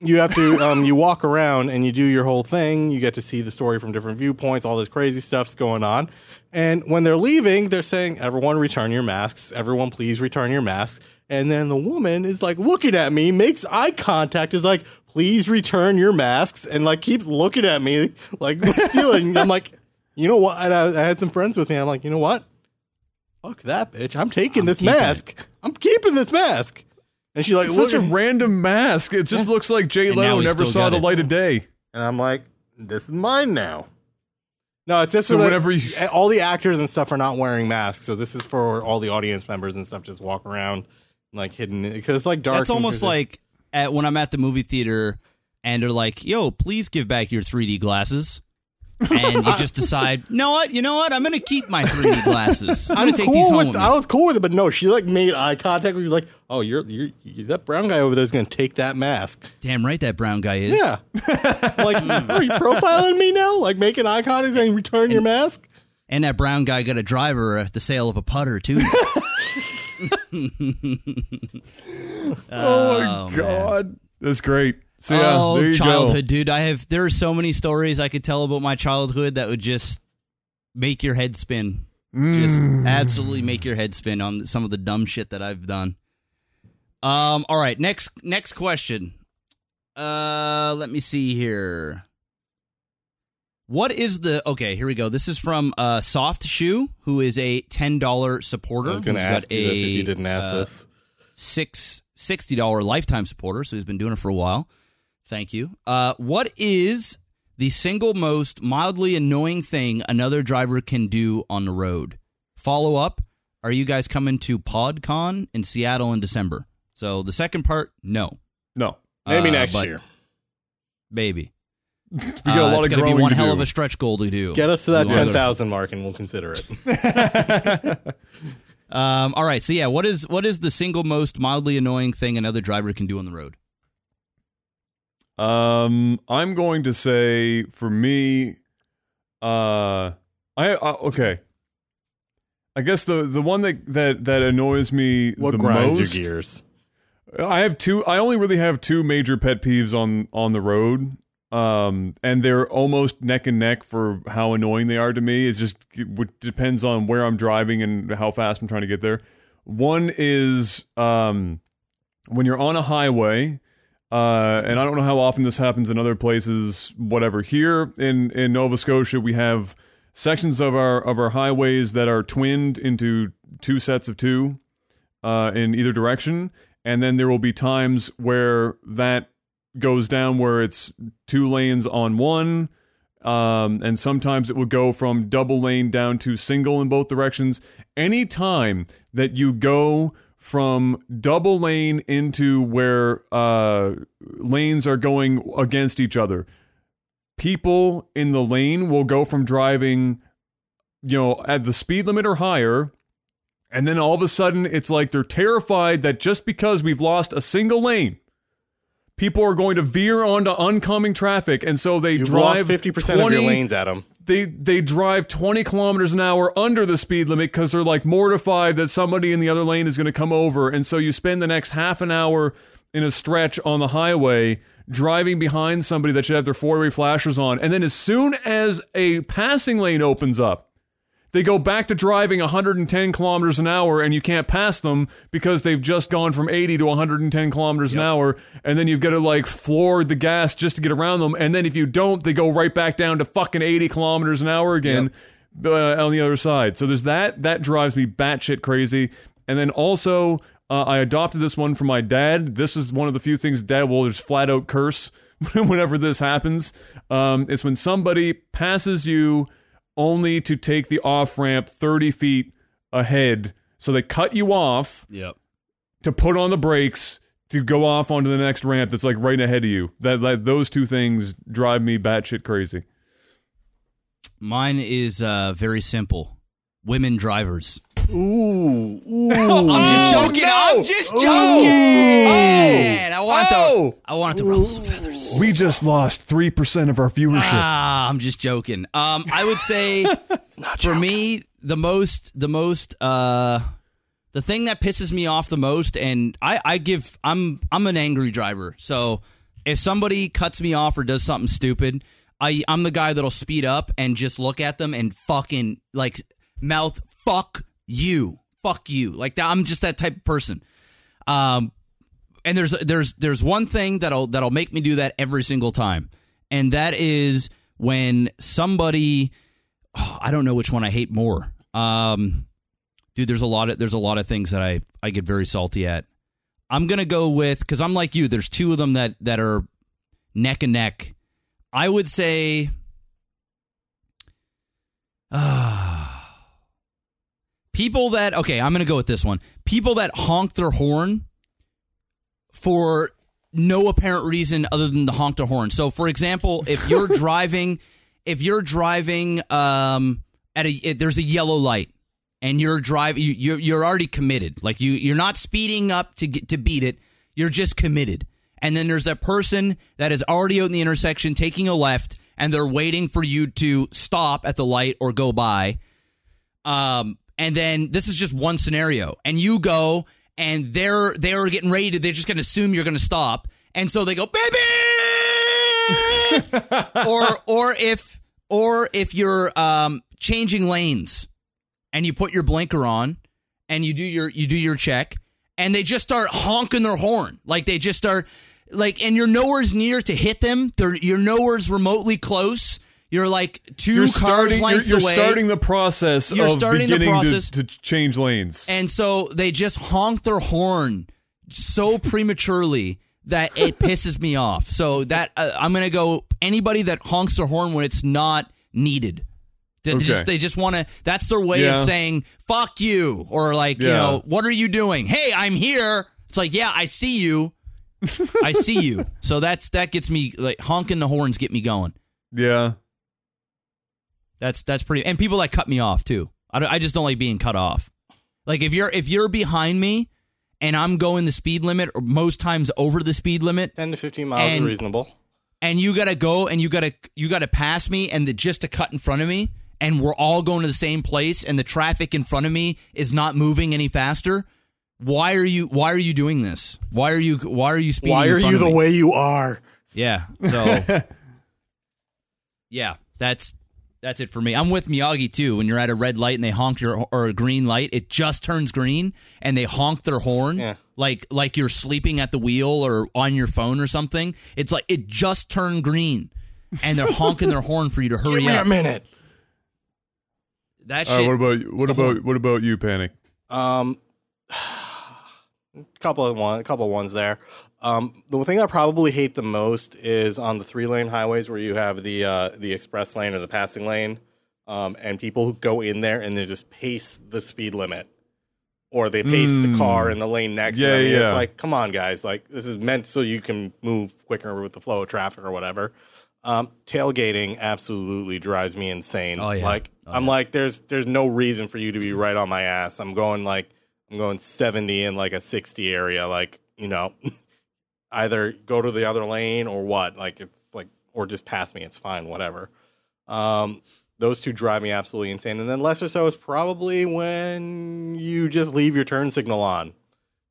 [0.00, 2.90] you have to um, you walk around and you do your whole thing.
[2.90, 4.66] You get to see the story from different viewpoints.
[4.66, 6.10] All this crazy stuff's going on.
[6.52, 9.52] And when they're leaving, they're saying, "Everyone, return your masks.
[9.52, 13.64] Everyone, please return your masks." And then the woman is like looking at me, makes
[13.70, 18.64] eye contact, is like, "Please return your masks," and like keeps looking at me like
[18.64, 19.36] stealing.
[19.36, 19.72] I'm like,
[20.14, 20.58] you know what?
[20.58, 21.76] And I, I had some friends with me.
[21.76, 22.44] I'm like, you know what?
[23.42, 24.14] Fuck that bitch.
[24.16, 24.98] I'm taking this keeping it.
[24.98, 25.46] mask.
[25.62, 26.84] I'm keeping this mask.
[27.34, 29.12] And she like It's such a random mask.
[29.14, 31.02] It just looks like Jay And Leno never saw the it.
[31.02, 31.66] light of day.
[31.94, 32.42] and I'm like,
[32.78, 33.86] this is mine now.
[34.86, 37.36] No, it's just So so that whenever you- all the actors and stuff are not
[37.38, 38.04] wearing masks.
[38.04, 40.02] So this is for all the audience members and stuff.
[40.02, 40.84] Just walk around
[41.32, 42.60] like hidden because it's like dark.
[42.60, 43.38] It's almost like
[43.72, 45.18] at when I'm at the movie theater
[45.64, 48.42] and they're like, "Yo, please give back your 3D glasses."
[49.10, 50.70] And you just decide, "You know what?
[50.70, 51.12] You know what?
[51.12, 52.88] I'm going to keep my 3D glasses.
[52.88, 53.66] I'm to take cool these home with.
[53.68, 56.04] with me." I was cool with it, but no, she like made eye contact with
[56.04, 58.74] you, Like, oh, you're you're, you that brown guy over there is going to take
[58.74, 59.44] that mask.
[59.60, 60.76] Damn right that brown guy is.
[60.76, 60.98] Yeah,
[61.78, 61.96] like
[62.30, 63.58] are you profiling me now?
[63.58, 65.68] Like making eye contact and return your mask?
[66.08, 68.80] And that brown guy got a driver at the sale of a putter too.
[72.50, 74.76] Oh, my god, that's great.
[75.00, 76.48] So yeah, oh, there you childhood, dude.
[76.48, 79.60] I have there are so many stories I could tell about my childhood that would
[79.60, 80.00] just
[80.74, 81.86] make your head spin.
[82.14, 82.86] Just Mm.
[82.86, 85.96] absolutely make your head spin on some of the dumb shit that I've done.
[87.02, 87.44] Um.
[87.48, 87.78] All right.
[87.80, 88.10] Next.
[88.22, 89.14] Next question.
[89.96, 90.74] Uh.
[90.78, 92.04] Let me see here.
[93.72, 94.76] What is the okay?
[94.76, 95.08] Here we go.
[95.08, 98.90] This is from uh, Soft Shoe, who is a ten dollar supporter.
[98.90, 100.86] I was going to ask you this if you didn't ask uh, this.
[101.32, 104.68] six sixty dollar lifetime supporter, so he's been doing it for a while.
[105.24, 105.70] Thank you.
[105.86, 107.16] Uh, what is
[107.56, 112.18] the single most mildly annoying thing another driver can do on the road?
[112.58, 113.22] Follow up:
[113.64, 116.66] Are you guys coming to PodCon in Seattle in December?
[116.92, 118.28] So the second part, no,
[118.76, 120.02] No, Maybe uh, next year.
[121.10, 121.54] baby.
[122.16, 123.52] we got Uh, a lot it's of gonna growing be one to hell do.
[123.52, 124.54] of a stretch goal to do.
[124.54, 127.98] Get us to that 10,000 mark and we'll consider it.
[128.90, 132.36] Um, all right, so yeah, what is what is the single most mildly annoying thing
[132.36, 133.56] another driver can do on the road?
[135.38, 138.56] Um, I'm going to say for me,
[139.40, 140.12] uh,
[140.58, 141.40] I, I okay.
[142.76, 146.14] I guess the the one that that that annoys me What the grinds most.
[146.14, 146.62] your gears?
[147.38, 148.04] I have two.
[148.04, 151.16] I only really have two major pet peeves on on the road.
[151.52, 155.46] Um, and they're almost neck and neck for how annoying they are to me.
[155.46, 159.02] It's just it depends on where I'm driving and how fast I'm trying to get
[159.02, 159.20] there.
[159.64, 161.60] One is um,
[162.28, 163.60] when you're on a highway,
[164.10, 166.94] uh, and I don't know how often this happens in other places.
[166.96, 167.42] Whatever.
[167.42, 169.76] Here in in Nova Scotia, we have
[170.14, 174.58] sections of our of our highways that are twinned into two sets of two
[175.22, 176.50] uh, in either direction,
[176.82, 179.31] and then there will be times where that
[179.78, 180.92] goes down where it's
[181.26, 182.68] two lanes on one.
[183.22, 187.60] Um, and sometimes it will go from double lane down to single in both directions.
[187.96, 196.16] Anytime that you go from double lane into where uh, lanes are going against each
[196.16, 196.46] other,
[197.38, 200.20] people in the lane will go from driving,
[201.02, 202.92] you know, at the speed limit or higher.
[203.70, 207.32] And then all of a sudden, it's like they're terrified that just because we've lost
[207.32, 208.18] a single lane,
[209.16, 213.08] people are going to veer onto oncoming traffic, and so they You've drive 50% of
[213.08, 214.04] your 20 lanes, Adam.
[214.24, 218.76] they they drive 20 kilometers an hour under the speed limit because they're like mortified
[218.76, 221.42] that somebody in the other lane is going to come over and so you spend
[221.42, 222.54] the next half an hour
[222.94, 224.60] in a stretch on the highway
[224.90, 228.80] driving behind somebody that should have their four-way flashers on and then as soon as
[228.94, 230.70] a passing lane opens up
[231.32, 235.62] they go back to driving 110 kilometers an hour and you can't pass them because
[235.62, 239.18] they've just gone from 80 to 110 kilometers an hour and then you've got to
[239.18, 242.32] like floor the gas just to get around them and then if you don't they
[242.32, 245.10] go right back down to fucking 80 kilometers an hour again
[245.64, 246.76] uh, on the other side.
[246.76, 249.10] So there's that that drives me batshit crazy.
[249.48, 250.38] And then also
[250.70, 252.54] uh, I adopted this one from my dad.
[252.54, 255.10] This is one of the few things dad will just flat out curse
[255.54, 256.72] whenever this happens.
[257.10, 259.48] Um, it's when somebody passes you
[259.96, 262.52] only to take the off ramp 30 feet
[262.92, 263.52] ahead.
[263.78, 265.36] So they cut you off Yep.
[266.02, 269.40] to put on the brakes to go off onto the next ramp that's like right
[269.40, 269.92] ahead of you.
[270.00, 272.84] That, that those two things drive me batshit crazy.
[274.40, 276.38] Mine is uh, very simple.
[276.84, 277.80] Women drivers.
[278.10, 279.30] Ooh, ooh.
[279.32, 280.44] I'm just joking.
[280.46, 283.12] I'm just joking.
[283.12, 283.90] I want Oh.
[283.92, 283.96] to.
[284.04, 285.36] I want to ruffle some feathers.
[285.38, 287.40] We just lost three percent of our viewership.
[287.52, 288.86] Ah, I'm just joking.
[288.94, 290.04] Um, I would say
[290.80, 293.60] for me, the most, the most, uh,
[294.32, 297.96] the thing that pisses me off the most, and I, I give, I'm, I'm an
[297.96, 298.74] angry driver.
[298.78, 299.22] So
[299.64, 302.02] if somebody cuts me off or does something stupid,
[302.40, 306.20] I, I'm the guy that'll speed up and just look at them and fucking like
[306.60, 309.10] mouth fuck you, fuck you.
[309.10, 309.46] Like that.
[309.46, 310.62] I'm just that type of person.
[311.26, 311.72] Um,
[312.44, 316.10] and there's there's there's one thing that'll that'll make me do that every single time,
[316.50, 319.32] and that is when somebody,
[319.96, 321.52] oh, I don't know which one I hate more.
[321.74, 322.46] Um,
[323.14, 325.46] dude, there's a lot of there's a lot of things that I I get very
[325.46, 326.04] salty at.
[326.68, 328.28] I'm gonna go with because I'm like you.
[328.28, 329.62] There's two of them that that are
[330.34, 331.14] neck and neck.
[331.72, 332.70] I would say,
[335.32, 336.01] ah,
[337.72, 338.60] people that okay.
[338.60, 339.40] I'm gonna go with this one.
[339.64, 341.24] People that honk their horn
[342.52, 343.10] for
[343.52, 345.70] no apparent reason other than the honk the horn.
[345.70, 347.78] So, for example, if you're driving,
[348.24, 350.22] if you're driving um,
[350.56, 351.90] at a there's a yellow light
[352.40, 354.62] and you're driving, you, you're you're already committed.
[354.62, 356.98] Like you you're not speeding up to get to beat it.
[357.34, 358.26] You're just committed.
[358.60, 362.16] And then there's that person that is already out in the intersection taking a left,
[362.38, 365.78] and they're waiting for you to stop at the light or go by.
[366.64, 371.70] Um, and then this is just one scenario, and you go, and they're they're getting
[371.70, 371.98] ready to.
[371.98, 374.58] They're just going to assume you're going to stop, and so they go, baby.
[377.06, 381.28] or or if or if you're um changing lanes,
[381.92, 383.16] and you put your blinker on
[383.68, 385.16] and you do your you do your check
[385.58, 387.38] and they just start honking their horn.
[387.44, 388.26] Like they just start
[388.70, 390.72] like and you're nowhere's near to hit them.
[390.76, 392.78] They're you're nowhere's remotely close.
[393.12, 394.60] You're like 2 You're cars starting.
[394.60, 395.12] You're, you're away.
[395.12, 397.50] starting the process You're of starting the beginning process.
[397.50, 398.66] To, to change lanes.
[398.70, 401.06] And so they just honk their horn
[401.50, 404.66] so prematurely that it pisses me off.
[404.68, 408.50] So that uh, I'm going to go anybody that honks their horn when it's not
[408.72, 409.26] needed.
[409.84, 410.86] They, just, they just want to.
[411.04, 411.80] That's their way Yeah.
[411.80, 413.94] of saying "fuck you" or like you Yeah.
[413.94, 416.06] know, "What are you doing?" Hey, I'm here.
[416.28, 417.52] It's like, yeah, I see you.
[418.42, 419.04] I see you.
[419.20, 421.92] So that's that gets me like honking the horns get me going.
[422.32, 422.72] yeah.
[424.42, 425.06] That's that's pretty.
[425.06, 426.28] And people that cut me off too.
[426.52, 427.90] I, I just don't like being cut off.
[428.44, 430.08] Like if you're if you're behind me
[430.60, 433.96] and I'm going the speed limit or most times over the speed limit 10 to
[433.96, 435.08] 15 miles And- is reasonable.
[435.62, 438.68] and you gotta go and you gotta you gotta pass me and the, just to
[438.68, 441.62] cut in front of me and we're all going to the same place and the
[441.64, 444.44] traffic in front of me is not moving any faster.
[444.98, 446.80] Why are you why are you doing this?
[446.90, 448.16] Why are you why are you speeding?
[448.16, 448.74] Why are you the me?
[448.74, 449.60] way you are?
[449.94, 450.24] Yeah.
[450.44, 450.82] So
[452.70, 453.54] Yeah, that's
[454.02, 454.54] that's it for me.
[454.54, 455.56] I'm with Miyagi too.
[455.56, 458.08] When you're at a red light and they honk your or a green light, it
[458.10, 460.74] just turns green and they honk their horn Yeah.
[460.96, 464.34] like like you're sleeping at the wheel or on your phone or something.
[464.56, 466.30] It's like it just turned green
[466.82, 468.66] and they're honking their horn for you to hurry Give me up.
[468.66, 469.06] a minute.
[470.86, 471.28] That All right, shit.
[471.28, 471.70] what about you?
[471.76, 473.12] What about what about you, Panic?
[473.50, 473.98] Um,
[476.00, 477.38] couple of one, a couple of ones there.
[477.82, 481.58] Um, the thing I probably hate the most is on the three lane highways where
[481.58, 484.20] you have the uh, the express lane or the passing lane,
[484.68, 488.08] um, and people who go in there and they just pace the speed limit,
[488.92, 491.12] or they pace the car in the lane next Yeah, to them.
[491.12, 492.22] And It's like, come on, guys!
[492.22, 495.50] Like this is meant so you can move quicker with the flow of traffic or
[495.50, 495.92] whatever.
[496.44, 499.38] Um, tailgating absolutely drives me insane.
[499.40, 499.64] Oh, yeah.
[499.64, 503.00] Like I'm like, there's there's no reason for you to be right on my ass.
[503.00, 503.70] I'm going like
[504.10, 506.28] I'm going 70 in like a 60 area.
[506.28, 507.12] Like you know,
[508.12, 510.16] either go to the other lane or what.
[510.16, 511.82] Like it's like or just pass me.
[511.82, 512.26] It's fine.
[512.26, 512.70] Whatever.
[513.28, 513.82] Um,
[514.18, 515.58] those two drive me absolutely insane.
[515.58, 519.94] And then lesser so is probably when you just leave your turn signal on.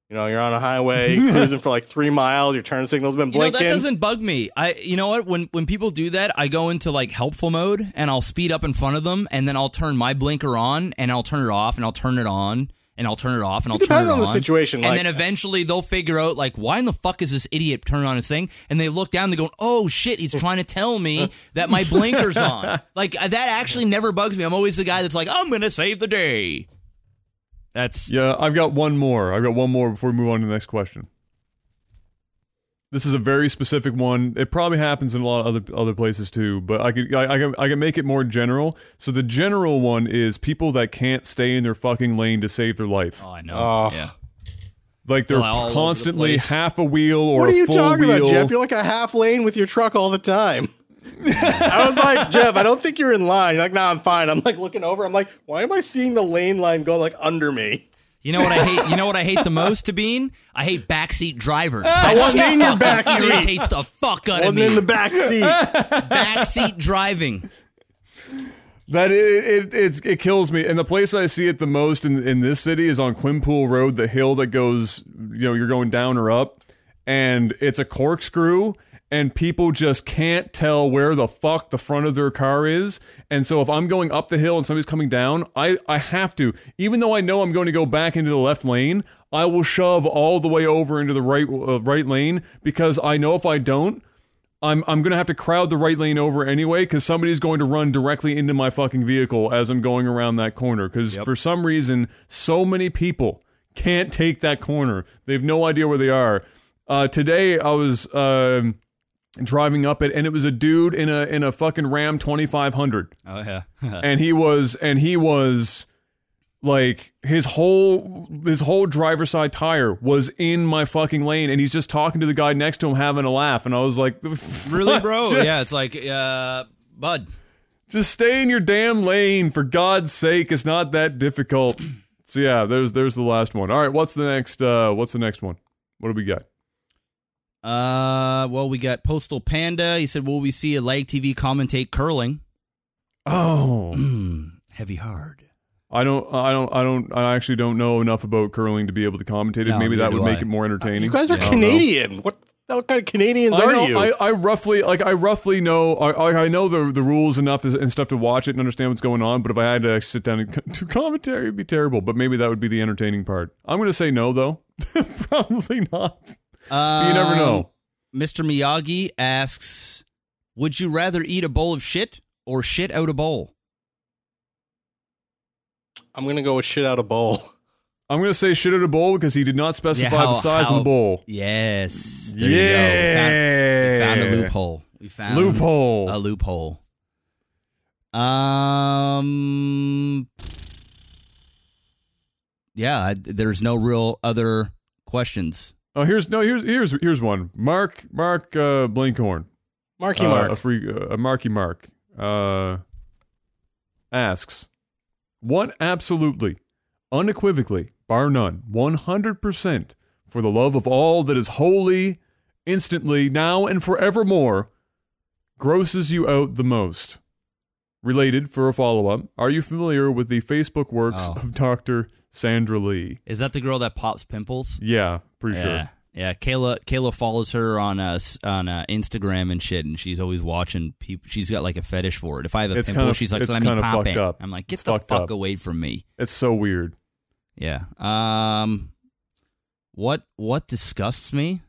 [0.10, 2.54] You know, you're on a highway cruising for like three miles.
[2.54, 3.66] Your turn signal's been You know, blinking.
[3.66, 4.50] that doesn't bug me.
[4.58, 5.26] I you know what?
[5.26, 8.66] When when people do that, I go into like helpful mode and I'll speed up
[8.66, 11.50] in front of them and then I'll turn my blinker on and I'll turn it
[11.52, 12.72] off and I'll turn it on
[13.02, 14.20] and I'll turn it off and I'll turn it on on.
[14.20, 17.32] the situation, And like- then eventually they'll figure out like why in the fuck is
[17.32, 18.52] this idiot turning on his thing?
[18.70, 21.72] And they look down and they go, "Oh shit, he's trying to tell me that
[21.72, 24.44] my blinker's on." Like uh, that actually never bugs me.
[24.44, 26.68] I'm always the guy that's like, "I'm going to save the day."
[27.74, 29.34] That's Yeah, I've got one more.
[29.34, 31.08] I've got one more before we move on to the next question.
[32.92, 34.34] This is a very specific one.
[34.36, 37.24] It probably happens in a lot of other other places too, but I could I,
[37.36, 38.78] I can I can make it more general.
[38.98, 42.76] So the general one is people that can't stay in their fucking lane to save
[42.78, 43.22] their life.
[43.24, 43.56] Oh, I know.
[43.56, 43.90] Oh.
[43.94, 44.10] yeah.
[45.08, 47.76] Like they're all over the constantly half a wheel or What are a you full
[47.76, 48.18] talking wheel.
[48.18, 48.50] about, Jeff?
[48.52, 50.68] You're like a half lane with your truck all the time.
[51.26, 53.56] I was like, Jeff, I don't think you're in line.
[53.56, 54.30] You're like, no, I'm fine.
[54.30, 55.04] I'm like looking over.
[55.04, 57.88] I'm like, why am I seeing the lane line go like under me?
[58.24, 58.90] You know what I hate?
[58.90, 60.32] You know what I hate the most, Tabine?
[60.54, 61.86] I hate backseat drivers.
[61.88, 63.20] I wasn't in your backseat.
[63.30, 64.66] irritates the fuck out of Wasn't me.
[64.68, 66.10] in the backseat.
[66.10, 67.50] backseat driving.
[68.88, 70.66] That it, it it's it kills me.
[70.66, 73.70] And the place I see it the most in in this city is on Quinpool
[73.70, 76.62] Road, the hill that goes, you know, you're going down or up,
[77.08, 78.74] and it's a corkscrew.
[79.12, 83.02] And people just can't tell where the fuck the front of their car is.
[83.30, 86.34] And so if I'm going up the hill and somebody's coming down, I, I have
[86.38, 89.46] to, even though I know I'm going to go back into the left lane, I
[89.46, 93.36] will shove all the way over into the right uh, right lane because I know
[93.36, 94.04] if I don't,
[94.62, 97.66] I'm I'm gonna have to crowd the right lane over anyway because somebody's going to
[97.66, 100.88] run directly into my fucking vehicle as I'm going around that corner.
[100.90, 103.42] Because for some reason, so many people
[103.74, 105.06] can't take that corner.
[105.26, 106.44] They have no idea where they are.
[106.88, 108.76] Uh, today I was um
[109.44, 113.16] driving up it, and it was a dude in a in a fucking Ram 2500
[113.26, 113.62] Oh yeah.
[113.82, 115.88] and he was and he was
[116.64, 121.72] like his whole his whole driver's side tire was in my fucking lane and he's
[121.72, 124.18] just talking to the guy next to him having a laugh and I was like
[124.70, 125.30] really, bro?
[125.32, 127.28] Just, yeah, it's like, uh, bud.
[127.90, 130.52] just stay in your damn lane for God's sake.
[130.52, 131.82] It's not that difficult.
[132.24, 133.70] So yeah there's there's the last one.
[133.72, 135.58] All right what's the next uh what's the next one?
[135.98, 136.44] What do we got
[137.64, 139.98] Uh, well, we got Postal Panda.
[140.00, 142.42] He said, "Will we see a Lag TV commentate curling?"
[143.26, 145.44] oh Hmm, heavy hard.
[145.92, 149.04] I don't I don't I don't I actually don't know enough about curling to be
[149.04, 150.42] able to commentate it No, maybe that would do make I.
[150.42, 151.50] it more entertaining You guys are I know.
[151.50, 152.22] Canadian.
[152.22, 153.98] What what kind of Canadians I are know, you?
[153.98, 157.66] I, I roughly like I roughly know I, I I know the the rules enough
[157.66, 159.42] and stuff to watch it and understand what's going on.
[159.42, 162.00] But if I had to sit down and do commentary, it'd be terrible.
[162.00, 163.54] But maybe that would be the entertaining part.
[163.66, 164.62] I'm going to say no, though.
[165.28, 166.18] Probably not.
[166.72, 167.72] Um, you never know.
[168.16, 168.46] Mr.
[168.46, 170.06] Miyagi asks,
[170.56, 173.54] "Would you rather eat a bowl of shit or shit out a bowl?"
[176.16, 177.42] I'm gonna go with shit out a bowl.
[178.12, 180.42] I'm going to say shit out a bowl because he did not specify how- the
[180.42, 181.24] size of the bowl.
[181.28, 182.36] Yes.
[182.38, 182.82] There yeah, you go.
[183.00, 183.32] We found,
[183.94, 184.84] we found a loophole.
[185.00, 186.12] We found Loophole.
[186.12, 186.82] A loophole.
[188.14, 189.28] Um.
[192.76, 194.74] Yeah, I, there's no real other
[195.06, 195.74] questions.
[195.96, 197.50] Oh, here's no here's here's here's one.
[197.54, 199.46] Mark Mark uh, Blinkhorn,
[200.00, 200.52] Marky uh, Mark.
[200.52, 201.88] a free uh, a Marky Mark,
[202.18, 202.78] uh,
[204.12, 204.70] asks,
[205.42, 206.58] "What absolutely,
[207.12, 209.96] unequivocally, bar none, one hundred percent,
[210.26, 212.20] for the love of all that is holy,
[212.66, 214.70] instantly, now and forevermore,
[215.58, 217.20] grosses you out the most?"
[218.04, 221.34] Related for a follow up, are you familiar with the Facebook works Oh.
[221.36, 223.20] of Doctor Sandra Lee?
[223.28, 224.80] Is that the girl that pops pimples?
[224.82, 225.64] Yeah, pretty yeah.
[225.64, 225.90] sure.
[226.14, 226.80] Yeah, Kayla.
[226.86, 231.28] Kayla follows her on uh, on uh, Instagram and shit, and she's always watching people.
[231.30, 232.46] She's got like a fetish for it.
[232.46, 234.38] If I have a It's pimple, kinda- she's like, "Let me pop it." up.
[234.42, 235.30] I'm like, "Get It's the fuck up.
[235.30, 236.96] away from me." It's so weird.
[237.56, 237.84] Yeah.
[237.98, 238.92] Um
[239.94, 241.62] what what disgusts me?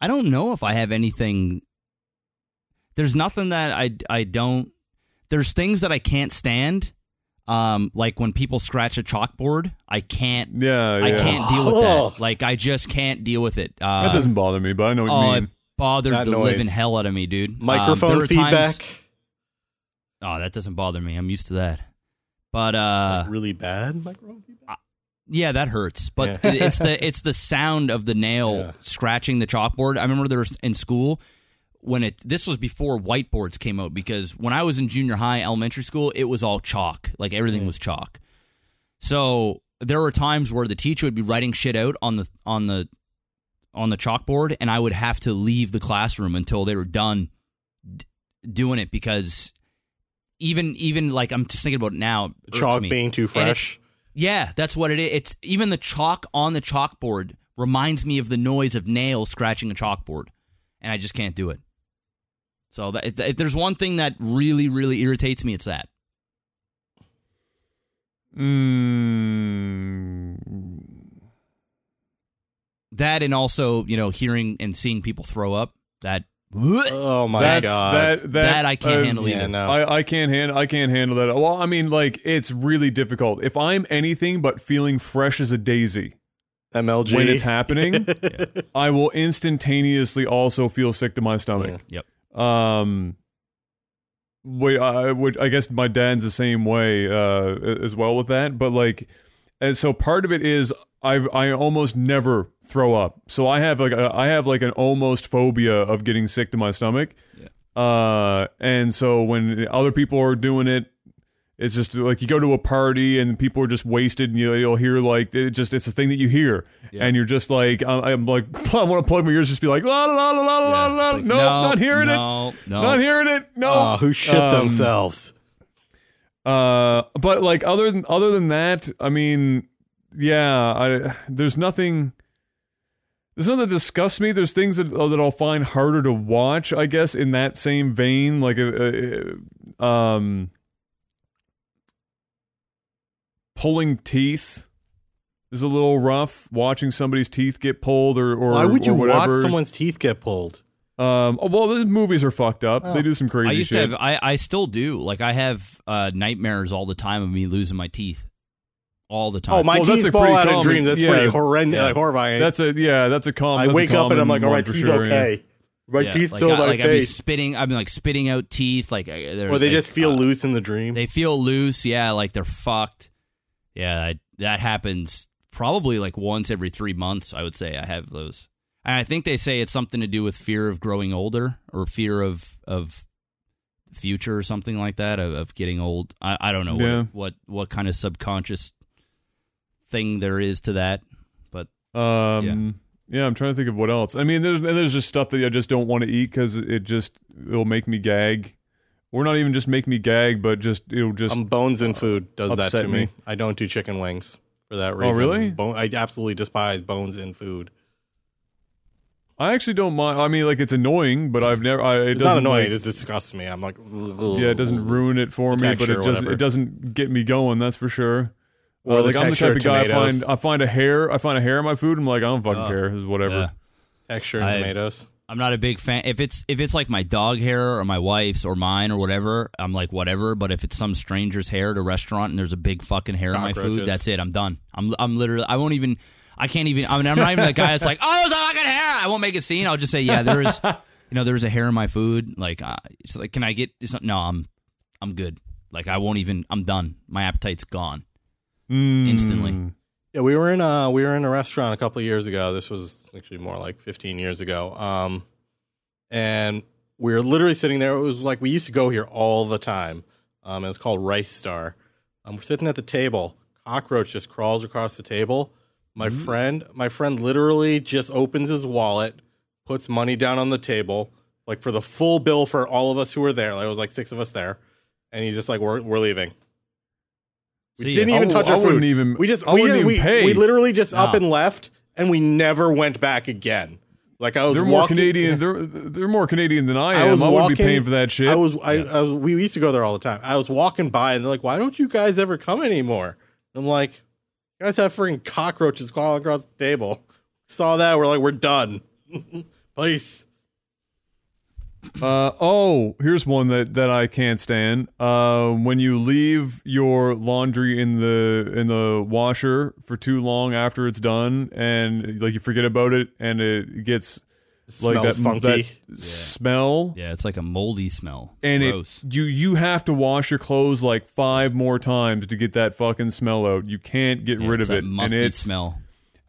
[0.00, 1.62] I don't know if I have anything
[2.94, 4.70] There's nothing that I I don't
[5.30, 6.92] There's things that I can't stand.
[7.48, 11.04] Um like when people scratch a chalkboard, I can't Yeah, yeah.
[11.06, 12.10] I can't deal with Oh.
[12.10, 12.20] that.
[12.20, 13.72] Like I just can't deal with it.
[13.80, 15.50] Uh, That doesn't bother me, but I know what Oh, you it mean.
[15.78, 16.52] bothered That the noise.
[16.52, 17.58] living hell out of me, dude.
[17.58, 18.50] Um, Microphone are feedback.
[18.76, 18.78] times-
[20.22, 21.16] oh, that doesn't bother me.
[21.16, 21.80] I'm used to that.
[22.52, 24.78] But uh Like, really bad microphone feedback.
[25.28, 26.10] Yeah, that hurts.
[26.10, 26.52] But Yeah.
[26.66, 28.72] it's the it's the sound of the nail Yeah.
[28.80, 29.96] scratching the chalkboard.
[29.98, 31.20] I remember there was in school
[31.80, 35.42] when it this was before whiteboards came out because when I was in junior high,
[35.42, 37.10] elementary school, it was all chalk.
[37.18, 37.66] Like everything mm.
[37.66, 38.20] was chalk.
[38.98, 42.66] So there were times where the teacher would be writing shit out on the on
[42.66, 42.88] the
[43.72, 47.30] on the chalkboard and I would have to leave the classroom until they were done
[47.96, 48.04] d-
[48.52, 49.54] doing it because
[50.40, 53.78] even even like I'm just thinking about it now Chalk being too fresh.
[54.12, 55.12] yeah, that's what it is.
[55.12, 59.70] It's even the chalk on the chalkboard reminds me of the noise of nails scratching
[59.70, 60.24] a chalkboard,
[60.80, 61.60] and I just can't do it.
[62.70, 65.88] So that, if, if there's one thing that really, really irritates me, it's that.
[68.36, 70.36] Mm,
[72.92, 75.74] That and also, you know, hearing and seeing people throw up.
[76.02, 77.94] That Oh my that's god.
[77.94, 79.70] that that that I can't uh, handle yeah, no.
[79.70, 81.34] I, I can't handle I can't handle that.
[81.34, 83.44] Well, I mean, like it's really difficult.
[83.44, 86.14] If I'm anything but feeling fresh as a daisy
[86.74, 87.14] MLG.
[87.14, 88.06] when it's happening,
[88.74, 91.82] I will instantaneously also feel sick to my stomach.
[91.88, 92.06] Yep.
[92.34, 93.16] Um,
[94.44, 95.36] wait, I would.
[95.38, 98.58] I guess my dad's the same way uh, as well with that.
[98.58, 99.08] But like,
[99.60, 103.20] and so part of it is I I almost never throw up.
[103.28, 106.56] So I have like a, I have like an almost phobia of getting sick to
[106.56, 107.14] my stomach.
[107.38, 107.48] Yeah.
[107.80, 110.90] Uh, and so when other people are doing it.
[111.60, 114.54] It's just like you go to a party and people are just wasted, and you,
[114.54, 117.04] you'll hear like it just it's a thing that you hear, Yeah.
[117.04, 119.66] and you're just like I'm, I'm like I want to plug my ears, just be
[119.66, 121.10] like la la la la la la Yeah, la.
[121.12, 122.14] like, No, not hearing it.
[122.16, 123.50] no, No, Not hearing it.
[123.56, 123.72] No.
[123.72, 125.34] Oh, who shit Um, themselves?
[126.46, 129.68] Uh, but like other than other than that, I mean,
[130.16, 132.12] yeah, I there's nothing.
[133.36, 134.32] There's nothing that disgusts me.
[134.32, 136.72] There's things that uh, that I'll find harder to watch.
[136.72, 139.36] I guess in that same vein, like a,
[139.78, 140.50] uh um,
[143.56, 144.66] pulling teeth
[145.52, 146.48] is a little rough.
[146.52, 150.20] Watching somebody's teeth get pulled, or or Why would or you watch someone's teeth get
[150.20, 150.62] pulled?
[150.98, 152.82] Um, oh, well, the movies are fucked up.
[152.84, 152.92] Oh.
[152.92, 153.76] They do some crazy I used shit.
[153.76, 153.94] to have.
[153.98, 155.00] I, I still do.
[155.00, 158.26] Like I have uh, nightmares all the time of me losing my teeth,
[159.08, 159.54] all the time.
[159.54, 160.86] Oh, my Well, that's teeth a fall pretty out in common- dreams.
[160.86, 161.08] That's yeah.
[161.10, 161.84] pretty horrendous, Yeah.
[161.86, 162.40] like horrifying.
[162.40, 163.08] That's a yeah.
[163.08, 163.60] That's a common.
[163.60, 165.14] I that's a wake up and I'm like, all one right, for teeth sure, yeah.
[165.14, 165.44] okay.
[165.88, 167.56] My Yeah, teeth like still I, my like I'd be spitting.
[167.56, 168.92] I've been like spitting out teeth.
[168.92, 170.92] Like I- they're Or they like, just feel uh, loose in the dream.
[170.94, 171.84] They feel loose.
[171.86, 173.09] Yeah, like they're fucked.
[173.80, 177.32] Yeah, I, that happens probably like once every three months.
[177.34, 178.48] I would say I have those,
[178.84, 181.86] and I think they say it's something to do with fear of growing older or
[181.86, 183.04] fear of of
[183.92, 186.14] future or something like that of, of getting old.
[186.22, 186.98] I, I don't know Yeah.
[186.98, 188.72] what, what what kind of subconscious
[189.90, 191.02] thing there is to that,
[191.50, 191.66] but
[191.98, 192.78] Um,
[193.08, 193.26] yeah.
[193.26, 194.14] I'm trying to think of what else.
[194.14, 196.54] I mean, there's and there's just stuff that I just don't want to eat because
[196.56, 197.18] it just
[197.48, 198.54] it'll make me gag,
[199.12, 202.34] or not even just make me gag, but just it'll just um, bones in food
[202.36, 203.06] does that upset to me.
[203.06, 203.08] me.
[203.26, 205.16] I don't do chicken wings for that Oh, reason.
[205.18, 205.50] really?
[205.50, 207.70] Bone, I absolutely despise bones in food.
[209.38, 210.20] I actually don't mind.
[210.20, 211.80] I mean, like it's annoying, but I've never.
[211.82, 212.64] I, it It's doesn't not annoying.
[212.64, 213.46] like- it just disgusts me.
[213.46, 216.14] I'm like, yeah, it doesn't ruin it for The me, but texture it or doesn't.
[216.26, 216.32] whatever.
[216.32, 217.58] It doesn't get me going.
[217.58, 218.34] That's for sure.
[218.84, 219.80] Or Uh, the like I'm the type of of guy.
[219.80, 220.20] I tomatoes.
[220.22, 221.10] find I find a hair.
[221.10, 221.96] I find a hair in my food.
[221.98, 222.86] I'm like, I don't fucking care.
[222.94, 223.34] It's whatever.
[223.34, 223.48] Yeah.
[224.14, 225.08] texture and I- tomatoes.
[225.30, 226.02] I'm not a big fan.
[226.06, 229.48] If it's if it's like my dog hair or my wife's or mine or whatever,
[229.56, 230.34] I'm like whatever.
[230.34, 233.32] But if it's some stranger's hair at a restaurant and there's a big fucking hair
[233.34, 233.86] in my food, Cockroaches.
[233.86, 234.18] that's it.
[234.18, 234.58] I'm done.
[234.74, 235.44] I'm I'm literally.
[235.48, 235.98] I won't even.
[236.36, 236.86] I can't even.
[236.86, 238.96] I mean, I'm not even the guy that's like, oh, there's a fucking hair.
[238.98, 239.68] I won't make a scene.
[239.68, 240.60] I'll just say, yeah, there is.
[240.64, 242.38] You know, there's a hair in my food.
[242.38, 243.70] Like, uh, it's like, can I get?
[243.80, 244.46] It's not, no, I'm
[245.00, 245.38] I'm good.
[245.70, 246.44] Like, I won't even.
[246.50, 246.96] I'm done.
[247.08, 248.04] My appetite's gone.
[248.70, 249.10] Mm.
[249.10, 249.72] Instantly.
[250.12, 252.52] Yeah, we were in a we were in a restaurant a couple of years ago.
[252.52, 254.72] This was actually more like 15 years ago.
[254.72, 255.24] Um,
[256.10, 256.64] and
[256.98, 257.94] we were literally sitting there.
[257.94, 260.02] It was like we used to go here all the time.
[260.42, 261.76] Um, and it's called Rice Star.
[262.24, 263.36] Um, we're sitting at the table.
[263.64, 265.52] Cockroach just crawls across the table.
[265.94, 269.20] My friend, my friend, literally just opens his wallet,
[269.66, 271.12] puts money down on the table,
[271.46, 273.54] like for the full bill for all of us who were there.
[273.54, 274.58] Like it was like six of us there,
[275.12, 276.32] and he's just like, "We're we're leaving."
[277.80, 278.66] We See, didn't I even w- touch I our food.
[278.66, 280.24] wouldn't even- We just I we, wouldn't even we, pay.
[280.24, 283.78] we literally just up and left, and we never went back again.
[284.18, 285.38] Like I was They're more walking, Canadian.
[285.38, 287.22] They're they're more Canadian than I am.
[287.22, 288.28] I I, wouldn't be paying for that shit.
[288.28, 289.14] I was, I, I was.
[289.14, 290.20] We used to go there all the time.
[290.22, 293.16] I was walking by, and they're like, "Why don't you guys ever come anymore?"
[293.54, 294.02] I'm like,
[294.60, 297.02] "You guys have freaking cockroaches crawling across the table."
[297.48, 298.82] Saw that, we're like, "We're done."
[299.74, 300.26] Please.
[302.02, 304.88] Uh, oh, here's one that, that I can't stand.
[304.98, 310.86] Uh, when you leave your laundry in the in the washer for too long after
[310.86, 314.20] it's done, and like you forget about it, and it gets
[314.82, 315.62] like that, funky.
[315.88, 318.36] that smell, Yeah, it's like a moldy smell.
[318.42, 319.02] and Gross.
[319.02, 322.74] it you you have to wash your clothes like five more times to get that
[322.74, 323.68] fucking smell out.
[323.68, 325.79] You can't get Yeah, rid it's of that it, and musty it's smell.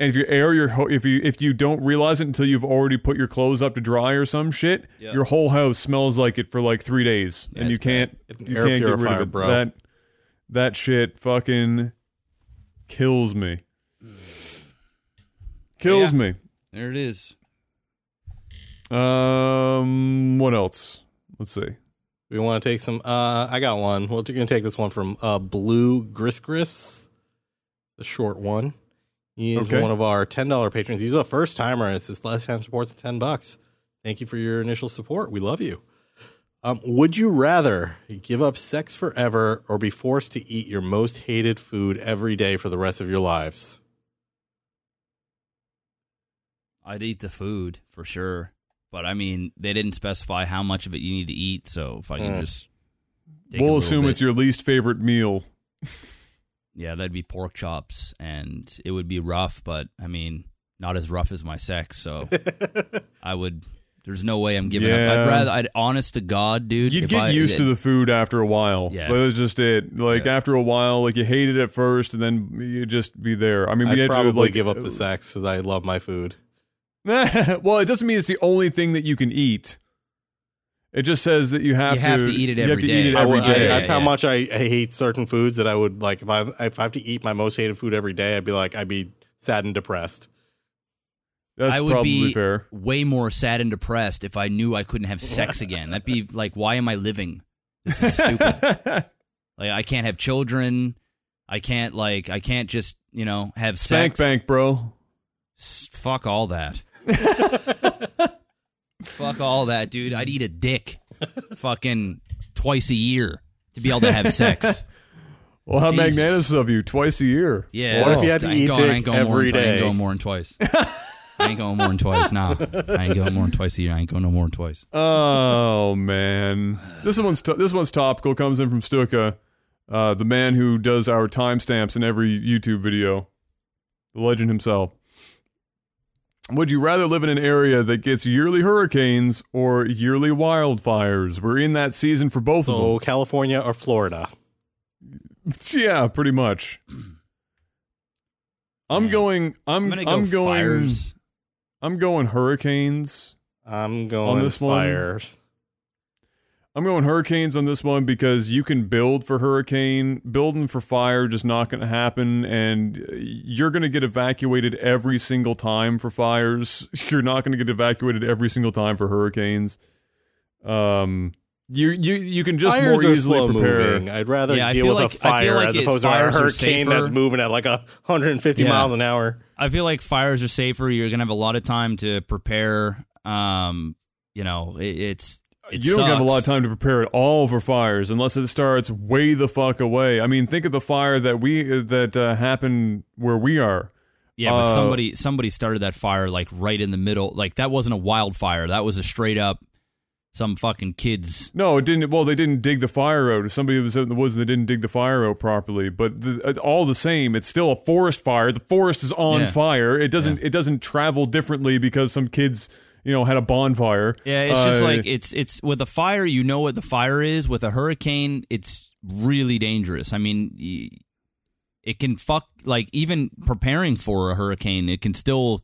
[0.02, 2.66] And if you air your ho- if you if you don't realize it until you've
[2.66, 5.14] already put your clothes up to dry or some shit, Yeah.
[5.14, 8.50] your whole house smells like it for like three days, Yeah, and you can't Get
[8.50, 9.32] you air can't get rid of it.
[9.32, 9.48] bro.
[9.48, 9.74] That
[10.50, 11.92] that shit fucking
[12.88, 13.60] kills me.
[15.80, 16.20] Kills Yeah.
[16.20, 16.34] me.
[16.74, 17.36] There it is.
[18.90, 21.04] Um, what else?
[21.40, 21.78] Let's see.
[22.30, 23.02] We want to take some.
[23.04, 24.04] Uh, I got one.
[24.08, 27.10] We're going to take this one from uh, Blue Gris Gris,
[27.98, 28.74] the short one.
[29.36, 29.82] He is Okay.
[29.82, 31.02] one of our ten dollar patrons.
[31.02, 31.90] He's a first timer.
[31.92, 33.58] It's his last time support's ten bucks.
[34.04, 35.32] Thank you for your initial support.
[35.32, 35.84] We love you.
[36.64, 41.20] Um, would you rather give up sex forever or be forced to eat your most
[41.20, 43.80] hated food every day for the rest of your lives?
[46.84, 48.54] I'd eat the food for sure.
[48.92, 51.68] But I mean, they didn't specify how much of it you need to eat.
[51.70, 52.40] So if I can Mm.
[52.42, 52.68] just.
[53.52, 55.44] take we'll little assume bit- it's your least favorite meal.
[56.76, 60.46] Yeah, that'd be pork chops, and it would be rough, but I mean,
[60.80, 61.98] not as rough as my sex.
[61.98, 62.28] So
[63.24, 63.64] I would.
[64.04, 64.98] There's no way I'm giving up.
[64.98, 65.14] Yeah.
[65.14, 65.52] I'd rather.
[65.52, 66.92] I'd honest to God, dude.
[66.94, 68.90] You'd if get I- used to the food after a while.
[68.92, 69.12] Yeah.
[69.12, 69.96] That's just it.
[69.96, 70.36] Like Yeah.
[70.38, 73.70] after a while, like you hate it at first, and then you just be there.
[73.70, 75.60] I mean, we I'd had probably to like give up the uh, sex because I
[75.60, 76.36] love my food.
[77.04, 79.78] well, it doesn't mean it's the only thing that you can eat.
[80.94, 83.00] It just says that you have, You have to eat it you have to day.
[83.00, 83.68] eat it every I- day.
[83.68, 84.04] that's how yeah.
[84.06, 86.22] much I, I hate certain foods that I would like.
[86.22, 88.52] If I if I have to eat my most hated food every day, I'd be
[88.52, 90.28] like I'd be sad and depressed.
[91.58, 92.66] That's I would probably be fair.
[92.72, 95.92] way more sad and depressed if I knew I couldn't have sex again.
[95.92, 97.42] That'd be like, why am I living?
[97.86, 98.40] This is stupid.
[99.58, 100.96] like I can't have children.
[101.48, 104.20] I can't like I can't just you know have Spank sex.
[104.20, 104.92] bank, bro.
[105.58, 106.82] S- fuck all that.
[109.06, 110.14] fuck all that, dude.
[110.14, 110.98] I'd eat a dick,
[111.56, 112.22] fucking
[112.56, 113.42] twice a year
[113.74, 114.84] to be able to have sex.
[115.64, 116.18] Well, how Jesus.
[116.18, 116.82] magnanimous of you!
[116.82, 117.68] Twice a year.
[117.72, 118.02] Yeah.
[118.02, 119.64] What if you had to I ain't eat going, I ain't going more every than,
[119.64, 120.58] I ain't going more than twice.
[120.60, 120.98] I
[121.40, 122.32] ain't going more than twice.
[122.32, 123.94] Nah, I ain't going more than twice a year.
[123.94, 124.86] I ain't going no more than twice.
[124.92, 128.34] Oh man, this one's t- this one's topical.
[128.34, 129.38] Comes in from Stuka,
[129.88, 133.28] uh, the man who does our timestamps in every YouTube video,
[134.16, 134.92] the legend himself.
[136.50, 141.40] Would you rather live in an area that gets yearly hurricanes or yearly wildfires?
[141.42, 143.00] We're in that season for both So of them.
[143.00, 144.28] California or Florida?
[145.72, 146.82] yeah, pretty much.
[148.90, 149.12] I'm Man.
[149.12, 149.56] going.
[149.68, 149.84] I'm.
[149.86, 150.48] I'm gonna go I'm going.
[150.48, 151.16] fires.
[151.82, 153.36] I'm going hurricanes.
[153.66, 154.80] I'm going this one?
[156.74, 156.78] Fires.
[156.78, 161.28] I'm going hurricanes on this one because you can build for hurricane, building for fire
[161.28, 166.10] just not going to happen, and you're going to get evacuated every single time for
[166.10, 166.88] fires.
[167.10, 169.78] You're not going to get evacuated every single time for hurricanes.
[170.66, 171.34] Um,
[171.74, 173.78] you you you can just Fires more are easily prepare.
[173.80, 174.10] moving.
[174.10, 176.32] I'd rather Yeah, deal with like- a I feel fire like as opposed to a
[176.32, 178.70] hurricane that's moving at like a 150 Yeah.
[178.70, 179.40] miles an hour.
[179.58, 180.90] I feel like fires are safer.
[180.90, 183.06] You're gonna have a lot of time to prepare.
[183.24, 183.96] Um,
[184.36, 185.42] you know, it, it's
[185.72, 188.38] it you don't have a lot of time to prepare at all for fires unless
[188.38, 190.20] it starts way the fuck away.
[190.22, 193.92] I mean, think of the fire that we that uh, happened where we are.
[194.38, 197.32] Yeah, but Uh, somebody somebody started that fire like right in the middle.
[197.36, 198.68] Like that wasn't a wildfire.
[198.68, 199.64] That was a straight up
[200.34, 201.52] some fucking kids.
[201.54, 202.10] No, it didn't.
[202.10, 203.52] Well, they didn't dig the fire out.
[203.52, 205.90] Somebody was out in the woods and they didn't dig the fire out properly.
[205.90, 208.52] But the, uh, all the same, it's still a forest fire.
[208.54, 209.50] The forest is on Yeah.
[209.52, 210.00] fire.
[210.00, 210.40] It doesn't.
[210.42, 212.70] It doesn't travel differently because some kids,
[213.04, 214.16] you know, had a bonfire.
[214.26, 216.26] Yeah, it's just Uh, like it's it's with a fire.
[216.26, 217.48] You know what the fire is.
[217.50, 220.14] With a hurricane, it's really dangerous.
[220.14, 220.56] I mean,
[221.84, 224.88] it can fuck like even preparing for a hurricane.
[224.90, 225.62] It can still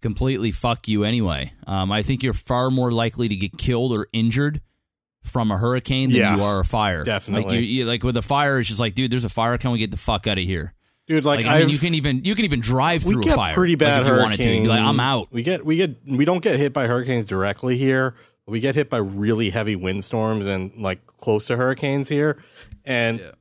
[0.00, 1.52] completely fuck you anyway.
[1.66, 4.60] Um, I think you're far more likely to get killed or injured
[5.22, 7.02] from a hurricane than Yeah, you are a fire.
[7.04, 7.44] definitely.
[7.46, 9.56] Like you, you like with a fire, it's just like, dude, there's a fire.
[9.56, 10.73] Can we get the fuck out of here?
[11.06, 13.54] Dude, like, Like, I mean, you can even you can even drive through a fire.
[13.54, 14.68] pretty bad like, if you wanted to.
[14.68, 15.28] like, I'm out.
[15.30, 18.14] We get we get we don't get hit by hurricanes directly here.
[18.46, 22.42] But we get hit by really heavy windstorms and like close to hurricanes here,
[22.84, 23.32] and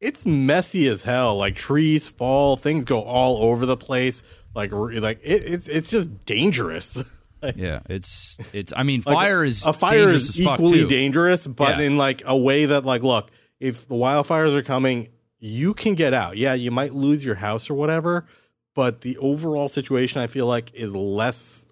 [0.00, 1.36] it's messy as hell.
[1.36, 4.22] Like trees fall, things go all over the place.
[4.54, 7.14] Like like it, it's it's just dangerous.
[7.40, 8.72] Like, Yeah, it's it's.
[8.74, 11.84] I mean, like, fire is a fire is equally dangerous, but Yeah.
[11.86, 13.30] in like a way that like look,
[13.60, 15.06] if the wildfires are coming,
[15.40, 16.36] you can get out.
[16.36, 18.24] Yeah, you might lose your house or whatever,
[18.74, 21.64] but the overall situation I feel like is less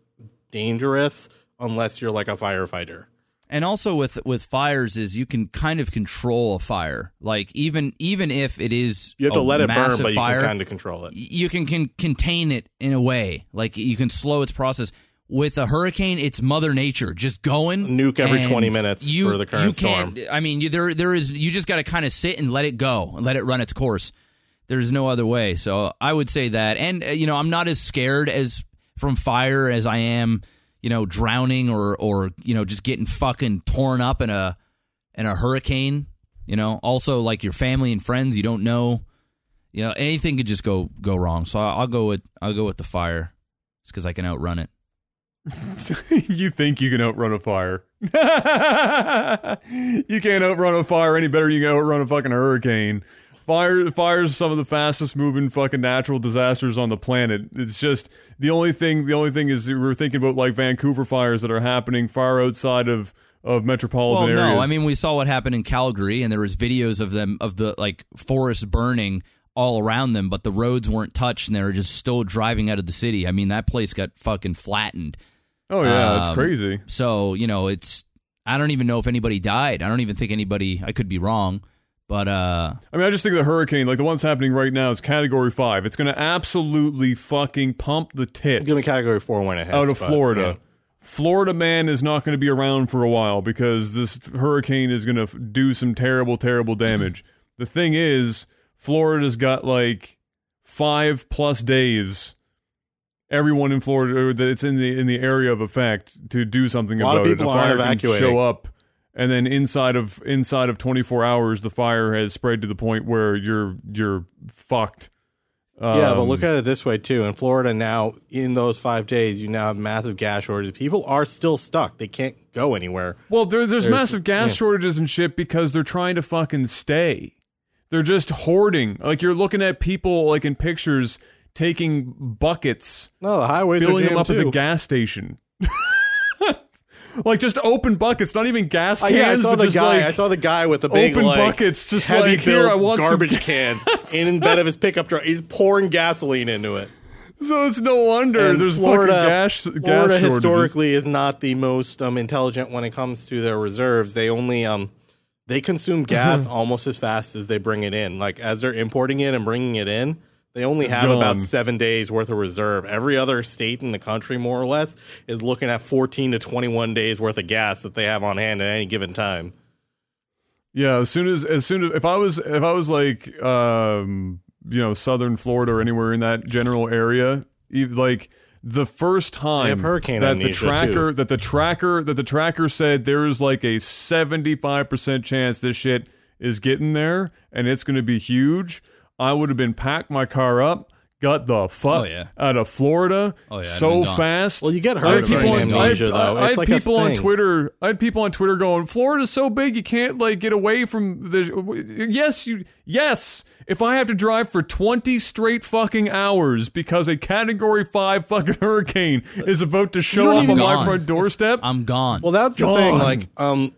[0.50, 1.28] dangerous
[1.58, 3.06] unless you're like a firefighter.
[3.48, 7.12] and also with with fires is you can kind of control a fire.
[7.20, 10.40] Like even even if it is You have to let it burn, but you fire,
[10.40, 11.14] can kind of control it.
[11.14, 13.46] you can, can contain it in a way.
[13.52, 14.90] Like you can slow its process.
[15.28, 19.44] With a hurricane, it's Mother Nature just going Nuke every 20 minutes you, for the
[19.44, 20.28] current you can't, storm.
[20.30, 22.64] I mean, you, there there is you just got to kind of sit and let
[22.64, 24.12] it go and let it run its course.
[24.68, 25.56] There's no other way.
[25.56, 28.64] So I would say that, and uh, you know, I'm not as scared as
[28.98, 30.42] from fire as I am,
[30.80, 34.56] you know, drowning or or you know just getting fucking torn up in a
[35.16, 36.06] in a hurricane.
[36.46, 39.02] You know, also like your family and friends, you don't know.
[39.72, 41.46] You know, anything could just go go wrong.
[41.46, 43.34] So I'll go with I'll go with the fire,
[43.82, 44.70] just because I can outrun it.
[46.28, 47.84] you think you can outrun a fire?
[48.02, 48.10] you
[50.20, 51.46] can't outrun a fire any better.
[51.46, 53.04] than You can outrun a fucking hurricane.
[53.46, 57.42] Fire, fires some of the fastest moving fucking natural disasters on the planet.
[57.54, 58.10] It's just
[58.40, 59.06] the only thing.
[59.06, 62.88] The only thing is we're thinking about like Vancouver fires that are happening far outside
[62.88, 64.56] of of metropolitan Well, areas.
[64.56, 67.38] no, I mean we saw what happened in Calgary, and there was videos of them
[67.40, 69.22] of the like forest burning
[69.54, 72.80] all around them, but the roads weren't touched, and they were just still driving out
[72.80, 73.28] of the city.
[73.28, 75.16] I mean, that place got fucking flattened.
[75.70, 76.80] Oh yeah, it's um, crazy.
[76.86, 78.04] So you know, it's
[78.44, 79.82] I don't even know if anybody died.
[79.82, 80.82] I don't even think anybody.
[80.84, 81.62] I could be wrong,
[82.08, 84.72] but uh, I mean, I just think of the hurricane, like the one's happening right
[84.72, 85.84] now, is Category Five.
[85.86, 88.64] It's going to absolutely fucking pump the tits.
[88.64, 89.74] Give me category four when it hits.
[89.74, 90.40] out of but, Florida.
[90.40, 90.54] yeah.
[91.00, 95.04] Florida man is not going to be around for a while because this hurricane is
[95.04, 97.24] going to f- do some terrible, terrible damage.
[97.58, 98.46] the thing is,
[98.76, 100.18] Florida's got like
[100.62, 102.34] five plus days.
[103.30, 107.00] Everyone in Florida that it's in the in the area of effect to do something
[107.00, 107.48] A lot of people it.
[107.48, 108.20] A aren't fire can evacuating.
[108.20, 108.68] show up,
[109.14, 113.04] and then inside of inside of 24 hours, the fire has spread to the point
[113.04, 115.10] where you're you're fucked.
[115.78, 117.24] Yeah, but Um, look at it this way too.
[117.24, 120.72] In Florida now, in those five days, you now have massive gas shortages.
[120.72, 123.16] People are still stuck; they can't go anywhere.
[123.28, 124.54] Well, there, there's, There's- massive gas yeah.
[124.56, 127.34] shortages and shit because they're trying to fucking stay.
[127.90, 128.96] They're just hoarding.
[129.00, 131.18] Like you're looking at people like in pictures
[131.56, 135.38] taking buckets, No, the highways filling them up jammed at the gas station.
[137.24, 139.18] like just open buckets, not even gas Uh, cans.
[139.18, 139.96] yeah, I saw the guy.
[139.96, 142.68] like, I saw the guy with the big open like, buckets, just heavy like, here,
[142.68, 143.82] I want garbage cans
[144.14, 145.22] in bed of his pickup truck.
[145.22, 146.90] He's pouring gasoline into it.
[147.40, 150.32] So it's no wonder And there's Florida, fucking gas gas Florida shortages.
[150.32, 154.14] historically is not the most um, intelligent when it comes to their reserves.
[154.14, 154.90] They only um
[155.46, 158.18] they consume gas almost as fast as they bring it in.
[158.18, 160.16] Like as they're importing it and bringing it in,
[160.56, 162.86] they only It's have about seven days worth of reserve.
[162.86, 164.96] Every other state in the country, more or less,
[165.28, 168.62] is looking at fourteen to twenty-one days worth of gas that they have on hand
[168.62, 169.52] at any given time.
[170.72, 174.40] Yeah, as soon as as soon as if I was if I was like um
[174.66, 178.30] you know southern Florida or anywhere in that general area, like
[178.62, 181.12] the first time that the tracker too.
[181.12, 185.58] that the tracker that the tracker said there is like a seventy five percent chance
[185.58, 186.08] this shit
[186.40, 188.82] is getting there and it's going to be huge.
[189.18, 192.28] I would have been packed my car up, got the fuck Oh, yeah.
[192.38, 194.60] out of Florida Oh, yeah, so fast.
[194.60, 196.36] Well, you get I hurt had people during on, I had, though.
[196.36, 197.14] I had like people on.
[197.14, 197.72] Twitter.
[197.80, 201.30] I had people on Twitter going, "Florida's so big, you can't like get away from
[201.30, 202.64] the." Yes, you.
[202.84, 208.26] Yes, if I have to drive for twenty straight fucking hours because a Category Five
[208.26, 212.20] fucking hurricane is about to show up on even- my front doorstep, I'm gone.
[212.20, 212.98] Well, that's the thing.
[212.98, 213.74] Like, um,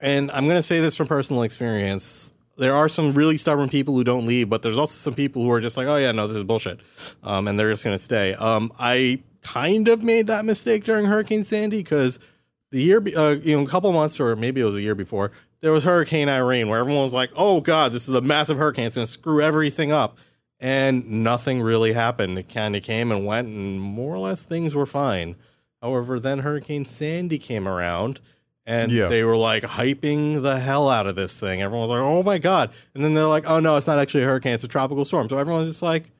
[0.00, 2.32] and I'm going to say this from personal experience.
[2.56, 5.50] There are some really stubborn people who don't leave, but there's also some people who
[5.50, 6.80] are just like, oh yeah, no, this is bullshit,
[7.22, 8.34] um, and they're just going to stay.
[8.34, 12.18] Um, I kind of made that mistake during Hurricane Sandy because
[12.70, 15.32] the year, uh, you know, a couple months or maybe it was a year before,
[15.60, 18.86] there was Hurricane Irene, where everyone was like, oh god, this is a massive hurricane,
[18.86, 20.18] it's going to screw everything up,
[20.60, 22.38] and nothing really happened.
[22.38, 25.36] It kind of came and went, and more or less things were fine.
[25.82, 28.20] However, then Hurricane Sandy came around
[28.66, 29.06] and Yeah.
[29.06, 31.60] they were like hyping the hell out of this thing.
[31.62, 32.70] Everyone was like, oh my God.
[32.94, 35.28] And then they're like, oh no, it's not actually a hurricane, it's a tropical storm.
[35.28, 36.10] So everyone's just like,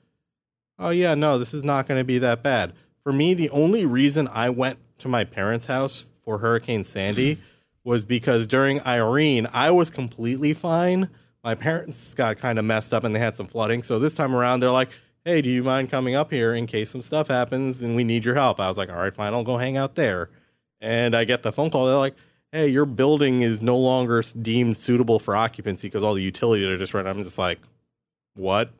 [0.78, 2.73] oh yeah, no, this is not going to be that bad.
[3.02, 7.39] For me, the only reason I went to my parents' house for Hurricane Sandy
[7.84, 11.10] was because during Irene, I was completely fine.
[11.42, 13.82] My parents got kind of messed up and they had some flooding.
[13.82, 14.89] So this time around, they're like,
[15.26, 18.24] hey, do you mind coming up here in case some stuff happens and we need
[18.24, 18.58] your help?
[18.60, 20.31] I was like, all right, fine, I'll go hang out there.
[20.81, 21.86] And I get the phone call.
[21.86, 22.14] They're like,
[22.55, 26.78] hey, your building is no longer deemed suitable for occupancy because all the utilities are
[26.78, 27.05] just right.
[27.05, 27.58] I'm just like,
[28.34, 28.70] what?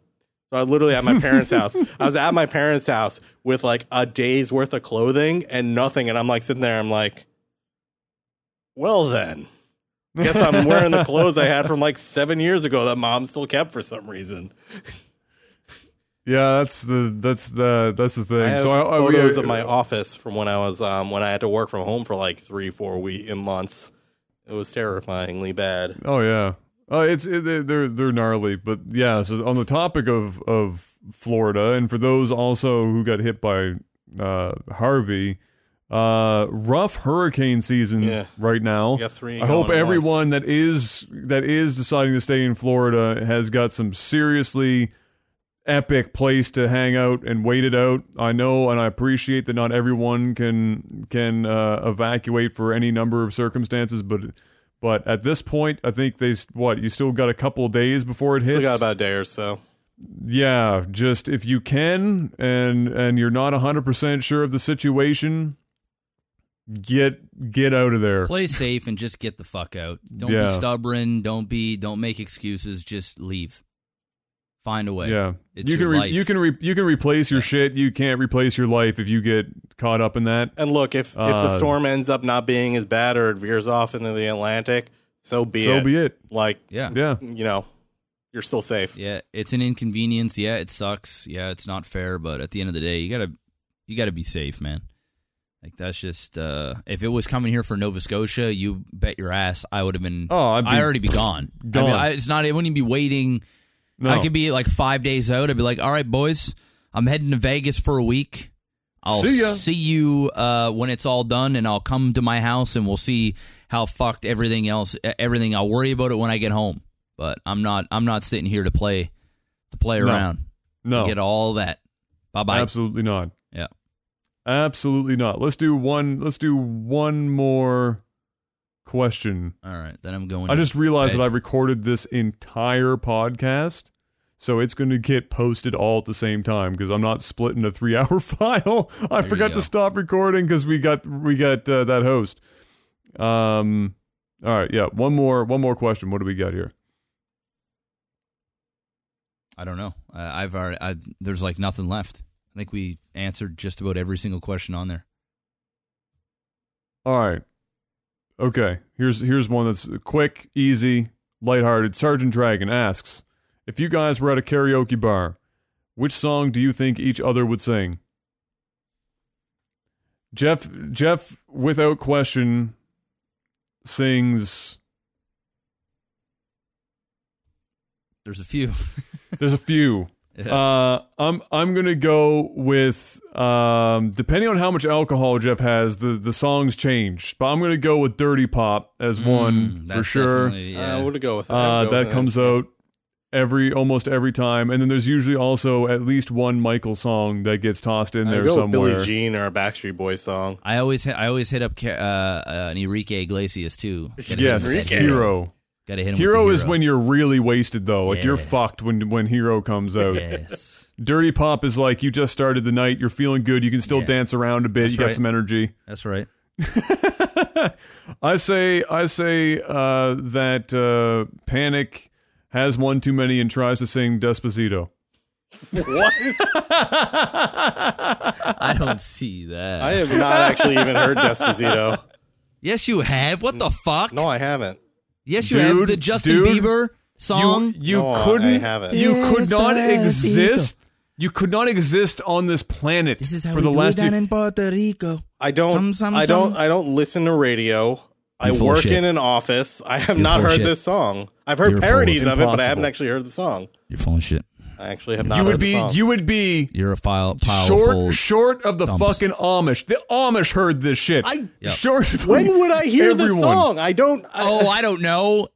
[0.51, 1.77] So I literally at my parents' house.
[1.99, 6.09] I was at my parents' house with like a day's worth of clothing and nothing.
[6.09, 7.27] And I'm like sitting there, I'm like,
[8.77, 9.49] well then.
[10.17, 13.49] Guess I'm wearing the clothes I had from like seven years ago that mom still
[13.49, 14.53] kept for some reason.
[16.27, 18.41] yeah, that's the that's the that's the thing.
[18.43, 21.23] I have so I, I, photos of my office from when I was um, when
[21.23, 23.91] I had to work from home for like three, four week in months.
[24.47, 25.97] It was terrifyingly bad.
[26.05, 26.55] Oh yeah.
[26.91, 29.23] Uh, it's it, they're they're gnarly, but yeah.
[29.23, 33.75] So on the topic of of Florida, and for those also who got hit by
[34.19, 35.39] uh, Harvey,
[35.91, 38.27] uh, rough hurricane season Yeah.
[38.39, 38.97] right now.
[38.97, 43.49] Got three I hope everyone that is that is deciding to stay in Florida has
[43.49, 44.93] got some seriously
[45.67, 48.02] epic place to hang out and wait it out.
[48.18, 53.23] I know and I appreciate that not everyone can can uh, evacuate for any number
[53.25, 54.20] of circumstances, but
[54.81, 57.73] but at this point, I think they s- what you still got a couple of
[57.73, 58.51] days before it hits.
[58.59, 59.60] Still got about a day or so.
[60.26, 65.57] yeah, just if you can and and you're not hundred percent sure of the situation,
[66.83, 68.26] get get out of there.
[68.26, 70.01] Play safe and just get the fuck out.
[70.15, 70.43] Don't Yeah.
[70.44, 71.23] be stubborn.
[71.23, 71.78] Don't be.
[71.78, 72.84] Don't make excuses.
[72.84, 73.62] Just leave.
[74.65, 75.10] Find a way.
[75.10, 76.12] Yeah, It's you can your re- life.
[76.12, 77.75] you can re- you can replace your shit.
[77.75, 80.52] You can't replace your life if you get caught up in that.
[80.57, 83.36] And look, if if the Uh, storm ends up not being as bad or it
[83.36, 84.86] veers off into the Atlantic,
[85.23, 85.84] so be so it.
[85.84, 86.18] be it.
[86.31, 86.91] Like Yeah.
[86.94, 87.67] Yeah, you know,
[88.33, 88.97] you're still safe.
[88.97, 90.39] Yeah, it's an inconvenience.
[90.39, 91.26] Yeah, it sucks.
[91.26, 93.33] Yeah, it's not fair, but at the end of the day, you gotta
[93.86, 94.81] you gotta be safe, man.
[95.62, 99.31] Like that's just uh if it was coming here for Nova Scotia, you bet your
[99.31, 100.28] ass I would have been.
[100.31, 101.52] Oh, I'd be I already be gone.
[101.62, 101.84] I gone.
[101.84, 102.47] mean, I, it's not.
[102.47, 103.43] It wouldn't even be waiting.
[103.99, 104.11] No.
[104.11, 105.51] I could be like five days out.
[105.51, 106.55] I'd be like, all right, boys,
[106.93, 108.51] I'm heading to Vegas for a week.
[109.03, 109.53] I'll See ya.
[109.53, 112.97] see you uh, when it's all done, and I'll come to my house and we'll
[112.97, 113.35] see
[113.69, 114.97] how fucked everything else.
[115.19, 115.55] Everything.
[115.55, 116.81] I'll worry about it when I get home.
[117.19, 117.87] But I'm not.
[117.91, 119.11] I'm not sitting here to play
[119.73, 120.07] to play No.
[120.07, 120.39] around.
[120.85, 121.81] no, Get all that.
[122.33, 122.61] Bye bye.
[122.61, 123.31] absolutely not.
[123.53, 123.67] Yeah.
[124.47, 125.41] Absolutely not.
[125.41, 126.21] Let's do one.
[126.21, 128.03] Let's do one more
[128.85, 129.55] question.
[129.65, 130.51] All right, then I'm going.
[130.51, 131.21] I just realized bed.
[131.21, 133.91] that I recorded this entire podcast,
[134.37, 137.65] so it's going to get posted all at the same time because I'm not splitting
[137.65, 138.91] a three-hour file.
[139.11, 142.41] I you forgot to stop recording because we got we got uh, that host.
[143.19, 143.95] Um.
[144.45, 144.71] All right.
[144.73, 144.87] Yeah.
[144.93, 145.45] One more.
[145.45, 146.11] One more question.
[146.11, 146.73] What do we got here?
[149.57, 149.95] I don't know.
[150.13, 150.79] I, I've already.
[150.81, 152.23] I, there's like nothing left.
[152.55, 155.07] I think we answered just about every single question on there.
[157.07, 157.43] All right.
[158.39, 158.81] Okay.
[158.97, 161.09] Here's here's one that's quick, easy,
[161.41, 161.97] lighthearted.
[161.97, 163.23] Sergeant Dragon asks,
[163.67, 165.39] if you guys were at a karaoke bar,
[165.95, 167.99] which song do you think each other would sing?
[170.35, 172.75] Jeff Jeff without question
[173.85, 174.79] sings
[178.25, 178.73] There's a few.
[179.39, 180.09] there's a few.
[180.37, 180.53] Yeah.
[180.55, 186.15] Uh, I'm I'm gonna go with um, depending on how much alcohol Jeff has, the
[186.15, 187.39] the songs change.
[187.39, 190.45] But I'm gonna go with Dirty Pop as one Mm, for sure.
[190.49, 190.97] definitely- Yeah.
[190.97, 191.55] Uh, what to go with that?
[191.55, 192.65] Uh, Go that with comes out
[193.33, 197.59] every almost every time, and then there's usually also at least one Michael song that
[197.59, 198.91] gets tossed in I there go with somewhere.
[198.95, 200.59] Billie Jean or a Backstreet Boys song.
[200.63, 204.11] I always hit, I always hit up uh, uh, an Enrique Iglesias too.
[204.29, 204.99] Yes, in Enrique.
[205.01, 205.53] hero.
[205.87, 206.17] Got to hit him.
[206.17, 206.71] Hero, with is the hero.
[206.71, 208.07] when you're really wasted though.
[208.09, 210.15] Like you're fucked when when Hero comes out.
[210.15, 213.81] Yes, Dirty Pop is like you just started the night, you're feeling good, you can
[213.83, 214.07] still Yeah.
[214.07, 215.73] dance around a bit, you got some energy.
[215.87, 216.27] that's right.
[218.23, 222.11] I say I say uh, that uh, Panic
[222.51, 224.89] has one too many and tries to sing Despacito.
[225.73, 226.13] What?
[228.59, 229.83] I don't see that.
[229.83, 232.03] I have not actually even heard Despacito.
[232.61, 233.43] yes, you have.
[233.43, 234.13] What the fuck?
[234.13, 234.79] No, I haven't.
[235.25, 237.75] Yes, you Dude, have the Justin dude, Bieber song.
[237.75, 238.94] You you No, I couldn't haven't.
[238.94, 240.01] you could not Despacito.
[240.03, 240.85] exist.
[241.17, 243.99] You could not exist on this planet this is how for we the do last
[243.99, 245.20] it down in Puerto Rico.
[245.41, 245.73] I don't.
[245.73, 246.53] Some, some, I don't.
[246.53, 246.61] some.
[246.61, 248.01] I don't listen to radio.
[248.41, 249.81] I You're work in an office.
[249.86, 250.65] I have You're not heard shit.
[250.65, 251.28] this song.
[251.47, 253.69] I've heard You're full of parodies of it, but I haven't actually heard the song.
[253.89, 254.44] You're full of shit.
[254.85, 255.93] I actually have not you heard would the be song.
[255.95, 258.11] you would be You're a file, pile short full.
[258.13, 259.03] short of the dumps.
[259.05, 259.87] fucking Amish.
[259.87, 261.25] The Amish heard this shit.
[261.27, 261.73] I- Yep.
[261.73, 262.27] Short.
[262.27, 263.43] when would I hear the Everyone.
[263.43, 263.79] song?
[263.79, 264.25] I don't.
[264.27, 265.49] I, oh, I don't know.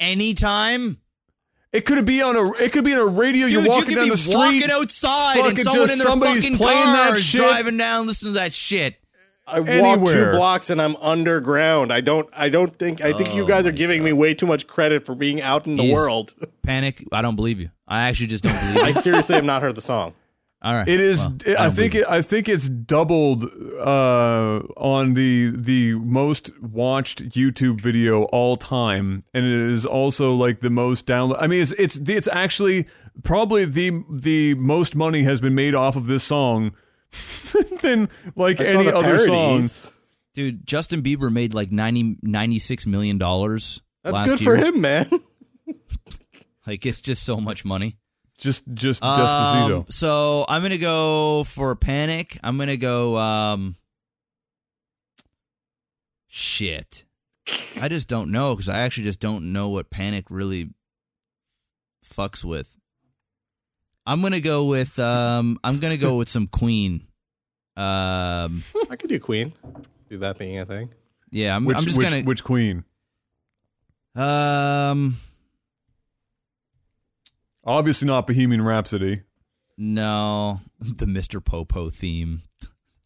[0.00, 0.98] Anytime.
[1.72, 2.52] It could be on a.
[2.62, 3.46] It could be on a radio.
[3.46, 4.34] Dude, you're you walking could down be the street.
[4.36, 7.40] walking outside and fucking someone just in their somebody's fucking playing car that is shit.
[7.40, 8.96] driving down listening to that shit.
[9.46, 10.30] I walk Anywhere.
[10.32, 11.92] two blocks and I'm underground.
[11.92, 12.28] I don't.
[12.36, 13.02] I don't think.
[13.04, 15.66] I think you oh guys are giving me way too much credit for being out
[15.66, 16.34] in the He's- world.
[16.62, 17.04] Panic.
[17.12, 17.70] I don't believe you.
[17.86, 18.94] I actually just don't believe I you.
[18.94, 20.14] seriously have not heard the song.
[20.62, 20.88] All right.
[20.88, 21.26] It is.
[21.26, 21.94] Well, it- I, don't think.
[21.94, 29.24] It, I think it's doubled uh, on the the most watched YouTube video all time,
[29.34, 31.36] and it is also like the most download.
[31.38, 32.86] I mean, it's it's it's actually
[33.22, 36.74] probably the the most money has been made off of this song
[37.82, 39.68] than like I any the other song.
[40.32, 44.56] Dude, Justin Bieber made like 90, 96 million dollars That's last good year.
[44.56, 45.08] for him, man.
[46.66, 47.96] Like it's just so much money.
[48.38, 52.38] Just just Um, so I'm gonna go for Panic.
[52.42, 53.16] I'm gonna go.
[53.16, 53.76] um
[56.28, 57.04] Shit.
[57.80, 60.70] I just don't know because I actually just don't know what Panic really
[62.04, 62.76] fucks with.
[64.06, 64.98] I'm gonna go with.
[64.98, 67.06] um I'm gonna go with some Queen.
[67.76, 68.62] Um.
[68.90, 69.52] I could do Queen.
[70.08, 70.90] Do that being a thing.
[71.30, 72.22] Yeah, I'm, Which I'm just which, gonna.
[72.22, 72.84] which queen?
[74.14, 75.16] um.
[77.66, 79.22] Obviously not Bohemian Rhapsody.
[79.76, 81.44] No, the Mr.
[81.44, 82.42] Popo theme.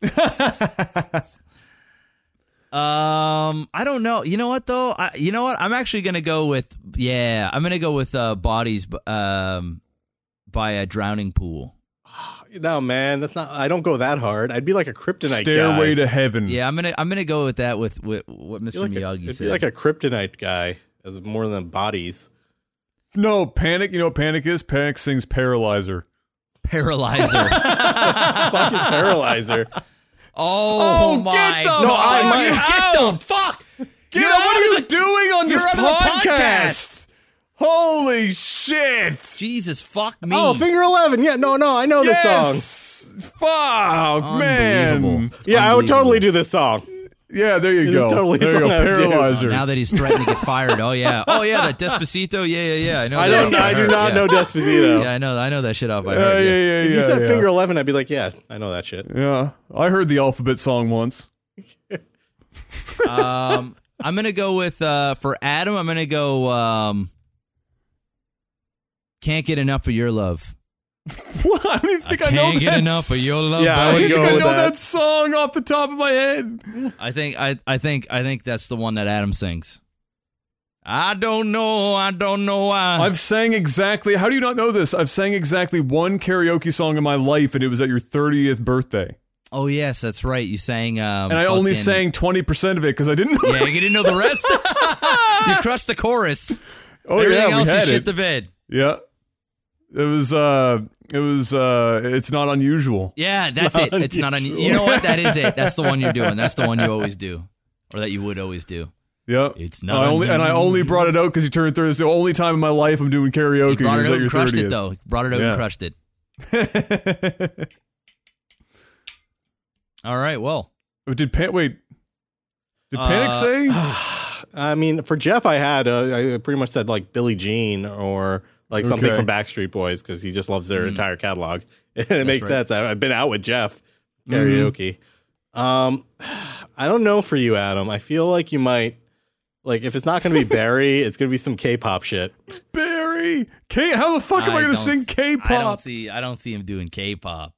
[2.73, 4.23] um, I don't know.
[4.23, 4.95] You know what though?
[4.99, 5.61] I, you know what?
[5.61, 7.49] I'm actually gonna go with yeah.
[7.53, 9.81] I'm gonna go with uh, bodies um
[10.51, 11.75] by a drowning pool.
[12.51, 13.51] No, man, that's not.
[13.51, 14.51] I don't go that hard.
[14.51, 16.03] I'd be like a kryptonite Stairway guy.
[16.03, 16.49] to Heaven.
[16.49, 18.81] Yeah, I'm gonna I'm gonna go with that with, with what Mr.
[18.81, 19.45] like a, Miyagi it'd said.
[19.45, 22.31] be like a kryptonite guy as more than bodies.
[23.19, 23.91] No, Panic.
[23.93, 24.63] You know what Panic is?
[24.63, 26.07] Panic sings Paralyzer.
[26.63, 27.49] paralyzer.
[27.51, 29.67] Fuck is paralyzer.
[30.37, 31.83] oh, Oh, my get the god!
[31.83, 33.13] No, I- You my- get out!
[33.13, 33.65] the fuck.
[34.11, 34.37] Get You're out!
[34.37, 37.09] out What are you the- doing on this you're out of the podcast?
[37.55, 39.35] Holy shit!
[39.37, 40.31] Jesus, fuck me.
[40.33, 41.25] Oh, Finger Eleven.
[41.25, 43.21] Yeah, no, no, I know this song.
[43.21, 45.33] Fuck, man.
[45.45, 46.87] Yeah, I would totally do this song.
[47.31, 48.09] Yeah, there you It is go.
[48.09, 48.69] totally there you go.
[48.69, 49.09] something I would do.
[49.11, 49.49] Paralyzer.
[49.51, 50.81] Now that he's threatening to get fired.
[50.81, 51.25] Oh yeah.
[51.27, 52.49] Oh yeah, that Despacito.
[52.49, 53.01] Yeah, yeah, yeah.
[53.03, 53.19] I know.
[53.21, 53.47] I don't.
[53.55, 54.15] off by I do not yeah.
[54.15, 55.03] know Despacito.
[55.03, 55.37] Yeah, I know.
[55.39, 56.37] I know that shit off by yeah, heart.
[56.37, 56.51] yeah, Yeah.
[56.55, 57.29] yeah, If you yeah, said yeah.
[57.29, 59.07] Finger Eleven, I'd be like, yeah, I know that shit.
[59.15, 61.29] Yeah, I heard the alphabet song once.
[63.07, 65.77] Um, I'm gonna go with uh for Adam.
[65.77, 66.49] I'm gonna go.
[66.49, 67.11] Um,
[69.21, 70.55] can't get enough of your love.
[71.43, 71.65] What?
[71.67, 73.62] I don't even think I, I know can't get that enough of your love.
[73.65, 74.15] Yeah, I I would don't baby.
[74.28, 74.57] think I know that.
[74.57, 76.93] that song off the top of my head.
[76.99, 79.81] I think I I think I think that's the one that Adam sings.
[80.91, 81.95] I don't know.
[81.95, 82.99] I don't know why.
[83.01, 84.15] I've sang exactly.
[84.17, 84.95] How do you not know this?
[84.95, 88.62] I've sang exactly one karaoke song in my life, and it was at your 30th
[88.62, 89.17] birthday.
[89.53, 90.47] oh yes, that's right.
[90.47, 90.99] You sang.
[90.99, 93.51] Um, And I only sang 20% of it because I didn't know.
[93.51, 94.45] Yeah, you didn't know the rest.
[95.49, 96.59] you crushed the chorus.
[97.07, 98.49] oh, Everything yeah, else we you had shit the bed.
[98.69, 98.97] yeah.
[99.95, 100.81] It was, uh,
[101.12, 103.12] it was, uh, it's not unusual.
[103.17, 103.93] Yeah, that's it.
[103.95, 104.45] It's not on.
[104.45, 105.03] You know what?
[105.05, 105.57] That is it.
[105.57, 106.37] That's the one you're doing.
[106.37, 107.49] That's the one you always do,
[107.95, 108.91] or that you would always do.
[109.27, 109.51] Yeah.
[109.57, 111.91] It's not I only, and I only brought it out because you turned 30.
[111.91, 113.81] It's the only time in my life I'm doing karaoke.
[113.81, 114.65] You brought is it out and crushed 30th.
[114.65, 114.95] it though.
[115.07, 115.47] Brought it out Yeah.
[115.49, 115.95] and crushed it.
[120.05, 120.41] All right.
[120.41, 120.73] Well,
[121.12, 121.78] Did Pan, wait,
[122.91, 123.69] did Panic Uh, say?
[124.55, 128.45] I mean, for Jeff, I had uh, I pretty much said like Billie Jean or
[128.71, 130.89] like something from Backstreet Boys because he just loves their Mm.
[130.89, 131.63] entire catalog.
[131.97, 132.69] And it makes right.
[132.69, 132.71] sense.
[132.71, 133.83] I, I've been out with Jeff
[134.29, 134.35] Mm-hmm.
[134.35, 134.99] karaoke.
[135.59, 136.05] Um,
[136.77, 137.89] I don't know for you, Adam.
[137.91, 138.99] I feel like you might
[139.65, 142.33] like if it's not going to be Barry, it's going to be some K-pop shit.
[142.73, 143.49] Barry!
[143.69, 145.51] K, how the fuck am I, I going to sing K-pop?
[145.51, 146.09] I don't see.
[146.09, 147.53] I don't see him doing K-pop.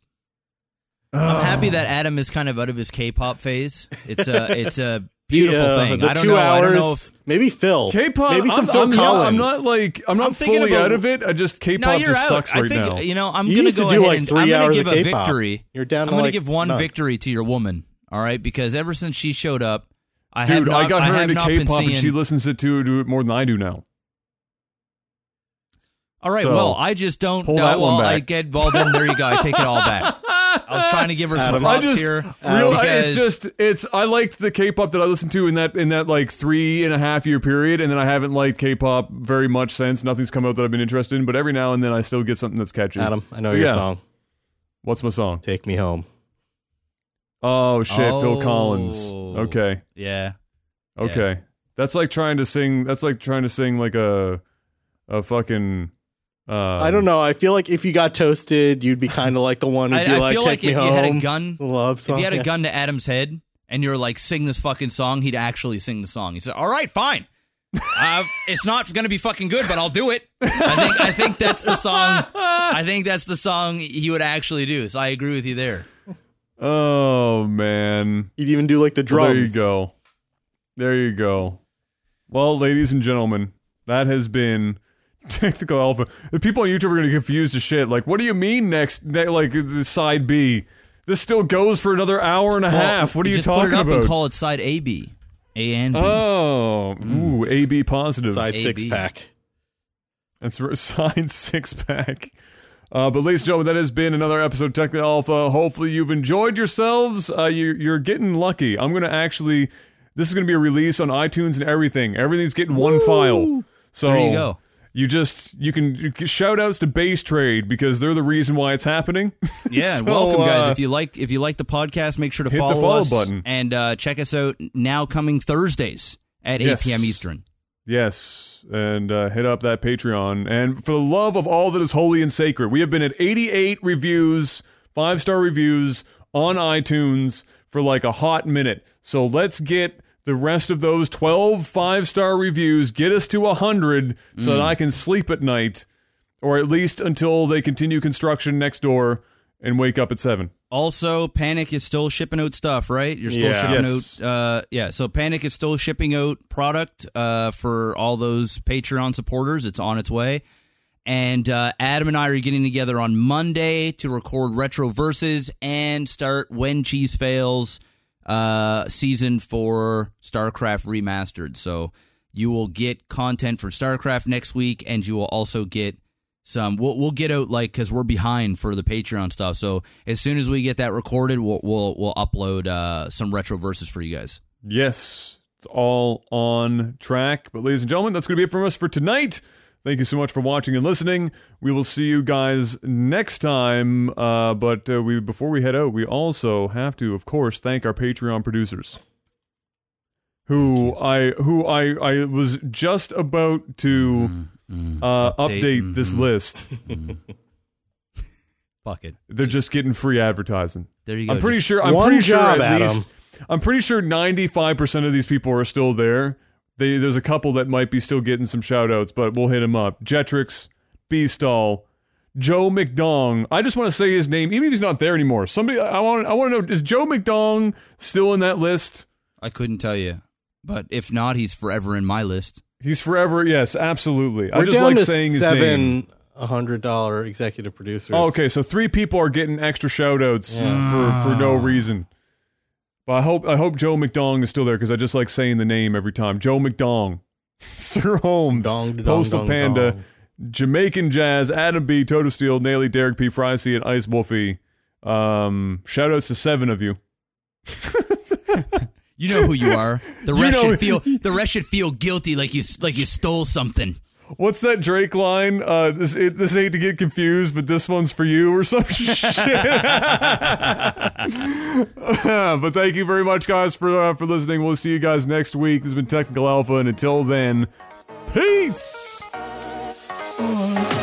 [1.13, 3.89] I'm happy that Adam is kind of out of his K-pop phase.
[4.07, 6.01] It's a it's a beautiful Yeah, thing.
[6.01, 6.37] The I don't two know.
[6.37, 6.59] hours.
[6.59, 7.91] I don't know if maybe Phil.
[7.93, 8.31] K-pop.
[8.33, 8.97] Maybe some I'm, Phil I'm Collins.
[8.97, 11.23] Not, I'm not like I'm not I'm thinking fully about- out of it.
[11.23, 12.29] I just K-pop you're just out.
[12.29, 12.99] sucks I right think now.
[13.01, 13.31] you know.
[13.33, 15.65] I'm You gonna go ahead like, and I'm gonna give a victory.
[15.73, 16.79] You're down I'm gonna like, give one none.
[16.79, 17.85] victory to your woman.
[18.13, 19.87] All right, because ever since she showed up,
[20.33, 22.11] I have Dude, not, I got her have into not been K-pop, and seeing- she
[22.11, 23.85] listens to to do it more than I do now.
[26.23, 27.47] All right, So, well, I just don't.
[27.47, 27.65] pull know.
[27.65, 28.27] that one well, I back.
[28.27, 28.53] get.
[28.53, 29.27] Well, then there you go.
[29.27, 30.17] I take it all back.
[30.71, 32.35] I was trying to give her some Adam, I props just here.
[32.43, 35.55] Uh, real, because- it's just it's I liked the K-pop that I listened to in
[35.55, 38.59] that in that like three and a half year period, and then I haven't liked
[38.59, 40.05] K-pop very much since.
[40.05, 42.23] Nothing's come out that I've been interested in, but every now and then I still
[42.23, 43.01] get something that's catchy.
[43.01, 43.75] Adam, I know But your yeah.
[43.75, 44.01] song.
[44.83, 45.41] What's my song?
[45.41, 46.05] Take me home.
[47.43, 48.41] Oh shit, Phil Oh.
[48.41, 49.11] Collins.
[49.11, 50.33] Okay, yeah.
[50.99, 51.41] okay,
[51.75, 52.85] that's like trying to sing.
[52.85, 54.41] That's like trying to sing like a
[55.09, 55.91] a fucking.
[56.51, 57.21] Uh, I don't know.
[57.21, 60.01] I feel like if you got toasted, you'd be kind of like the one who'd
[60.01, 61.99] I, be I like, feel "Take like me if home." you had a gun, Love
[62.01, 65.23] if you had a gun to Adam's head, and you're like, sing this fucking song,
[65.23, 66.35] he'd actually sing the song.
[66.35, 67.27] He said, "All right, fine."
[68.01, 70.29] uh, it's not going to be fucking good, but I'll do it.
[70.41, 72.25] I think I think that's the song.
[72.35, 74.89] I think that's the song he would actually do.
[74.89, 75.87] So I agree with you there.
[76.59, 78.33] Oh man.
[78.37, 79.55] You'd even do like the Well, drums.
[79.55, 79.93] there you go.
[80.77, 81.61] There you go.
[82.29, 83.53] Well, ladies and gentlemen,
[83.87, 84.79] that has been
[85.41, 86.07] Technical Alpha.
[86.31, 87.89] The people on YouTube are going to confuse the shit.
[87.89, 89.05] Like, what do you mean next?
[89.05, 90.67] ne- Like, the side B?
[91.07, 93.17] This still goes for another hour and a half.
[93.17, 93.99] What are you just talking put it up about?
[94.01, 95.13] and call it side A B,
[95.57, 96.01] A and B.
[96.03, 98.35] oh, ooh, AB positive.
[98.35, 98.63] Side AB.
[98.63, 99.31] six pack.
[100.41, 102.31] That's right, side six pack.
[102.93, 105.51] Uh, but ladies and gentlemen, that has been another episode of Technical Alpha.
[105.51, 107.31] Hopefully you've enjoyed yourselves.
[107.31, 108.77] Uh, you, you're getting lucky.
[108.79, 109.69] I'm going to actually,
[110.17, 112.17] this is going to be a release on iTunes and everything.
[112.17, 113.63] Everything's getting one file.
[113.93, 114.59] So There you go.
[114.93, 118.57] You just you can, you can shout outs to Base Trade because they're the reason
[118.57, 119.33] why it's happening.
[119.71, 120.69] Yeah, So, welcome guys.
[120.69, 122.81] uh, If you like if you like the podcast, make sure to hit the follow,
[122.81, 123.43] follow us button.
[123.45, 126.85] and uh, check us out now coming Thursdays at Yes.
[126.85, 127.01] 8 p.m.
[127.05, 127.45] Eastern.
[127.87, 130.51] Yes, and uh, hit up that Patreon.
[130.51, 133.13] And for the love of all that is holy and sacred, we have been at
[133.19, 134.63] 88 reviews,
[134.95, 136.03] five star reviews
[136.33, 138.85] on iTunes for like a hot minute.
[139.03, 144.17] So let's get the rest of those 12 five star reviews, get us to 100
[144.39, 145.87] so that I can sleep at night,
[146.43, 149.23] or at least until they continue construction next door
[149.63, 150.51] and wake up at 7.
[150.71, 153.17] Also, Panic is still shipping out stuff, right?
[153.19, 153.61] You're still Yeah.
[153.61, 154.21] shipping Yes.
[154.23, 154.27] out.
[154.27, 159.67] Uh, yeah, so Panic is still shipping out product uh, for all those Patreon supporters.
[159.67, 160.43] It's on its way.
[161.07, 166.09] And uh, Adam and I are getting together on Monday to record Retro Verses and
[166.09, 167.81] start When Cheese Fails
[168.31, 171.57] uh, season for StarCraft Remastered.
[171.57, 171.93] So
[172.33, 175.99] you will get content for StarCraft next week, and you will also get
[176.45, 176.77] some.
[176.77, 179.57] We'll we'll get out like because we're behind for the Patreon stuff.
[179.57, 183.57] So as soon as we get that recorded, we'll we'll, we'll upload uh, some retro
[183.57, 184.41] verses for you guys.
[184.63, 187.49] Yes, it's all on track.
[187.53, 189.41] But, ladies and gentlemen, that's going to be it from us for tonight.
[189.83, 191.31] Thank you so much for watching and listening.
[191.61, 194.11] We will see you guys next time.
[194.11, 197.87] Uh, but uh, we before we head out, we also have to, of course, thank
[197.87, 198.99] our Patreon producers,
[200.45, 204.29] who I who I I was just about to
[204.71, 206.19] uh, Update, update this mhm.
[206.19, 206.71] list.
[208.85, 209.17] Fuck it.
[209.29, 210.89] They're just getting free advertising.
[211.05, 211.35] There you go.
[211.35, 211.83] I'm pretty Just- sure.
[211.83, 212.87] I'm pretty sure at Adam.
[212.89, 213.09] least.
[213.49, 216.37] I'm pretty sure 95 percent of these people are still there.
[216.81, 219.63] They, there's a couple that might be still getting some shout outs, but we'll hit
[219.63, 220.03] him up.
[220.03, 220.71] Jetrix,
[221.11, 221.83] Beastall,
[222.39, 223.45] Joe McDong.
[223.51, 225.47] I just want to say his name, even if he's not there anymore.
[225.47, 229.07] Somebody, I want, I want to know: is Joe McDong still in that list?
[229.43, 230.23] I couldn't tell you,
[230.65, 232.63] but if not, he's forever in my list.
[232.83, 233.45] He's forever.
[233.45, 234.51] Yes, absolutely.
[234.51, 236.07] I We're just down like to saying his name.
[236.07, 236.07] seven
[236.49, 238.15] hundred dollar executive producers.
[238.15, 242.07] Oh, okay, so three people are getting extra shout outs for, for no reason.
[243.07, 245.59] But I hope I hope Joe McDong is still there because I just like saying
[245.59, 246.39] the name every time.
[246.39, 247.21] Joe McDong.
[247.61, 250.05] Sir Holmes, Dong, dong, Postal dong, Panda, dong.
[250.51, 254.59] Jamaican Jazz, Adam B, Toto Steel, Naily, Derek P, Frycy, and Ice Wolfie.
[255.03, 256.97] Um, shout outs to seven of you.
[259.17, 260.01] You know who you are.
[260.25, 263.05] The You rest know- should feel the rest should feel guilty, like you like you
[263.05, 263.97] stole something.
[264.37, 265.63] What's that Drake line?
[265.63, 268.85] Uh, this it, this ain't to get confused, but this one's for you or some
[268.89, 269.17] shit.
[272.25, 274.65] but thank you very much, guys, for uh, for listening.
[274.65, 275.83] We'll see you guys next week.
[275.83, 277.67] This has been Technical Alpha, and until then,
[278.33, 279.23] peace.
[280.41, 280.97] Bye.